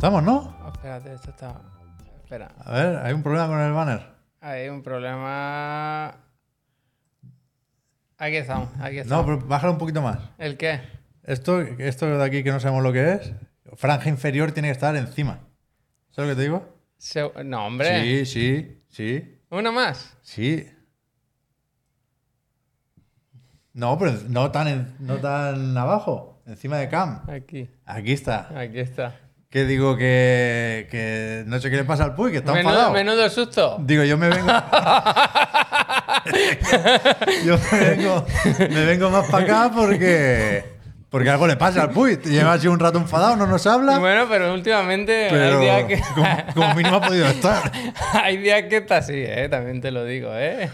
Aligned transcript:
Estamos, 0.00 0.22
¿no? 0.22 0.56
Oh, 0.64 0.68
espérate, 0.72 1.12
esto 1.12 1.28
está. 1.28 1.60
Espera. 2.22 2.50
A 2.64 2.72
ver, 2.72 2.96
hay 3.04 3.12
un 3.12 3.22
problema 3.22 3.48
con 3.48 3.60
el 3.60 3.70
banner. 3.74 4.00
Hay 4.40 4.70
un 4.70 4.82
problema. 4.82 6.16
Aquí 8.16 8.36
estamos, 8.36 8.70
aquí 8.80 9.02
No, 9.04 9.26
pero 9.26 9.40
bájalo 9.40 9.74
un 9.74 9.78
poquito 9.78 10.00
más. 10.00 10.18
¿El 10.38 10.56
qué? 10.56 10.80
Esto, 11.22 11.60
esto 11.60 12.06
de 12.16 12.24
aquí 12.24 12.42
que 12.42 12.50
no 12.50 12.60
sabemos 12.60 12.82
lo 12.82 12.94
que 12.94 13.12
es, 13.12 13.32
franja 13.76 14.08
inferior 14.08 14.52
tiene 14.52 14.68
que 14.68 14.72
estar 14.72 14.96
encima. 14.96 15.40
¿Sabes 16.12 16.30
lo 16.30 16.34
que 16.34 16.36
te 16.36 16.42
digo? 16.44 16.78
Se- 16.96 17.44
No, 17.44 17.66
hombre. 17.66 18.00
Sí, 18.02 18.24
sí, 18.24 18.82
sí, 18.88 19.38
Uno 19.50 19.70
más. 19.70 20.16
sí. 20.22 20.66
No, 23.74 23.98
pero 23.98 24.12
no 24.30 24.50
tan, 24.50 24.66
en- 24.66 24.96
no 24.98 25.18
tan 25.18 25.76
abajo, 25.76 26.42
encima 26.46 26.78
de 26.78 26.88
Cam. 26.88 27.22
Aquí. 27.28 27.68
Aquí 27.84 28.12
está. 28.12 28.48
Aquí 28.58 28.80
está. 28.80 29.14
Que 29.50 29.64
digo 29.64 29.96
que, 29.96 30.86
que 30.92 31.42
no 31.46 31.58
sé 31.58 31.70
qué 31.70 31.76
le 31.76 31.82
pasa 31.84 32.04
al 32.04 32.14
Puy, 32.14 32.30
que 32.30 32.36
está 32.38 32.52
Menudo, 32.52 32.70
enfadado. 32.70 32.92
menudo 32.94 33.28
susto. 33.28 33.78
Digo, 33.80 34.04
yo 34.04 34.16
me 34.16 34.28
vengo. 34.28 34.46
yo 37.44 37.58
me 37.72 37.78
vengo, 37.96 38.24
me 38.58 38.84
vengo 38.84 39.10
más 39.10 39.28
para 39.28 39.44
acá 39.44 39.70
porque. 39.74 40.78
Porque 41.10 41.28
algo 41.28 41.48
le 41.48 41.56
pasa 41.56 41.82
al 41.82 41.90
Puy. 41.90 42.16
Lleva 42.26 42.52
así 42.52 42.68
un 42.68 42.78
rato 42.78 42.98
enfadado, 42.98 43.34
no 43.34 43.48
nos 43.48 43.66
habla. 43.66 43.98
Bueno, 43.98 44.26
pero 44.28 44.54
últimamente 44.54 45.26
pero 45.28 45.58
hay 45.58 45.64
días 45.64 45.84
que. 45.84 46.00
como, 46.14 46.28
como 46.54 46.74
mínimo 46.76 46.96
ha 46.98 47.00
podido 47.00 47.26
estar. 47.26 47.72
hay 48.12 48.36
días 48.36 48.62
que 48.70 48.76
está 48.76 48.98
así, 48.98 49.14
¿eh? 49.16 49.48
También 49.50 49.80
te 49.80 49.90
lo 49.90 50.04
digo, 50.04 50.30
¿eh? 50.32 50.70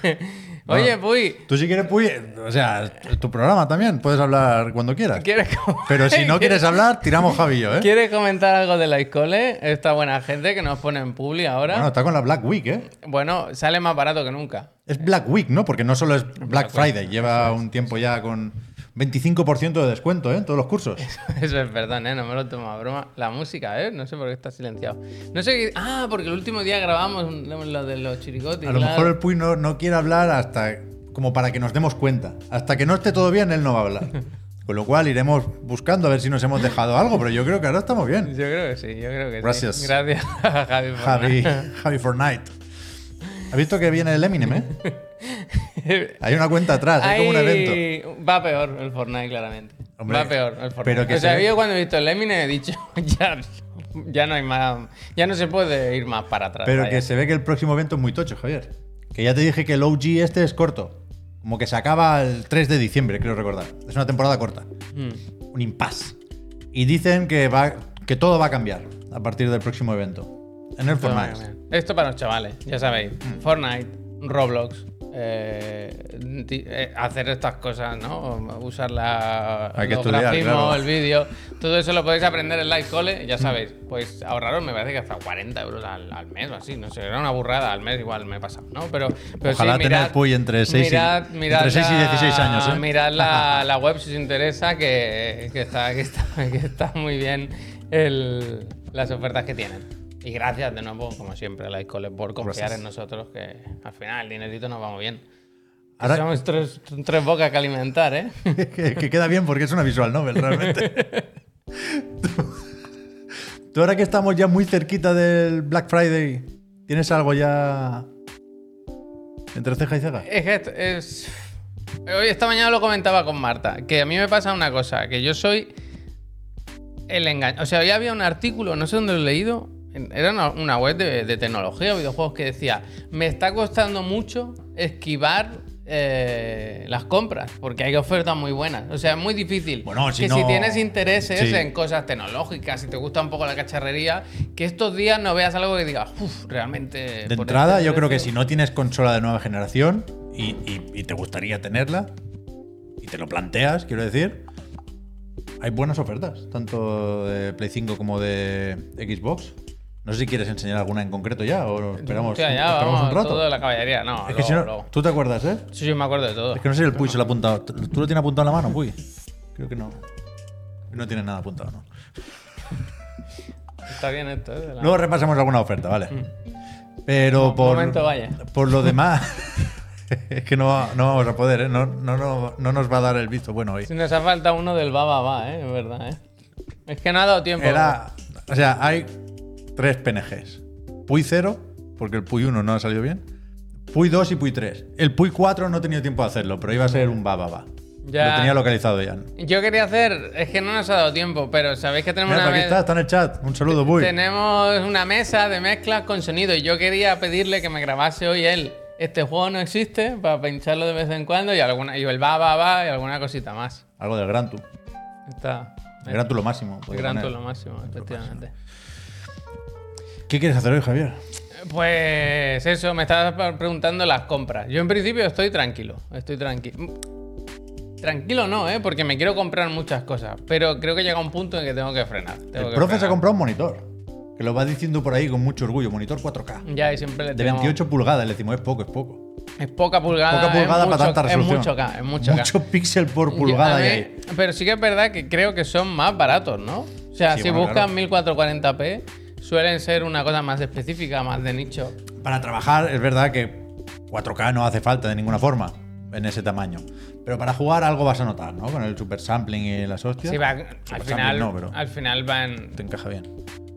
Oye, 0.69 0.99
Puy, 0.99 1.37
Tú 1.47 1.57
si 1.57 1.69
quieres, 1.69 1.87
Puy, 1.87 2.11
o 2.45 2.51
sea, 2.51 2.91
tu 3.21 3.31
programa 3.31 3.69
también, 3.69 4.01
puedes 4.01 4.19
hablar 4.19 4.73
cuando 4.73 4.97
quieras. 4.97 5.23
¿quieres, 5.23 5.49
Pero 5.87 6.11
si 6.11 6.25
no 6.25 6.39
quieres 6.41 6.65
hablar, 6.65 6.99
tiramos 7.01 7.37
Javi 7.37 7.57
y 7.57 7.61
yo, 7.61 7.77
¿eh? 7.77 7.81
¿quieres 7.81 8.11
comentar 8.11 8.55
algo 8.55 8.77
de 8.77 8.89
la 8.89 9.01
Iscole? 9.01 9.59
Esta 9.63 9.93
buena 9.93 10.21
gente 10.21 10.57
que 10.57 10.63
nos 10.63 10.81
pone 10.81 10.99
en 10.99 11.15
publi 11.15 11.47
ahora. 11.47 11.75
Bueno, 11.75 11.89
está 11.89 12.03
con 12.03 12.15
la 12.15 12.21
Black 12.21 12.45
Week, 12.45 12.67
¿eh? 12.67 12.91
Bueno, 13.07 13.55
sale 13.55 13.79
más 13.79 13.95
barato 13.95 14.25
que 14.25 14.33
nunca. 14.33 14.71
Es 14.87 15.03
Black 15.03 15.29
Week, 15.29 15.49
¿no? 15.49 15.65
Porque 15.65 15.85
no 15.85 15.95
solo 15.95 16.17
es 16.17 16.25
Black 16.41 16.71
Friday, 16.71 17.07
lleva 17.07 17.53
un 17.53 17.71
tiempo 17.71 17.97
ya 17.97 18.21
con 18.21 18.53
25% 18.97 19.73
de 19.73 19.89
descuento, 19.89 20.33
¿eh? 20.33 20.39
En 20.39 20.45
todos 20.45 20.57
los 20.57 20.67
cursos. 20.67 21.01
Eso 21.41 21.61
es 21.61 21.71
perdón, 21.71 22.07
¿eh? 22.07 22.15
No 22.15 22.25
me 22.25 22.35
lo 22.35 22.47
tomo 22.47 22.71
a 22.71 22.79
broma. 22.79 23.09
La 23.17 23.31
música, 23.31 23.83
¿eh? 23.83 23.93
No 23.93 24.07
sé 24.07 24.17
por 24.17 24.27
qué 24.29 24.33
está 24.33 24.51
silenciado. 24.51 25.01
No 25.35 25.43
sé 25.43 25.53
qué... 25.53 25.73
Ah, 25.75 26.07
porque 26.09 26.27
el 26.27 26.33
último 26.33 26.63
día 26.63 26.79
grabamos 26.79 27.31
lo 27.31 27.85
de 27.85 27.99
los 27.99 28.21
chiricotis. 28.21 28.69
A 28.69 28.73
lo 28.73 28.79
claro. 28.79 28.93
mejor 28.93 29.07
el 29.09 29.19
Puy 29.19 29.37
no, 29.37 29.55
no 29.57 29.77
quiere 29.77 29.97
hablar 29.97 30.31
hasta 30.31 30.79
como 31.13 31.33
para 31.33 31.53
que 31.53 31.61
nos 31.61 31.73
demos 31.73 31.95
cuenta. 31.95 32.35
Hasta 32.51 32.77
que 32.77 32.87
no 32.87 32.95
esté 32.95 33.13
todo 33.13 33.31
bien, 33.31 33.53
él 33.53 33.63
no 33.63 33.75
va 33.75 33.81
a 33.81 33.83
hablar. 33.83 34.09
Con 34.67 34.75
lo 34.75 34.85
cual 34.85 35.07
iremos 35.07 35.45
buscando 35.63 36.09
a 36.09 36.11
ver 36.11 36.21
si 36.21 36.29
nos 36.29 36.43
hemos 36.43 36.61
dejado 36.61 36.97
algo, 36.97 37.19
pero 37.19 37.31
yo 37.31 37.45
creo 37.45 37.61
que 37.61 37.69
ahora 37.69 37.79
estamos 37.79 38.09
bien. 38.09 38.31
Yo 38.31 38.35
creo 38.35 38.71
que 38.71 38.77
sí, 38.77 38.97
yo 38.97 39.09
creo 39.09 39.31
que 39.31 39.41
Gracias. 39.41 39.77
sí. 39.77 39.87
Gracias 39.87 40.25
a 40.43 40.67
Javi. 40.67 40.91
por 40.91 40.99
Javi. 40.99 41.45
Javi 41.83 41.99
Fortnite. 41.99 42.43
¿Has 43.51 43.57
visto 43.57 43.79
que 43.79 43.91
viene 43.91 44.15
el 44.15 44.25
Eminem, 44.25 44.53
eh? 44.55 44.65
Hay 46.21 46.35
una 46.35 46.49
cuenta 46.49 46.75
atrás, 46.75 47.03
hay 47.05 47.19
como 47.19 47.31
un 47.31 47.37
evento. 47.37 48.17
Va 48.25 48.43
peor 48.43 48.77
el 48.81 48.91
Fortnite, 48.93 49.29
claramente. 49.29 49.75
Hombre, 49.99 50.19
Va 50.19 50.25
peor 50.29 50.53
el 50.53 50.71
Fortnite. 50.73 50.85
pero 50.85 51.07
que 51.07 51.15
o 51.15 51.21
sea, 51.21 51.33
se 51.33 51.37
ve- 51.39 51.45
yo 51.47 51.55
cuando 51.55 51.75
he 51.75 51.81
visto 51.81 51.97
el 51.97 52.09
Eminem 52.09 52.39
he 52.41 52.47
dicho, 52.47 52.73
ya, 53.19 53.39
ya 54.07 54.27
no 54.27 54.35
hay 54.35 54.43
más... 54.43 54.89
Ya 55.17 55.27
no 55.27 55.35
se 55.35 55.47
puede 55.47 55.97
ir 55.97 56.07
más 56.07 56.25
para 56.25 56.47
atrás. 56.47 56.65
Pero 56.67 56.83
vaya. 56.83 56.91
que 56.91 57.03
se 57.03 57.15
ve 57.15 57.27
que 57.27 57.33
el 57.33 57.43
próximo 57.43 57.73
evento 57.75 57.97
es 57.97 58.03
muy 58.03 58.13
tocho, 58.13 58.37
Javier. 58.37 58.71
Que 59.15 59.23
ya 59.23 59.35
te 59.35 59.41
dije 59.41 59.65
que 59.65 59.75
el 59.75 59.83
OG 59.83 60.05
este 60.23 60.43
es 60.45 60.53
corto. 60.55 61.03
Como 61.41 61.59
que 61.59 61.67
se 61.67 61.77
acaba 61.77 62.23
el 62.23 62.45
3 62.47 62.69
de 62.69 62.79
diciembre, 62.79 63.21
creo 63.21 63.35
recordar. 63.35 63.67
Es 63.89 63.95
una 63.95 64.07
temporada 64.07 64.39
corta. 64.39 64.65
Mm. 64.95 65.53
Un 65.53 65.63
impasse. 65.63 66.17
Y 66.73 66.85
dicen 66.85 67.29
que, 67.29 67.49
va, 67.49 67.75
que 68.07 68.17
todo 68.17 68.39
va 68.39 68.47
a 68.47 68.51
cambiar 68.51 68.83
a 69.13 69.21
partir 69.21 69.49
del 69.49 69.61
próximo 69.61 69.95
evento. 69.95 70.29
En 70.77 70.89
el 70.89 70.97
Fortnite. 70.97 71.55
Esto 71.71 71.95
para 71.95 72.09
los 72.09 72.17
chavales, 72.17 72.59
ya 72.67 72.79
sabéis. 72.79 73.13
Mm. 73.13 73.41
Fortnite, 73.41 73.87
Roblox, 74.21 74.85
eh, 75.19 76.45
eh, 76.51 76.93
hacer 76.95 77.29
estas 77.31 77.55
cosas, 77.57 77.97
¿no? 77.97 78.37
Usar 78.61 78.91
la, 78.91 79.69
Hay 79.75 79.89
que 79.89 79.95
los 79.95 80.05
estudiar, 80.05 80.23
grafismos, 80.25 80.53
claro. 80.53 80.75
el 80.75 80.85
vídeo. 80.85 81.27
Todo 81.59 81.79
eso 81.79 81.93
lo 81.95 82.05
podéis 82.05 82.23
aprender 82.23 82.59
en 82.59 82.69
Live 82.69 82.85
Cole, 82.91 83.27
ya 83.27 83.39
sabéis. 83.39 83.73
Pues 83.89 84.23
ahorraros, 84.23 84.63
me 84.63 84.73
parece 84.73 84.93
que 84.93 84.99
hasta 84.99 85.15
40 85.17 85.61
euros 85.63 85.83
al, 85.85 86.13
al 86.13 86.27
mes 86.27 86.51
o 86.51 86.55
así. 86.57 86.77
No 86.77 86.91
sé, 86.91 87.01
era 87.03 87.19
una 87.19 87.31
burrada 87.31 87.73
al 87.73 87.81
mes, 87.81 87.99
igual 87.99 88.27
me 88.27 88.39
pasa, 88.41 88.61
¿no? 88.73 88.83
Pero, 88.93 89.09
pero 89.41 89.55
Ojalá 89.55 89.73
sí, 89.77 89.83
tener 89.85 89.99
mirad, 90.01 90.13
Puy 90.13 90.35
entre 90.35 90.67
seis 90.67 90.89
y- 90.89 90.91
mirad, 90.91 91.29
mirad 91.31 91.59
entre 91.67 91.71
seis 91.71 91.87
y 91.91 91.95
la- 91.95 92.09
16 92.11 92.39
años, 92.39 92.69
¿eh? 92.69 92.79
Mirad 92.79 93.13
la, 93.13 93.65
la 93.67 93.79
web 93.79 93.99
si 93.99 94.11
os 94.11 94.17
interesa, 94.21 94.77
que, 94.77 95.49
que 95.53 95.63
está, 95.63 95.95
que, 95.95 96.03
está, 96.03 96.25
que 96.51 96.59
está 96.59 96.93
muy 96.95 97.17
bien 97.17 97.49
el- 97.91 98.67
las 98.93 99.11
ofertas 99.11 99.45
que 99.45 99.55
tienen. 99.55 100.06
Y 100.27 100.33
gracias 100.33 100.75
de 100.75 100.83
nuevo, 100.83 101.11
como 101.17 101.37
siempre, 101.37 101.69
a 101.69 101.71
la 101.71 101.81
Iscole 101.81 102.11
por 102.11 102.35
confiar 102.35 102.57
Gracias. 102.71 102.79
en 102.81 102.83
nosotros, 102.83 103.29
que 103.33 103.63
al 103.85 103.93
final 103.93 104.25
el 104.25 104.31
dinerito 104.31 104.69
nos 104.69 104.83
va 104.83 104.91
muy 104.91 105.03
bien. 105.03 105.21
Ahora- 106.01 106.17
Somos 106.17 106.43
tres, 106.43 106.81
tres 107.05 107.25
bocas 107.25 107.49
que 107.53 107.57
alimentar, 107.57 108.13
¿eh? 108.13 108.33
que, 108.75 108.97
que 108.97 109.09
queda 109.09 109.29
bien 109.29 109.47
porque 109.47 109.63
es 109.63 109.71
una 109.71 109.85
visual 109.85 110.13
novel, 110.13 110.35
realmente. 110.35 110.89
tú, 112.21 112.29
tú 113.73 113.81
ahora 113.81 113.95
que 113.95 114.03
estamos 114.03 114.35
ya 114.35 114.49
muy 114.49 114.65
cerquita 114.65 115.15
del 115.15 115.63
Black 115.63 115.89
Friday, 115.89 116.45
¿tienes 116.89 117.13
algo 117.13 117.33
ya 117.33 118.05
entre 119.55 119.77
ceja 119.77 119.97
y 119.97 120.01
ceja? 120.01 120.25
Es 120.29 120.43
que 120.43 120.97
es... 120.97 121.33
Hoy, 122.01 122.27
esta 122.27 122.49
mañana 122.49 122.71
lo 122.73 122.81
comentaba 122.81 123.25
con 123.25 123.41
Marta, 123.41 123.87
que 123.87 124.01
a 124.01 124.07
mí 124.07 124.17
me 124.17 124.27
pasa 124.27 124.53
una 124.53 124.73
cosa, 124.73 125.07
que 125.07 125.23
yo 125.23 125.35
soy 125.35 125.73
el 127.07 127.29
engaño. 127.29 127.63
O 127.63 127.67
sea, 127.67 127.79
hoy 127.79 127.91
había 127.91 128.13
un 128.13 128.23
artículo, 128.23 128.75
no 128.75 128.89
sé 128.89 128.97
dónde 128.97 129.13
lo 129.13 129.21
he 129.21 129.23
leído, 129.23 129.71
era 130.13 130.31
una, 130.31 130.51
una 130.51 130.79
web 130.79 130.97
de, 130.97 131.25
de 131.25 131.37
tecnología 131.37 131.95
o 131.95 131.99
videojuegos 131.99 132.35
que 132.35 132.45
decía, 132.45 132.83
me 133.11 133.27
está 133.27 133.53
costando 133.55 134.03
mucho 134.03 134.55
esquivar 134.77 135.63
eh, 135.89 136.85
las 136.89 137.05
compras, 137.05 137.51
porque 137.61 137.85
hay 137.85 137.95
ofertas 137.95 138.37
muy 138.37 138.51
buenas. 138.53 138.85
O 138.91 138.99
sea, 138.99 139.13
es 139.13 139.19
muy 139.19 139.35
difícil. 139.35 139.85
Bueno, 139.85 140.11
si 140.13 140.23
que 140.25 140.29
no- 140.29 140.37
si 140.39 140.45
tienes 140.47 140.77
intereses 140.77 141.39
Sí. 141.49 141.55
en 141.55 141.73
cosas 141.73 142.07
tecnológicas, 142.07 142.81
si 142.81 142.89
te 142.89 142.97
gusta 142.97 143.21
un 143.21 143.31
poco 143.31 143.47
la 143.47 143.55
cacharrería, 143.55 144.25
que 144.57 144.65
estos 144.65 144.97
días 144.97 145.21
no 145.21 145.35
veas 145.35 145.55
algo 145.55 145.77
que 145.77 145.85
digas, 145.85 146.11
uff, 146.21 146.47
realmente... 146.49 147.29
De 147.29 147.37
por 147.37 147.45
entrada, 147.45 147.75
este 147.75 147.87
yo 147.87 147.95
creo 147.95 148.09
que 148.09 148.17
precio". 148.17 148.33
si 148.33 148.35
no 148.35 148.47
tienes 148.47 148.73
consola 148.73 149.13
de 149.15 149.21
nueva 149.21 149.39
generación 149.39 150.05
y, 150.35 150.57
y- 150.67 150.83
y 150.93 151.05
te 151.05 151.15
gustaría 151.15 151.61
tenerla 151.61 152.07
y 153.01 153.07
te 153.07 153.17
lo 153.19 153.29
planteas, 153.29 153.85
quiero 153.85 154.05
decir, 154.05 154.45
hay 155.63 155.71
buenas 155.71 155.99
ofertas, 156.01 156.49
tanto 156.51 157.27
de 157.29 157.53
Play 157.53 157.71
5 157.71 157.97
como 157.97 158.19
de 158.19 158.77
Xbox. 158.99 159.55
No 160.07 160.13
sé 160.13 160.21
si 160.21 160.27
quieres 160.27 160.49
enseñar 160.49 160.77
alguna 160.79 161.03
en 161.03 161.11
concreto 161.11 161.43
ya 161.45 161.67
o 161.67 161.97
esperamos, 161.97 162.31
Hostia, 162.31 162.55
ya, 162.55 162.67
esperamos 162.75 162.95
vamos, 163.01 163.11
un 163.11 163.17
rato. 163.17 163.29
todo 163.31 163.43
de 163.43 163.51
la 163.51 163.59
caballería. 163.61 164.05
No, 164.05 164.29
es 164.29 164.37
que 164.37 164.43
si 164.45 164.53
no, 164.53 164.65
luego. 164.65 164.87
tú 164.91 165.03
te 165.03 165.09
acuerdas, 165.09 165.45
¿eh? 165.45 165.59
Sí, 165.73 165.85
sí, 165.85 165.93
me 165.95 166.05
acuerdo 166.05 166.27
de 166.29 166.35
todo. 166.35 166.55
Es 166.55 166.63
que 166.63 166.69
no 166.69 166.75
sé 166.75 166.79
si 166.79 166.85
el 166.85 166.93
Puy 166.95 167.09
se 167.09 167.17
lo 167.19 167.25
ha 167.25 167.27
apuntado. 167.27 167.61
¿Tú 167.63 168.01
lo 168.01 168.07
tienes 168.07 168.21
apuntado 168.21 168.49
en 168.49 168.55
la 168.55 168.63
mano, 168.63 168.73
Puy? 168.73 168.95
Creo 169.55 169.69
que 169.69 169.75
no. 169.77 169.91
No 170.93 171.07
tienes 171.09 171.27
nada 171.27 171.39
apuntado, 171.39 171.73
¿no? 171.73 171.85
Está 173.91 174.11
bien 174.11 174.29
esto, 174.29 174.53
¿eh? 174.53 174.75
La- 174.75 174.83
Luego 174.83 174.97
repasamos 174.97 175.37
alguna 175.37 175.61
oferta, 175.61 175.89
vale. 175.89 176.09
Pero 177.05 177.49
Un 177.51 177.55
por, 177.57 177.77
momento, 177.77 178.03
vaya. 178.03 178.31
por 178.53 178.71
lo 178.71 178.83
demás, 178.83 179.23
es 180.31 180.43
que 180.45 180.57
no, 180.57 180.87
no 180.95 181.07
vamos 181.09 181.27
a 181.29 181.37
poder, 181.37 181.63
¿eh? 181.63 181.69
No, 181.69 181.87
no, 181.87 182.17
no, 182.17 182.55
no 182.59 182.73
nos 182.73 182.91
va 182.93 182.99
a 182.99 183.01
dar 183.01 183.17
el 183.17 183.29
visto 183.29 183.53
bueno 183.53 183.75
hoy. 183.75 183.87
Si 183.87 183.95
nos 183.95 184.11
ha 184.13 184.21
faltado 184.21 184.55
uno 184.57 184.75
del 184.75 184.95
va, 184.95 185.05
va, 185.05 185.21
va, 185.21 185.51
¿eh? 185.51 185.61
Es 185.67 185.73
verdad, 185.73 186.09
¿eh? 186.09 186.17
Es 186.87 187.01
que 187.01 187.13
no 187.13 187.21
ha 187.21 187.27
dado 187.27 187.43
tiempo. 187.43 187.67
Era, 187.67 188.11
o 188.49 188.55
sea, 188.55 188.79
hay 188.81 189.07
tres 189.77 189.97
PNGs. 189.99 190.63
Puy 191.07 191.23
0, 191.23 191.61
porque 191.99 192.17
el 192.17 192.25
Puy 192.25 192.45
1 192.45 192.63
no 192.63 192.73
ha 192.73 192.81
salido 192.81 193.03
bien. 193.03 193.23
Puy 193.93 194.09
2 194.09 194.33
y 194.33 194.37
Puy 194.37 194.51
3. 194.51 194.87
El 194.99 195.15
Puy 195.15 195.31
4 195.31 195.69
no 195.69 195.79
he 195.79 195.81
tenido 195.81 196.03
tiempo 196.03 196.23
de 196.23 196.29
hacerlo, 196.29 196.59
pero 196.59 196.73
iba 196.73 196.85
a 196.85 196.89
ser 196.89 197.09
un 197.09 197.25
va. 197.25 197.65
Ya. 198.07 198.31
Lo 198.31 198.37
tenía 198.37 198.55
localizado 198.55 199.03
ya. 199.03 199.17
Yo 199.37 199.61
quería 199.61 199.85
hacer, 199.85 200.33
es 200.35 200.51
que 200.51 200.61
no 200.61 200.73
nos 200.73 200.89
ha 200.91 200.95
dado 200.95 201.13
tiempo, 201.13 201.51
pero 201.51 201.77
sabéis 201.77 202.05
que 202.05 202.13
tenemos 202.13 202.35
Mira, 202.35 202.49
una 202.49 202.57
aquí 202.57 202.65
está, 202.65 202.81
está 202.81 202.93
en 202.93 202.99
el 202.99 203.07
chat. 203.07 203.45
Un 203.45 203.55
saludo, 203.55 203.85
Puy. 203.85 204.03
Tenemos 204.03 204.81
una 204.81 205.05
mesa 205.05 205.49
de 205.49 205.61
mezclas 205.61 206.03
con 206.03 206.23
sonido 206.23 206.55
y 206.55 206.63
yo 206.63 206.79
quería 206.79 207.19
pedirle 207.21 207.61
que 207.61 207.69
me 207.69 207.81
grabase 207.81 208.29
hoy 208.29 208.45
él. 208.45 208.73
Este 208.99 209.25
juego 209.25 209.51
no 209.51 209.61
existe 209.61 210.17
para 210.23 210.41
pincharlo 210.41 210.87
de 210.87 210.93
vez 210.95 211.11
en 211.11 211.27
cuando 211.27 211.55
y 211.55 211.61
alguna 211.61 211.99
y 211.99 212.05
el 212.05 212.23
va 212.23 212.39
va 212.39 212.57
va 212.57 212.87
y 212.87 212.89
alguna 212.89 213.21
cosita 213.21 213.53
más. 213.53 213.87
Algo 213.99 214.17
del 214.17 214.27
Gran 214.27 214.51
Tour. 214.51 214.63
Está. 215.29 215.75
El 216.07 216.13
Gran 216.13 216.29
Tour 216.29 216.37
lo 216.37 216.43
máximo. 216.43 216.81
El 216.89 216.97
gran 216.97 217.21
todo 217.21 217.31
lo 217.31 217.41
máximo, 217.41 217.83
efectivamente. 217.91 218.53
¿Qué 220.29 220.41
quieres 220.41 220.57
hacer 220.57 220.73
hoy, 220.73 220.81
Javier? 220.81 221.13
Pues 221.71 222.65
eso, 222.67 222.95
me 222.95 223.03
estabas 223.03 223.35
pre- 223.35 223.53
preguntando 223.55 224.05
las 224.07 224.23
compras. 224.23 224.67
Yo 224.69 224.81
en 224.81 224.89
principio 224.89 225.25
estoy 225.25 225.51
tranquilo, 225.51 225.97
estoy 226.15 226.37
tranquilo. 226.37 226.95
Tranquilo 228.01 228.47
no, 228.47 228.69
¿eh? 228.69 228.79
Porque 228.81 229.05
me 229.05 229.17
quiero 229.17 229.35
comprar 229.35 229.69
muchas 229.71 230.03
cosas, 230.05 230.37
pero 230.47 230.79
creo 230.81 230.95
que 230.95 231.03
llega 231.03 231.19
un 231.19 231.31
punto 231.31 231.59
en 231.59 231.65
que 231.65 231.75
tengo 231.75 231.93
que 231.93 232.05
frenar. 232.07 232.37
tengo 232.39 232.67
El 232.69 232.71
que 232.71 232.77
profe 232.77 232.99
se 232.99 233.07
ha 233.07 233.09
comprado 233.09 233.33
un 233.33 233.39
monitor. 233.39 233.97
Que 234.37 234.45
lo 234.45 234.53
va 234.53 234.67
diciendo 234.67 235.03
por 235.03 235.15
ahí 235.15 235.29
con 235.29 235.41
mucho 235.43 235.65
orgullo. 235.65 235.91
Monitor 235.91 236.21
4K. 236.21 236.75
Ya, 236.75 236.93
y 236.93 236.99
siempre 236.99 237.25
le 237.25 237.31
De 237.33 237.37
tenemos- 237.39 237.63
28 237.63 237.89
pulgadas. 237.89 238.27
Le 238.27 238.33
decimos, 238.35 238.55
es 238.55 238.61
poco, 238.61 238.83
es 238.83 238.89
poco. 238.89 239.35
Es 239.59 239.67
poca 239.69 240.03
pulgada. 240.03 240.43
Poca 240.43 240.53
pulgada 240.53 240.85
es 240.85 240.91
para 240.91 240.97
mucho, 240.99 241.05
tanta 241.05 241.23
resolución. 241.23 241.55
Es 241.61 241.67
mucho 241.67 241.77
K, 241.77 241.95
es 241.99 242.05
mucho 242.05 242.31
K. 242.33 242.37
Mucho 242.37 242.63
píxel 242.65 243.07
por 243.07 243.35
pulgada 243.35 243.81
y 243.81 243.89
ahí. 243.89 244.17
Pero 244.37 244.53
sí 244.53 244.67
que 244.67 244.73
es 244.73 244.81
verdad 244.81 245.11
que 245.11 245.27
creo 245.27 245.55
que 245.55 245.65
son 245.65 245.89
más 245.89 246.15
baratos, 246.19 246.61
¿no? 246.61 246.81
O 247.11 247.15
sea, 247.15 247.37
Sí, 247.39 247.45
si 247.45 247.49
bueno, 247.51 247.65
buscan 247.65 247.95
claro. 247.95 248.37
1440p, 248.37 249.03
suelen 249.49 249.81
ser 249.81 250.03
una 250.03 250.25
cosa 250.25 250.43
más 250.43 250.61
específica, 250.61 251.23
más 251.23 251.43
de 251.43 251.53
nicho. 251.53 251.93
Para 252.23 252.41
trabajar 252.41 252.91
es 252.93 253.01
verdad 253.01 253.31
que 253.31 253.65
4K 254.11 254.53
no 254.53 254.65
hace 254.67 254.81
falta 254.81 255.09
de 255.09 255.15
ninguna 255.15 255.39
forma 255.39 255.73
en 256.13 256.25
ese 256.25 256.43
tamaño. 256.43 256.79
Pero 257.25 257.39
para 257.39 257.53
jugar 257.53 257.85
algo 257.85 258.05
vas 258.05 258.21
a 258.21 258.25
notar, 258.25 258.55
¿no? 258.55 258.67
Con 258.67 258.83
el 258.83 258.97
super 258.97 259.21
sampling 259.21 259.65
y 259.65 259.87
las 259.87 260.05
hostias. 260.05 260.31
Sí, 260.33 260.37
va- 260.39 260.51
al 260.93 261.03
final, 261.03 261.39
no, 261.39 261.53
pero 261.55 261.71
al 261.75 261.89
final 261.89 262.25
van. 262.25 262.71
te 262.73 262.83
encaja 262.83 263.09
bien. 263.09 263.23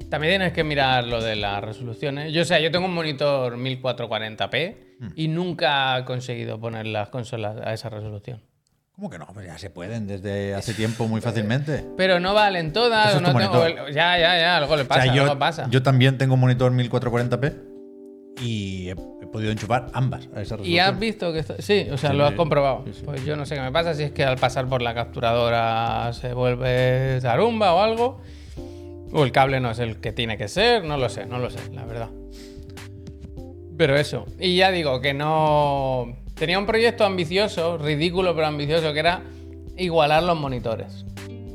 También 0.09 0.31
tienes 0.31 0.53
que 0.53 0.63
mirar 0.63 1.03
lo 1.05 1.21
de 1.21 1.35
las 1.35 1.63
resoluciones. 1.63 2.33
Yo, 2.33 2.41
o 2.41 2.45
sea, 2.45 2.59
yo 2.59 2.71
tengo 2.71 2.85
un 2.87 2.93
monitor 2.95 3.57
1440p 3.57 4.75
Hmm. 4.99 5.07
y 5.15 5.27
nunca 5.29 5.97
he 5.99 6.03
conseguido 6.05 6.59
poner 6.59 6.85
las 6.87 7.09
consolas 7.09 7.57
a 7.63 7.73
esa 7.73 7.89
resolución. 7.89 8.41
¿Cómo 8.99 9.09
que 9.09 9.17
no? 9.17 9.27
Pues 9.33 9.45
ya 9.45 9.57
se 9.57 9.69
pueden 9.69 10.07
desde 10.07 10.53
hace 10.53 10.73
tiempo 10.73 11.07
muy 11.07 11.21
fácilmente. 11.21 11.85
Pero 11.97 12.19
no 12.19 12.33
valen 12.33 12.73
todas. 12.73 13.13
O 13.13 13.17
es 13.17 13.21
no 13.21 13.33
tengo 13.33 13.65
ya, 13.87 14.17
ya, 14.19 14.37
ya, 14.37 14.57
algo 14.57 14.75
le 14.75 14.81
O 14.81 14.87
pasa, 14.89 15.03
sea, 15.03 15.13
yo, 15.15 15.23
algo 15.23 15.39
pasa. 15.39 15.67
yo 15.71 15.81
también 15.81 16.17
tengo 16.17 16.33
un 16.33 16.41
monitor 16.41 16.69
1440p 16.73 17.53
y 18.41 18.89
he, 18.89 18.91
he 18.91 19.27
podido 19.27 19.51
enchufar 19.53 19.87
ambas 19.93 20.25
a 20.35 20.41
esa 20.41 20.57
resolución. 20.57 20.75
¿Y 20.75 20.79
has 20.79 20.99
visto 20.99 21.31
que 21.31 21.39
esto- 21.39 21.55
Sí, 21.59 21.87
o 21.89 21.97
sea, 21.97 22.11
Sí, 22.11 22.17
lo 22.17 22.25
has 22.25 22.33
comprobado. 22.33 22.83
Sí, 22.87 22.91
sí. 22.93 23.01
Pues 23.05 23.23
yo 23.23 23.37
no 23.37 23.45
sé 23.45 23.55
qué 23.55 23.61
me 23.61 23.71
pasa, 23.71 23.93
si 23.93 24.03
es 24.03 24.11
que 24.11 24.25
al 24.25 24.35
pasar 24.35 24.67
por 24.67 24.81
la 24.81 24.93
capturadora 24.93 26.11
se 26.11 26.33
vuelve 26.33 27.19
zarumba 27.21 27.73
o 27.75 27.81
algo. 27.81 28.21
O 29.13 29.23
el 29.23 29.31
cable 29.31 29.61
no 29.61 29.71
es 29.71 29.79
el 29.79 30.01
que 30.01 30.11
tiene 30.11 30.37
que 30.37 30.49
ser, 30.49 30.83
no 30.83 30.97
lo 30.97 31.07
sé, 31.07 31.25
no 31.25 31.39
lo 31.39 31.49
sé, 31.49 31.59
la 31.73 31.85
verdad. 31.85 32.09
Pero 33.77 33.95
eso. 33.95 34.25
Y 34.37 34.57
ya 34.57 34.71
digo 34.71 34.99
que 34.99 35.13
no. 35.13 36.17
Tenía 36.39 36.57
un 36.57 36.65
proyecto 36.65 37.05
ambicioso, 37.05 37.77
ridículo 37.77 38.33
pero 38.33 38.47
ambicioso, 38.47 38.93
que 38.93 38.99
era 38.99 39.21
igualar 39.77 40.23
los 40.23 40.39
monitores. 40.39 41.05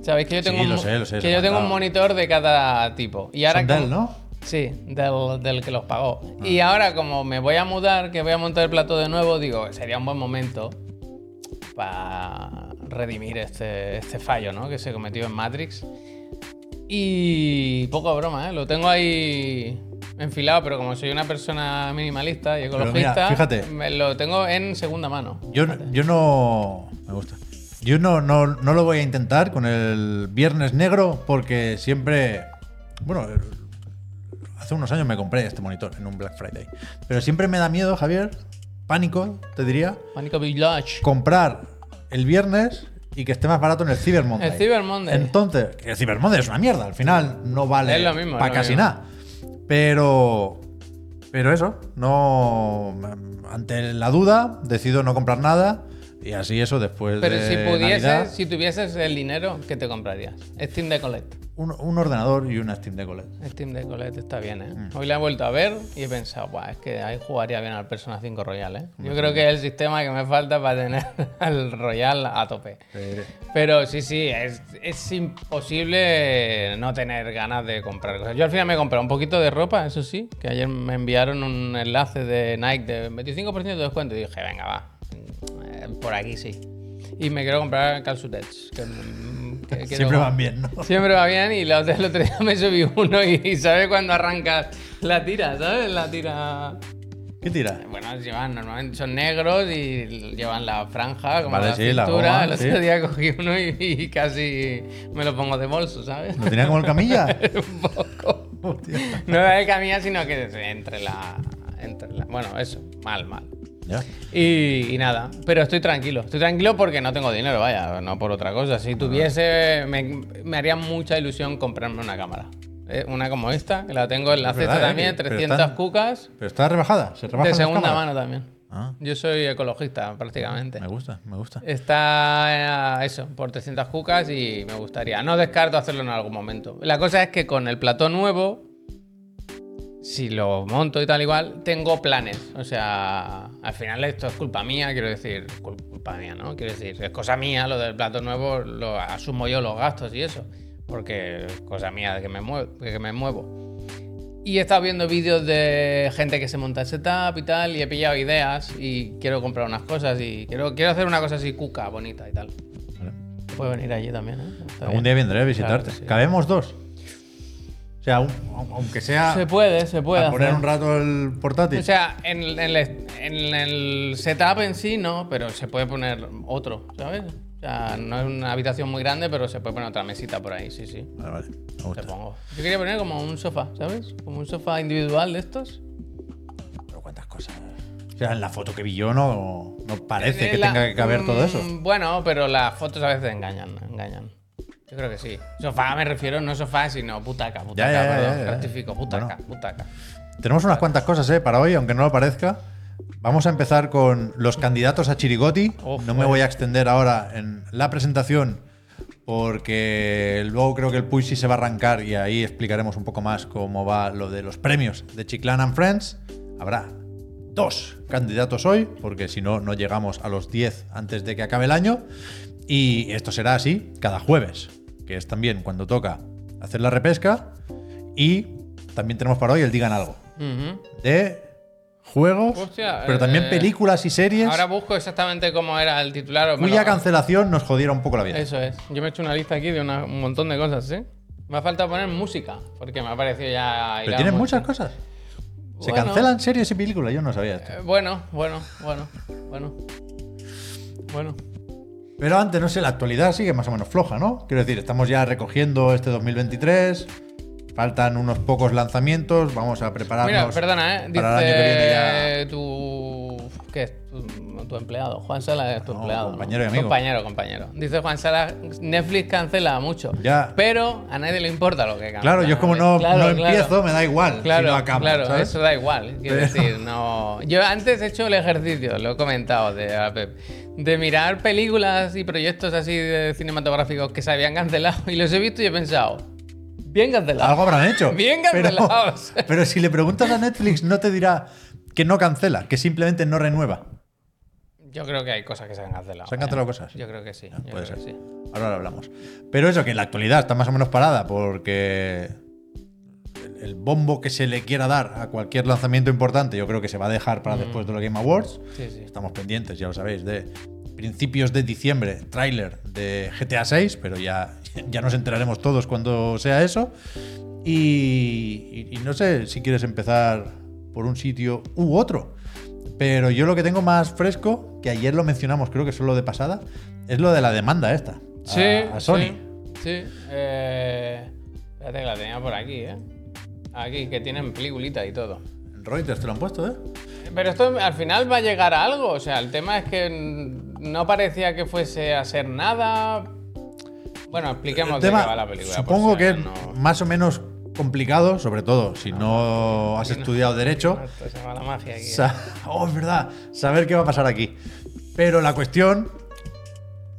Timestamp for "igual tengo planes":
141.22-142.52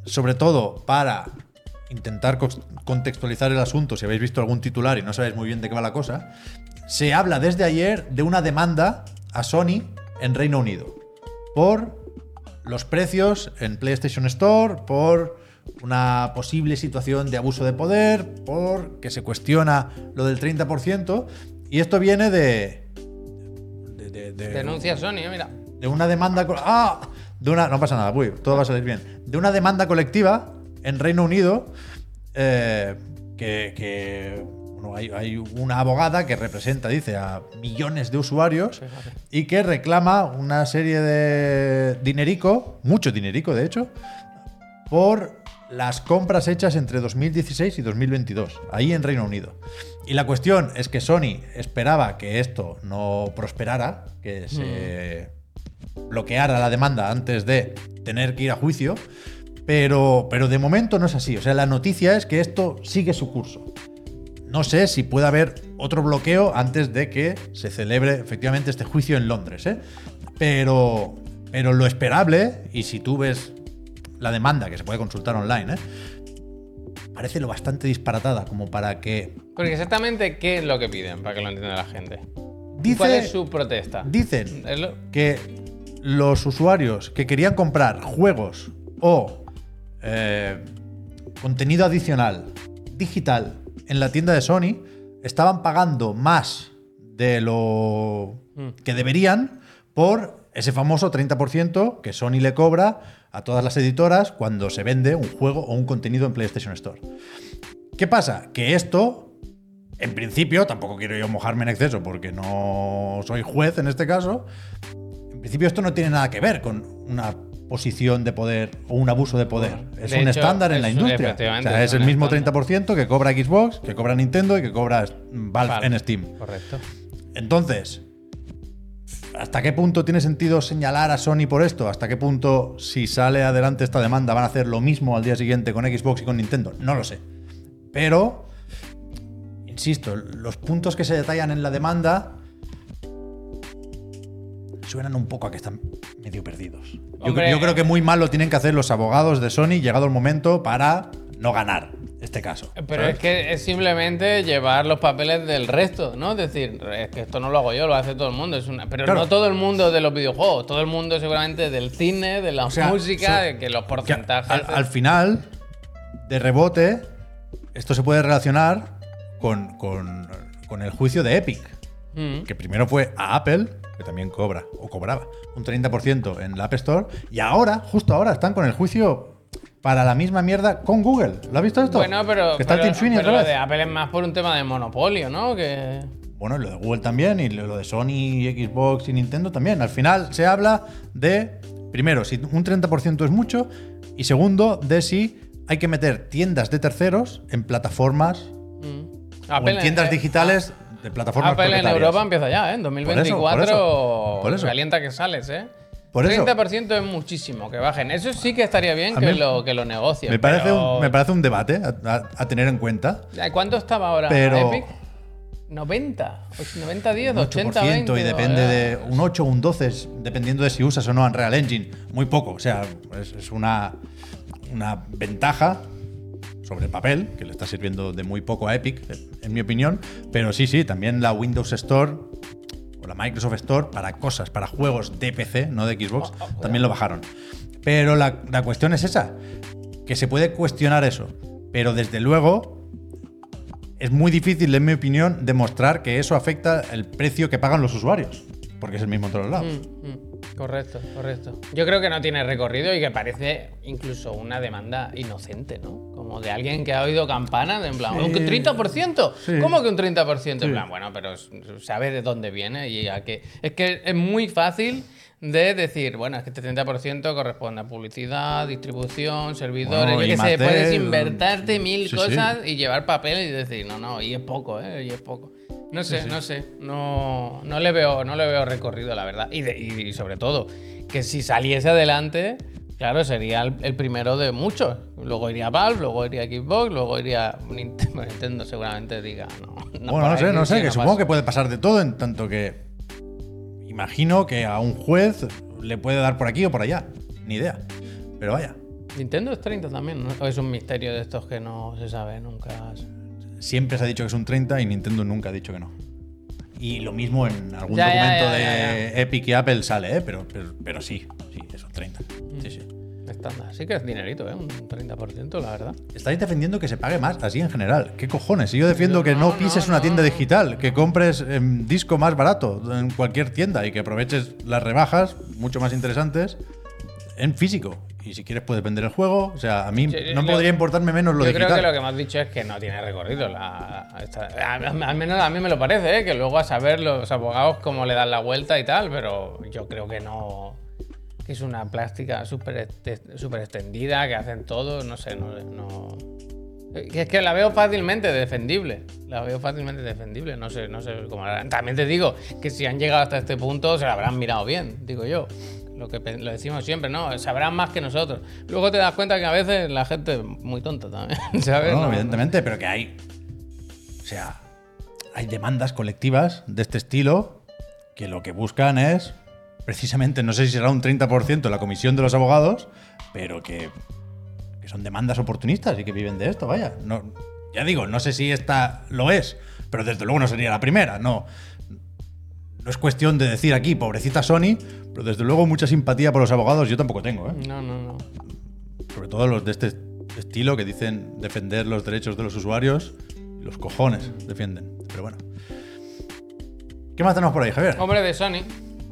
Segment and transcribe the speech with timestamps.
[0.06, 1.26] sobre todo para
[1.90, 2.38] intentar
[2.84, 5.76] contextualizar el asunto, si habéis visto algún titular y no sabéis muy bien de qué
[5.76, 6.34] va la cosa,
[6.88, 9.84] se habla desde ayer de una demanda a Sony
[10.22, 10.96] en Reino Unido
[11.56, 11.96] por
[12.64, 15.38] los precios en PlayStation Store, por
[15.82, 21.26] una posible situación de abuso de poder, por que se cuestiona lo del 30%,
[21.70, 22.88] y esto viene de...
[23.98, 25.50] de- de- de- Denuncia Sony, mira.
[25.80, 26.46] de una demanda.
[26.58, 27.02] ¡Ah!
[27.40, 29.24] De una, no pasa nada, uy, todo va a salir bien.
[29.28, 30.54] De una demanda colectiva
[30.84, 31.66] en Reino Unido
[32.34, 32.96] eh,
[33.38, 38.82] que, que, bueno, hay, hay una abogada que representa, dice, a millones de usuarios
[39.32, 43.88] y que reclama una serie de dinerico, mucho dinerico de hecho,
[44.90, 49.60] por las compras hechas entre 2016 y 2022, ahí en Reino Unido.
[50.06, 55.30] Y la cuestión es que Sony esperaba que esto no prosperara, que se
[56.10, 58.96] bloqueara la demanda antes de tener que ir a juicio,
[59.66, 61.38] pero, pero de momento no es así.
[61.38, 63.74] O sea, la noticia es que esto sigue su curso.
[64.48, 69.18] No sé si puede haber otro bloqueo antes de que se celebre efectivamente este juicio
[69.18, 69.80] en Londres, ¿eh?
[70.38, 71.16] Pero,
[71.52, 73.54] pero lo esperable, y si tú ves
[74.25, 75.77] la demanda, que se puede consultar online, ¿eh?
[77.13, 79.38] parece lo bastante disparatada como para que...
[79.55, 82.20] Porque exactamente qué es lo que piden, para que lo entienda la gente.
[82.79, 84.03] Dice, ¿Cuál es su protesta?
[84.05, 84.63] Dicen
[85.12, 85.39] que
[86.01, 89.46] los usuarios que querían comprar juegos o
[90.01, 90.63] eh,
[91.41, 92.46] contenido adicional
[92.91, 94.84] digital en la tienda de Sony
[95.24, 98.41] estaban pagando más de lo
[98.84, 99.62] que deberían
[99.94, 105.14] por ese famoso 30% que Sony le cobra a todas las editoras cuando se vende
[105.14, 107.02] un juego o un contenido en PlayStation Store.
[107.98, 108.50] ¿Qué pasa?
[108.54, 109.38] Que esto,
[110.00, 114.46] en principio, tampoco quiero yo mojarme en exceso porque no soy juez en este caso,
[115.32, 117.36] en principio esto no tiene nada que ver con una
[117.68, 119.74] posición de poder o un abuso de poder.
[120.00, 121.34] Es de un hecho, estándar en la industria.
[121.34, 122.54] O sea, es es el mismo estándar.
[122.54, 125.88] 30% que cobra Xbox, que cobra Nintendo y que cobra Valve, Valve.
[125.88, 126.38] en Steam.
[126.38, 126.80] Correcto.
[127.34, 128.05] Entonces,
[129.38, 131.89] ¿hasta qué punto tiene sentido señalar a Sony por esto?
[131.89, 135.36] ¿Hasta qué punto, si sale adelante esta demanda, van a hacer lo mismo al día
[135.36, 136.74] siguiente con Xbox y con Nintendo?
[136.80, 137.20] No lo sé.
[137.92, 138.48] Pero,
[139.68, 142.38] insisto, los puntos que se detallan en la demanda
[144.88, 145.80] suenan un poco a que están
[146.22, 147.00] medio perdidos.
[147.25, 150.06] Yo, yo creo que muy mal lo tienen que hacer los abogados de Sony llegado
[150.06, 152.72] el momento para no ganar este caso.
[152.88, 153.16] Pero ¿sabes?
[153.16, 156.32] es que es simplemente llevar los papeles del resto, ¿no?
[156.32, 158.58] Es decir, es que esto no lo hago yo, lo hace todo el mundo.
[158.58, 158.88] Es una...
[158.88, 159.20] Pero Claro.
[159.22, 162.66] no todo el mundo de los videojuegos, todo el mundo seguramente del cine, de la
[162.66, 164.50] O sea, música, de que los Que porcentajes.
[164.52, 165.46] al, al final,
[166.30, 167.02] de rebote,
[167.74, 168.98] esto se puede relacionar
[169.40, 170.28] con, con-
[170.68, 171.62] con el juicio de Epic,
[172.16, 172.44] Mm.
[172.44, 173.68] que primero fue a Apple,
[173.98, 178.32] que también cobra, o cobraba, un 30% en la App Store, y ahora, justo ahora,
[178.32, 179.35] están con el juicio
[179.86, 181.34] para la misma mierda con Google.
[181.51, 182.00] ¿Lo has visto esto?
[182.00, 184.10] Bueno, pero, Que está el pero, Team Sweeney pero otra lo de Apple es más
[184.10, 185.56] por un tema de monopolio, ¿no?
[185.56, 186.00] Que
[186.39, 189.84] Bueno, y lo de Google también, y lo de Sony, Xbox y Nintendo también.
[189.84, 191.62] Al final se habla de,
[191.92, 193.70] primero, si un 30% es mucho,
[194.18, 198.50] y segundo, de si hay que meter tiendas de terceros en plataformas
[198.82, 199.51] mm.
[199.51, 200.74] o en tiendas eh, digitales
[201.04, 201.86] de plataformas Apple en.
[201.86, 202.74] Europa empieza ya, ¿eh?
[202.74, 204.65] En 2024 por eso, por eso.
[204.65, 205.68] calienta que sales, ¿eh?
[206.16, 206.46] Por eso.
[206.46, 208.10] 30% es muchísimo que bajen.
[208.10, 210.32] Eso sí que estaría bien que mí lo, que lo negocien.
[210.32, 213.24] Me parece, pero- un, me parece un debate a, a- tener en cuenta.
[213.52, 214.86] ¿Cuánto estaba ahora Pero- Epic?
[215.68, 216.48] 90.
[216.56, 218.20] Pues 90 10, Un 80 8% 20.
[218.20, 221.26] y depende de un 8 o un 12, es- dependiendo de si usas o no
[221.26, 221.92] Unreal Engine.
[222.14, 222.84] Muy poco, o sea,
[223.20, 223.92] es, es una,
[224.72, 225.82] una ventaja
[226.64, 229.02] sobre el papel, que le está sirviendo de muy poco a Epic,
[229.42, 230.00] en mi opinión.
[230.32, 232.14] Pero sí, sí, también la Windows Store
[233.08, 236.32] la Microsoft Store para cosas, para juegos de PC, no de Xbox,
[236.62, 237.22] también lo bajaron.
[237.84, 239.34] Pero la, la cuestión es esa,
[240.06, 241.28] que se puede cuestionar eso.
[241.72, 242.90] Pero desde luego
[244.00, 247.94] es muy difícil, en mi opinión, demostrar que eso afecta el precio que pagan los
[247.94, 248.44] usuarios.
[248.80, 249.68] Porque es el mismo en todos lados.
[250.04, 250.35] Mm, mm.
[250.56, 251.60] Correcto, correcto.
[251.74, 256.12] Yo creo que no tiene recorrido y que parece incluso una demanda inocente, ¿no?
[256.16, 258.20] Como de alguien que ha oído campanas, en plan, Sí.
[258.22, 259.34] ¿un 30%?
[259.36, 259.60] Sí.
[259.62, 260.60] ¿Cómo que un 30%?
[260.60, 260.66] Sí.
[260.68, 261.36] En plan, bueno, pero
[261.82, 263.42] sabe de dónde viene y a qué.
[263.62, 265.04] Es que es muy fácil
[265.42, 270.58] de decir, bueno, es que este 30% corresponde a publicidad, distribución, servidores, Bueno, y de-
[270.58, 272.16] puedes invertarte mil Sí, sí.
[272.16, 275.04] cosas y llevar papel y decir, no, no, y es poco, ¿eh?
[275.04, 275.52] Y es poco.
[275.96, 276.66] No sé, no sé.
[276.80, 279.48] No, no, le veo, no le veo recorrido, la verdad.
[279.52, 280.68] Y, de- y sobre todo,
[281.10, 282.58] que si saliese adelante,
[282.98, 284.98] claro, sería el, el primero de muchos.
[285.24, 288.25] Luego iría Valve, luego iría Xbox, luego iría Nintendo.
[288.28, 289.75] Nintendo seguramente diga, no.
[290.02, 291.18] no bueno, no sé, no sé, que supongo pasa.
[291.20, 292.84] que puede pasar de todo, en tanto que
[293.88, 295.48] imagino que a un juez
[295.82, 297.06] le puede dar por aquí o por allá.
[297.46, 297.80] Ni idea.
[298.40, 298.75] Pero vaya,
[299.18, 300.30] Nintendo es 30 también, ¿no?
[300.42, 302.94] ¿O es un misterio de estos que no se sabe nunca?
[303.60, 305.92] Siempre se ha dicho que es un 30 y Nintendo nunca ha dicho que no.
[306.79, 310.22] Y lo mismo en algún Ya, documento ya, de Epic y Apple sale, ¿eh?
[310.22, 312.20] pero, pero, pero sí, sí, es un 30.
[312.20, 312.62] Mm.
[312.62, 312.79] Sí, sí.
[313.29, 313.74] Estándar.
[313.74, 314.53] Sí que es dinerito, ¿eh?
[314.53, 315.96] Un 30%, la verdad.
[316.14, 318.14] Estáis defendiendo que se pague más, así en general.
[318.18, 318.70] ¿Qué cojones?
[318.70, 322.36] Si yo defiendo que no, pises no, una tienda digital, que compres em, disco más
[322.36, 326.58] barato en cualquier tienda y que aproveches las rebajas mucho más interesantes
[327.38, 327.96] en físico.
[328.24, 329.52] Y si quieres puedes vender el juego.
[329.54, 331.68] O sea, a mí no lo- podría importarme menos lo Yo digital.
[331.68, 333.48] creo que lo que hemos dicho es que no tiene recorrido.
[333.50, 336.26] La, esta- a- al menos a mí me lo parece, ¿eh?
[336.26, 339.88] que luego a saber los abogados cómo le dan la vuelta y tal, pero yo
[339.88, 340.76] creo que no.
[341.46, 345.60] Que es una plástica súper este- súper extendida, que hacen todo, no sé, no.
[345.64, 346.18] no-
[347.12, 349.04] que es que la veo fácilmente defendible.
[349.28, 350.56] La veo fácilmente defendible.
[350.58, 351.44] No sé, no sé cómo.
[351.70, 354.96] También te digo que si han llegado hasta este punto, se la habrán mirado bien,
[355.06, 355.46] digo yo.
[355.96, 357.38] Lo que lo decimos siempre, ¿no?
[357.40, 358.42] Sabrán más que nosotros.
[358.68, 361.94] Luego te das cuenta que a veces la gente es muy tonta también, ¿sabes?
[361.94, 363.18] No, No, evidentemente, pero que hay.
[364.22, 364.60] O sea,
[365.34, 367.62] hay demandas colectivas de este estilo
[368.16, 369.34] que lo que buscan es
[369.86, 372.88] precisamente, no sé si será un 30% la comisión de los abogados,
[373.34, 373.90] pero que,
[374.81, 376.94] que son demandas oportunistas y que viven de esto, vaya.
[377.03, 377.24] No,
[377.74, 379.58] ya digo, no sé si esta lo es,
[379.92, 381.46] pero desde luego no sería la primera, no.
[382.86, 384.78] No es cuestión de decir aquí, pobrecita Sony,
[385.12, 387.54] pero desde luego mucha simpatía por los abogados yo tampoco tengo, ¿eh?
[387.68, 388.18] No, no, no.
[389.12, 389.94] Sobre todo los de este
[390.38, 393.16] estilo que dicen defender los derechos de los usuarios
[393.60, 395.00] los cojones defienden.
[395.08, 395.38] Pero bueno.
[397.18, 397.96] ¿Qué más tenemos por ahí, Javier?
[398.00, 398.62] Hombre, de Sony.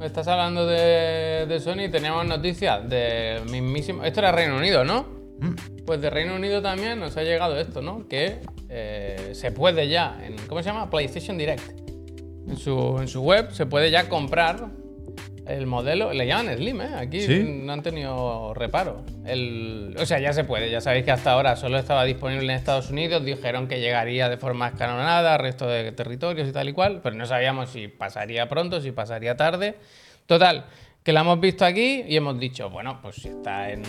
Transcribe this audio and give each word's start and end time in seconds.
Estás 0.01 0.27
hablando 0.27 0.67
de, 0.67 1.47
de 1.47 1.59
Sony. 1.59 1.89
Teníamos 1.91 2.27
noticias 2.27 2.87
de 2.87 3.41
mismísimo. 3.49 4.03
Esto 4.03 4.19
era 4.19 4.31
Reino 4.31 4.55
Unido, 4.55 4.85
¿no? 4.85 5.07
Mm. 5.39 5.83
Pues 5.87 5.99
de 5.99 6.11
Reino 6.11 6.35
Unido 6.35 6.61
también 6.61 6.99
nos 6.99 7.17
ha 7.17 7.23
llegado 7.23 7.59
esto, 7.59 7.81
¿no? 7.81 8.07
Que 8.07 8.41
eh, 8.69 9.31
se 9.33 9.51
puede 9.51 9.87
ya, 9.87 10.19
en, 10.23 10.35
¿cómo 10.47 10.61
se 10.61 10.69
llama? 10.69 10.91
PlayStation 10.91 11.39
Direct. 11.39 11.92
En 12.47 12.57
su, 12.57 12.97
en 12.99 13.07
su 13.07 13.21
web 13.21 13.51
se 13.51 13.65
puede 13.65 13.89
ya 13.89 14.09
comprar 14.09 14.67
el 15.45 15.65
modelo, 15.65 16.13
le 16.13 16.25
llaman 16.25 16.55
Slim, 16.55 16.81
¿eh? 16.81 16.89
Aquí 16.95 17.21
¿Sí? 17.21 17.43
no 17.63 17.73
han 17.73 17.83
tenido 17.83 18.53
reparo. 18.53 19.03
El, 19.25 19.93
o 19.99 20.05
sea, 20.05 20.19
ya 20.19 20.31
se 20.33 20.43
puede, 20.45 20.69
ya 20.69 20.79
sabéis 20.79 21.03
que 21.03 21.11
hasta 21.11 21.31
ahora 21.33 21.55
solo 21.57 21.77
estaba 21.77 22.05
disponible 22.05 22.45
en 22.45 22.51
Estados 22.51 22.89
Unidos, 22.89 23.25
dijeron 23.25 23.67
que 23.67 23.81
llegaría 23.81 24.29
de 24.29 24.37
forma 24.37 24.69
escalonada 24.69 25.33
al 25.35 25.39
resto 25.41 25.67
de 25.67 25.91
territorios 25.91 26.47
y 26.47 26.51
tal 26.53 26.69
y 26.69 26.73
cual, 26.73 27.01
pero 27.03 27.15
no 27.15 27.25
sabíamos 27.25 27.69
si 27.71 27.87
pasaría 27.89 28.47
pronto, 28.47 28.79
si 28.79 28.91
pasaría 28.91 29.35
tarde. 29.35 29.75
Total, 30.27 30.65
que 31.03 31.11
la 31.11 31.21
hemos 31.21 31.39
visto 31.41 31.65
aquí 31.65 32.03
y 32.07 32.15
hemos 32.15 32.39
dicho, 32.39 32.69
bueno, 32.69 32.99
pues 33.01 33.15
si 33.17 33.27
está 33.27 33.69
en 33.71 33.83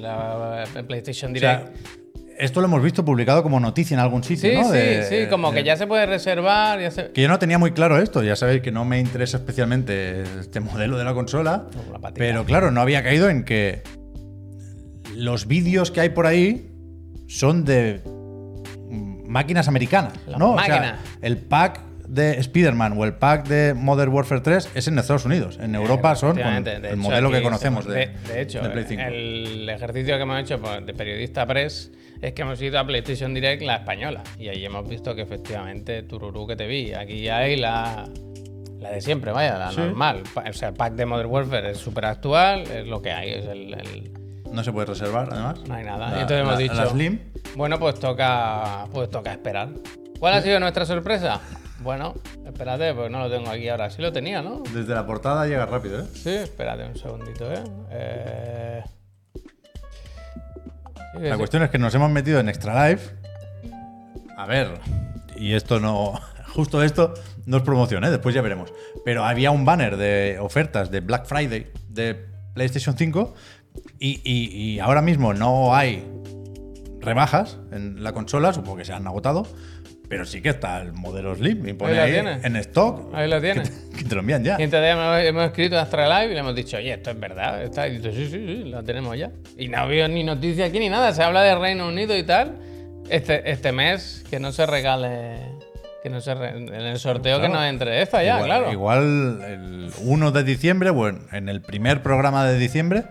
la 0.00 0.64
en 0.74 0.86
PlayStation 0.86 1.32
O 1.32 1.34
Direct. 1.34 1.76
sea, 1.76 1.90
esto 2.38 2.60
lo 2.60 2.66
hemos 2.66 2.82
visto 2.82 3.04
publicado 3.04 3.42
como 3.42 3.60
noticia 3.60 3.94
en 3.94 4.00
algún 4.00 4.22
sitio, 4.24 4.50
sí, 4.50 4.56
¿no? 4.56 4.64
sí, 4.64 4.72
De- 4.76 5.02
sí, 5.24 5.30
como 5.30 5.52
que 5.52 5.62
ya 5.64 5.76
se 5.76 5.86
puede 5.86 6.06
reservar, 6.06 6.80
ya 6.80 6.90
se... 6.90 7.10
Que 7.12 7.22
yo 7.22 7.28
no 7.28 7.38
tenía 7.38 7.58
muy 7.58 7.72
claro 7.72 7.98
esto, 7.98 8.22
ya 8.22 8.36
sabéis 8.36 8.62
que 8.62 8.72
no 8.72 8.84
me 8.84 8.98
interesa 9.00 9.36
especialmente 9.38 10.22
este 10.40 10.60
modelo 10.60 10.98
de 10.98 11.04
la 11.04 11.14
consola, 11.14 11.66
la 11.92 12.10
pero 12.12 12.44
claro, 12.44 12.70
no 12.70 12.80
había 12.80 13.02
caído 13.02 13.28
en 13.30 13.44
que 13.44 13.82
los 15.14 15.46
vídeos 15.46 15.90
que 15.90 16.00
hay 16.00 16.08
por 16.10 16.26
ahí 16.26 16.70
son 17.28 17.64
de 17.64 18.02
máquinas 19.26 19.68
americanas, 19.68 20.12
¿no? 20.38 20.52
O 20.52 20.60
sea, 20.60 20.98
el 21.22 21.38
pack 21.38 21.80
de 22.08 22.32
Spider-Man 22.38 22.94
o 22.98 23.04
el 23.04 23.14
pack 23.14 23.46
de 23.48 23.74
Modern 23.74 24.12
Warfare 24.12 24.40
3 24.40 24.70
es 24.74 24.88
en 24.88 24.98
Estados 24.98 25.24
Unidos. 25.24 25.58
En 25.60 25.74
Europa 25.74 26.14
son 26.16 26.36
con 26.36 26.46
el 26.66 26.66
hecho, 26.84 26.96
modelo 26.96 27.30
que 27.30 27.42
conocemos 27.42 27.86
de, 27.86 27.94
de, 27.94 28.32
de 28.34 28.40
hecho, 28.42 28.60
de 28.62 28.70
Play 28.70 28.84
5. 28.88 29.02
el 29.02 29.68
ejercicio 29.70 30.16
que 30.16 30.22
hemos 30.22 30.40
hecho 30.40 30.58
de 30.58 30.94
periodista 30.94 31.46
press 31.46 31.90
es 32.20 32.32
que 32.32 32.42
hemos 32.42 32.60
ido 32.62 32.78
a 32.78 32.86
PlayStation 32.86 33.32
Direct 33.34 33.62
la 33.62 33.76
española 33.76 34.22
y 34.38 34.48
ahí 34.48 34.64
hemos 34.64 34.88
visto 34.88 35.14
que 35.14 35.22
efectivamente 35.22 36.02
tururú 36.02 36.46
que 36.46 36.56
te 36.56 36.66
vi. 36.66 36.92
Aquí 36.94 37.28
hay 37.28 37.56
la, 37.56 38.08
la 38.80 38.90
de 38.90 39.00
siempre, 39.00 39.32
vaya, 39.32 39.58
la 39.58 39.70
Sí. 39.70 39.78
normal. 39.80 40.22
O 40.34 40.52
sea, 40.52 40.68
el 40.68 40.74
pack 40.74 40.94
de 40.94 41.06
Modern 41.06 41.30
Warfare 41.30 41.70
es 41.72 41.78
súper 41.78 42.04
actual, 42.06 42.62
es 42.62 42.86
lo 42.86 43.00
que 43.02 43.10
hay, 43.12 43.30
es 43.30 43.44
el, 43.46 43.74
el- 43.74 44.12
No 44.52 44.62
se 44.62 44.72
puede 44.72 44.86
reservar, 44.86 45.28
además. 45.32 45.62
No 45.66 45.74
hay 45.74 45.84
nada. 45.84 46.10
La- 46.10 46.20
entonces 46.20 46.38
hemos 46.40 46.52
la- 46.54 46.58
dicho. 46.58 46.74
La 46.74 46.86
Slim. 46.86 47.18
Bueno, 47.56 47.78
pues 47.78 47.98
toca, 47.98 48.86
pues 48.92 49.10
toca 49.10 49.32
esperar. 49.32 49.70
¿Cuál 50.18 50.34
ha 50.34 50.40
sido 50.42 50.60
nuestra 50.60 50.86
sorpresa? 50.86 51.40
Bueno, 51.84 52.14
espérate, 52.46 52.94
pues 52.94 53.10
no 53.10 53.20
lo 53.20 53.30
tengo 53.30 53.50
aquí 53.50 53.68
ahora. 53.68 53.90
Sí 53.90 54.00
lo 54.02 54.10
tenía, 54.10 54.40
¿no? 54.42 54.62
Desde 54.72 54.94
la 54.94 55.06
portada 55.06 55.46
llega 55.46 55.66
rápido, 55.66 56.00
¿eh? 56.00 56.06
Sí, 56.14 56.30
espérate 56.30 56.84
un 56.86 56.96
segundito, 56.96 57.52
¿eh? 57.52 57.62
eh... 57.90 58.82
sí, 59.34 61.20
La 61.20 61.32
sí. 61.32 61.38
cuestión 61.38 61.62
es 61.62 61.70
que 61.70 61.78
nos 61.78 61.94
hemos 61.94 62.10
metido 62.10 62.40
en 62.40 62.48
Extra 62.48 62.88
Life. 62.88 63.14
A 64.36 64.46
ver, 64.46 64.80
y 65.36 65.52
esto 65.54 65.78
no. 65.78 66.18
Justo 66.54 66.82
esto 66.82 67.14
no 67.46 67.56
es 67.58 67.62
promoción, 67.64 68.04
¿eh? 68.04 68.10
después 68.10 68.34
ya 68.34 68.40
veremos. 68.40 68.72
Pero 69.04 69.24
había 69.24 69.50
un 69.50 69.64
banner 69.64 69.96
de 69.96 70.38
ofertas 70.40 70.90
de 70.90 71.00
Black 71.00 71.26
Friday 71.26 71.70
de 71.88 72.14
PlayStation 72.54 72.96
5 72.96 73.34
y, 73.98 74.20
y- 74.24 74.56
y 74.74 74.78
ahora 74.78 75.02
mismo 75.02 75.34
no 75.34 75.74
hay 75.74 76.08
rebajas 77.00 77.58
en 77.72 78.02
la 78.02 78.12
consola, 78.12 78.52
supongo 78.54 78.76
que 78.78 78.84
se 78.84 78.92
han 78.92 79.06
agotado. 79.06 79.46
Pero 80.14 80.26
sí 80.26 80.40
que 80.40 80.50
está 80.50 80.80
el 80.80 80.92
modelo 80.92 81.34
Slim 81.34 81.66
y 81.66 81.72
pone 81.72 81.98
Ahí 81.98 82.14
ahí, 82.14 82.38
en 82.44 82.54
stock. 82.54 83.12
Ahí 83.12 83.28
lo 83.28 83.40
tienes. 83.40 83.68
Que 83.98 84.04
te 84.04 84.14
lo 84.14 84.20
envían 84.20 84.44
ya. 84.44 84.54
Y 84.60 84.62
entonces 84.62 84.92
hemos, 84.92 85.20
hemos 85.24 85.44
escrito 85.46 85.76
a 85.76 85.82
Astra 85.82 86.06
Live 86.06 86.30
y 86.30 86.34
le 86.34 86.38
hemos 86.38 86.54
dicho, 86.54 86.76
oye, 86.76 86.92
esto 86.92 87.10
es 87.10 87.18
verdad. 87.18 87.64
Está, 87.64 87.88
y 87.88 87.96
dice, 87.98 88.12
sí, 88.12 88.26
sí, 88.26 88.46
sí, 88.46 88.70
lo 88.70 88.84
tenemos 88.84 89.18
ya. 89.18 89.32
Y 89.58 89.66
no 89.66 89.78
ha 89.78 89.80
habido 89.80 90.06
ni 90.06 90.22
noticia 90.22 90.66
aquí 90.66 90.78
ni 90.78 90.88
nada. 90.88 91.12
Se 91.12 91.20
habla 91.24 91.42
de 91.42 91.56
Reino 91.56 91.88
Unido 91.88 92.16
y 92.16 92.22
tal. 92.22 92.52
Este, 93.10 93.50
este 93.50 93.72
mes, 93.72 94.24
que 94.30 94.38
no 94.38 94.52
se 94.52 94.66
regale. 94.66 95.40
Que 96.04 96.10
no 96.10 96.20
se 96.20 96.30
en 96.30 96.68
el 96.72 96.96
sorteo 97.00 97.40
que 97.40 97.46
Claro. 97.48 97.60
no 97.60 97.66
entre 97.66 98.00
esta 98.00 98.22
ya, 98.22 98.34
igual, 98.36 98.44
claro. 98.46 98.70
Igual 98.72 99.40
el 99.48 99.90
1 100.00 100.30
de 100.30 100.44
diciembre, 100.44 100.90
bueno, 100.90 101.18
en 101.32 101.48
el 101.48 101.60
primer 101.60 102.04
programa 102.04 102.46
de 102.46 102.56
diciembre, 102.56 103.02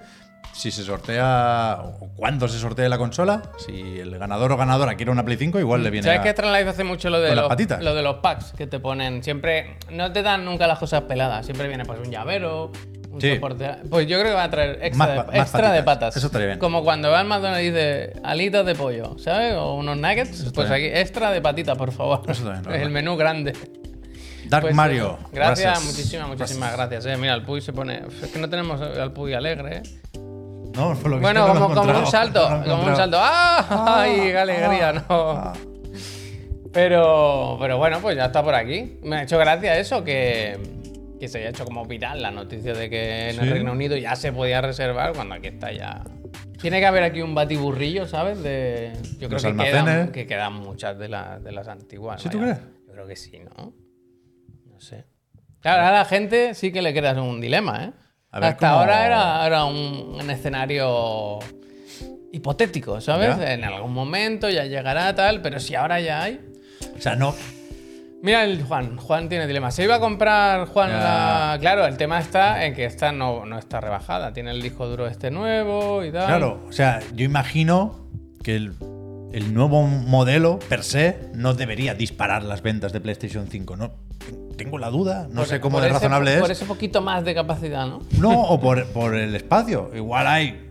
si 0.53 0.71
se 0.71 0.83
sortea, 0.83 1.79
o 1.83 2.09
cuando 2.15 2.47
se 2.47 2.57
sortee 2.59 2.87
la 2.87 2.97
consola, 2.97 3.41
si 3.57 3.99
el 3.99 4.17
ganador 4.17 4.51
o 4.51 4.57
ganadora 4.57 4.95
quiere 4.95 5.11
una 5.11 5.25
Play 5.25 5.37
5, 5.37 5.59
igual 5.59 5.83
le 5.83 5.89
viene 5.89 6.05
¿Sabes 6.05 6.19
a- 6.19 6.23
que 6.23 6.29
Astra 6.29 6.51
Life 6.57 6.69
hace 6.69 6.83
mucho 6.83 7.09
lo 7.09 7.19
de, 7.19 7.35
los, 7.35 7.49
patitas. 7.49 7.83
lo 7.83 7.93
de 7.95 8.01
los 8.03 8.15
packs 8.17 8.53
que 8.53 8.67
te 8.67 8.79
ponen? 8.79 9.23
Siempre. 9.23 9.77
No 9.91 10.11
te 10.13 10.21
dan 10.21 10.45
nunca 10.45 10.67
las 10.67 10.79
cosas 10.79 11.01
peladas. 11.01 11.45
Siempre 11.45 11.67
viene 11.67 11.83
pues 11.85 11.99
un 11.99 12.11
llavero, 12.11 12.71
un 13.09 13.19
Sí. 13.21 13.33
soporte. 13.35 13.69
Pues 13.89 14.07
yo 14.07 14.17
creo 14.19 14.31
que 14.31 14.35
va 14.35 14.43
a 14.45 14.49
traer 14.49 14.79
extra, 14.81 14.97
Más 14.97 15.09
de, 15.09 15.15
más 15.15 15.35
extra 15.35 15.71
de 15.71 15.83
patas. 15.83 16.15
Eso 16.17 16.27
estaría 16.27 16.47
bien. 16.47 16.59
Como 16.59 16.83
cuando 16.83 17.09
va 17.11 17.19
al 17.19 17.27
McDonald's 17.27 17.61
y 17.63 17.71
dice 17.71 18.13
alitas 18.23 18.65
de 18.65 18.75
pollo, 18.75 19.17
¿sabes? 19.19 19.55
O 19.55 19.73
unos 19.75 19.97
nuggets. 19.97 20.51
Pues 20.53 20.69
aquí, 20.71 20.83
bien. 20.83 20.97
extra 20.97 21.31
de 21.31 21.41
patitas, 21.41 21.77
por 21.77 21.91
favor. 21.91 22.21
Eso 22.27 22.43
también, 22.43 22.73
el 22.81 22.89
menú 22.89 23.15
grande. 23.17 23.53
Dark 24.47 24.63
Pues 24.63 24.75
Mario. 24.75 25.17
Gracias, 25.31 25.65
gracias. 25.71 25.85
muchísimas, 25.85 26.27
muchísimas 26.27 26.73
gracias. 26.73 27.05
eh. 27.07 27.17
Mira, 27.17 27.33
el 27.33 27.43
Puy 27.43 27.61
se 27.61 27.71
pone. 27.73 28.03
Es 28.21 28.29
que 28.31 28.39
no 28.39 28.49
tenemos 28.49 28.79
al 28.81 29.11
Puy 29.13 29.33
alegre, 29.33 29.77
¿eh? 29.77 29.83
No, 30.75 30.95
por 30.95 31.11
lo 31.11 31.17
que 31.17 31.21
Bueno, 31.21 31.47
no 31.47 31.53
como, 31.53 31.75
como 31.75 31.99
un 31.99 32.07
salto, 32.07 32.49
No 32.49 32.63
como 32.63 32.87
un 32.87 32.95
salto. 32.95 33.17
¡Ah! 33.19 34.01
¡Ay, 34.01 34.15
qué 34.31 34.37
alegría! 34.37 34.93
No. 34.93 35.03
Ah. 35.09 35.53
Pero, 36.73 37.57
pero 37.59 37.77
bueno, 37.77 37.99
pues 38.01 38.17
ya 38.17 38.25
está 38.25 38.43
por 38.43 38.55
aquí. 38.55 38.97
Me 39.03 39.17
ha 39.17 39.23
hecho 39.23 39.37
gracia 39.37 39.77
eso, 39.77 40.03
que, 40.03 40.57
que 41.19 41.27
se 41.27 41.37
haya 41.37 41.49
hecho 41.49 41.65
como 41.65 41.85
viral 41.85 42.21
la 42.21 42.31
noticia 42.31 42.73
de 42.73 42.89
que 42.89 43.29
en 43.29 43.39
el. 43.39 43.51
Reino 43.51 43.71
Unido 43.71 43.95
ya 43.95 44.15
se 44.15 44.33
podía 44.33 44.59
reservar 44.59 45.13
cuando 45.13 45.35
aquí 45.35 45.47
está 45.47 45.71
ya. 45.71 46.03
Tiene 46.59 46.79
que 46.79 46.85
haber 46.87 47.03
aquí 47.03 47.21
un 47.21 47.35
batiburrillo, 47.35 48.07
¿sabes? 48.07 48.41
De, 48.41 48.93
yo 49.19 49.27
creo 49.27 49.31
Los 49.31 49.43
que 49.43 49.55
quedan, 49.55 50.11
que 50.11 50.25
quedan 50.25 50.53
muchas 50.53 50.97
de, 50.97 51.09
las 51.09 51.43
de 51.43 51.51
las 51.51 51.67
antiguas. 51.67 52.21
¿Sí, 52.21 52.29
tú 52.29 52.39
crees? 52.39 52.57
Yo 52.87 52.93
creo 52.93 53.05
que 53.05 53.15
sí, 53.15 53.39
¿no? 53.39 53.73
No 54.65 54.79
sé. 54.79 55.05
Claro, 55.59 55.83
a 55.85 55.91
la 55.91 56.05
gente 56.05 56.55
sí 56.55 56.71
que 56.71 56.81
le 56.81 56.93
creas 56.93 57.17
un 57.17 57.39
dilema, 57.39 57.85
¿eh? 57.85 57.91
Hasta 58.33 58.57
cómo- 58.69 58.71
ahora 58.81 59.05
era, 59.05 59.45
era 59.45 59.65
un, 59.65 60.17
un 60.19 60.29
escenario 60.29 61.39
hipotético, 62.31 62.99
¿sabes? 63.01 63.37
Ya. 63.37 63.53
En 63.53 63.63
algún 63.63 63.93
momento 63.93 64.49
ya 64.49 64.65
llegará 64.65 65.13
tal, 65.15 65.41
pero 65.41 65.59
si 65.59 65.75
ahora 65.75 65.99
ya 65.99 66.23
hay. 66.23 66.39
O 66.97 67.01
sea, 67.01 67.15
no. 67.15 67.35
Mira 68.21 68.45
el 68.45 68.63
Juan, 68.63 68.95
Juan 68.97 69.27
tiene 69.27 69.45
dilema. 69.47 69.69
Se 69.69 69.83
iba 69.83 69.95
a 69.95 69.99
comprar 69.99 70.65
Juan 70.67 70.89
Ya. 70.89 70.97
la. 70.97 71.57
Claro, 71.59 71.85
el 71.85 71.97
tema 71.97 72.19
está 72.19 72.65
en 72.65 72.73
que 72.73 72.85
esta 72.85 73.11
no, 73.11 73.45
no 73.45 73.59
está 73.59 73.81
rebajada. 73.81 74.31
Tiene 74.33 74.51
el 74.51 74.61
disco 74.61 74.87
duro 74.87 75.07
este 75.07 75.29
nuevo 75.29 76.03
y 76.05 76.11
tal. 76.11 76.25
Claro, 76.27 76.63
o 76.67 76.71
sea, 76.71 77.01
yo 77.13 77.25
imagino 77.25 78.07
que 78.41 78.55
el, 78.55 78.73
el 79.33 79.53
nuevo 79.53 79.83
modelo 79.83 80.57
per 80.69 80.83
se 80.83 81.17
no 81.33 81.53
debería 81.53 81.93
disparar 81.95 82.43
las 82.43 82.61
ventas 82.61 82.93
de 82.93 83.01
PlayStation 83.01 83.47
5. 83.47 83.75
No, 83.75 83.91
tengo 84.55 84.77
la 84.77 84.89
duda, 84.89 85.27
no 85.29 85.41
Por- 85.41 85.45
sé 85.47 85.59
cómo 85.59 85.73
por 85.77 85.81
de 85.81 85.87
ese- 85.89 85.93
razonable 85.95 86.37
Por 86.39 86.51
es. 86.51 86.57
ese 86.57 86.65
poquito 86.65 87.01
más 87.01 87.23
de 87.25 87.33
capacidad, 87.35 87.85
¿no? 87.87 87.99
No, 88.19 88.41
o 88.43 88.59
por, 88.59 88.85
por 88.87 89.15
el 89.15 89.35
espacio. 89.35 89.91
Igual 89.95 90.27
hay 90.27 90.69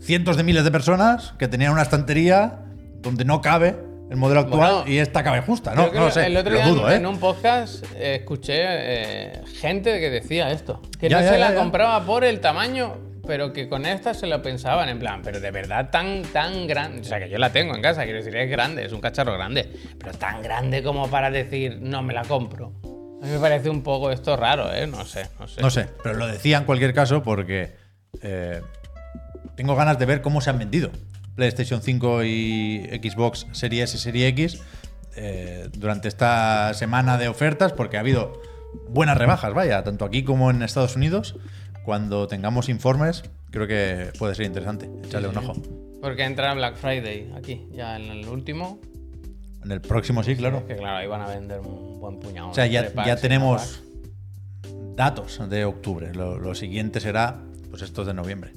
cientos 0.00 0.36
de 0.36 0.42
miles 0.44 0.64
de 0.64 0.70
personas 0.70 1.34
que 1.38 1.48
tenían 1.48 1.72
una 1.72 1.82
estantería 1.82 2.60
donde 3.00 3.24
no 3.24 3.40
cabe 3.40 3.76
el 4.10 4.16
modelo 4.16 4.40
actual 4.40 4.72
Bueno, 4.76 4.88
y 4.90 4.98
esta 4.98 5.24
cabe 5.24 5.40
justa. 5.42 5.74
No, 5.74 5.88
no 5.92 6.04
lo 6.06 6.10
sé. 6.12 6.26
El 6.26 6.36
otro 6.36 6.52
lo 6.52 6.56
día 6.58 6.68
dudo, 6.68 6.86
en, 6.88 6.92
¿eh? 6.92 6.96
en 6.98 7.06
un 7.06 7.18
podcast 7.18 7.84
eh, 7.96 8.16
escuché 8.20 8.54
eh, 8.58 9.40
gente 9.60 9.98
que 9.98 10.10
decía 10.10 10.50
esto. 10.52 10.80
Que 10.98 11.08
Ya, 11.08 11.18
no 11.18 11.24
ya, 11.24 11.32
se 11.32 11.38
la 11.38 11.50
ya, 11.50 11.56
compraba 11.56 12.04
por 12.06 12.24
el 12.24 12.38
tamaño, 12.40 12.94
pero 13.26 13.52
que 13.52 13.68
con 13.68 13.86
esta 13.86 14.14
se 14.14 14.26
lo 14.26 14.40
pensaban 14.42 14.88
en 14.88 14.98
plan, 14.98 15.20
pero 15.22 15.40
de 15.40 15.50
verdad 15.50 15.90
tan, 15.90 16.22
tan 16.22 16.66
grande. 16.66 17.00
O 17.00 17.04
sea, 17.04 17.18
que 17.18 17.28
yo 17.28 17.38
la 17.38 17.52
tengo 17.52 17.74
en 17.74 17.82
casa, 17.82 18.04
quiero 18.04 18.18
decir, 18.18 18.36
es 18.36 18.50
grande, 18.50 18.84
es 18.84 18.92
un 18.92 19.00
cacharro 19.00 19.34
grande. 19.34 19.70
Pero 19.98 20.12
tan 20.12 20.42
grande 20.42 20.82
como 20.82 21.08
para 21.10 21.30
decir, 21.30 21.78
no 21.80 22.02
me 22.02 22.14
la 22.14 22.24
compro. 22.24 22.72
A 23.22 23.26
mí 23.26 23.32
me 23.32 23.38
parece 23.38 23.70
un 23.70 23.82
poco 23.82 24.10
esto 24.10 24.36
raro, 24.36 24.72
¿eh? 24.72 24.86
No 24.86 25.04
sé, 25.04 25.28
no 25.38 25.48
sé. 25.48 25.60
No 25.60 25.70
sé, 25.70 25.88
pero 26.02 26.14
lo 26.14 26.26
decía 26.26 26.58
en 26.58 26.64
cualquier 26.64 26.94
caso 26.94 27.22
porque 27.22 27.74
eh, 28.22 28.60
tengo 29.56 29.74
ganas 29.74 29.98
de 29.98 30.06
ver 30.06 30.22
cómo 30.22 30.40
se 30.40 30.50
han 30.50 30.58
vendido 30.58 30.90
PlayStation 31.36 31.82
5 31.82 32.24
y 32.24 33.00
Xbox 33.02 33.46
Series 33.52 33.94
S, 33.94 33.98
Serie 33.98 34.28
X 34.28 34.60
eh, 35.16 35.68
durante 35.72 36.08
esta 36.08 36.74
semana 36.74 37.18
de 37.18 37.28
ofertas, 37.28 37.72
porque 37.72 37.96
ha 37.96 38.00
habido 38.00 38.40
buenas 38.88 39.16
rebajas, 39.16 39.54
vaya, 39.54 39.84
tanto 39.84 40.04
aquí 40.04 40.24
como 40.24 40.50
en 40.50 40.62
Estados 40.62 40.96
Unidos. 40.96 41.36
Cuando 41.86 42.26
tengamos 42.26 42.68
informes, 42.68 43.22
creo 43.52 43.68
que 43.68 44.10
puede 44.18 44.34
ser 44.34 44.46
interesante. 44.46 44.90
Echarle 45.04 45.28
un 45.28 45.38
ojo. 45.38 45.52
Porque 46.02 46.24
entra 46.24 46.52
Black 46.52 46.74
Friday 46.74 47.32
aquí, 47.36 47.68
ya 47.70 47.94
en 47.94 48.10
el 48.10 48.28
último. 48.28 48.80
En 49.62 49.70
el 49.70 49.80
próximo 49.80 50.24
sí, 50.24 50.34
claro. 50.34 50.66
Que 50.66 50.74
claro, 50.74 50.96
ahí 50.96 51.06
van 51.06 51.22
a 51.22 51.28
vender 51.28 51.60
un 51.60 52.00
buen 52.00 52.18
puñado. 52.18 52.50
O 52.50 52.54
sea, 52.54 52.66
ya, 52.66 52.92
ya 53.04 53.14
tenemos 53.14 53.84
datos 54.96 55.40
de 55.48 55.64
octubre. 55.64 56.12
Lo, 56.12 56.40
lo 56.40 56.56
siguiente 56.56 56.98
será 56.98 57.38
pues 57.70 57.82
estos 57.82 58.04
de 58.04 58.14
noviembre. 58.14 58.50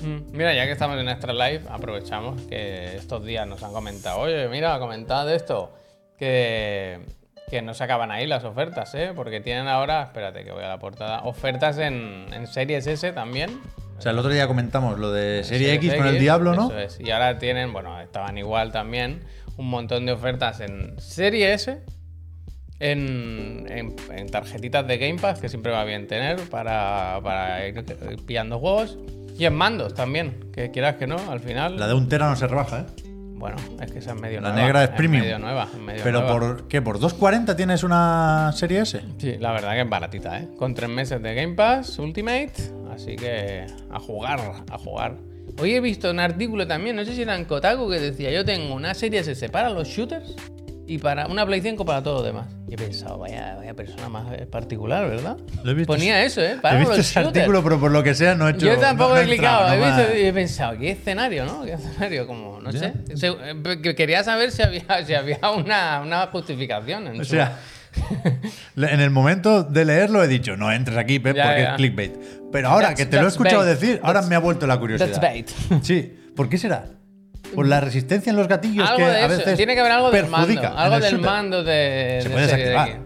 Mm, 0.00 0.32
Mira, 0.32 0.54
ya 0.54 0.64
que 0.64 0.72
estamos 0.72 0.98
en 0.98 1.10
Extra 1.10 1.34
Live, 1.34 1.64
aprovechamos 1.68 2.40
que 2.44 2.96
estos 2.96 3.22
días 3.22 3.46
nos 3.46 3.62
han 3.62 3.74
comentado, 3.74 4.20
oye, 4.20 4.48
mira, 4.48 4.78
comentad 4.78 5.30
esto, 5.30 5.74
que, 6.16 7.00
que 7.50 7.60
no 7.62 7.74
se 7.74 7.82
acaban 7.84 8.10
ahí 8.10 8.26
las 8.26 8.44
ofertas, 8.44 8.94
¿eh? 8.94 9.12
Porque 9.14 9.40
tienen 9.40 9.66
ahora, 9.68 10.04
espérate 10.04 10.44
que 10.44 10.52
voy 10.52 10.62
a 10.64 10.68
la 10.68 10.78
portada, 10.78 11.22
ofertas 11.24 11.78
en, 11.78 12.26
en 12.32 12.46
Series 12.46 12.86
S 12.86 13.12
también. 13.12 13.60
O 13.98 14.00
sea, 14.00 14.12
el 14.12 14.18
otro 14.18 14.30
día 14.32 14.46
comentamos 14.46 14.98
lo 14.98 15.10
de 15.12 15.44
Serie 15.44 15.72
Series 15.74 15.92
X 15.92 15.94
con 15.98 16.06
el 16.06 16.18
Diablo, 16.20 16.54
¿no? 16.54 16.66
Eso 16.68 16.78
es. 16.78 17.00
Y 17.00 17.10
ahora 17.10 17.38
tienen, 17.38 17.72
bueno, 17.72 18.00
estaban 18.00 18.38
igual 18.38 18.72
también, 18.72 19.20
un 19.56 19.68
montón 19.68 20.06
de 20.06 20.12
ofertas 20.12 20.60
en 20.60 20.98
Serie 21.00 21.52
S, 21.52 21.82
en, 22.78 23.66
en- 23.68 23.96
en 24.16 24.26
tarjetitas 24.30 24.86
de 24.86 24.96
Game 24.98 25.18
Pass, 25.20 25.40
que 25.40 25.48
siempre 25.48 25.70
va 25.72 25.84
bien 25.84 26.06
tener 26.06 26.40
para, 26.48 27.20
para 27.22 27.66
ir 27.66 27.84
pillando 28.26 28.58
juegos. 28.58 28.96
Y 29.38 29.44
en 29.46 29.54
mandos 29.54 29.94
también, 29.94 30.50
que 30.52 30.70
quieras 30.70 30.96
que 30.96 31.06
no, 31.06 31.16
al 31.30 31.40
final. 31.40 31.78
La 31.78 31.86
de 31.88 31.94
un 31.94 32.08
tera 32.08 32.28
no 32.28 32.36
se 32.36 32.46
rebaja, 32.46 32.80
¿eh? 32.80 33.09
Bueno, 33.40 33.56
es 33.80 33.90
que 33.90 33.98
esa 34.00 34.12
es 34.12 34.20
medio 34.20 34.40
La 34.42 34.50
nueva. 34.50 34.62
negra 34.66 34.84
es 34.84 34.90
premium. 34.90 35.22
medio 35.24 35.38
nueva. 35.38 35.66
es 35.74 35.80
medio 35.80 36.02
Pero 36.04 36.20
nueva. 36.20 36.38
por 36.38 36.68
qué? 36.68 36.82
¿Por 36.82 37.00
2.40 37.00 37.56
tienes 37.56 37.82
una 37.82 38.52
Serie 38.54 38.82
S? 38.82 39.00
Sí, 39.18 39.36
la 39.40 39.50
verdad 39.52 39.72
que 39.72 39.80
es 39.80 39.88
baratita, 39.88 40.38
¿eh? 40.40 40.48
Con 40.58 40.74
tres 40.74 40.90
meses 40.90 41.22
de 41.22 41.34
Game 41.34 41.54
Pass 41.54 41.98
Ultimate, 41.98 42.52
así 42.94 43.16
que 43.16 43.64
a 43.90 43.98
jugar, 43.98 44.40
a 44.70 44.76
jugar. 44.78 45.16
Hoy 45.58 45.74
he 45.74 45.80
visto 45.80 46.10
un 46.10 46.20
artículo 46.20 46.66
también, 46.66 46.94
no 46.96 47.04
sé 47.04 47.14
si 47.14 47.22
era 47.22 47.34
en 47.34 47.44
Kotaku, 47.46 47.88
que 47.90 47.98
decía, 47.98 48.30
yo 48.30 48.44
tengo 48.44 48.74
una 48.74 48.94
serie 48.94 49.20
S 49.20 49.48
para 49.48 49.70
los 49.70 49.88
shooters 49.88 50.36
y 50.92 50.98
para 50.98 51.26
una 51.28 51.46
Play 51.46 51.60
5 51.60 51.84
para 51.84 52.02
todo 52.02 52.16
lo 52.16 52.22
demás. 52.22 52.46
Y 52.68 52.74
he 52.74 52.76
pensado, 52.76 53.18
vaya, 53.18 53.54
vaya 53.56 53.74
persona 53.74 54.08
más 54.08 54.32
eh, 54.32 54.44
particular, 54.46 55.08
¿verdad? 55.08 55.36
Lo 55.62 55.70
he 55.70 55.74
visto. 55.74 55.92
Ponía 55.92 56.24
eso, 56.24 56.40
¿eh? 56.40 56.54
He 56.54 56.56
Para 56.60 56.78
visto 56.78 56.96
los 56.96 56.98
ese 56.98 57.14
shooters. 57.20 57.36
artículo, 57.36 57.62
pero 57.62 57.78
por 57.78 57.90
lo 57.92 58.02
que 58.02 58.14
sea 58.14 58.34
no 58.34 58.48
he 58.48 58.52
hecho. 58.52 58.66
Yo 58.66 58.76
tampoco 58.78 59.14
no- 59.14 59.20
he 59.20 59.24
clicado, 59.24 59.72
entrado, 59.72 60.00
he 60.02 60.04
visto 60.06 60.26
he 60.28 60.32
pensado, 60.32 60.78
¿qué 60.78 60.90
escenario, 60.90 61.44
no? 61.46 61.62
¿Qué 61.64 61.74
escenario? 61.74 62.26
Como, 62.26 62.60
no 62.60 62.70
Ya. 62.72 62.78
sé. 62.80 62.94
Eh, 63.22 63.78
que 63.82 63.94
quería 63.94 64.24
saber 64.24 64.50
si 64.50 64.62
había, 64.62 64.82
si 65.06 65.14
había 65.14 65.38
una, 65.56 66.00
una 66.00 66.26
justificación. 66.26 67.06
En 67.06 67.20
O 67.20 67.24
su- 67.24 67.30
sea, 67.30 67.56
en 68.76 69.00
el 69.00 69.10
momento 69.10 69.62
de 69.62 69.84
leerlo 69.84 70.22
he 70.24 70.28
dicho, 70.28 70.56
no 70.56 70.72
entres 70.72 70.96
aquí, 70.96 71.18
Pep, 71.20 71.36
Ya, 71.36 71.44
porque 71.44 71.62
ya. 71.62 71.70
es 71.70 71.76
clickbait. 71.76 72.12
Pero 72.52 72.68
ahora 72.68 72.90
That's- 72.90 72.96
que 72.96 73.06
te 73.06 73.16
lo 73.18 73.26
he 73.26 73.28
escuchado 73.28 73.64
bait. 73.64 73.78
decir, 73.78 74.00
ahora 74.02 74.22
That's- 74.22 74.28
me 74.28 74.34
ha 74.34 74.38
vuelto 74.40 74.66
la 74.66 74.76
curiosidad. 74.78 75.08
That's 75.08 75.20
bait. 75.20 75.48
Sí, 75.82 76.12
¿por 76.34 76.48
qué 76.48 76.58
será? 76.58 76.86
Por 77.54 77.66
la 77.66 77.80
resistencia 77.80 78.30
en 78.30 78.36
los 78.36 78.48
gatillos 78.48 78.88
algo 78.88 78.98
que 78.98 79.04
de 79.04 79.16
a 79.16 79.26
eso. 79.26 79.38
veces 79.38 79.56
Tiene 79.56 79.74
que 79.74 79.80
haber 79.80 79.92
algo 79.92 80.10
del 80.10 80.26
mando. 80.26 80.68
Algo 80.76 80.96
el 80.96 81.02
del 81.02 81.18
mando 81.18 81.64
de. 81.64 82.18
Se 82.22 82.28
de 82.28 82.32
puede 82.32 82.46
desactivar. 82.46 83.00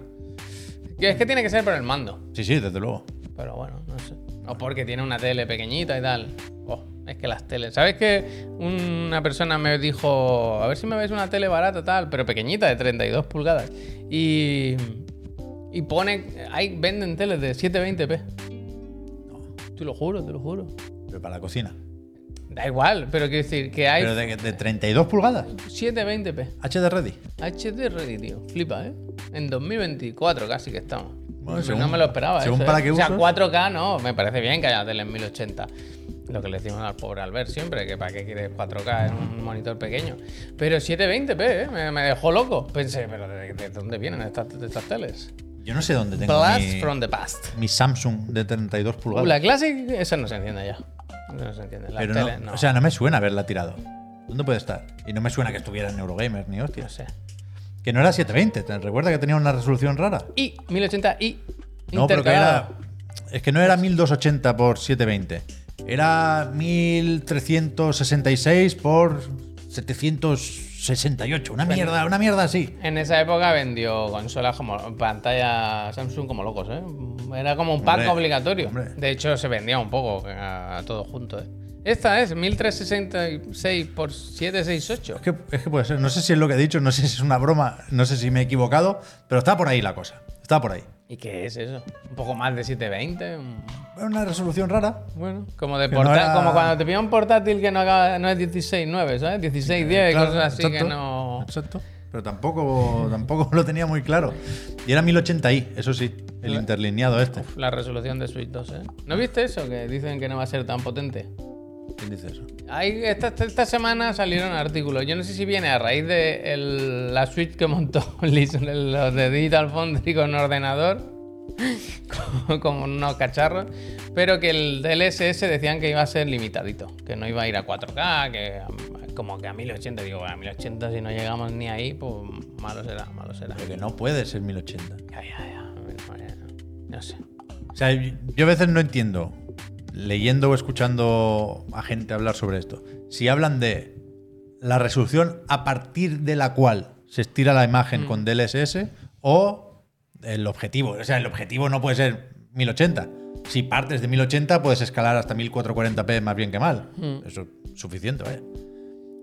Es 0.98 1.16
que 1.16 1.26
tiene 1.26 1.42
que 1.42 1.50
ser 1.50 1.64
por 1.64 1.74
el 1.74 1.82
mando. 1.82 2.20
Sí, 2.32 2.44
sí, 2.44 2.60
desde 2.60 2.78
luego. 2.80 3.04
Pero 3.36 3.56
bueno, 3.56 3.82
no 3.86 3.98
sé. 3.98 4.14
O 4.46 4.56
porque 4.56 4.84
tiene 4.84 5.02
una 5.02 5.18
tele 5.18 5.46
pequeñita 5.46 5.98
y 5.98 6.02
tal. 6.02 6.28
Oh, 6.66 6.84
es 7.06 7.16
que 7.16 7.26
las 7.26 7.46
teles. 7.48 7.74
¿Sabes 7.74 7.96
que 7.96 8.46
una 8.58 9.22
persona 9.22 9.58
me 9.58 9.78
dijo, 9.78 10.62
a 10.62 10.66
ver 10.66 10.76
si 10.76 10.86
me 10.86 10.96
ves 10.96 11.10
una 11.10 11.28
tele 11.28 11.48
barata 11.48 11.82
tal, 11.84 12.08
pero 12.08 12.24
pequeñita, 12.24 12.68
de 12.68 12.76
32 12.76 13.26
pulgadas? 13.26 13.70
Y. 14.10 14.76
Y 15.72 15.82
pone. 15.82 16.24
Hay, 16.52 16.76
venden 16.76 17.16
teles 17.16 17.40
de 17.40 17.52
720p. 17.52 18.20
Te 19.76 19.84
lo 19.84 19.94
juro, 19.94 20.24
te 20.24 20.32
lo 20.32 20.38
juro. 20.38 20.68
Pero 21.06 21.20
para 21.20 21.36
la 21.36 21.40
cocina. 21.40 21.74
Da 22.54 22.66
igual, 22.66 23.08
pero 23.10 23.26
quiero 23.28 23.42
decir 23.42 23.70
que 23.72 23.88
hay 23.88 24.02
Pero 24.02 24.14
de, 24.14 24.36
de 24.36 24.52
32 24.52 25.06
pulgadas. 25.08 25.44
720p. 25.68 26.48
HD 26.62 26.88
Ready. 26.88 27.14
HD 27.38 27.88
Ready, 27.88 28.18
tío. 28.18 28.40
Flipa, 28.52 28.86
¿eh? 28.86 28.92
En 29.32 29.48
2024 29.50 30.46
casi 30.48 30.70
que 30.70 30.78
estamos. 30.78 31.12
Bueno, 31.40 31.58
No, 31.60 31.64
según- 31.66 31.80
no 31.80 31.88
me 31.88 31.98
lo 31.98 32.04
esperaba. 32.04 32.40
según 32.42 32.60
eso, 32.60 32.66
para 32.66 32.78
¿eh? 32.78 32.82
qué 32.84 32.90
O 32.92 32.96
sea, 32.96 33.06
usos. 33.08 33.18
4K 33.18 33.72
no, 33.72 33.98
me 33.98 34.14
parece 34.14 34.40
bien 34.40 34.60
que 34.60 34.68
haya 34.68 34.84
tele 34.84 35.02
en 35.02 35.12
1080. 35.12 35.66
Lo 36.28 36.40
que 36.40 36.48
le 36.48 36.58
decimos 36.58 36.80
al 36.80 36.94
pobre 36.96 37.20
Albert 37.20 37.50
siempre, 37.50 37.86
que 37.86 37.98
para 37.98 38.12
qué 38.12 38.24
quieres 38.24 38.50
4K 38.56 39.08
en 39.08 39.14
un 39.14 39.44
monitor 39.44 39.76
pequeño. 39.78 40.16
Pero 40.56 40.76
720p, 40.76 41.40
¿eh? 41.40 41.68
Me, 41.72 41.90
me 41.90 42.02
dejó 42.02 42.30
loco. 42.32 42.66
Pensé, 42.68 43.06
¿pero 43.10 43.28
de, 43.28 43.52
de 43.52 43.68
dónde 43.70 43.98
vienen 43.98 44.22
estas, 44.22 44.48
de 44.58 44.66
estas 44.66 44.84
teles? 44.84 45.34
Yo 45.64 45.74
no 45.74 45.82
sé 45.82 45.94
dónde 45.94 46.16
tengo 46.18 46.38
Blast 46.38 46.60
mi, 46.60 46.80
from 46.80 47.00
the 47.00 47.08
past. 47.08 47.54
mi 47.56 47.68
Samsung 47.68 48.26
de 48.28 48.44
32 48.44 48.96
Uh, 48.96 49.00
pulgadas. 49.00 49.28
la 49.28 49.40
Classic, 49.40 49.74
esa 49.90 50.16
no 50.16 50.28
se 50.28 50.36
entiende 50.36 50.66
ya. 50.66 50.78
No 51.34 51.52
se 51.54 51.62
entiende. 51.62 51.90
La 51.90 52.00
pero 52.00 52.14
tele, 52.14 52.38
no, 52.38 52.46
no. 52.46 52.52
O 52.52 52.56
sea, 52.56 52.72
no 52.72 52.80
me 52.80 52.90
suena 52.90 53.18
haberla 53.18 53.46
tirado. 53.46 53.74
¿Dónde 54.28 54.42
puede 54.44 54.58
estar? 54.58 54.86
Y 55.06 55.12
no 55.12 55.20
me 55.20 55.28
suena 55.30 55.50
que 55.50 55.58
estuviera 55.58 55.90
en 55.90 55.98
Eurogamer 55.98 56.48
ni 56.48 56.56
no 56.56 56.64
hostias. 56.64 56.92
sé. 56.92 57.06
Que 57.82 57.92
no 57.92 58.00
era 58.00 58.12
720. 58.12 58.62
¿Te 58.62 58.78
recuerda 58.78 59.10
que 59.10 59.18
tenía 59.18 59.36
una 59.36 59.52
resolución 59.52 59.96
rara? 59.98 60.24
Y 60.36 60.54
1080 60.68 61.16
y 61.20 61.40
No, 61.92 62.06
pero 62.06 62.22
que 62.22 62.30
era. 62.30 62.68
Es 63.30 63.42
que 63.42 63.52
no 63.52 63.60
era 63.60 63.76
1280 63.76 64.56
por 64.56 64.78
720. 64.78 65.42
Era 65.86 66.50
1366 66.54 68.74
por 68.76 69.20
768. 70.84 71.52
Una 71.52 71.64
mierda, 71.64 72.04
una 72.04 72.18
mierda 72.18 72.42
así. 72.44 72.76
En 72.82 72.98
esa 72.98 73.20
época 73.20 73.52
vendió 73.52 74.06
consolas 74.10 74.56
como 74.56 74.96
pantalla 74.96 75.92
Samsung 75.92 76.26
como 76.26 76.42
locos, 76.42 76.68
¿eh? 76.70 76.82
Era 77.36 77.56
como 77.56 77.74
un 77.74 77.82
pack 77.82 78.00
Hombre, 78.00 78.12
obligatorio. 78.12 78.68
hombre. 78.68 78.90
De 78.96 79.10
hecho, 79.10 79.36
se 79.36 79.48
vendía 79.48 79.78
un 79.78 79.90
poco 79.90 80.26
a, 80.28 80.78
a 80.78 80.82
todo 80.84 81.04
junto, 81.04 81.38
¿eh? 81.40 81.44
Esta 81.84 82.20
es 82.20 82.34
1366 82.34 83.86
por 83.94 84.10
768. 84.12 85.16
Es 85.16 85.20
que, 85.20 85.34
es 85.56 85.62
que 85.62 85.70
puede 85.70 85.84
ser. 85.84 86.00
No 86.00 86.08
sé 86.08 86.22
si 86.22 86.32
es 86.32 86.38
lo 86.38 86.48
que 86.48 86.54
he 86.54 86.58
dicho, 86.58 86.80
no 86.80 86.90
sé 86.92 87.02
si 87.02 87.08
es 87.08 87.20
una 87.20 87.36
broma, 87.38 87.78
no 87.90 88.06
sé 88.06 88.16
si 88.16 88.30
me 88.30 88.40
he 88.40 88.42
equivocado, 88.44 89.00
pero 89.28 89.38
está 89.40 89.56
por 89.56 89.68
ahí 89.68 89.82
la 89.82 89.94
cosa. 89.94 90.22
Está 90.42 90.60
por 90.60 90.72
ahí. 90.72 90.82
¿Y 91.08 91.16
qué 91.16 91.46
es 91.46 91.56
eso? 91.56 91.82
¿Un 92.10 92.16
poco 92.16 92.34
más 92.34 92.54
de 92.56 92.64
720? 92.64 93.36
Un- 93.36 93.64
Una 93.96 94.24
resolución 94.24 94.68
rara. 94.68 95.04
Bueno, 95.14 95.46
como 95.56 95.78
de 95.78 95.86
no 95.88 96.00
era- 96.12 96.34
como 96.34 96.52
cuando 96.52 96.76
te 96.76 96.84
pilla 96.84 96.98
un 96.98 97.10
portátil 97.10 97.60
que 97.60 97.70
no, 97.70 97.80
acaba- 97.80 98.18
no 98.18 98.28
es 98.28 98.38
16.9, 98.38 99.18
¿sabes? 99.20 99.40
16.10 99.40 100.10
y 100.10 100.12
Claro, 100.12 100.26
cosas 100.30 100.52
así 100.54 100.70
que 100.70 100.82
no. 100.82 101.42
Exacto. 101.42 101.80
Pero 102.10 102.22
tampoco, 102.22 103.06
tampoco 103.10 103.50
lo 103.52 103.64
tenía 103.64 103.86
muy 103.86 104.02
claro. 104.02 104.32
Y 104.86 104.92
era 104.92 105.02
1080i, 105.02 105.68
eso 105.76 105.92
sí, 105.94 106.14
el 106.42 106.54
interlineado 106.54 107.20
este. 107.20 107.42
La 107.56 107.70
resolución 107.70 108.18
de 108.18 108.26
Switch 108.28 108.48
2, 108.50 108.70
¿eh? 108.70 108.82
¿No 109.06 109.16
viste 109.16 109.44
eso? 109.44 109.68
Que 109.68 109.86
dicen 109.88 110.18
que 110.20 110.28
no 110.28 110.36
va 110.36 110.44
a 110.44 110.46
ser 110.46 110.64
tan 110.64 110.80
potente. 110.80 111.28
¿Quién 111.98 112.10
dice 112.10 112.28
eso? 112.28 112.42
Hay, 112.68 113.02
esta, 113.04 113.66
semana 113.66 114.12
salieron 114.14 114.52
artículos. 114.52 115.06
Yo 115.06 115.16
no 115.16 115.22
sé 115.22 115.34
si 115.34 115.44
viene 115.44 115.68
a 115.68 115.78
raíz 115.78 116.06
de 116.06 116.54
el- 116.54 117.12
la 117.14 117.26
suite 117.26 117.56
que 117.56 117.66
montó 117.66 118.16
los 118.22 119.14
de 119.14 119.30
Digital 119.30 119.70
Foundry 119.70 120.14
con 120.14 120.34
ordenador, 120.34 121.02
como, 122.46 122.60
como 122.60 122.84
unos 122.84 123.16
cacharros, 123.16 123.66
pero 124.14 124.40
que 124.40 124.50
el 124.50 124.82
DLSS 124.82 125.40
decían 125.40 125.80
que 125.80 125.90
iba 125.90 126.00
a 126.00 126.06
ser 126.06 126.26
limitadito, 126.26 126.86
que 127.04 127.16
no 127.16 127.28
iba 127.28 127.42
a 127.42 127.48
ir 127.48 127.56
a 127.56 127.66
4K, 127.66 128.32
que 128.32 128.60
um, 128.68 129.14
como 129.14 129.38
que 129.38 129.46
a 129.46 129.52
1080. 129.52 130.02
Digo, 130.02 130.20
bueno, 130.20 130.34
a 130.34 130.36
1080 130.36 130.90
si 130.92 131.00
no 131.00 131.10
llegamos 131.10 131.52
ni 131.52 131.68
ahí, 131.68 131.94
pues 131.94 132.12
malo 132.60 132.82
será, 132.82 133.06
malo 133.06 133.34
será. 133.34 133.56
Pero 133.56 133.68
que 133.68 133.76
no 133.76 133.94
puede 133.94 134.24
ser 134.24 134.40
1080. 134.40 134.96
Ya, 135.10 135.22
ya, 135.22 135.38
ya, 135.46 136.36
No 136.88 137.02
sé. 137.02 137.16
O 137.68 137.76
sea, 137.76 137.92
yo 137.92 138.44
a 138.44 138.48
veces 138.48 138.68
no 138.68 138.80
entiendo, 138.80 139.32
leyendo 139.94 140.50
o 140.50 140.54
escuchando 140.54 141.66
a 141.72 141.82
gente 141.82 142.14
hablar 142.14 142.34
sobre 142.34 142.58
esto, 142.58 142.82
si 143.10 143.28
hablan 143.28 143.60
de 143.60 143.96
la 144.60 144.78
resolución 144.78 145.40
a 145.48 145.62
partir 145.62 146.20
de 146.20 146.36
la 146.36 146.54
cual 146.54 146.94
se 147.06 147.20
estira 147.20 147.52
la 147.52 147.64
imagen 147.64 148.06
con 148.06 148.24
DLSS 148.24 148.88
o 149.20 149.84
el 150.22 150.46
objetivo. 150.46 150.96
O 151.00 151.04
sea, 151.04 151.18
el 151.18 151.26
objetivo 151.26 151.68
no 151.68 151.80
puede 151.80 151.96
ser 151.96 152.34
1080. 152.54 153.08
Si 153.48 153.62
partes 153.62 154.00
de 154.00 154.08
1080 154.08 154.62
puedes 154.62 154.80
escalar 154.80 155.16
hasta 155.16 155.34
1440p 155.34 156.20
más 156.22 156.34
bien 156.34 156.50
que 156.50 156.58
mal. 156.58 156.90
Eso 157.24 157.42
es 157.42 157.80
suficiente, 157.80 158.24
vaya. 158.24 158.40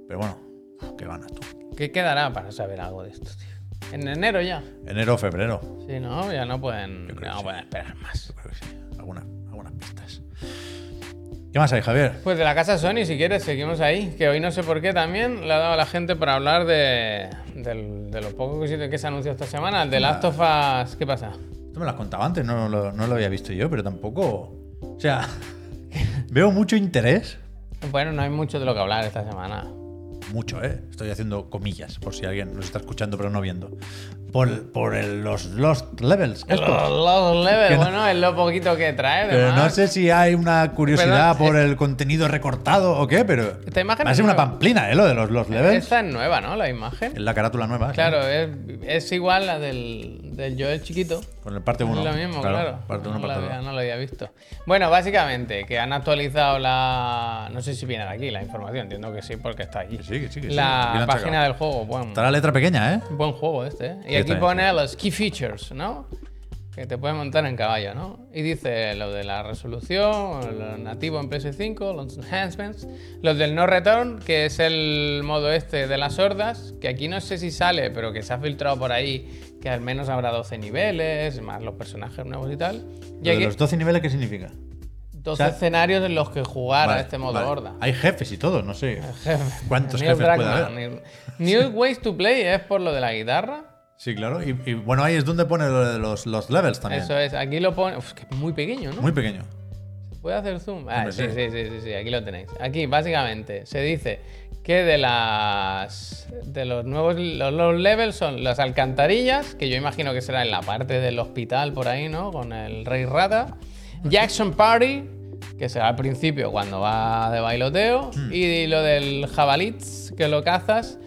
Pero 0.08 0.20
bueno, 0.20 0.38
qué 0.98 1.06
ganas 1.06 1.28
tú. 1.34 1.42
¿Qué 1.76 1.92
quedará 1.92 2.32
para 2.32 2.52
saber 2.52 2.80
algo 2.80 3.04
de 3.04 3.10
esto, 3.10 3.30
tío? 3.38 3.92
En 3.92 4.08
enero 4.08 4.42
ya. 4.42 4.64
Enero 4.86 5.16
o 5.16 5.18
febrero. 5.18 5.60
Sí, 5.88 6.00
no, 6.00 6.32
ya 6.32 6.46
no 6.46 6.62
pueden, 6.62 7.08
no 7.08 7.38
sí. 7.38 7.44
pueden 7.44 7.60
esperar 7.60 7.96
más. 7.96 8.28
Yo 8.28 8.36
creo 8.36 8.52
que 8.52 8.56
sí. 8.56 8.66
Algunas, 9.00 9.26
algunas 9.50 9.74
pistas. 9.74 10.22
¿Qué 11.52 11.60
más 11.60 11.74
hay, 11.74 11.82
Javier? 11.82 12.14
Pues 12.24 12.38
de 12.38 12.46
la 12.46 12.56
casa 12.56 12.78
Sony, 12.78 13.04
si 13.06 13.18
quieres, 13.18 13.44
seguimos 13.44 13.82
ahí. 13.82 14.16
Que 14.18 14.30
hoy 14.30 14.40
no 14.40 14.52
sé 14.52 14.64
por 14.64 14.80
qué 14.82 14.94
también 14.94 15.48
le 15.48 15.54
ha 15.54 15.58
dado 15.58 15.74
a 15.74 15.76
la 15.76 15.86
gente 15.86 16.16
para 16.16 16.36
hablar 16.36 16.66
de, 16.66 17.28
del- 17.56 18.10
de 18.10 18.22
lo 18.22 18.30
poco 18.38 18.62
que 18.62 18.98
se, 18.98 19.08
anunció 19.08 19.32
esta 19.34 19.46
semana. 19.46 19.84
El 19.84 19.90
de 19.90 20.00
Last 20.00 20.24
of 20.24 20.40
Us. 20.40 20.96
¿Qué 20.96 21.06
pasa? 21.06 21.32
Esto 21.68 21.80
me 21.80 21.86
lo 21.86 21.92
has 21.92 21.98
contado 21.98 22.24
antes, 22.24 22.46
no 22.46 22.70
lo, 22.70 22.92
no 22.94 23.06
lo 23.08 23.16
había 23.16 23.28
visto 23.28 23.52
yo, 23.52 23.70
pero 23.70 23.84
tampoco. 23.84 24.54
O 24.82 24.98
sea, 25.00 25.28
veo 26.30 26.52
mucho 26.52 26.78
interés. 26.78 27.38
Bueno, 27.92 28.14
no 28.14 28.22
hay 28.22 28.30
mucho 28.30 28.58
de 28.60 28.66
lo 28.66 28.74
que 28.74 28.80
hablar 28.80 29.04
esta 29.04 29.26
semana. 29.30 29.66
Mucho, 30.34 30.64
¿eh? 30.64 30.80
Estoy 30.90 31.10
haciendo 31.10 31.50
comillas, 31.50 31.98
por 32.00 32.16
si 32.16 32.26
alguien 32.26 32.56
nos 32.56 32.66
está 32.66 32.80
escuchando 32.80 33.18
pero 33.18 33.30
no 33.30 33.42
viendo. 33.42 33.70
Por, 34.32 34.72
por 34.72 34.96
el- 34.96 35.24
los 35.24 35.46
Lost 35.48 36.00
Levels. 36.00 36.46
Los, 36.48 36.60
estos. 36.62 36.90
los 36.90 37.44
levels, 37.46 37.68
Que 37.70 37.76
no- 37.76 37.82
bueno, 37.82 38.08
es 38.08 38.16
lo 38.16 38.34
poquito 38.34 38.78
que 38.78 38.94
trae. 38.94 39.28
Pero 39.30 39.52
no 39.54 39.70
sé 39.70 39.90
si 39.90 40.10
hay 40.10 40.36
una 40.36 40.72
curiosidad 40.72 41.36
Perdón, 41.38 41.48
por 41.54 41.56
el 41.58 41.76
contenido 41.76 42.30
recortado 42.30 42.98
o 42.98 43.08
qué, 43.10 43.26
pero. 43.26 43.58
Esta 43.68 43.82
imagen 43.82 44.16
ser 44.16 44.24
una 44.24 44.38
pamplina, 44.38 44.90
¿eh? 44.90 44.96
Lo 44.96 45.06
de 45.06 45.14
los 45.16 45.30
Lost 45.32 45.50
Levels. 45.50 45.84
Esta 45.84 46.00
es 46.00 46.06
nueva, 46.14 46.40
¿no? 46.40 46.56
La 46.56 46.70
imagen. 46.70 47.12
Es 47.12 47.20
la 47.20 47.34
carátula 47.34 47.68
nueva. 47.68 47.90
¿sí? 47.90 47.96
Claro, 47.96 48.26
es, 48.26 48.50
es 48.84 49.12
igual 49.12 49.48
la 49.48 49.60
del, 49.60 50.20
del 50.36 50.56
Joel 50.58 50.82
chiquito. 50.82 51.20
Con 51.44 51.54
el 51.56 51.62
parte 51.62 51.84
1. 51.84 52.00
Es 52.00 52.06
lo 52.06 52.14
mismo, 52.28 52.42
claro. 52.42 52.80
Parte 52.88 53.10
1, 53.10 53.18
no, 53.20 53.22
lo 53.22 53.28
parte 53.28 53.44
había, 53.46 53.58
2. 53.58 53.66
no 53.66 53.74
lo 53.74 53.80
había 53.80 53.96
visto. 53.98 54.30
Bueno, 54.66 54.90
básicamente, 54.90 55.66
que 55.66 55.78
han 55.78 55.92
actualizado 55.92 56.58
la. 56.60 57.50
No 57.52 57.62
sé 57.62 57.76
si 57.76 57.86
viene 57.86 58.06
de 58.06 58.12
aquí 58.12 58.32
la 58.32 58.42
información, 58.42 58.84
entiendo 58.84 59.12
que 59.12 59.22
sí, 59.22 59.36
porque 59.36 59.64
está. 59.64 59.86
Que 59.86 60.02
sí, 60.04 60.21
sí. 60.30 60.40
Aquí 60.40 60.50
La 60.50 61.02
han 61.02 61.08
página 61.08 61.44
del 61.44 61.54
juego, 61.54 61.86
buen, 61.86 62.10
Está 62.10 62.24
la 62.24 62.32
letra 62.32 62.52
pequeña, 62.52 62.96
¿eh? 62.96 63.02
buen 63.12 63.32
juego 63.34 63.66
este. 63.66 63.88
¿eh? 63.88 63.98
Y 64.06 64.10
Sí, 64.10 64.16
aquí 64.18 64.36
pone 64.36 64.72
los 64.74 64.96
key 64.96 65.12
features, 65.12 65.72
¿no? 65.72 66.08
Que 66.74 66.86
te 66.86 66.98
puedes 66.98 67.18
montar 67.18 67.46
en 67.46 67.58
caballo, 67.58 67.94
¿no? 67.94 68.20
Y 68.34 68.42
dice 68.44 68.96
lo 68.96 69.12
de 69.12 69.26
la 69.26 69.44
resolución, 69.44 70.58
lo 70.58 70.78
nativo 70.78 71.20
en 71.20 71.30
PS5, 71.30 71.94
los 71.94 72.18
enhancements, 72.18 72.88
los 73.22 73.38
del 73.38 73.56
no 73.56 73.68
return, 73.68 74.20
que 74.20 74.46
es 74.46 74.58
el 74.60 75.22
modo 75.24 75.52
este 75.52 75.88
de 75.88 75.98
las 75.98 76.18
hordas, 76.18 76.74
que 76.80 76.88
aquí 76.88 77.10
no 77.10 77.20
sé 77.20 77.38
si 77.38 77.52
sale, 77.52 77.92
pero 77.92 78.14
que 78.14 78.24
se 78.24 78.34
ha 78.34 78.40
filtrado 78.40 78.80
por 78.80 78.94
ahí, 78.94 79.58
que 79.62 79.70
al 79.70 79.82
menos 79.82 80.08
habrá 80.08 80.32
12 80.32 80.58
niveles, 80.60 81.42
más 81.42 81.62
los 81.62 81.76
personajes 81.76 82.26
nuevos 82.26 82.50
y 82.52 82.56
tal. 82.56 82.86
Y 83.22 83.26
Lo 83.26 83.32
de 83.32 83.32
aquí 83.32 83.44
los 83.44 83.58
12 83.58 83.76
niveles, 83.76 84.02
¿qué 84.02 84.10
significa? 84.10 84.50
12 85.24 85.32
o 85.32 85.36
sea- 85.36 85.48
escenarios 85.56 86.04
en 86.06 86.16
los 86.16 86.30
que 86.32 86.44
jugar 86.44 86.88
Vale, 86.88 87.00
a 87.00 87.04
este 87.04 87.18
modo 87.18 87.34
vale. 87.34 87.48
horda. 87.48 87.74
Hay 87.80 87.94
jefes 87.94 88.32
y 88.32 88.38
todo, 88.38 88.62
no 88.64 88.74
sé. 88.74 89.02
¿Cuántos 89.68 90.02
Neil 90.02 90.14
jefes 90.16 90.36
puede 90.36 90.50
haber? 90.50 91.04
New 91.40 91.70
Ways 91.70 92.02
to 92.02 92.16
Play 92.18 92.42
es 92.42 92.60
por 92.62 92.82
lo 92.82 92.92
de 92.94 93.02
la 93.02 93.14
guitarra. 93.14 93.66
Sí, 93.98 94.16
claro. 94.16 94.42
Y, 94.42 94.60
y, 94.66 94.74
bueno, 94.74 95.04
ahí 95.04 95.16
es 95.16 95.26
donde 95.26 95.46
pone 95.46 95.68
los, 95.70 96.26
los 96.26 96.50
levels 96.50 96.80
también. 96.80 97.04
Eso 97.04 97.18
es, 97.20 97.34
aquí 97.36 97.60
lo 97.60 97.76
pone. 97.76 97.98
Uf, 97.98 98.14
que 98.14 98.24
es 98.30 98.36
muy 98.36 98.52
pequeño, 98.54 98.92
¿no? 98.94 99.02
Muy 99.02 99.12
pequeño. 99.12 99.44
¿Puede 100.24 100.38
hacer 100.38 100.60
zoom? 100.60 100.88
Ah, 100.90 100.98
Hombre, 100.98 101.12
sí, 101.14 101.24
sí. 101.28 101.32
sí, 101.36 101.50
sí, 101.52 101.70
sí, 101.70 101.82
sí, 101.84 101.94
aquí 101.94 102.10
lo 102.10 102.24
tenéis. 102.24 102.48
Aquí, 102.60 102.86
básicamente, 102.88 103.66
se 103.68 103.80
dice 103.82 104.20
que 104.64 104.84
de 104.84 104.98
las. 104.98 106.28
de 106.46 106.66
los 106.66 106.84
nuevos. 106.86 107.16
Los, 107.20 107.54
los 107.54 107.80
levels 107.80 108.16
son 108.16 108.44
las 108.44 108.60
alcantarillas, 108.60 109.54
que 109.56 109.70
yo 109.70 109.76
imagino 109.78 110.14
que 110.14 110.22
será 110.22 110.42
en 110.44 110.50
la 110.52 110.62
parte 110.62 111.00
del 111.00 111.18
hospital 111.20 111.74
por 111.74 111.88
ahí, 111.88 112.10
¿no? 112.10 112.32
Con 112.32 112.54
el 112.54 112.86
Rey 112.86 113.06
Rata. 113.06 113.58
Jackson 114.04 114.54
Party, 114.54 115.04
que 115.58 115.70
será 115.70 115.90
al 115.90 115.96
principio 115.96 116.52
cuando 116.52 116.80
va 116.80 117.30
de 117.32 117.40
bailoteo. 117.40 118.12
Hmm. 118.16 118.34
Y 118.34 118.68
lo 118.68 118.82
del 118.82 119.28
jabalits, 119.28 120.14
que 120.18 120.28
lo 120.28 120.44
cazas. 120.44 120.98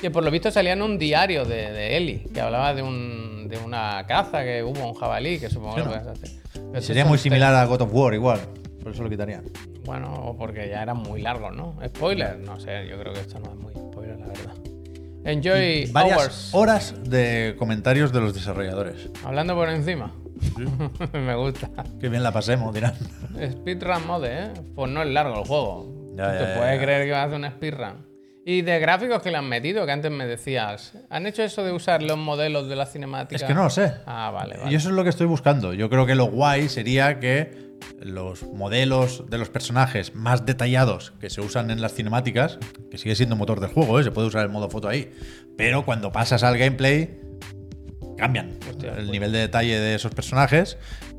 Que 0.00 0.10
por 0.10 0.24
lo 0.24 0.30
visto 0.30 0.50
salía 0.50 0.72
en 0.72 0.82
un 0.82 0.98
diario 0.98 1.44
de, 1.44 1.70
de 1.72 1.96
Eli, 1.96 2.18
que 2.32 2.40
hablaba 2.40 2.74
de, 2.74 2.82
un, 2.82 3.46
de 3.48 3.56
una 3.58 4.04
caza 4.06 4.42
que 4.44 4.62
hubo 4.62 4.86
un 4.88 4.94
jabalí, 4.94 5.38
que 5.38 5.48
supongo 5.48 5.76
Sí, 5.76 5.82
que 5.82 5.88
puedes 5.88 6.06
hacer. 6.06 6.30
Pero 6.72 6.82
Sería 6.82 7.04
muy 7.04 7.16
similar 7.18 7.54
a 7.54 7.64
God 7.64 7.82
of 7.82 7.90
War, 7.92 8.12
igual. 8.12 8.40
Por 8.82 8.92
eso 8.92 9.02
lo 9.02 9.08
quitarían. 9.08 9.44
bueno, 9.86 10.34
porque 10.38 10.68
ya 10.68 10.82
eran 10.82 10.98
muy 10.98 11.22
largos, 11.22 11.54
¿no? 11.56 11.76
Spoiler, 11.86 12.38
no 12.38 12.58
sé, 12.60 12.86
yo 12.88 12.98
creo 12.98 13.14
que 13.14 13.20
esto 13.20 13.38
no 13.38 13.50
es 13.52 13.56
muy 13.56 13.72
spoiler, 13.72 14.18
la 14.18 14.26
verdad. 14.26 14.54
Enjoy 15.24 15.86
Varias 15.92 16.18
Hours. 16.18 16.50
horas 16.52 16.94
de 17.04 17.54
comentarios 17.58 18.12
de 18.12 18.20
los 18.20 18.34
desarrolladores. 18.34 19.08
Hablando 19.24 19.54
por 19.54 19.68
encima. 19.70 20.12
Me 21.12 21.34
gusta. 21.34 21.70
Qué 22.00 22.08
bien 22.08 22.22
la 22.22 22.32
pasemos, 22.32 22.72
dirán. 22.74 22.94
Speedrun 23.52 24.06
mode, 24.06 24.28
¿eh? 24.30 24.50
Pues 24.74 24.90
no 24.90 25.02
es 25.02 25.08
largo 25.08 25.40
el 25.40 25.46
juego. 25.46 26.14
Ya, 26.16 26.32
¿Te 26.32 26.44
ya, 26.44 26.54
puedes 26.58 26.78
ya. 26.78 26.84
creer 26.84 27.06
que 27.06 27.12
va 27.12 27.22
a 27.22 27.24
hacer 27.24 27.38
un 27.38 27.50
speedrun? 27.50 28.14
Y 28.46 28.60
de 28.62 28.78
gráficos 28.78 29.22
que 29.22 29.30
le 29.30 29.38
han 29.38 29.48
metido, 29.48 29.86
que 29.86 29.92
antes 29.92 30.10
me 30.10 30.26
decías. 30.26 30.92
¿Han 31.08 31.26
hecho 31.26 31.42
eso 31.42 31.64
de 31.64 31.72
usar 31.72 32.02
los 32.02 32.18
modelos 32.18 32.68
de 32.68 32.76
la 32.76 32.84
cinemática? 32.84 33.36
Es 33.36 33.42
que 33.42 33.54
no 33.54 33.64
lo 33.64 33.70
sé. 33.70 33.90
Ah, 34.06 34.30
vale, 34.32 34.58
vale. 34.58 34.70
Y 34.70 34.74
eso 34.74 34.90
es 34.90 34.94
lo 34.94 35.02
que 35.02 35.08
estoy 35.08 35.26
buscando. 35.26 35.72
Yo 35.72 35.88
creo 35.88 36.04
que 36.04 36.14
lo 36.14 36.26
guay 36.26 36.68
sería 36.68 37.18
que 37.20 37.64
los 38.00 38.42
modelos 38.42 39.24
de 39.30 39.38
los 39.38 39.48
personajes 39.48 40.14
más 40.14 40.44
detallados 40.44 41.12
que 41.20 41.30
se 41.30 41.40
usan 41.40 41.70
en 41.70 41.80
las 41.80 41.94
cinemáticas, 41.94 42.58
que 42.90 42.98
sigue 42.98 43.14
siendo 43.14 43.34
motor 43.36 43.60
del 43.60 43.70
juego, 43.70 43.98
¿eh? 44.00 44.04
se 44.04 44.10
puede 44.10 44.28
usar 44.28 44.42
el 44.42 44.50
modo 44.50 44.68
foto 44.70 44.88
ahí, 44.88 45.12
pero 45.56 45.84
cuando 45.84 46.12
pasas 46.12 46.42
al 46.44 46.56
gameplay 46.56 47.20
cambian 48.16 48.58
el 48.96 49.10
nivel 49.10 49.32
de 49.32 49.38
detalle 49.38 49.78
de 49.78 49.94
esos 49.94 50.12
personajes 50.14 50.76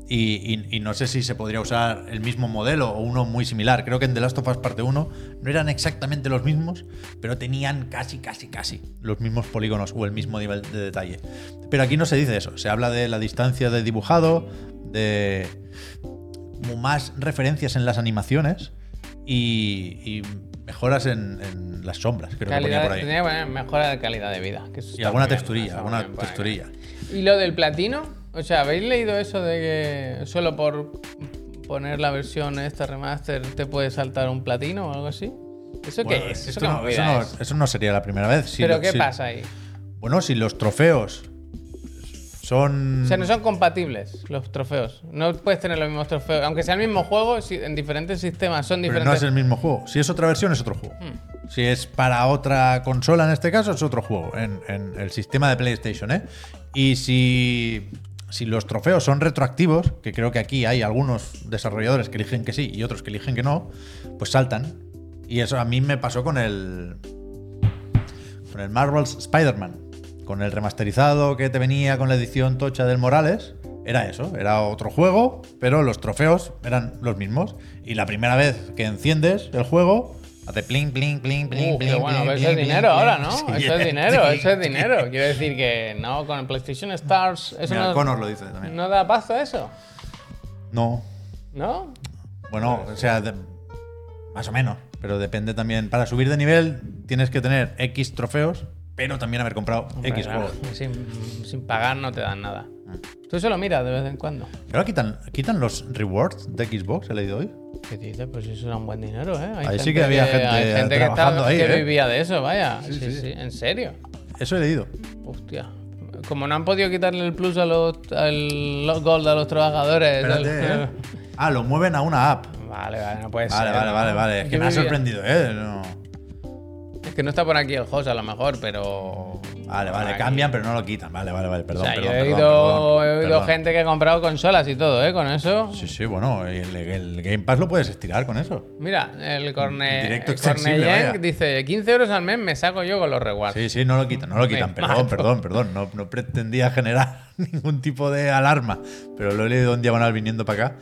y, 0.08 0.36
y- 0.70 0.76
y 0.76 0.80
no 0.80 0.94
sé 0.94 1.06
si 1.06 1.22
se 1.22 1.34
podría 1.34 1.60
usar 1.60 2.06
el 2.08 2.20
mismo 2.20 2.46
modelo 2.48 2.90
o 2.90 3.00
uno 3.00 3.24
muy 3.24 3.44
similar. 3.44 3.84
Creo 3.84 3.98
que 3.98 4.04
en 4.04 4.14
The 4.14 4.20
Last 4.20 4.38
of 4.38 4.46
Us 4.48 4.58
Parte 4.58 4.82
1 4.82 5.10
no 5.42 5.50
eran 5.50 5.68
exactamente 5.68 6.28
los 6.28 6.44
mismos, 6.44 6.84
pero 7.20 7.38
tenían 7.38 7.86
casi, 7.90 8.18
casi, 8.18 8.48
casi 8.48 8.80
los 9.00 9.20
mismos 9.20 9.46
polígonos 9.46 9.92
o 9.96 10.04
el 10.04 10.12
mismo 10.12 10.38
nivel 10.38 10.62
de 10.62 10.78
detalle. 10.78 11.18
Pero 11.70 11.82
aquí 11.82 11.96
no 11.96 12.06
se 12.06 12.16
dice 12.16 12.36
eso, 12.36 12.56
se 12.58 12.68
habla 12.68 12.90
de 12.90 13.08
la 13.08 13.18
distancia 13.18 13.70
de 13.70 13.82
dibujado, 13.82 14.48
de 14.92 15.46
más 16.78 17.12
referencias 17.18 17.76
en 17.76 17.84
las 17.84 17.98
animaciones 17.98 18.72
y, 19.24 19.98
y 20.04 20.22
mejoras 20.66 21.06
en, 21.06 21.40
en 21.42 21.86
las 21.86 21.98
sombras, 21.98 22.30
creo 22.36 22.38
que 22.38 22.44
ponía 22.46 22.60
Calidad, 22.60 22.82
por 22.82 22.92
ahí. 22.92 23.00
tendría 23.00 23.18
que 23.22 23.28
poner 23.28 23.46
mejora 23.46 23.88
de 23.88 23.98
calidad 23.98 24.32
de 24.32 24.40
vida. 24.40 24.64
que 24.72 24.80
Y 24.96 25.04
alguna 25.04 25.26
bien, 25.26 25.38
texturilla, 25.38 25.76
alguna 25.78 26.02
bien 26.02 26.16
texturilla. 26.16 26.66
¿Y 27.12 27.22
lo 27.22 27.36
del 27.36 27.54
platino? 27.54 28.02
O 28.32 28.42
sea, 28.42 28.60
¿habéis 28.62 28.82
leído 28.82 29.16
eso 29.18 29.40
de 29.40 30.18
que 30.20 30.26
solo 30.26 30.56
por 30.56 31.00
poner 31.66 32.00
la 32.00 32.10
versión 32.10 32.58
esta 32.58 32.86
remaster 32.86 33.42
te 33.42 33.66
puede 33.66 33.90
saltar 33.90 34.28
un 34.28 34.44
platino 34.44 34.88
o 34.88 34.92
algo 34.94 35.06
así? 35.06 35.32
¿Eso 35.86 36.04
Bueno, 36.04 36.24
qué 36.26 36.32
es? 36.32 36.48
¿Eso 36.48 36.60
no, 36.60 36.72
movida 36.82 36.90
eso 36.92 37.02
no- 37.04 37.22
es? 37.22 37.40
eso 37.40 37.54
no 37.54 37.66
sería 37.66 37.92
la 37.92 38.02
primera 38.02 38.28
vez. 38.28 38.50
Si 38.50 38.62
¿Pero 38.62 38.74
lo- 38.76 38.80
qué 38.80 38.92
si- 38.92 38.98
pasa 38.98 39.24
ahí? 39.24 39.42
Bueno, 39.98 40.20
si 40.20 40.34
los 40.34 40.58
trofeos 40.58 41.24
son. 42.42 43.04
O 43.04 43.08
sea, 43.08 43.16
no 43.16 43.26
son 43.26 43.40
compatibles 43.40 44.24
los 44.28 44.52
trofeos. 44.52 45.02
No 45.10 45.32
puedes 45.34 45.60
tener 45.60 45.78
los 45.78 45.88
mismos 45.88 46.06
trofeos. 46.08 46.44
Aunque 46.44 46.62
sea 46.62 46.74
el 46.74 46.80
mismo 46.80 47.02
juego, 47.04 47.38
en 47.50 47.74
diferentes 47.74 48.20
sistemas 48.20 48.66
son 48.66 48.80
pero 48.82 48.92
diferentes. 48.94 49.06
no 49.10 49.16
es 49.16 49.22
el 49.22 49.32
mismo 49.32 49.56
juego. 49.56 49.84
Si 49.86 49.98
es 49.98 50.08
otra 50.10 50.26
versión, 50.28 50.52
es 50.52 50.60
otro 50.60 50.74
juego. 50.74 50.94
Hmm. 51.00 51.35
Si 51.48 51.62
es 51.62 51.86
para 51.86 52.26
otra 52.26 52.82
consola, 52.82 53.24
en 53.24 53.32
este 53.32 53.50
caso, 53.50 53.72
es 53.72 53.82
otro 53.82 54.02
juego. 54.02 54.32
En, 54.36 54.60
el 54.98 55.10
sistema 55.10 55.48
de 55.48 55.56
PlayStation, 55.56 56.10
¿eh? 56.10 56.22
Y 56.74 56.96
si. 56.96 57.90
Si 58.28 58.44
los 58.44 58.66
trofeos 58.66 59.04
son 59.04 59.20
retroactivos, 59.20 59.92
que 60.02 60.12
creo 60.12 60.32
que 60.32 60.40
aquí 60.40 60.64
hay 60.66 60.82
algunos 60.82 61.48
desarrolladores 61.48 62.08
que 62.08 62.16
eligen 62.16 62.44
que 62.44 62.52
sí 62.52 62.72
y 62.74 62.82
otros 62.82 63.04
que 63.04 63.10
eligen 63.10 63.36
que 63.36 63.44
no, 63.44 63.70
pues 64.18 64.32
saltan. 64.32 64.80
Y 65.28 65.40
eso 65.40 65.60
a 65.60 65.64
mí 65.64 65.80
me 65.80 65.96
pasó 65.96 66.24
con 66.24 66.36
el. 66.36 66.96
Con 68.50 68.60
el 68.60 68.68
Marvel's 68.68 69.16
Spider-Man. 69.16 69.76
Con 70.24 70.42
el 70.42 70.50
remasterizado 70.50 71.36
que 71.36 71.50
te 71.50 71.60
venía 71.60 71.98
con 71.98 72.08
la 72.08 72.16
edición 72.16 72.58
tocha 72.58 72.84
del 72.84 72.98
Morales. 72.98 73.54
Era 73.84 74.08
eso, 74.08 74.32
era 74.36 74.62
otro 74.62 74.90
juego, 74.90 75.42
pero 75.60 75.84
los 75.84 76.00
trofeos 76.00 76.52
eran 76.64 76.94
los 77.02 77.16
mismos. 77.16 77.54
Y 77.84 77.94
la 77.94 78.06
primera 78.06 78.34
vez 78.34 78.72
que 78.76 78.84
enciendes 78.84 79.50
el 79.52 79.62
juego, 79.62 80.16
hace 80.46 80.62
pling, 80.62 80.90
pling, 80.92 81.20
pling, 81.20 81.48
pling, 81.48 81.74
Uh, 81.74 81.78
qué 81.78 81.86
pling. 81.86 82.00
bueno, 82.00 82.18
pero 82.20 82.32
eso 82.32 82.50
es 82.50 82.56
dinero 82.56 82.90
ahora. 82.90 83.18
¿no? 83.18 83.30
Sí, 83.32 83.44
eso 83.56 83.74
es 83.74 83.84
dinero, 83.86 84.22
sí. 84.30 84.38
eso 84.38 84.50
es 84.50 84.60
dinero. 84.60 85.10
Quiero 85.10 85.26
decir 85.26 85.56
que 85.56 85.96
no, 86.00 86.26
con 86.26 86.38
el 86.38 86.46
PlayStation 86.46 86.90
Stars, 86.92 87.56
eso 87.58 87.74
Mira, 87.74 87.88
no, 87.88 87.94
Connor 87.94 88.18
lo 88.18 88.26
dice 88.26 88.44
también. 88.46 88.74
no 88.76 88.88
da 88.88 89.06
pasta 89.06 89.40
eso, 89.42 89.68
No, 90.72 91.02
¿no? 91.52 91.92
bueno, 92.50 92.84
o 92.86 92.96
sea, 92.96 93.20
de- 93.20 93.34
más 94.34 94.46
o 94.48 94.52
menos. 94.52 94.76
Pero 95.00 95.18
depende 95.18 95.52
también. 95.54 95.90
Para 95.90 96.06
subir 96.06 96.28
de 96.28 96.36
nivel 96.36 96.80
tienes 97.06 97.30
que 97.30 97.40
tener 97.40 97.74
X 97.78 98.14
trofeos, 98.14 98.64
pero 98.94 99.18
también 99.18 99.40
haber 99.40 99.54
comprado 99.54 99.88
Hombre, 99.94 100.10
X 100.10 100.24
claro, 100.26 100.48
juegos. 100.48 100.76
sin, 100.76 101.44
sin 101.44 101.66
pagar 101.66 101.96
no 101.96 102.12
te 102.12 102.20
dan 102.22 102.40
nada. 102.40 102.66
Tú 103.28 103.36
eso 103.36 103.48
lo 103.50 103.58
miras 103.58 103.84
de 103.84 103.90
vez 103.90 104.06
en 104.06 104.16
cuando. 104.16 104.46
Pero 104.66 104.78
ahora 104.78 104.84
quitan, 104.84 105.18
quitan 105.32 105.60
los 105.60 105.84
rewards 105.92 106.54
de 106.54 106.66
Xbox, 106.66 107.10
he 107.10 107.14
leído 107.14 107.38
hoy. 107.38 107.50
¿Qué 107.88 107.96
dices? 107.96 108.26
Pues 108.32 108.46
eso 108.46 108.66
era 108.66 108.76
un 108.76 108.86
buen 108.86 109.00
dinero, 109.00 109.38
¿eh? 109.38 109.50
Hay 109.56 109.66
Ahí 109.66 109.78
sí 109.78 109.92
que 109.94 110.02
había 110.04 110.24
gente 110.26 110.46
hay 110.46 110.72
gente 110.76 110.98
que, 110.98 111.04
estaba- 111.04 111.46
ahí, 111.46 111.56
que 111.58 111.64
¿eh? 111.72 111.76
vivía 111.76 112.06
de 112.06 112.20
eso, 112.20 112.42
vaya. 112.42 112.80
Sí 112.84 112.92
sí, 112.94 113.12
sí. 113.12 113.32
¿En 113.36 113.50
serio? 113.52 113.92
Eso 114.38 114.56
he 114.56 114.60
leído. 114.60 114.86
Hostia. 115.24 115.66
Como 116.28 116.46
no 116.48 116.54
han 116.54 116.64
podido 116.64 116.90
quitarle 116.90 117.24
el 117.24 117.32
plus 117.34 117.56
a 117.56 117.64
los, 117.66 117.98
al 118.12 118.86
los 118.86 119.02
gold 119.02 119.26
a 119.28 119.34
los 119.34 119.46
trabajadores. 119.46 120.16
Espérate, 120.24 120.48
al- 120.72 120.82
¿eh? 120.82 120.88
Ah, 121.36 121.50
lo 121.50 121.62
mueven 121.62 121.94
a 121.94 122.02
una 122.02 122.32
app. 122.32 122.46
Vale, 122.68 123.00
vale, 123.00 123.22
no 123.22 123.30
puede 123.30 123.48
Vale, 123.48 123.70
ser. 123.70 123.78
vale, 123.78 123.92
vale, 123.92 124.12
vale. 124.12 124.40
Es 124.42 124.48
que 124.48 124.58
me 124.58 124.66
ha 124.66 124.70
sorprendido, 124.70 125.22
¿eh? 125.24 125.50
No. 125.54 125.82
Es 127.06 127.14
que 127.14 127.22
no 127.22 127.30
está 127.30 127.44
por 127.44 127.56
aquí 127.56 127.74
el 127.74 127.84
host 127.90 128.08
a 128.08 128.14
lo 128.14 128.22
mejor, 128.22 128.58
pero. 128.60 129.40
Vale, 129.66 129.90
vale, 129.90 130.10
aquí. 130.10 130.18
cambian, 130.18 130.50
pero 130.50 130.64
no 130.64 130.74
lo 130.74 130.84
quitan. 130.84 131.12
Vale, 131.12 131.32
vale, 131.32 131.48
vale, 131.48 131.62
O 131.62 131.66
perdón, 131.66 131.84
sea, 131.84 131.94
perdón, 131.94 132.10
yo 132.12 132.16
he 132.18 132.22
oído, 132.22 132.36
perdón, 132.98 133.04
he 133.06 133.24
oído 133.26 133.42
gente 133.44 133.72
que 133.72 133.80
ha 133.80 133.84
comprado 133.84 134.20
consolas 134.20 134.68
y 134.68 134.76
todo, 134.76 135.04
¿eh? 135.04 135.12
Con 135.12 135.26
eso. 135.28 135.72
Sí, 135.72 135.88
sí, 135.88 136.04
bueno, 136.04 136.46
el, 136.46 136.74
el 136.76 137.22
Game 137.22 137.40
Pass 137.40 137.58
lo 137.58 137.68
puedes 137.68 137.88
estirar 137.88 138.26
con 138.26 138.36
eso. 138.38 138.66
Mira, 138.78 139.10
el 139.18 139.52
Corne, 139.54 140.16
el 140.16 141.20
dice 141.20 141.64
15 141.64 141.90
euros 141.92 142.10
al 142.10 142.22
mes 142.22 142.38
me 142.38 142.54
saco 142.54 142.82
yo 142.84 142.98
con 142.98 143.10
los 143.10 143.20
rewards. 143.22 143.54
Sí, 143.54 143.68
sí, 143.68 143.84
no 143.84 143.96
lo 143.96 144.06
quitan, 144.06 144.28
no 144.28 144.38
lo 144.38 144.46
quitan. 144.48 144.70
Me 144.70 144.74
Perdón, 144.74 144.90
mato. 144.96 145.08
perdón, 145.08 145.40
perdón. 145.40 145.74
No, 145.74 145.90
no 145.94 146.10
pretendía 146.10 146.70
generar 146.70 147.26
ningún 147.36 147.80
tipo 147.80 148.10
de 148.10 148.30
alarma, 148.30 148.80
pero 149.16 149.32
lo 149.32 149.46
he 149.46 149.48
leído 149.48 149.74
en 149.74 149.82
diagonal 149.82 150.12
viniendo 150.12 150.44
para 150.44 150.66
acá. 150.66 150.76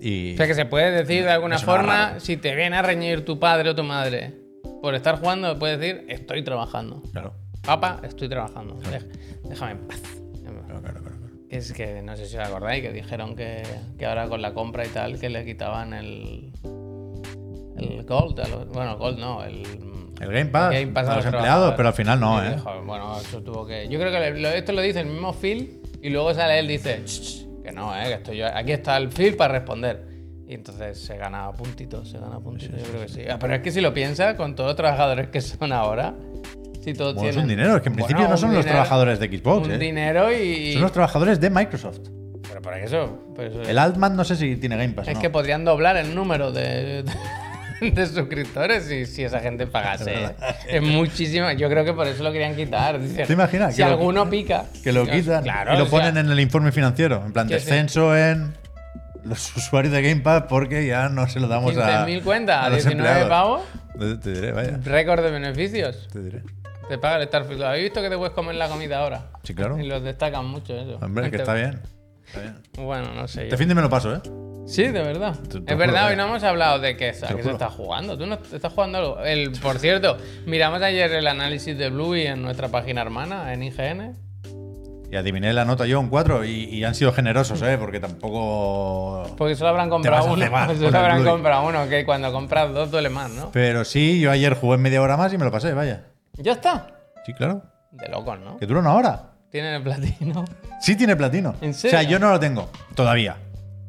Y 0.00 0.34
O 0.34 0.36
sea 0.36 0.46
que 0.46 0.54
se 0.54 0.64
puede 0.66 0.90
decir 0.90 1.24
de 1.24 1.30
alguna 1.30 1.58
forma, 1.58 2.20
si 2.20 2.36
te 2.36 2.54
viene 2.54 2.76
a 2.76 2.82
reñir 2.82 3.24
tu 3.24 3.38
padre 3.38 3.70
o 3.70 3.74
tu 3.74 3.82
madre 3.82 4.39
por 4.80 4.94
estar 4.94 5.18
jugando, 5.18 5.58
puedes 5.58 5.78
decir 5.78 6.04
estoy 6.08 6.42
trabajando. 6.44 7.02
Claro, 7.12 7.34
Papá, 7.64 8.00
estoy 8.02 8.28
trabajando. 8.28 8.76
Dej- 8.78 9.08
Déjame 9.48 9.72
en 9.72 9.78
paz. 9.86 10.00
claro, 10.42 10.62
claro, 10.66 10.80
claro. 10.80 11.00
claro. 11.00 11.16
Es 11.50 11.72
que 11.72 12.00
no 12.02 12.16
sé 12.16 12.26
si 12.26 12.36
os 12.36 12.46
acordáis 12.46 12.82
que 12.82 12.92
dijeron 12.92 13.34
que, 13.36 13.62
que 13.98 14.06
ahora 14.06 14.28
con 14.28 14.40
la 14.40 14.54
compra 14.54 14.86
y 14.86 14.88
tal 14.88 15.18
que 15.18 15.28
le 15.28 15.44
quitaban 15.44 15.92
el 15.92 16.52
el 17.76 18.04
gold, 18.04 18.38
los- 18.48 18.68
bueno, 18.68 18.96
gold 18.98 19.18
no, 19.18 19.42
el 19.42 19.62
El 20.20 20.28
Game 20.32 20.46
Pass, 20.46 20.70
Game 20.72 20.88
Pass 20.88 21.08
a 21.08 21.16
los 21.16 21.24
los 21.24 21.34
empleados, 21.34 21.74
pero 21.76 21.88
al 21.88 21.94
final 21.94 22.20
no, 22.20 22.44
¿eh? 22.44 22.56
bueno, 22.84 23.18
eso 23.18 23.42
tuvo 23.42 23.66
que. 23.66 23.88
Yo 23.88 23.98
creo 23.98 24.12
que 24.12 24.58
esto 24.58 24.72
lo 24.72 24.82
dice 24.82 25.00
el 25.00 25.06
mismo 25.06 25.32
Phil 25.32 25.80
y 26.02 26.10
luego 26.10 26.32
sale 26.34 26.58
él 26.58 26.68
dice 26.68 27.02
"Ch, 27.04 27.20
ch, 27.20 27.62
que 27.62 27.72
no, 27.72 27.94
eh, 27.96 28.04
que 28.04 28.12
estoy 28.14 28.36
yo. 28.38 28.46
Aquí 28.54 28.72
está 28.72 28.96
el 28.98 29.08
Phil 29.08 29.34
para 29.36 29.54
responder. 29.54 30.09
Y 30.50 30.54
entonces 30.54 30.98
se 30.98 31.16
gana 31.16 31.52
puntitos, 31.52 32.10
se 32.10 32.18
gana 32.18 32.40
puntitos. 32.40 32.76
yo 32.82 32.86
creo 32.88 33.02
que 33.02 33.08
sí. 33.08 33.22
Ah, 33.30 33.36
pero 33.38 33.54
es 33.54 33.60
que 33.62 33.70
si 33.70 33.80
lo 33.80 33.94
piensas, 33.94 34.34
con 34.34 34.56
todos 34.56 34.70
los 34.70 34.76
trabajadores 34.76 35.28
que 35.28 35.40
son 35.40 35.72
ahora, 35.72 36.12
si 36.82 36.92
todos 36.92 37.14
Bueno, 37.14 37.30
es 37.30 37.36
un 37.36 37.46
dinero, 37.46 37.76
es 37.76 37.82
que 37.82 37.88
en 37.88 37.94
principio 37.94 38.26
no 38.26 38.36
son 38.36 38.52
los 38.52 38.66
trabajadores 38.66 39.20
de 39.20 39.28
Xbox, 39.28 39.68
Un 39.68 39.74
¿eh? 39.74 39.78
dinero 39.78 40.32
y. 40.32 40.72
Son 40.72 40.82
los 40.82 40.90
trabajadores 40.90 41.38
de 41.38 41.50
Microsoft. 41.50 42.00
Pero 42.48 42.62
por 42.62 42.74
eso. 42.74 43.16
El 43.68 43.78
Altman 43.78 44.16
no 44.16 44.24
sé 44.24 44.34
si 44.34 44.56
tiene 44.56 44.76
Game 44.76 44.92
Pass 44.94 45.06
es 45.06 45.14
no. 45.14 45.20
que 45.20 45.30
podrían 45.30 45.64
doblar 45.64 45.96
el 45.96 46.16
número 46.16 46.50
de, 46.50 47.04
de 47.80 48.06
suscriptores 48.06 48.82
si, 48.86 49.06
si 49.06 49.22
esa 49.22 49.38
gente 49.38 49.68
pagase. 49.68 50.24
Es. 50.24 50.32
Es 50.66 50.82
muchísimo. 50.82 51.48
Yo 51.52 51.68
creo 51.68 51.84
que 51.84 51.92
por 51.92 52.08
eso 52.08 52.24
lo 52.24 52.32
querían 52.32 52.56
quitar. 52.56 53.00
Dicen, 53.00 53.24
¿Te 53.24 53.32
imaginas? 53.34 53.72
Si 53.76 53.82
Que 53.82 53.88
lo- 53.88 53.94
alguno 53.94 54.28
pica. 54.28 54.64
Que 54.82 54.92
lo 54.92 55.06
quitan 55.06 55.44
claro, 55.44 55.74
y 55.74 55.78
lo 55.78 55.84
sea, 55.86 55.90
ponen 55.90 56.16
en 56.16 56.28
el 56.28 56.40
informe 56.40 56.72
financiero. 56.72 57.22
En 57.24 57.32
plan, 57.32 57.46
sí. 57.46 57.54
descenso 57.54 58.16
en 58.16 58.52
los 59.24 59.56
usuarios 59.56 59.92
de 59.92 60.02
Game 60.02 60.20
Pass 60.22 60.44
porque 60.48 60.86
ya 60.86 61.08
no 61.08 61.28
se 61.28 61.40
lo 61.40 61.48
damos 61.48 61.76
a. 61.76 62.06
15.000 62.06 62.22
cuentas, 62.22 62.64
a 62.66 62.68
los 62.70 62.84
19 62.84 63.08
empleados. 63.20 63.28
pavos. 63.28 64.20
Te, 64.22 64.32
diré, 64.32 64.52
vaya. 64.52 64.78
Récord 64.82 65.22
de 65.22 65.30
beneficios. 65.30 66.08
Te 66.12 66.20
diré. 66.22 66.42
Te 66.88 66.98
paga 66.98 67.18
el 67.18 67.28
Starfield. 67.28 67.62
¿Habéis 67.62 67.84
visto 67.84 68.02
que 68.02 68.08
te 68.10 68.16
puedes 68.16 68.32
comer 68.34 68.56
la 68.56 68.68
comida 68.68 68.98
ahora? 68.98 69.28
Sí, 69.44 69.54
claro. 69.54 69.78
Y 69.78 69.86
los 69.86 70.02
destacan 70.02 70.46
mucho 70.46 70.74
eso. 70.74 70.98
Hombre, 71.00 71.24
que 71.30 71.36
Te- 71.36 71.42
está 71.42 71.54
bien. 71.54 71.80
Está 72.26 72.40
bien. 72.40 72.56
Bueno, 72.76 73.14
no 73.14 73.28
sé. 73.28 73.40
yo. 73.40 73.44
Este 73.44 73.56
fin 73.56 73.68
de 73.68 73.74
me 73.74 73.82
lo 73.82 73.90
paso, 73.90 74.14
¿eh? 74.14 74.20
Sí, 74.66 74.82
de 74.84 75.02
verdad. 75.02 75.34
Te- 75.48 75.60
te 75.60 75.72
es 75.72 75.78
verdad, 75.78 76.08
hoy 76.08 76.16
no 76.16 76.24
hemos 76.26 76.42
hablado 76.42 76.78
de 76.78 76.96
que, 76.96 77.08
a 77.10 77.12
qué 77.12 77.42
se 77.42 77.50
está 77.50 77.70
jugando. 77.70 78.16
¿Tú 78.16 78.26
no 78.26 78.38
estás 78.52 78.72
jugando 78.72 78.98
algo? 78.98 79.20
El, 79.24 79.52
por 79.52 79.78
cierto, 79.78 80.16
miramos 80.46 80.80
ayer 80.82 81.10
el 81.12 81.26
análisis 81.26 81.76
de 81.76 81.90
Bluey 81.90 82.26
en 82.26 82.42
nuestra 82.42 82.68
página 82.68 83.02
hermana, 83.02 83.52
en 83.52 83.62
IGN. 83.64 84.16
Y 85.10 85.16
adiviné 85.16 85.52
la 85.52 85.64
nota 85.64 85.86
yo 85.86 85.98
un 85.98 86.08
4 86.08 86.44
y, 86.44 86.50
y 86.66 86.84
han 86.84 86.94
sido 86.94 87.12
generosos, 87.12 87.60
¿eh? 87.62 87.76
Porque 87.78 87.98
tampoco. 87.98 89.34
Porque 89.36 89.56
solo 89.56 89.70
habrán 89.70 89.90
comprado 89.90 90.32
uno. 90.32 90.46
Solo 90.78 90.98
habrán 90.98 91.24
comprado 91.24 91.66
uno, 91.66 91.88
que 91.88 92.04
cuando 92.04 92.32
compras 92.32 92.72
dos 92.72 92.90
duele 92.92 93.10
más, 93.10 93.30
¿no? 93.30 93.50
Pero 93.52 93.84
sí, 93.84 94.20
yo 94.20 94.30
ayer 94.30 94.54
jugué 94.54 94.78
media 94.78 95.02
hora 95.02 95.16
más 95.16 95.32
y 95.32 95.38
me 95.38 95.44
lo 95.44 95.50
pasé, 95.50 95.72
vaya. 95.72 96.04
Ya 96.34 96.52
está. 96.52 96.86
Sí, 97.26 97.34
claro. 97.34 97.62
De 97.90 98.08
locos, 98.08 98.38
¿no? 98.38 98.56
Que 98.58 98.66
dura 98.66 98.80
una 98.80 98.94
hora. 98.94 99.30
Tienen 99.50 99.74
el 99.74 99.82
platino. 99.82 100.44
Sí 100.80 100.96
tiene 100.96 101.14
platino. 101.14 101.54
¿En 101.60 101.70
O 101.70 101.74
sea, 101.74 101.90
serio? 102.00 102.08
yo 102.12 102.18
no 102.18 102.30
lo 102.30 102.40
tengo 102.40 102.70
todavía. 102.94 103.36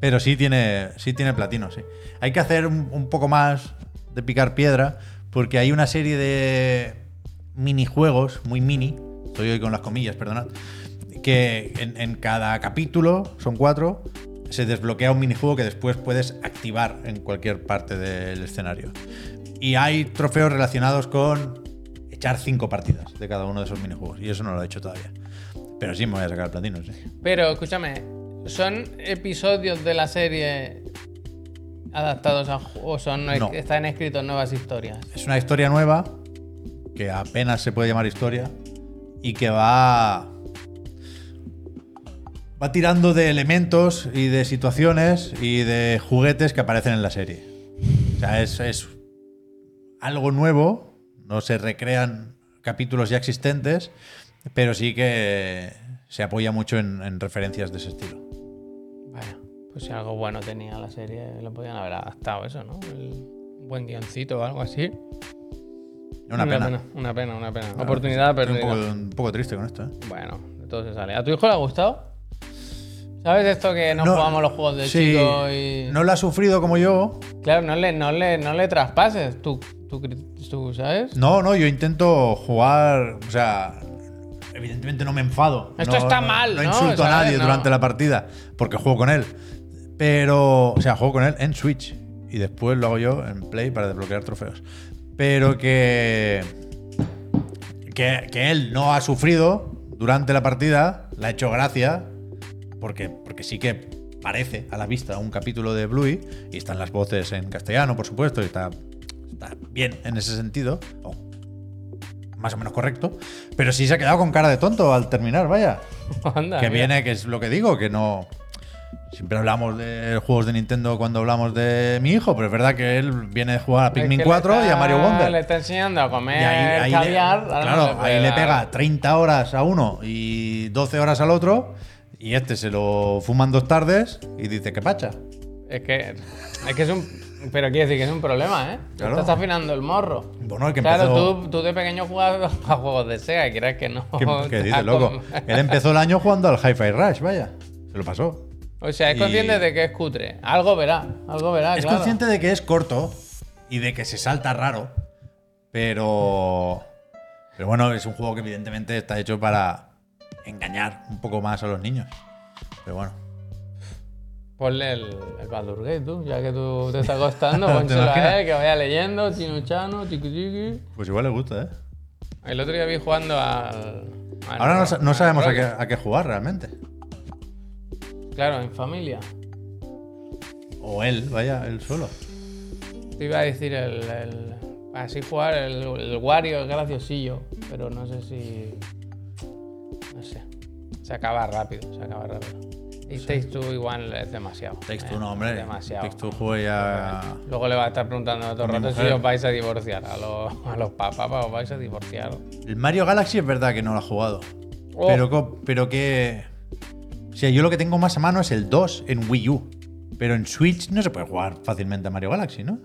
Pero 0.02 0.20
sí 0.20 0.36
tiene, 0.36 0.90
sí 0.98 1.14
tiene 1.14 1.34
platino, 1.34 1.72
sí. 1.72 1.82
Hay 2.20 2.34
que 2.34 2.42
hacer 2.42 2.66
un, 2.68 2.90
un 2.92 3.10
poco 3.10 3.30
más 3.30 3.76
de 4.14 4.22
picar 4.24 4.56
piedra 4.56 4.98
porque 5.30 5.58
hay 5.58 5.72
una 5.72 5.88
serie 5.88 6.18
de 6.18 6.96
minijuegos, 7.56 8.42
muy 8.46 8.60
mini, 8.60 8.98
estoy 9.26 9.52
hoy 9.52 9.60
con 9.62 9.72
las 9.72 9.80
comillas, 9.80 10.18
perdonad, 10.18 10.48
que 11.22 11.74
en, 11.80 12.00
en 12.00 12.16
cada 12.16 12.60
capítulo, 12.60 13.36
son 13.38 13.56
cuatro, 13.56 14.04
se 14.50 14.66
desbloquea 14.66 15.12
un 15.12 15.20
minijuego 15.20 15.56
que 15.56 15.64
después 15.64 15.98
puedes 15.98 16.36
activar 16.44 17.00
en 17.06 17.22
cualquier 17.22 17.66
parte 17.66 17.98
del 17.98 18.44
escenario. 18.44 18.92
Y 19.60 19.76
hay 19.76 20.06
trofeos 20.06 20.52
relacionados 20.52 21.08
con 21.08 21.62
echar 22.10 22.38
cinco 22.38 22.70
partidas 22.70 23.18
de 23.20 23.28
cada 23.28 23.46
uno 23.46 23.62
de 23.62 23.66
esos 23.66 23.80
minijuegos. 23.82 24.20
Y 24.20 24.30
eso 24.30 24.44
no 24.44 24.54
lo 24.54 24.62
he 24.62 24.66
hecho 24.66 24.82
todavía. 24.82 25.12
Pero 25.80 25.96
sí 25.96 26.06
me 26.06 26.14
voy 26.14 26.24
a 26.24 26.30
sacar 26.30 26.46
el 26.46 26.52
platino, 26.52 26.84
sí. 26.84 26.92
Pero 27.24 27.50
escúchame, 27.50 28.04
¿son 28.46 28.84
episodios 29.00 29.84
de 29.84 29.94
la 29.94 30.08
serie 30.08 30.84
adaptados 31.94 32.50
a 32.50 32.60
o 32.84 33.00
son 33.00 33.26
No. 33.26 33.52
están 33.54 33.86
escritos 33.86 34.24
nuevas 34.24 34.54
historias? 34.54 35.00
Es 35.16 35.26
una 35.26 35.38
historia 35.38 35.70
nueva 35.70 36.04
que 36.96 37.10
apenas 37.10 37.62
se 37.62 37.72
puede 37.72 37.90
llamar 37.90 38.06
historia 38.06 38.50
y 39.24 39.34
que 39.34 39.50
va 39.50 40.31
va 42.62 42.72
tirando 42.72 43.14
de 43.14 43.30
elementos 43.30 44.08
y 44.14 44.28
de 44.28 44.46
situaciones 44.46 45.34
y 45.42 45.64
de 45.64 46.00
juguetes 46.00 46.54
que 46.54 46.62
aparecen 46.62 46.94
en 46.94 47.02
la 47.02 47.10
serie. 47.10 47.44
O 48.18 48.20
sea, 48.20 48.42
es, 48.42 48.60
es 48.60 48.88
algo 50.00 50.32
nuevo, 50.32 50.94
no 51.26 51.42
se 51.42 51.58
recrean 51.58 52.36
capítulos 52.62 53.10
ya 53.10 53.18
existentes, 53.18 53.92
pero 54.54 54.74
sí 54.74 54.94
que 54.94 55.72
se 56.08 56.24
apoya 56.24 56.52
mucho 56.52 56.78
en, 56.78 57.02
en 57.02 57.20
referencias 57.20 57.72
de 57.72 57.78
ese 57.80 57.90
estilo. 57.90 58.18
Vaya, 59.12 59.38
pues 59.72 59.86
si 59.86 59.92
algo 59.92 60.16
bueno 60.16 60.40
tenía 60.40 60.78
la 60.78 60.90
serie, 60.92 61.42
lo 61.42 61.52
podían 61.54 61.76
haber 61.78 61.94
adaptado 61.94 62.46
eso, 62.46 62.64
¿no? 62.64 62.80
El- 62.92 63.40
un 63.62 63.68
buen 63.68 63.88
guioncito 63.88 64.40
o 64.40 64.44
algo 64.44 64.60
así. 64.62 64.92
Una 66.30 66.46
pena. 66.46 66.82
Una 66.94 67.14
pena, 67.14 67.36
una 67.36 67.54
pena. 67.54 67.68
Oportunidad 67.78 68.32
Estoy 68.38 68.46
perdida. 68.56 68.66
un 68.74 68.80
poco, 68.82 68.92
un 68.94 69.10
poco 69.12 69.32
triste 69.32 69.56
con 69.56 69.66
esto, 69.66 69.84
¿eh? 69.84 69.90
Bueno, 70.10 70.40
de 70.60 70.68
todo 70.68 70.84
se 70.84 70.94
sale. 70.94 71.14
¿A 71.16 71.24
tu 71.24 71.32
hijo 71.32 71.48
le 71.48 71.54
ha 71.54 71.58
gustado? 71.58 72.11
¿Sabes 73.24 73.46
esto 73.46 73.74
que 73.74 73.94
no, 73.94 74.04
No, 74.06 74.14
jugamos 74.14 74.42
los 74.42 74.52
juegos 74.54 74.78
de 74.78 74.88
sí, 74.88 75.14
chico 75.14 75.50
y. 75.50 75.90
No 75.92 76.04
lo 76.04 76.12
ha 76.12 76.18
sufrido 76.18 76.60
como 76.62 76.78
yo, 76.78 77.20
Claro, 77.44 77.62
no 77.62 77.76
le, 77.76 77.94
no 77.94 78.12
le, 78.12 78.38
no 78.40 78.54
le 78.54 78.68
traspases. 78.68 79.42
Tú, 79.42 79.60
tú, 79.90 80.02
tú, 80.50 80.74
¿sabes? 80.74 81.16
No, 81.16 81.42
no, 81.44 81.56
yo 81.56 81.68
intento 81.68 82.36
jugar, 82.36 83.18
o 83.28 83.32
sea, 83.32 83.80
evidentemente 84.56 85.06
no 85.06 85.14
me 85.14 85.22
enfado. 85.22 85.76
Esto 85.78 85.92
No- 85.94 85.98
está 86.00 86.20
mal, 86.22 86.56
No 86.56 86.64
¿no? 86.64 86.70
insulto 86.70 87.04
a 87.04 87.10
nadie 87.10 87.38
durante 87.38 87.70
la 87.70 87.80
partida 87.80 88.28
porque 88.58 88.78
juego 88.78 88.98
con 88.98 89.10
él. 89.10 89.24
Pero, 90.00 90.72
o 90.74 90.82
sea, 90.82 90.96
juego 90.96 91.14
con 91.14 91.24
él 91.24 91.36
en 91.38 91.54
Switch 91.54 91.96
y 92.30 92.38
después 92.40 92.76
lo 92.78 92.88
hago 92.88 92.98
yo 92.98 93.24
en 93.28 93.50
Play 93.52 93.70
para 93.70 93.88
desbloquear 93.88 94.24
trofeos. 94.24 94.64
Pero 95.16 95.60
que, 95.60 96.42
que, 97.94 98.28
que 98.32 98.50
él 98.52 98.74
no 98.74 98.94
ha 98.96 99.02
sufrido 99.02 99.72
durante 99.98 100.34
la 100.34 100.42
partida, 100.42 101.10
le 101.18 101.28
ha 101.28 101.30
hecho 101.30 101.52
gracia, 101.52 102.06
porque, 102.82 103.08
porque 103.10 103.44
sí 103.44 103.58
que 103.60 103.88
parece 104.22 104.68
a 104.72 104.78
la 104.78 104.86
vista 104.88 105.18
un 105.18 105.32
capítulo 105.32 105.74
de 105.74 105.86
Bluey 105.86 106.20
y 106.52 106.58
están 106.58 106.78
las 106.80 106.92
voces 106.92 107.32
en 107.32 107.50
castellano, 107.50 107.96
por 107.96 108.06
supuesto, 108.06 108.42
y 108.42 108.46
está, 108.46 108.70
está 109.32 109.56
bien 109.70 109.98
en 110.04 110.18
ese 110.18 110.36
sentido, 110.36 110.80
o 111.04 111.16
más 112.38 112.54
o 112.56 112.58
menos 112.58 112.74
correcto, 112.74 113.18
pero 113.56 113.72
sí 113.72 113.88
se 113.88 113.94
ha 113.94 113.98
quedado 113.98 114.18
con 114.18 114.32
cara 114.32 114.50
de 114.50 114.58
tonto 114.58 114.94
al 114.94 115.10
terminar, 115.10 115.48
vaya. 115.48 115.80
Anda, 116.36 116.60
Que 116.60 116.68
mira. 116.70 116.88
viene, 116.88 117.04
que 117.04 117.12
es 117.12 117.26
lo 117.26 117.40
que 117.40 117.50
digo, 117.50 117.78
que 117.78 117.90
no. 117.90 118.28
Siempre 119.14 119.38
hablamos 119.38 119.78
de 119.78 120.22
juegos 120.26 120.46
de 120.46 120.54
Nintendo 120.54 120.98
cuando 120.98 121.20
hablamos 121.20 121.54
de 121.54 122.00
mi 122.02 122.12
hijo, 122.12 122.34
pero 122.34 122.46
es 122.48 122.52
verdad 122.52 122.76
que 122.76 122.98
él 122.98 123.12
viene 123.28 123.54
de 123.54 123.60
jugar 123.60 123.84
a 123.84 123.88
Es 123.90 123.94
que 123.94 124.00
Pikmin 124.02 124.20
le 124.20 124.24
4 124.24 124.54
y 124.54 124.58
a 124.58 124.64
está- 124.64 124.76
Mario 124.78 125.00
Wonder. 125.00 125.32
Le 125.32 125.40
está 125.40 125.58
enseñando 125.58 126.02
a 126.02 126.10
comer 126.10 126.42
Y 126.42 126.44
ahí, 126.46 126.66
ahí 126.80 126.92
le, 126.92 126.98
caviar. 126.98 127.42
no 127.44 127.48
claro, 127.50 127.98
puede 128.00 128.14
ahí 128.16 128.22
le 128.24 128.32
pega 128.32 128.72
30 128.72 129.18
horas 129.18 129.54
a 129.54 129.64
uno 129.64 130.00
y 130.02 130.70
12 130.70 131.00
horas 131.00 131.20
al 131.20 131.30
otro, 131.30 131.76
y 132.20 132.36
este 132.36 132.56
se 132.56 132.70
lo 132.70 133.20
fuman 133.22 133.52
dos 133.52 133.68
tardes 133.68 134.20
y 134.38 134.48
dice 134.48 134.72
que 134.74 134.82
pacha. 134.82 135.12
Es 135.70 135.82
que, 135.82 136.16
es 136.68 136.76
que 136.76 136.84
es 136.84 136.90
un. 136.90 137.08
Pero 137.52 137.72
quiere 137.72 137.88
decir 137.88 137.98
que 137.98 138.04
es 138.04 138.12
un 138.12 138.22
problema, 138.22 138.74
¿eh? 138.74 138.80
Claro. 138.98 139.16
Te 139.16 139.22
estás 139.22 139.36
afinando 139.38 139.74
el 139.74 139.82
morro. 139.82 140.32
Bueno, 140.42 140.68
el 140.68 140.74
que 140.74 140.82
claro, 140.82 141.04
empezó. 141.06 141.36
tú, 141.42 141.50
tú 141.50 141.62
de 141.64 141.74
pequeño 141.74 142.06
jugabas 142.06 142.52
a 142.68 142.76
juegos 142.76 143.08
de 143.08 143.18
Sega 143.20 143.48
y 143.48 143.52
crees 143.54 143.78
que 143.78 143.90
no. 143.90 144.06
¿Qué, 144.20 144.26
qué 144.50 144.64
dices, 144.64 144.84
loco? 144.84 145.22
Él 145.48 145.58
empezó 145.60 145.92
el 145.92 145.98
año 145.98 146.20
jugando 146.20 146.50
al 146.50 146.58
Hi-Fi 146.58 146.92
Rush, 146.92 147.20
vaya. 147.22 147.50
Se 147.92 147.98
lo 147.98 148.04
pasó. 148.04 148.48
O 148.80 148.92
sea, 148.92 149.12
es 149.12 149.18
Y- 149.18 149.20
consciente 149.20 149.60
de 149.60 149.74
que 149.74 149.84
es 149.86 149.92
cutre. 149.92 150.38
Algo 150.44 150.76
verá, 150.76 151.06
algo 151.28 151.52
verá. 151.52 151.76
es 151.78 151.84
claro. 151.84 151.98
consciente 151.98 152.26
de 152.26 152.40
que 152.40 152.52
es 152.52 152.62
corto 152.62 153.14
y 153.70 153.80
de 153.80 153.94
que 153.94 154.06
se 154.06 154.18
salta 154.18 154.54
raro, 154.54 154.90
pero. 155.72 156.84
Pero 157.56 157.68
bueno, 157.68 157.94
es 157.94 158.06
un 158.06 158.14
juego 158.14 158.34
que 158.36 158.42
evidentemente 158.42 158.98
está 158.98 159.20
hecho 159.20 159.40
para 159.40 159.91
engañar 160.46 161.04
un 161.10 161.20
poco 161.22 161.42
más 161.42 161.64
a 161.64 161.68
los 161.68 161.82
niños. 161.82 162.08
Pero 162.84 162.96
bueno. 162.96 163.12
Ponle 164.58 164.94
el, 164.94 165.18
el 165.40 165.48
Baldur's 165.48 165.80
Gate, 165.84 166.02
tú, 166.02 166.24
ya 166.24 166.42
que 166.42 166.52
tú 166.52 166.90
te 166.92 167.00
estás 167.00 167.18
costando, 167.18 167.66
¿Te 167.68 167.74
pónselo 167.74 168.04
a 168.12 168.40
él, 168.40 168.46
que 168.46 168.54
vaya 168.54 168.76
leyendo, 168.76 169.34
chinuchano, 169.34 170.06
chiqui 170.08 170.30
chiqui. 170.30 170.82
Pues 170.96 171.08
igual 171.08 171.24
le 171.26 171.32
gusta, 171.32 171.64
¿eh? 171.64 171.68
El 172.46 172.60
otro 172.60 172.74
día 172.74 172.86
vi 172.86 172.98
jugando 172.98 173.40
al. 173.40 174.08
al 174.50 174.62
Ahora 174.62 174.86
no, 175.02 175.14
sabemos 175.14 175.46
a 175.46 175.54
qué, 175.54 175.64
a 175.64 175.88
qué 175.88 175.96
jugar 175.96 176.28
realmente. 176.28 176.70
Claro, 178.36 178.62
en 178.62 178.72
familia. 178.72 179.20
O 180.82 181.04
él, 181.04 181.28
vaya, 181.30 181.66
él 181.68 181.82
solo. 181.82 182.08
Te 183.18 183.26
iba 183.26 183.40
a 183.40 183.42
decir 183.44 183.74
el. 183.74 184.04
el- 184.04 184.52
así 184.94 185.22
jugar 185.22 185.54
el, 185.56 185.84
el 185.84 186.18
Wario 186.18 186.60
es 186.62 186.68
graciosillo, 186.68 187.42
pero 187.70 187.90
no 187.90 188.06
sé 188.08 188.22
si. 188.22 188.76
Se 191.12 191.16
acaba 191.16 191.46
rápido, 191.46 191.94
se 191.94 192.02
acaba 192.02 192.26
rápido. 192.26 192.58
Y 193.10 193.20
Takes 193.20 193.48
Two 193.48 193.74
igual 193.74 194.14
es 194.14 194.32
demasiado. 194.32 194.78
Takes 194.78 195.06
eh, 195.06 195.10
Two, 195.10 195.20
no, 195.20 195.34
hombre. 195.34 195.54
Demasiado. 195.56 196.04
Takes 196.04 196.16
Two 196.16 196.32
juego 196.32 196.56
ya. 196.56 197.36
Luego 197.50 197.68
le 197.68 197.76
va 197.76 197.84
a 197.84 197.88
estar 197.90 198.08
preguntando 198.08 198.50
todo 198.56 198.68
el 198.68 198.72
rato 198.72 198.94
si 198.94 199.08
os 199.08 199.22
vais 199.22 199.44
a 199.44 199.50
divorciar. 199.50 200.06
A 200.06 200.16
los, 200.16 200.54
a 200.66 200.78
los 200.78 200.92
papás, 200.92 201.46
os 201.46 201.52
vais 201.52 201.70
a 201.70 201.78
divorciar. 201.78 202.32
El 202.66 202.78
Mario 202.78 203.06
Galaxy 203.06 203.40
es 203.40 203.46
verdad 203.46 203.74
que 203.74 203.84
no 203.84 203.92
lo 203.92 204.00
ha 204.00 204.02
jugado. 204.02 204.40
Oh. 204.96 205.08
Pero, 205.08 205.60
pero 205.66 205.90
que. 205.90 206.46
O 207.30 207.36
sea, 207.36 207.50
yo 207.50 207.62
lo 207.62 207.70
que 207.70 207.76
tengo 207.76 207.98
más 207.98 208.16
a 208.16 208.22
mano 208.22 208.40
es 208.40 208.52
el 208.52 208.70
2 208.70 209.04
en 209.08 209.30
Wii 209.30 209.50
U. 209.50 209.70
Pero 210.18 210.34
en 210.34 210.48
Switch 210.48 210.92
no 210.92 211.02
se 211.02 211.10
puede 211.10 211.26
jugar 211.26 211.58
fácilmente 211.66 212.08
a 212.08 212.12
Mario 212.12 212.30
Galaxy, 212.30 212.64
¿no? 212.64 212.80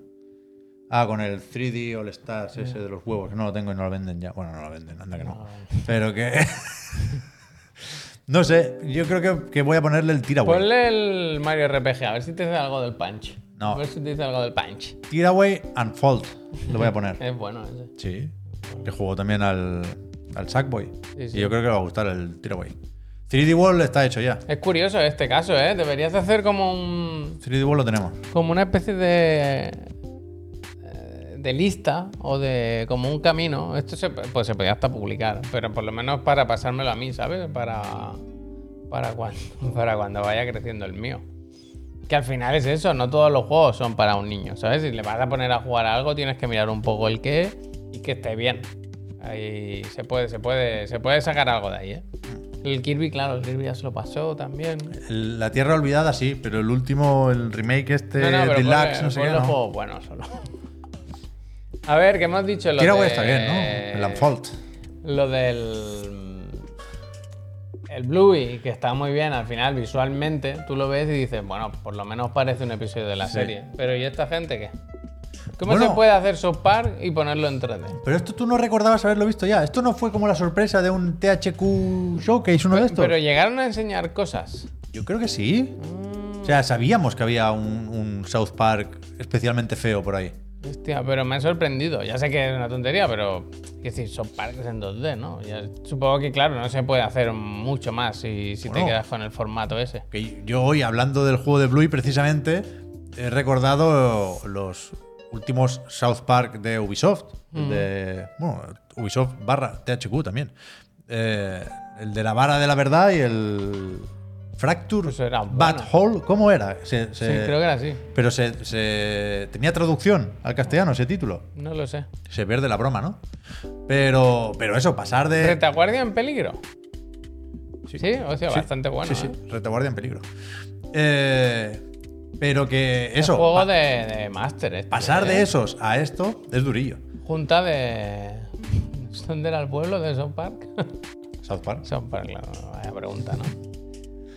Ah, 0.91 1.07
con 1.07 1.21
el 1.21 1.41
3D 1.41 1.97
All 1.97 2.09
Stars 2.09 2.57
ese 2.57 2.81
de 2.81 2.89
los 2.89 3.07
huevos, 3.07 3.31
que 3.31 3.37
no 3.37 3.45
lo 3.45 3.53
tengo 3.53 3.71
y 3.71 3.77
no 3.77 3.85
lo 3.85 3.91
venden 3.91 4.21
ya. 4.21 4.33
Bueno, 4.33 4.51
no 4.51 4.63
lo 4.63 4.71
venden, 4.71 5.01
anda 5.01 5.17
que 5.17 5.23
no. 5.23 5.47
Pero 5.87 6.13
que. 6.13 6.45
no 8.27 8.45
sé, 8.45 8.79
yo 8.85 9.05
creo 9.07 9.21
que, 9.21 9.51
que 9.51 9.63
voy 9.63 9.77
a 9.77 9.83
ponerle 9.83 10.13
el 10.13 10.23
Tiraway. 10.23 10.59
Ponle 10.59 10.89
el 10.89 11.41
Mario 11.41 11.69
RPG, 11.69 12.05
a 12.05 12.13
ver 12.13 12.23
si 12.23 12.33
te 12.33 12.45
dice 12.45 12.57
algo 12.57 12.81
del 12.83 12.95
punch. 12.95 13.39
No. 13.59 13.73
A 13.73 13.77
ver 13.79 13.87
si 13.87 14.01
te 14.01 14.11
dice 14.11 14.23
algo 14.23 14.43
del 14.43 14.53
punch. 14.53 14.97
Tiraway 15.11 15.63
and 15.77 15.95
Fault. 15.95 16.27
Lo 16.73 16.79
voy 16.79 16.89
a 16.89 16.93
poner. 16.93 17.17
Es 17.23 17.37
bueno 17.37 17.63
ese. 17.65 17.87
Sí. 17.97 18.31
Que 18.85 18.91
jugó 18.91 19.15
también 19.17 19.43
al, 19.43 19.83
al 20.35 20.49
Sackboy. 20.49 20.91
Sí, 21.17 21.29
sí. 21.31 21.39
Y 21.39 21.41
yo 21.41 21.49
creo 21.49 21.61
que 21.61 21.67
le 21.67 21.73
va 21.73 21.79
a 21.79 21.83
gustar 21.83 22.07
el 22.09 22.41
Tiraway. 22.41 22.73
3D 23.31 23.57
World 23.57 23.81
está 23.83 24.05
hecho 24.05 24.21
ya. 24.21 24.39
Es 24.47 24.59
curioso 24.59 25.01
este 25.01 25.29
caso, 25.29 25.57
¿eh? 25.59 25.75
Deberías 25.75 26.15
hacer 26.15 26.43
como 26.43 26.73
un. 26.75 27.39
3D 27.41 27.65
World 27.65 27.79
lo 27.79 27.85
tenemos. 27.85 28.13
como 28.33 28.53
una 28.53 28.63
especie 28.63 28.95
de. 28.95 29.71
De 31.47 31.53
lista 31.53 32.11
o 32.19 32.39
de 32.39 32.85
como 32.89 33.09
un 33.11 33.21
camino. 33.21 33.77
Esto 33.77 33.97
se, 33.97 34.11
pues 34.11 34.47
se 34.49 34.55
podía 34.55 34.73
hasta 34.73 34.91
publicar, 34.91 35.41
pero 35.53 35.73
por 35.73 35.85
lo 35.85 35.93
menos 35.93 36.21
para 36.21 36.47
pasármelo 36.47 36.91
a 36.91 36.97
mí, 36.97 37.13
¿sabes? 37.13 37.49
Para. 37.53 37.83
Para 38.91 39.13
cuando, 39.13 39.39
para 39.75 39.97
cuando 39.97 40.21
vaya 40.23 40.51
creciendo 40.51 40.85
el 40.85 40.93
mío. 40.95 41.21
Que 42.09 42.15
al 42.17 42.25
final 42.25 42.55
es 42.55 42.67
eso, 42.67 42.95
no 42.95 43.11
todos 43.11 43.33
los 43.33 43.47
juegos 43.47 43.77
son 43.77 43.97
para 43.97 44.15
un 44.17 44.29
niño, 44.29 44.57
¿sabes? 44.57 44.83
Si 44.83 44.91
le 44.93 45.03
vas 45.03 45.21
a 45.21 45.29
poner 45.29 45.51
a 45.51 45.61
jugar 45.61 45.87
a 45.87 45.95
algo, 45.97 46.15
tienes 46.15 46.37
que 46.39 46.47
mirar 46.47 46.69
un 46.69 46.83
poco 46.83 47.09
el 47.09 47.21
qué 47.21 47.51
y 47.93 48.01
que 48.01 48.13
esté 48.13 48.37
bien. 48.37 48.61
Ahí 49.21 49.83
se 49.93 50.05
puede, 50.05 50.29
se 50.29 50.39
puede, 50.39 50.87
se 50.87 51.01
puede 51.01 51.21
sacar 51.21 51.49
algo 51.49 51.71
de 51.71 51.77
ahí, 51.79 51.91
¿eh? 51.93 52.03
El 52.65 52.83
Kirby, 52.83 53.11
claro, 53.11 53.35
el 53.37 53.43
Kirby 53.43 53.65
ya 53.65 53.75
se 53.75 53.83
lo 53.85 53.93
pasó 53.93 54.35
también. 54.37 54.79
La 55.09 55.51
Tierra 55.51 55.75
Olvidada 55.75 56.13
sí, 56.13 56.39
pero 56.41 56.61
el 56.61 56.71
último, 56.71 57.31
el 57.31 57.53
remake 57.53 57.91
este, 57.91 58.19
No, 58.21 58.31
no, 58.31 58.39
pero 58.45 58.55
Deluxe, 58.59 58.99
ponle- 58.99 59.03
no 59.03 59.11
sé 59.11 59.21
qué, 59.23 59.31
no. 59.31 59.41
juegos 59.41 59.73
buenos 59.73 60.05
solo. 60.05 60.25
A 61.87 61.97
ver, 61.97 62.19
¿qué 62.19 62.25
hemos 62.25 62.45
dicho? 62.47 62.73
Lo 62.73 62.81
Tiraway 62.81 63.03
de- 63.03 63.07
está 63.09 63.23
bien, 63.23 63.47
¿no? 63.47 63.53
El 64.07 64.11
Unfold. 64.13 64.47
Lo 65.05 65.29
del. 65.29 66.43
El 67.89 68.03
Bluey, 68.03 68.59
que 68.59 68.69
está 68.71 68.93
muy 68.95 69.13
bien 69.13 69.33
al 69.33 69.47
final 69.47 69.75
visualmente, 69.77 70.57
tú 70.67 70.75
lo 70.77 70.89
ves 70.89 71.09
y 71.09 71.13
dices, 71.13 71.43
bueno, 71.47 71.71
por 71.83 71.95
lo 71.97 72.05
menos 72.05 72.33
parece 72.33 72.65
un 72.65 72.73
episodio 72.73 73.07
de 73.07 73.17
la 73.17 73.27
Sí. 73.29 73.35
serie. 73.35 73.65
Pero 73.77 73.97
¿y 73.97 74.03
esta 74.05 74.27
gente 74.27 74.59
qué? 74.59 74.71
¿Cómo 75.59 75.73
Bueno. 75.73 75.89
se 75.89 75.95
puede 75.95 76.11
hacer 76.11 76.37
South 76.37 76.59
Park 76.63 76.97
y 77.01 77.13
ponerlo 77.13 77.49
en 77.49 77.61
3D? 77.61 77.87
Pero 78.05 78.17
esto 78.17 78.35
tú 78.35 78.47
no 78.47 78.59
recordabas 78.59 79.03
haberlo 79.07 79.25
visto 79.25 79.47
ya. 79.47 79.63
Esto 79.65 79.81
no 79.81 79.95
fue 79.95 80.13
como 80.13 80.27
la 80.29 80.35
sorpresa 80.35 80.83
de 80.83 80.91
un 80.91 81.19
THQ 81.19 82.19
Showcase, 82.21 82.67
uno 82.67 82.77
de 82.77 82.87
estos. 82.87 83.03
Pero 83.07 83.17
llegaron 83.17 83.59
a 83.61 83.65
enseñar 83.67 84.13
cosas. 84.13 84.67
Yo 84.93 85.05
creo 85.05 85.19
que 85.19 85.29
sí. 85.29 85.75
O 86.43 86.45
sea, 86.45 86.63
sabíamos 86.65 87.15
que 87.17 87.23
había 87.23 87.51
un, 87.53 87.89
un 87.89 88.25
South 88.29 88.51
Park 88.57 88.99
especialmente 89.19 89.77
feo 89.77 90.03
por 90.03 90.17
ahí. 90.17 90.33
Hostia, 90.71 91.03
pero 91.05 91.25
me 91.25 91.37
ha 91.37 91.41
sorprendido. 91.41 92.03
Ya 92.03 92.19
sé 92.19 92.31
que 92.31 92.51
es 92.51 92.57
una 92.57 92.69
tontería, 92.69 93.07
pero. 93.09 93.45
Es 93.83 93.95
decir, 93.95 94.09
son 94.09 94.29
parques 94.29 94.67
en 94.67 94.81
2D, 94.81 95.17
¿no? 95.17 95.41
Ya- 95.43 95.63
supongo 95.85 96.19
que, 96.19 96.33
claro, 96.33 96.55
no 96.57 96.69
se 96.69 96.83
puede 96.83 97.03
hacer 97.03 97.33
mucho 97.33 97.93
más 97.93 98.17
si, 98.17 98.57
si 98.57 98.69
te 98.71 98.85
quedas 98.85 99.07
con 99.07 99.23
el 99.23 99.31
formato 99.31 99.79
ese. 99.79 100.03
Que 100.11 100.43
yo 100.45 100.63
hoy, 100.65 100.83
hablando 100.83 101.25
del 101.25 101.37
juego 101.37 101.59
de 101.61 101.67
Bluey, 101.69 101.87
precisamente, 101.89 102.63
he 103.17 103.31
recordado 103.31 104.39
los 104.47 104.91
últimos 105.33 105.81
South 105.89 106.23
Park 106.27 106.61
de 106.61 106.79
Ubisoft. 106.81 107.25
De, 107.53 108.27
bueno, 108.39 108.63
Ubisoft 108.97 109.35
barra 109.45 109.83
THQ 109.85 110.23
también. 110.25 110.51
Eh, 111.09 111.65
el 112.01 112.13
de 112.13 112.23
la 112.23 112.33
vara 112.35 112.59
de 112.59 112.67
la 112.67 112.75
verdad 112.75 113.11
y 113.13 113.21
el 113.21 113.99
Fracture 114.57 115.11
Pues 115.13 115.31
Bad. 115.53 115.81
Hole. 115.93 116.21
¿Cómo 116.23 116.51
era? 116.51 116.79
Se- 116.85 117.13
Sí, 117.15 117.25
creo 117.27 117.59
que 117.59 117.65
era 117.65 117.73
así. 117.75 117.95
Pero 118.15 118.31
se, 118.31 118.65
se- 118.65 119.49
tenía 119.53 119.73
traducción 119.73 120.33
al 120.43 120.55
castellano 120.55 120.93
ese 120.93 121.05
título. 121.07 121.43
No 121.57 121.75
lo 121.75 121.87
sé. 121.87 122.07
Se 122.31 122.47
pierde 122.47 122.69
la 122.69 122.77
broma, 122.77 123.01
¿no? 123.03 123.19
Pero, 123.87 124.53
pero 124.59 124.77
eso, 124.77 124.97
pasar 124.97 125.29
de. 125.29 125.47
¿Retaguardia 125.47 126.01
en 126.01 126.15
peligro? 126.15 126.53
Sí. 127.89 127.99
Sí, 127.99 128.13
o 128.27 128.37
sea, 128.37 128.51
Sí. 128.51 128.57
bastante 128.57 128.89
bueno. 128.89 129.15
Sí, 129.15 129.15
sí, 129.15 129.27
¿eh? 129.27 129.49
retaguardia 129.51 129.89
en 129.89 129.95
peligro. 129.95 130.21
Eh, 130.95 131.81
pero 132.41 132.69
que 132.69 133.13
eso. 133.15 133.37
Juego 133.37 133.65
de, 133.67 133.75
de 133.75 134.29
Master. 134.31 134.75
este, 134.75 134.89
pasar 134.91 135.25
¿eh? 135.25 135.29
de 135.29 135.43
esos 135.43 135.77
a 135.81 135.99
esto 135.99 136.43
es 136.53 136.65
durillo. 136.65 136.97
Junta 137.25 137.63
de. 137.63 138.31
¿Dónde 139.29 139.49
era 139.49 139.61
el 139.61 139.69
pueblo 139.69 140.01
de 140.01 140.15
South 140.15 140.33
Park? 140.35 140.67
South 141.43 141.61
Park. 141.63 141.85
South 141.85 142.05
Park, 142.11 142.27
claro. 142.29 142.49
Vaya 142.73 142.93
pregunta, 142.93 143.37
¿no? 143.37 143.45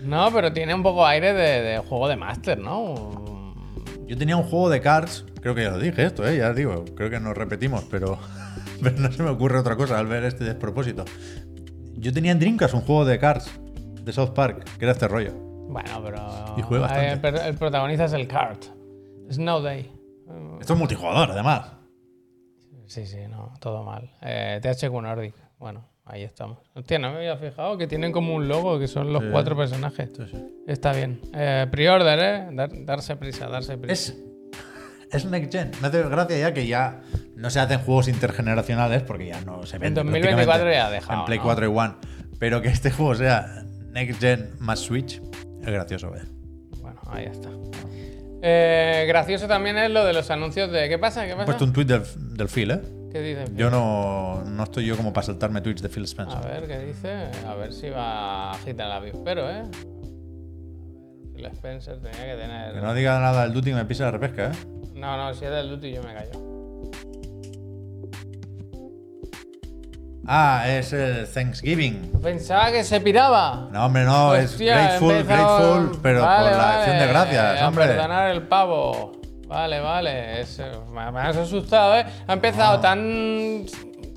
No, 0.02 0.32
pero 0.34 0.54
tiene 0.54 0.74
un 0.74 0.84
poco 0.84 1.06
aire 1.06 1.34
de, 1.34 1.62
de 1.62 1.78
juego 1.80 2.08
de 2.08 2.16
Master, 2.16 2.58
¿no? 2.58 3.54
Yo 4.08 4.18
tenía 4.18 4.38
un 4.38 4.44
juego 4.44 4.70
de 4.70 4.82
cards, 4.82 5.26
creo 5.42 5.54
que 5.54 5.64
ya 5.64 5.72
lo 5.72 5.80
dije 5.80 6.04
esto, 6.04 6.28
¿eh? 6.28 6.38
ya 6.38 6.54
digo, 6.54 6.86
creo 6.96 7.10
que 7.10 7.20
nos 7.20 7.38
repetimos, 7.38 7.84
pero, 7.92 8.18
pero 8.82 8.98
no 8.98 9.12
se 9.12 9.22
me 9.24 9.30
ocurre 9.30 9.60
otra 9.60 9.76
cosa 9.76 10.00
al 10.00 10.08
ver 10.08 10.24
este 10.24 10.44
despropósito. 10.44 11.06
Yo 11.96 12.14
tenía 12.14 12.32
en 12.32 12.40
Dreamcast 12.40 12.74
un 12.74 12.82
juego 12.82 13.06
de 13.06 13.20
cards 13.20 13.52
de 14.02 14.12
South 14.14 14.32
Park, 14.34 14.64
que 14.78 14.86
era 14.86 14.94
este 14.94 15.08
rollo. 15.08 15.34
Bueno, 15.70 16.02
pero. 16.04 16.56
Y 16.58 16.80
bastante. 16.80 17.28
El, 17.28 17.36
el 17.36 17.56
protagonista 17.56 18.06
es 18.06 18.14
el 18.14 18.28
Cart. 18.28 18.66
Snow 19.30 19.62
Day. 19.62 19.92
Esto 20.60 20.74
es 20.74 20.80
multijugador, 20.80 21.32
además. 21.32 21.74
Sí, 22.88 23.06
sí, 23.06 23.20
no, 23.30 23.54
todo 23.60 23.84
mal. 23.84 24.12
Eh, 24.22 24.60
THQ 24.64 24.92
Nordic. 25.02 25.36
Bueno, 25.60 25.88
ahí 26.10 26.24
estamos. 26.24 26.58
Hostia, 26.74 27.00
no 27.00 27.12
me 27.12 27.18
había 27.18 27.38
fijado 27.38 27.78
que 27.78 27.88
tienen 27.88 28.12
como 28.12 28.34
un 28.36 28.48
logo 28.48 28.80
que 28.80 28.88
son 28.88 29.14
los 29.14 29.24
Sí. 29.24 29.30
cuatro 29.32 29.56
personajes. 29.56 30.10
Sí. 30.30 30.38
Está 30.68 30.92
bien. 30.94 31.22
Eh, 31.34 31.68
Pre-order, 31.72 32.20
¿eh? 32.20 32.48
Dar- 32.56 32.86
darse 32.86 33.16
prisa, 33.16 33.48
darse 33.48 33.78
prisa. 33.78 33.94
Es, 33.94 34.18
es 35.12 35.26
Next 35.26 35.52
Gen. 35.52 35.72
Me 35.82 35.88
hace 35.88 36.04
gracia 36.04 36.38
ya 36.38 36.54
que 36.54 36.68
ya 36.68 37.02
no 37.36 37.50
se 37.50 37.60
hacen 37.60 37.80
juegos 37.80 38.08
intergeneracionales 38.08 39.02
porque 39.04 39.28
ya 39.28 39.42
no 39.42 39.66
se 39.66 39.78
venden. 39.78 39.94
2024 40.06 40.46
prácticamente 40.46 40.76
ya 40.76 40.88
ha 40.88 40.92
dejado, 40.92 41.20
En 41.20 41.26
Play 41.26 41.38
¿no? 41.40 41.44
4 41.46 41.66
y 41.66 41.70
One. 41.76 41.94
Pero 42.40 42.62
que 42.62 42.70
este 42.70 42.92
juego 42.92 43.16
sea 43.16 43.64
Next 43.92 44.20
Gen 44.20 44.52
más 44.60 44.80
Switch 44.80 45.22
es 45.62 45.68
gracioso 45.68 46.10
ver. 46.12 46.24
Bueno, 46.82 47.00
ahí 47.08 47.26
está. 47.26 47.50
Eh, 48.42 49.06
gracioso 49.08 49.48
también 49.48 49.78
es 49.78 49.92
lo 49.92 50.06
de 50.06 50.14
los 50.14 50.30
anuncios 50.32 50.72
de. 50.72 50.88
¿Qué 50.88 50.98
pasa? 50.98 51.26
¿Qué 51.26 51.32
He 51.32 51.36
pasa? 51.36 51.46
puesto 51.46 51.66
un 51.66 51.74
tweet 51.74 51.86
del, 51.86 52.04
del 52.38 52.48
Phil, 52.48 52.72
¿eh? 52.72 52.82
¿Qué 53.12 53.22
dice? 53.22 53.46
Yo 53.56 53.70
no, 53.72 54.44
no 54.46 54.64
estoy 54.64 54.86
yo 54.86 54.96
como 54.96 55.12
para 55.12 55.26
saltarme 55.26 55.62
tweets 55.62 55.82
de 55.82 55.90
Phil 55.90 56.04
Spencer. 56.04 56.38
A 56.38 56.42
ver, 56.42 56.68
¿qué 56.68 56.80
dice? 56.80 57.12
A 57.48 57.56
ver 57.56 57.74
si 57.74 57.90
va 57.90 58.50
a 58.50 58.52
agitar 58.52 58.88
la 58.88 58.98
avispero, 58.98 59.50
¿eh? 59.50 59.64
Phil 61.36 61.46
Spencer 61.48 61.98
tenía 62.00 62.36
que 62.36 62.42
tener. 62.42 62.74
Que 62.76 62.82
no 62.82 62.94
diga 62.94 63.20
nada 63.20 63.44
del 63.44 63.54
Duty 63.54 63.72
y 63.72 63.74
me 63.74 63.86
pisa 63.86 64.06
la 64.06 64.12
repesca, 64.12 64.48
¿eh? 64.48 64.52
No, 64.96 65.18
no, 65.18 65.34
si 65.34 65.46
es 65.46 65.52
del 65.52 65.70
Duty 65.70 65.92
yo 65.94 66.04
me 66.04 66.14
callo. 66.14 66.32
Ah, 70.32 70.66
es 70.68 70.94
el 70.94 71.28
Thanksgiving. 71.28 72.12
Pensaba 72.22 72.72
que 72.72 72.84
se 72.84 73.02
piraba. 73.02 73.68
No, 73.72 73.86
hombre, 73.88 74.04
no, 74.04 74.36
es 74.36 74.60
grateful, 74.60 75.16
empezado- 75.16 75.74
grateful, 75.80 76.00
pero 76.04 76.22
Vale, 76.22 76.50
por 76.50 76.58
la 76.58 76.64
vale, 76.64 76.78
acción 76.80 77.00
de 77.00 77.08
gracias, 77.08 77.62
A 77.62 77.68
hombre. 77.68 77.86
perdonar 77.88 78.30
el 78.30 78.44
pavo. 78.44 79.19
Vale, 79.50 79.80
vale. 79.82 80.42
es- 80.42 80.62
me, 80.94 81.12
me 81.12 81.20
has 81.20 81.36
asustado, 81.36 81.98
¿eh? 81.98 82.06
Ha 82.28 82.34
empezado 82.34 82.80
tan. 82.80 83.66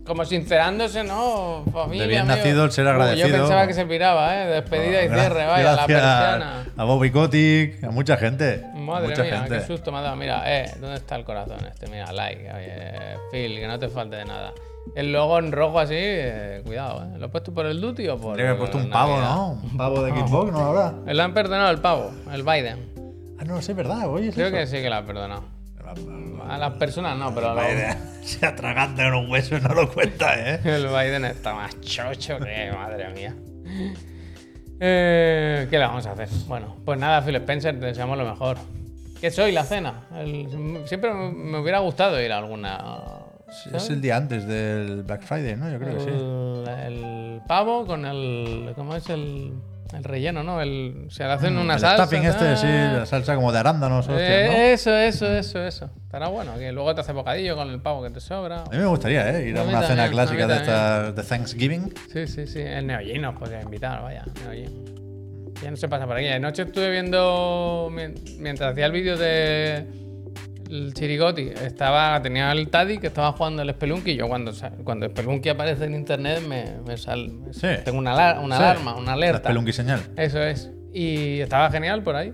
Como 0.07 0.25
sincerándose, 0.25 1.05
¿no? 1.05 1.63
Familia, 1.73 2.03
De 2.03 2.09
bien 2.09 2.21
amigo. 2.23 2.37
nacido 2.37 2.65
el 2.65 2.73
ser 2.73 2.89
agradecido. 2.89 3.29
yo 3.29 3.35
pensaba 3.37 3.69
que 3.69 3.73
se 3.75 3.87
piraba, 3.87 4.35
¿eh? 4.37 4.47
Despedida 4.49 5.05
y 5.05 5.07
Gra- 5.09 5.15
cierre, 5.21 5.47
vaya, 5.47 5.73
la 5.75 5.87
persiana. 5.87 6.67
A 6.77 6.85
Bobby 6.85 7.13
Kotick, 7.13 7.85
a 7.85 7.91
mucha 7.93 8.17
gente. 8.17 8.65
Madre 8.75 9.09
mucha 9.11 9.23
mía, 9.23 9.39
gente. 9.43 9.59
qué 9.59 9.65
susto 9.65 9.93
me 9.93 9.99
ha 9.99 10.01
dado. 10.03 10.17
Mira, 10.17 10.43
eh, 10.45 10.73
¿dónde 10.81 10.97
está 10.97 11.15
el 11.15 11.25
corazón 11.25 11.59
este? 11.73 11.87
Mira, 11.87 12.11
like, 12.13 12.51
oye, 12.53 12.93
Phil, 13.31 13.61
que 13.61 13.67
no 13.69 13.79
te 13.79 13.89
falte 13.89 14.17
de 14.17 14.25
nada. 14.25 14.53
El 14.97 15.13
logo 15.13 15.39
en 15.39 15.53
rojo 15.53 15.79
así, 15.79 15.95
eh, 15.97 16.63
cuidado, 16.67 17.05
¿eh? 17.05 17.19
¿Lo 17.19 17.27
he 17.27 17.29
puesto 17.29 17.55
por 17.55 17.67
el 17.67 17.81
Duty 17.81 18.09
o 18.09 18.19
por.? 18.19 18.37
Que 18.37 18.43
haber 18.43 18.59
puesto 18.59 18.79
un 18.79 18.91
pavo, 18.91 19.13
Navidad? 19.13 19.37
¿no? 19.37 19.51
Un 19.53 19.77
pavo 19.77 20.03
de 20.03 20.11
Xbox, 20.27 20.53
¿no 20.53 20.59
habrá? 20.67 20.95
Le 21.07 21.23
han 21.23 21.33
perdonado 21.33 21.71
el 21.71 21.79
pavo, 21.79 22.11
el 22.33 22.43
Biden. 22.43 22.92
Ah, 23.43 23.45
no, 23.45 23.61
sí, 23.61 23.73
es 23.73 23.77
verdad, 23.77 24.09
oye. 24.09 24.29
es 24.29 24.35
Creo 24.35 24.47
eso. 24.47 24.57
que 24.57 24.67
sí 24.69 24.77
que 24.83 24.89
lo 24.89 24.95
ha 24.97 25.05
perdonado. 25.05 25.43
A 26.49 26.59
las 26.59 26.75
personas 26.75 27.19
no, 27.19 27.35
pero 27.35 27.51
a 27.51 27.55
los- 27.55 27.65
Vaya, 27.65 27.99
Se 28.23 28.47
atraganta 28.47 29.07
en 29.09 29.15
un 29.15 29.29
hueso 29.31 29.57
y 29.57 29.61
no 29.61 29.75
lo 29.75 29.93
cuenta, 29.93 30.35
¿eh? 30.39 30.61
el 30.65 30.87
Biden 30.87 31.25
está 31.25 31.53
más 31.55 31.79
chocho 31.81 32.39
que 32.39 32.71
madre 32.77 33.09
mía. 33.13 33.35
Eh, 34.81 35.67
¿Qué 35.69 35.79
le 35.79 35.85
vamos 35.85 36.07
a 36.07 36.13
hacer? 36.13 36.29
Bueno, 36.47 36.77
pues 36.85 36.99
nada, 37.01 37.21
Phil 37.23 37.35
Spencer, 37.37 37.79
te 37.81 37.87
deseamos 37.87 38.17
lo 38.17 38.25
mejor. 38.25 38.59
¿Qué 39.21 39.31
soy? 39.31 39.51
La 39.53 39.65
cena. 39.65 40.07
El- 40.17 40.83
siempre 40.87 41.13
me 41.13 41.59
hubiera 41.59 41.81
gustado 41.81 42.21
ir 42.23 42.31
a 42.33 42.39
alguna. 42.39 42.81
Es 43.75 43.91
el 43.91 44.01
día 44.01 44.17
antes 44.17 44.47
del 44.47 45.03
Black 45.03 45.23
Friday, 45.23 45.57
¿no? 45.57 45.71
Yo 45.71 45.79
creo 45.79 45.95
que 45.95 46.01
sí. 46.01 46.11
el 46.87 47.41
pavo 47.47 47.87
con 47.87 48.07
el. 48.07 48.73
¿Cómo 48.77 48.97
es 48.97 49.09
el, 49.11 49.53
el 49.93 50.05
relleno, 50.05 50.43
no? 50.43 50.61
El, 50.61 51.07
se 51.11 51.25
le 51.25 51.33
hacen 51.33 51.55
una 51.59 51.75
Mm, 51.75 51.77
el 51.77 51.81
salsa. 51.81 52.05
stuffing 52.07 52.25
este, 52.25 52.57
sí, 52.57 52.67
la 52.67 53.07
salsa 53.07 53.35
como 53.35 53.53
de 53.53 53.59
arándanos, 53.59 54.07
Eh, 54.11 54.47
¿no? 54.49 54.53
Eso, 54.57 54.97
eso, 54.97 55.27
eso, 55.27 55.65
eso. 55.65 55.91
Estará 56.05 56.29
bueno, 56.29 56.55
que 56.59 56.73
luego 56.73 56.95
te 56.95 57.01
hace 57.03 57.13
bocadillo 57.13 57.57
con 57.57 57.71
el 57.71 57.81
pavo 57.81 58.03
que 58.03 58.11
te 58.11 58.21
sobra. 58.21 58.63
A 58.65 58.71
mí 58.71 58.79
me 58.79 58.87
gustaría, 58.87 59.29
¿eh? 59.39 59.49
Ir 59.49 59.59
a 59.59 59.63
una 59.63 59.83
cena 59.83 59.89
también, 60.05 60.11
clásica 60.13 60.47
de 60.47 60.57
esta 60.57 61.13
de 61.13 61.23
Thanksgiving. 61.23 61.93
Sí, 62.13 62.27
sí, 62.27 62.47
sí. 62.47 62.61
El 62.61 62.87
Neogin 62.87 63.23
nos 63.23 63.37
podría 63.37 63.61
invitar, 63.63 64.03
vaya. 64.03 64.25
Neogin. 64.45 65.53
Ya 65.63 65.71
no 65.71 65.77
se 65.77 65.89
pasa 65.89 66.07
por 66.07 66.17
aquí. 66.17 66.27
Anoche 66.27 66.63
estuve 66.63 66.91
viendo, 66.91 67.89
mien- 67.93 68.15
mientras 68.39 68.73
hacía 68.73 68.87
el 68.87 68.93
vídeo 68.93 69.17
de 69.17 69.87
el 70.73 70.95
Chirigoti, 70.95 71.51
estaba, 71.65 72.21
tenía 72.23 72.51
el 72.53 72.69
Taddy 72.69 72.99
que 72.99 73.09
estaba 73.09 73.33
jugando 73.33 73.63
el 73.63 73.71
Spelunky 73.71 74.13
y 74.13 74.17
yo 74.17 74.29
cuando, 74.29 74.53
cuando 74.85 75.07
Spelunky 75.09 75.49
aparece 75.51 75.85
en 75.85 75.95
internet 75.95 76.41
me, 76.47 76.77
me 76.87 76.97
sal, 76.97 77.29
me- 77.31 77.53
Sí. 77.53 77.69
tengo 77.85 77.99
una, 77.99 78.41
una 78.41 78.57
Sí, 78.57 78.63
alarma, 78.63 78.95
una 78.97 79.07
La 79.09 79.13
alerta. 79.13 79.49
Spelunky 79.49 79.73
señal. 79.73 80.01
Eso 80.17 80.43
es. 80.43 80.71
Y 80.93 81.41
estaba 81.41 81.71
genial 81.71 82.03
por 82.03 82.17
ahí. 82.17 82.33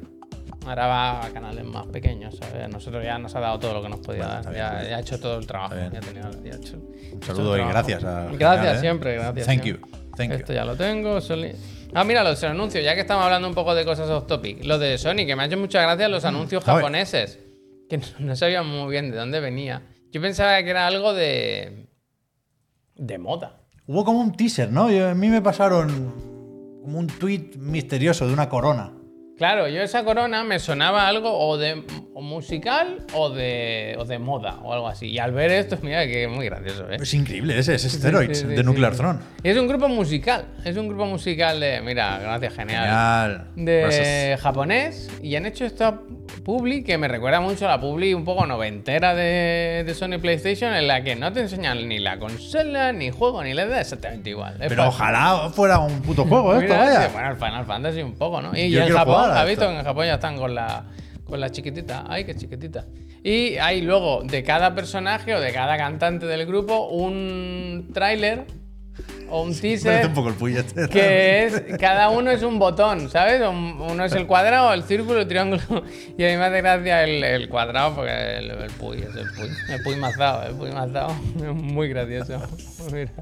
Ahora 0.67 0.87
va 0.87 1.25
a 1.27 1.31
canales 1.31 1.65
más 1.65 1.87
pequeños, 1.87 2.37
¿sabes? 2.37 2.69
Nosotros 2.69 3.03
ya 3.05 3.19
nos 3.19 3.35
ha 3.35 3.41
dado 3.41 3.59
todo 3.59 3.75
lo 3.75 3.83
que 3.83 3.89
nos 3.89 4.01
podía 4.01 4.27
Bueno, 4.27 4.43
dar. 4.43 4.55
Ya, 4.55 4.71
bien. 4.79 4.91
ya 4.91 4.97
ha 4.97 5.01
hecho 5.01 5.19
todo 5.21 5.39
el 5.39 5.47
trabajo. 5.47 5.75
Ya 5.77 6.01
tenía- 6.01 6.31
ya 6.45 6.57
hecho- 6.57 6.77
Un 7.13 7.23
saludo 7.23 7.57
y 7.57 7.61
gracias 7.65 8.05
a. 8.05 8.27
Gracias 8.33 8.57
genial, 8.59 8.77
¿eh? 8.77 8.81
siempre, 8.81 9.15
gracias. 9.15 9.47
Thank 9.47 9.63
siempre. 9.63 9.89
you. 9.91 9.99
Thank 10.17 10.33
Esto 10.33 10.53
you. 10.53 10.57
ya 10.57 10.65
lo 10.65 10.77
tengo. 10.77 11.21
Sony- 11.21 11.55
Ah, 11.95 12.05
mira, 12.05 12.23
los 12.23 12.43
anuncios, 12.45 12.85
ya 12.85 12.95
que 12.95 13.01
estamos 13.01 13.25
hablando 13.25 13.49
un 13.49 13.55
poco 13.55 13.75
de 13.75 13.85
cosas 13.87 14.11
off 14.11 14.27
topic. 14.27 14.63
Lo 14.65 14.79
de 14.79 14.99
Sony, 14.99 15.25
que 15.27 15.35
me 15.35 15.45
ha 15.45 15.47
hecho 15.47 15.57
muchas 15.57 15.83
gracias 15.85 16.11
los 16.11 16.25
anuncios 16.27 16.67
a 16.69 16.75
ver. 16.75 16.83
japoneses. 16.83 17.39
Que 17.89 18.01
no, 18.19 18.37
sabía 18.37 18.63
muy 18.63 18.91
bien 18.91 19.11
de 19.11 19.17
dónde 19.17 19.41
venía. 19.41 19.83
Yo 20.11 20.21
pensaba 20.21 20.63
que 20.63 20.71
era 20.71 20.87
algo 20.87 21.13
de. 21.15 21.89
de 22.97 23.19
moda. 23.19 23.61
Hubo 23.87 24.05
como 24.05 24.21
un 24.21 24.33
teaser, 24.33 24.71
¿no? 24.71 24.85
A 24.85 25.15
mí 25.15 25.29
me 25.29 25.41
pasaron 25.41 26.13
como 26.83 26.99
un 26.99 27.07
tweet 27.07 27.53
misterioso 27.57 28.27
de 28.27 28.33
una 28.33 28.49
corona. 28.49 28.93
Claro, 29.39 29.69
yo 29.69 29.81
esa 29.83 30.05
corona 30.05 30.43
me 30.43 30.59
sonaba 30.59 31.07
algo 31.07 31.31
o 31.33 31.57
de 31.57 31.85
o 32.13 32.21
musical 32.21 32.99
o 33.15 33.31
de, 33.31 33.95
o 33.97 34.05
de 34.05 34.19
moda 34.19 34.59
o 34.65 34.73
algo 34.75 34.89
así. 34.89 35.07
Y 35.07 35.21
al 35.21 35.31
ver 35.33 35.53
esto, 35.53 35.79
mira 35.83 36.05
que 36.07 36.25
es 36.25 36.29
muy 36.31 36.47
gracioso, 36.47 36.91
¿eh? 36.91 36.97
Es 37.01 37.15
increíble 37.15 37.57
ese, 37.57 37.77
es 37.77 37.83
Steroids 37.83 38.39
sí, 38.39 38.47
sí, 38.49 38.55
de 38.55 38.65
Nuclear. 38.65 38.97
Throne. 38.97 39.21
Y 39.45 39.49
es 39.51 39.57
un 39.57 39.69
grupo 39.69 39.89
musical. 39.89 40.45
Es 40.65 40.77
un 40.77 40.89
grupo 40.89 41.07
musical 41.07 41.61
de. 41.61 41.81
Mira, 41.83 42.19
gracias, 42.19 42.55
genial. 42.55 42.83
Genial. 42.85 43.47
de 43.55 43.81
Gracias. 43.83 44.41
japonés 44.41 45.09
y 45.23 45.37
han 45.37 45.47
hecho 45.47 45.65
esta 45.65 46.01
publi 46.45 46.83
que 46.83 46.99
me 46.99 47.07
recuerda 47.07 47.41
mucho 47.41 47.67
a 47.67 47.69
la 47.69 47.81
publi 47.81 48.15
un 48.15 48.25
poco 48.25 48.45
noventera 48.47 49.15
de, 49.15 49.85
de 49.87 49.95
Sony 49.95 50.19
PlayStation 50.21 50.75
en 50.75 50.89
la 50.89 51.03
que 51.05 51.15
no 51.15 51.33
te 51.33 51.41
enseñan 51.41 51.87
ni 51.89 51.99
la 52.01 52.19
consola, 52.19 52.93
ni 52.93 53.11
juego, 53.11 53.45
ni 53.45 53.55
le 53.55 53.67
da 53.69 53.81
exactamente 53.81 54.31
igual. 54.31 54.55
Es 54.61 54.69
Pero 54.69 54.89
ojalá 54.89 55.51
fuera 55.55 55.79
un 55.79 56.03
puto 56.03 56.25
juego 56.25 56.55
esto, 56.55 56.73
Mira, 56.75 56.85
vaya. 56.85 57.09
bueno, 57.13 57.31
el 57.31 57.37
Final 57.37 57.65
Fantasy 57.67 58.03
un 58.03 58.15
poco, 58.15 58.43
¿no? 58.43 58.57
Y, 58.57 58.63
y 58.63 58.71
Yo 58.71 58.81
en 58.81 58.85
quiero 58.87 58.99
Japón, 58.99 59.15
jugar 59.15 59.28
a 59.31 59.41
¿has 59.43 59.49
visto? 59.49 59.71
En 59.71 59.83
Japón 59.83 60.07
ya 60.07 60.15
están 60.15 60.37
con 60.37 60.55
la, 60.55 60.85
con 61.25 61.41
la 61.41 61.51
chiquitita. 61.51 62.05
Ay, 62.09 62.25
qué 62.25 62.35
chiquitita. 62.35 62.87
Y 63.23 63.57
hay 63.57 63.81
luego 63.83 64.23
de 64.25 64.43
cada 64.43 64.75
personaje 64.75 65.35
o 65.35 65.41
de 65.41 65.53
cada 65.53 65.77
cantante 65.77 66.27
del 66.27 66.47
grupo 66.47 66.89
un 66.89 67.91
tráiler 67.93 68.45
o 69.31 69.43
un 69.43 69.55
teaser 69.61 70.07
un 70.07 70.15
poco 70.15 70.29
el 70.31 70.35
Puy 70.35 70.57
este. 70.57 70.89
que 70.89 71.45
es 71.45 71.63
cada 71.79 72.09
uno 72.11 72.31
es 72.31 72.43
un 72.43 72.59
botón, 72.59 73.11
¿sabes? 73.11 73.41
Un- 73.47 73.79
Uno 73.81 74.05
es 74.05 74.13
el 74.13 74.27
cuadrado, 74.27 74.73
el 74.73 74.83
círculo, 74.85 75.21
el 75.21 75.29
triángulo. 75.29 75.61
Y 76.17 76.25
a 76.25 76.29
mí 76.31 76.37
me 76.37 76.45
hace 76.45 76.61
gracia 76.63 77.05
el, 77.05 77.23
el 77.23 77.49
cuadrado 77.49 77.95
porque 77.97 78.39
el, 78.39 78.51
el 78.53 78.71
puy 78.73 78.99
es 78.99 79.15
el 79.15 79.27
puy. 79.37 79.49
El 79.69 79.83
puy 79.83 79.97
mazado, 79.97 80.49
el 80.49 80.55
puy 80.55 80.71
mazado. 80.73 81.15
Es 81.37 81.55
muy 81.55 81.89
gracioso. 81.89 82.41
Mira. 82.93 83.13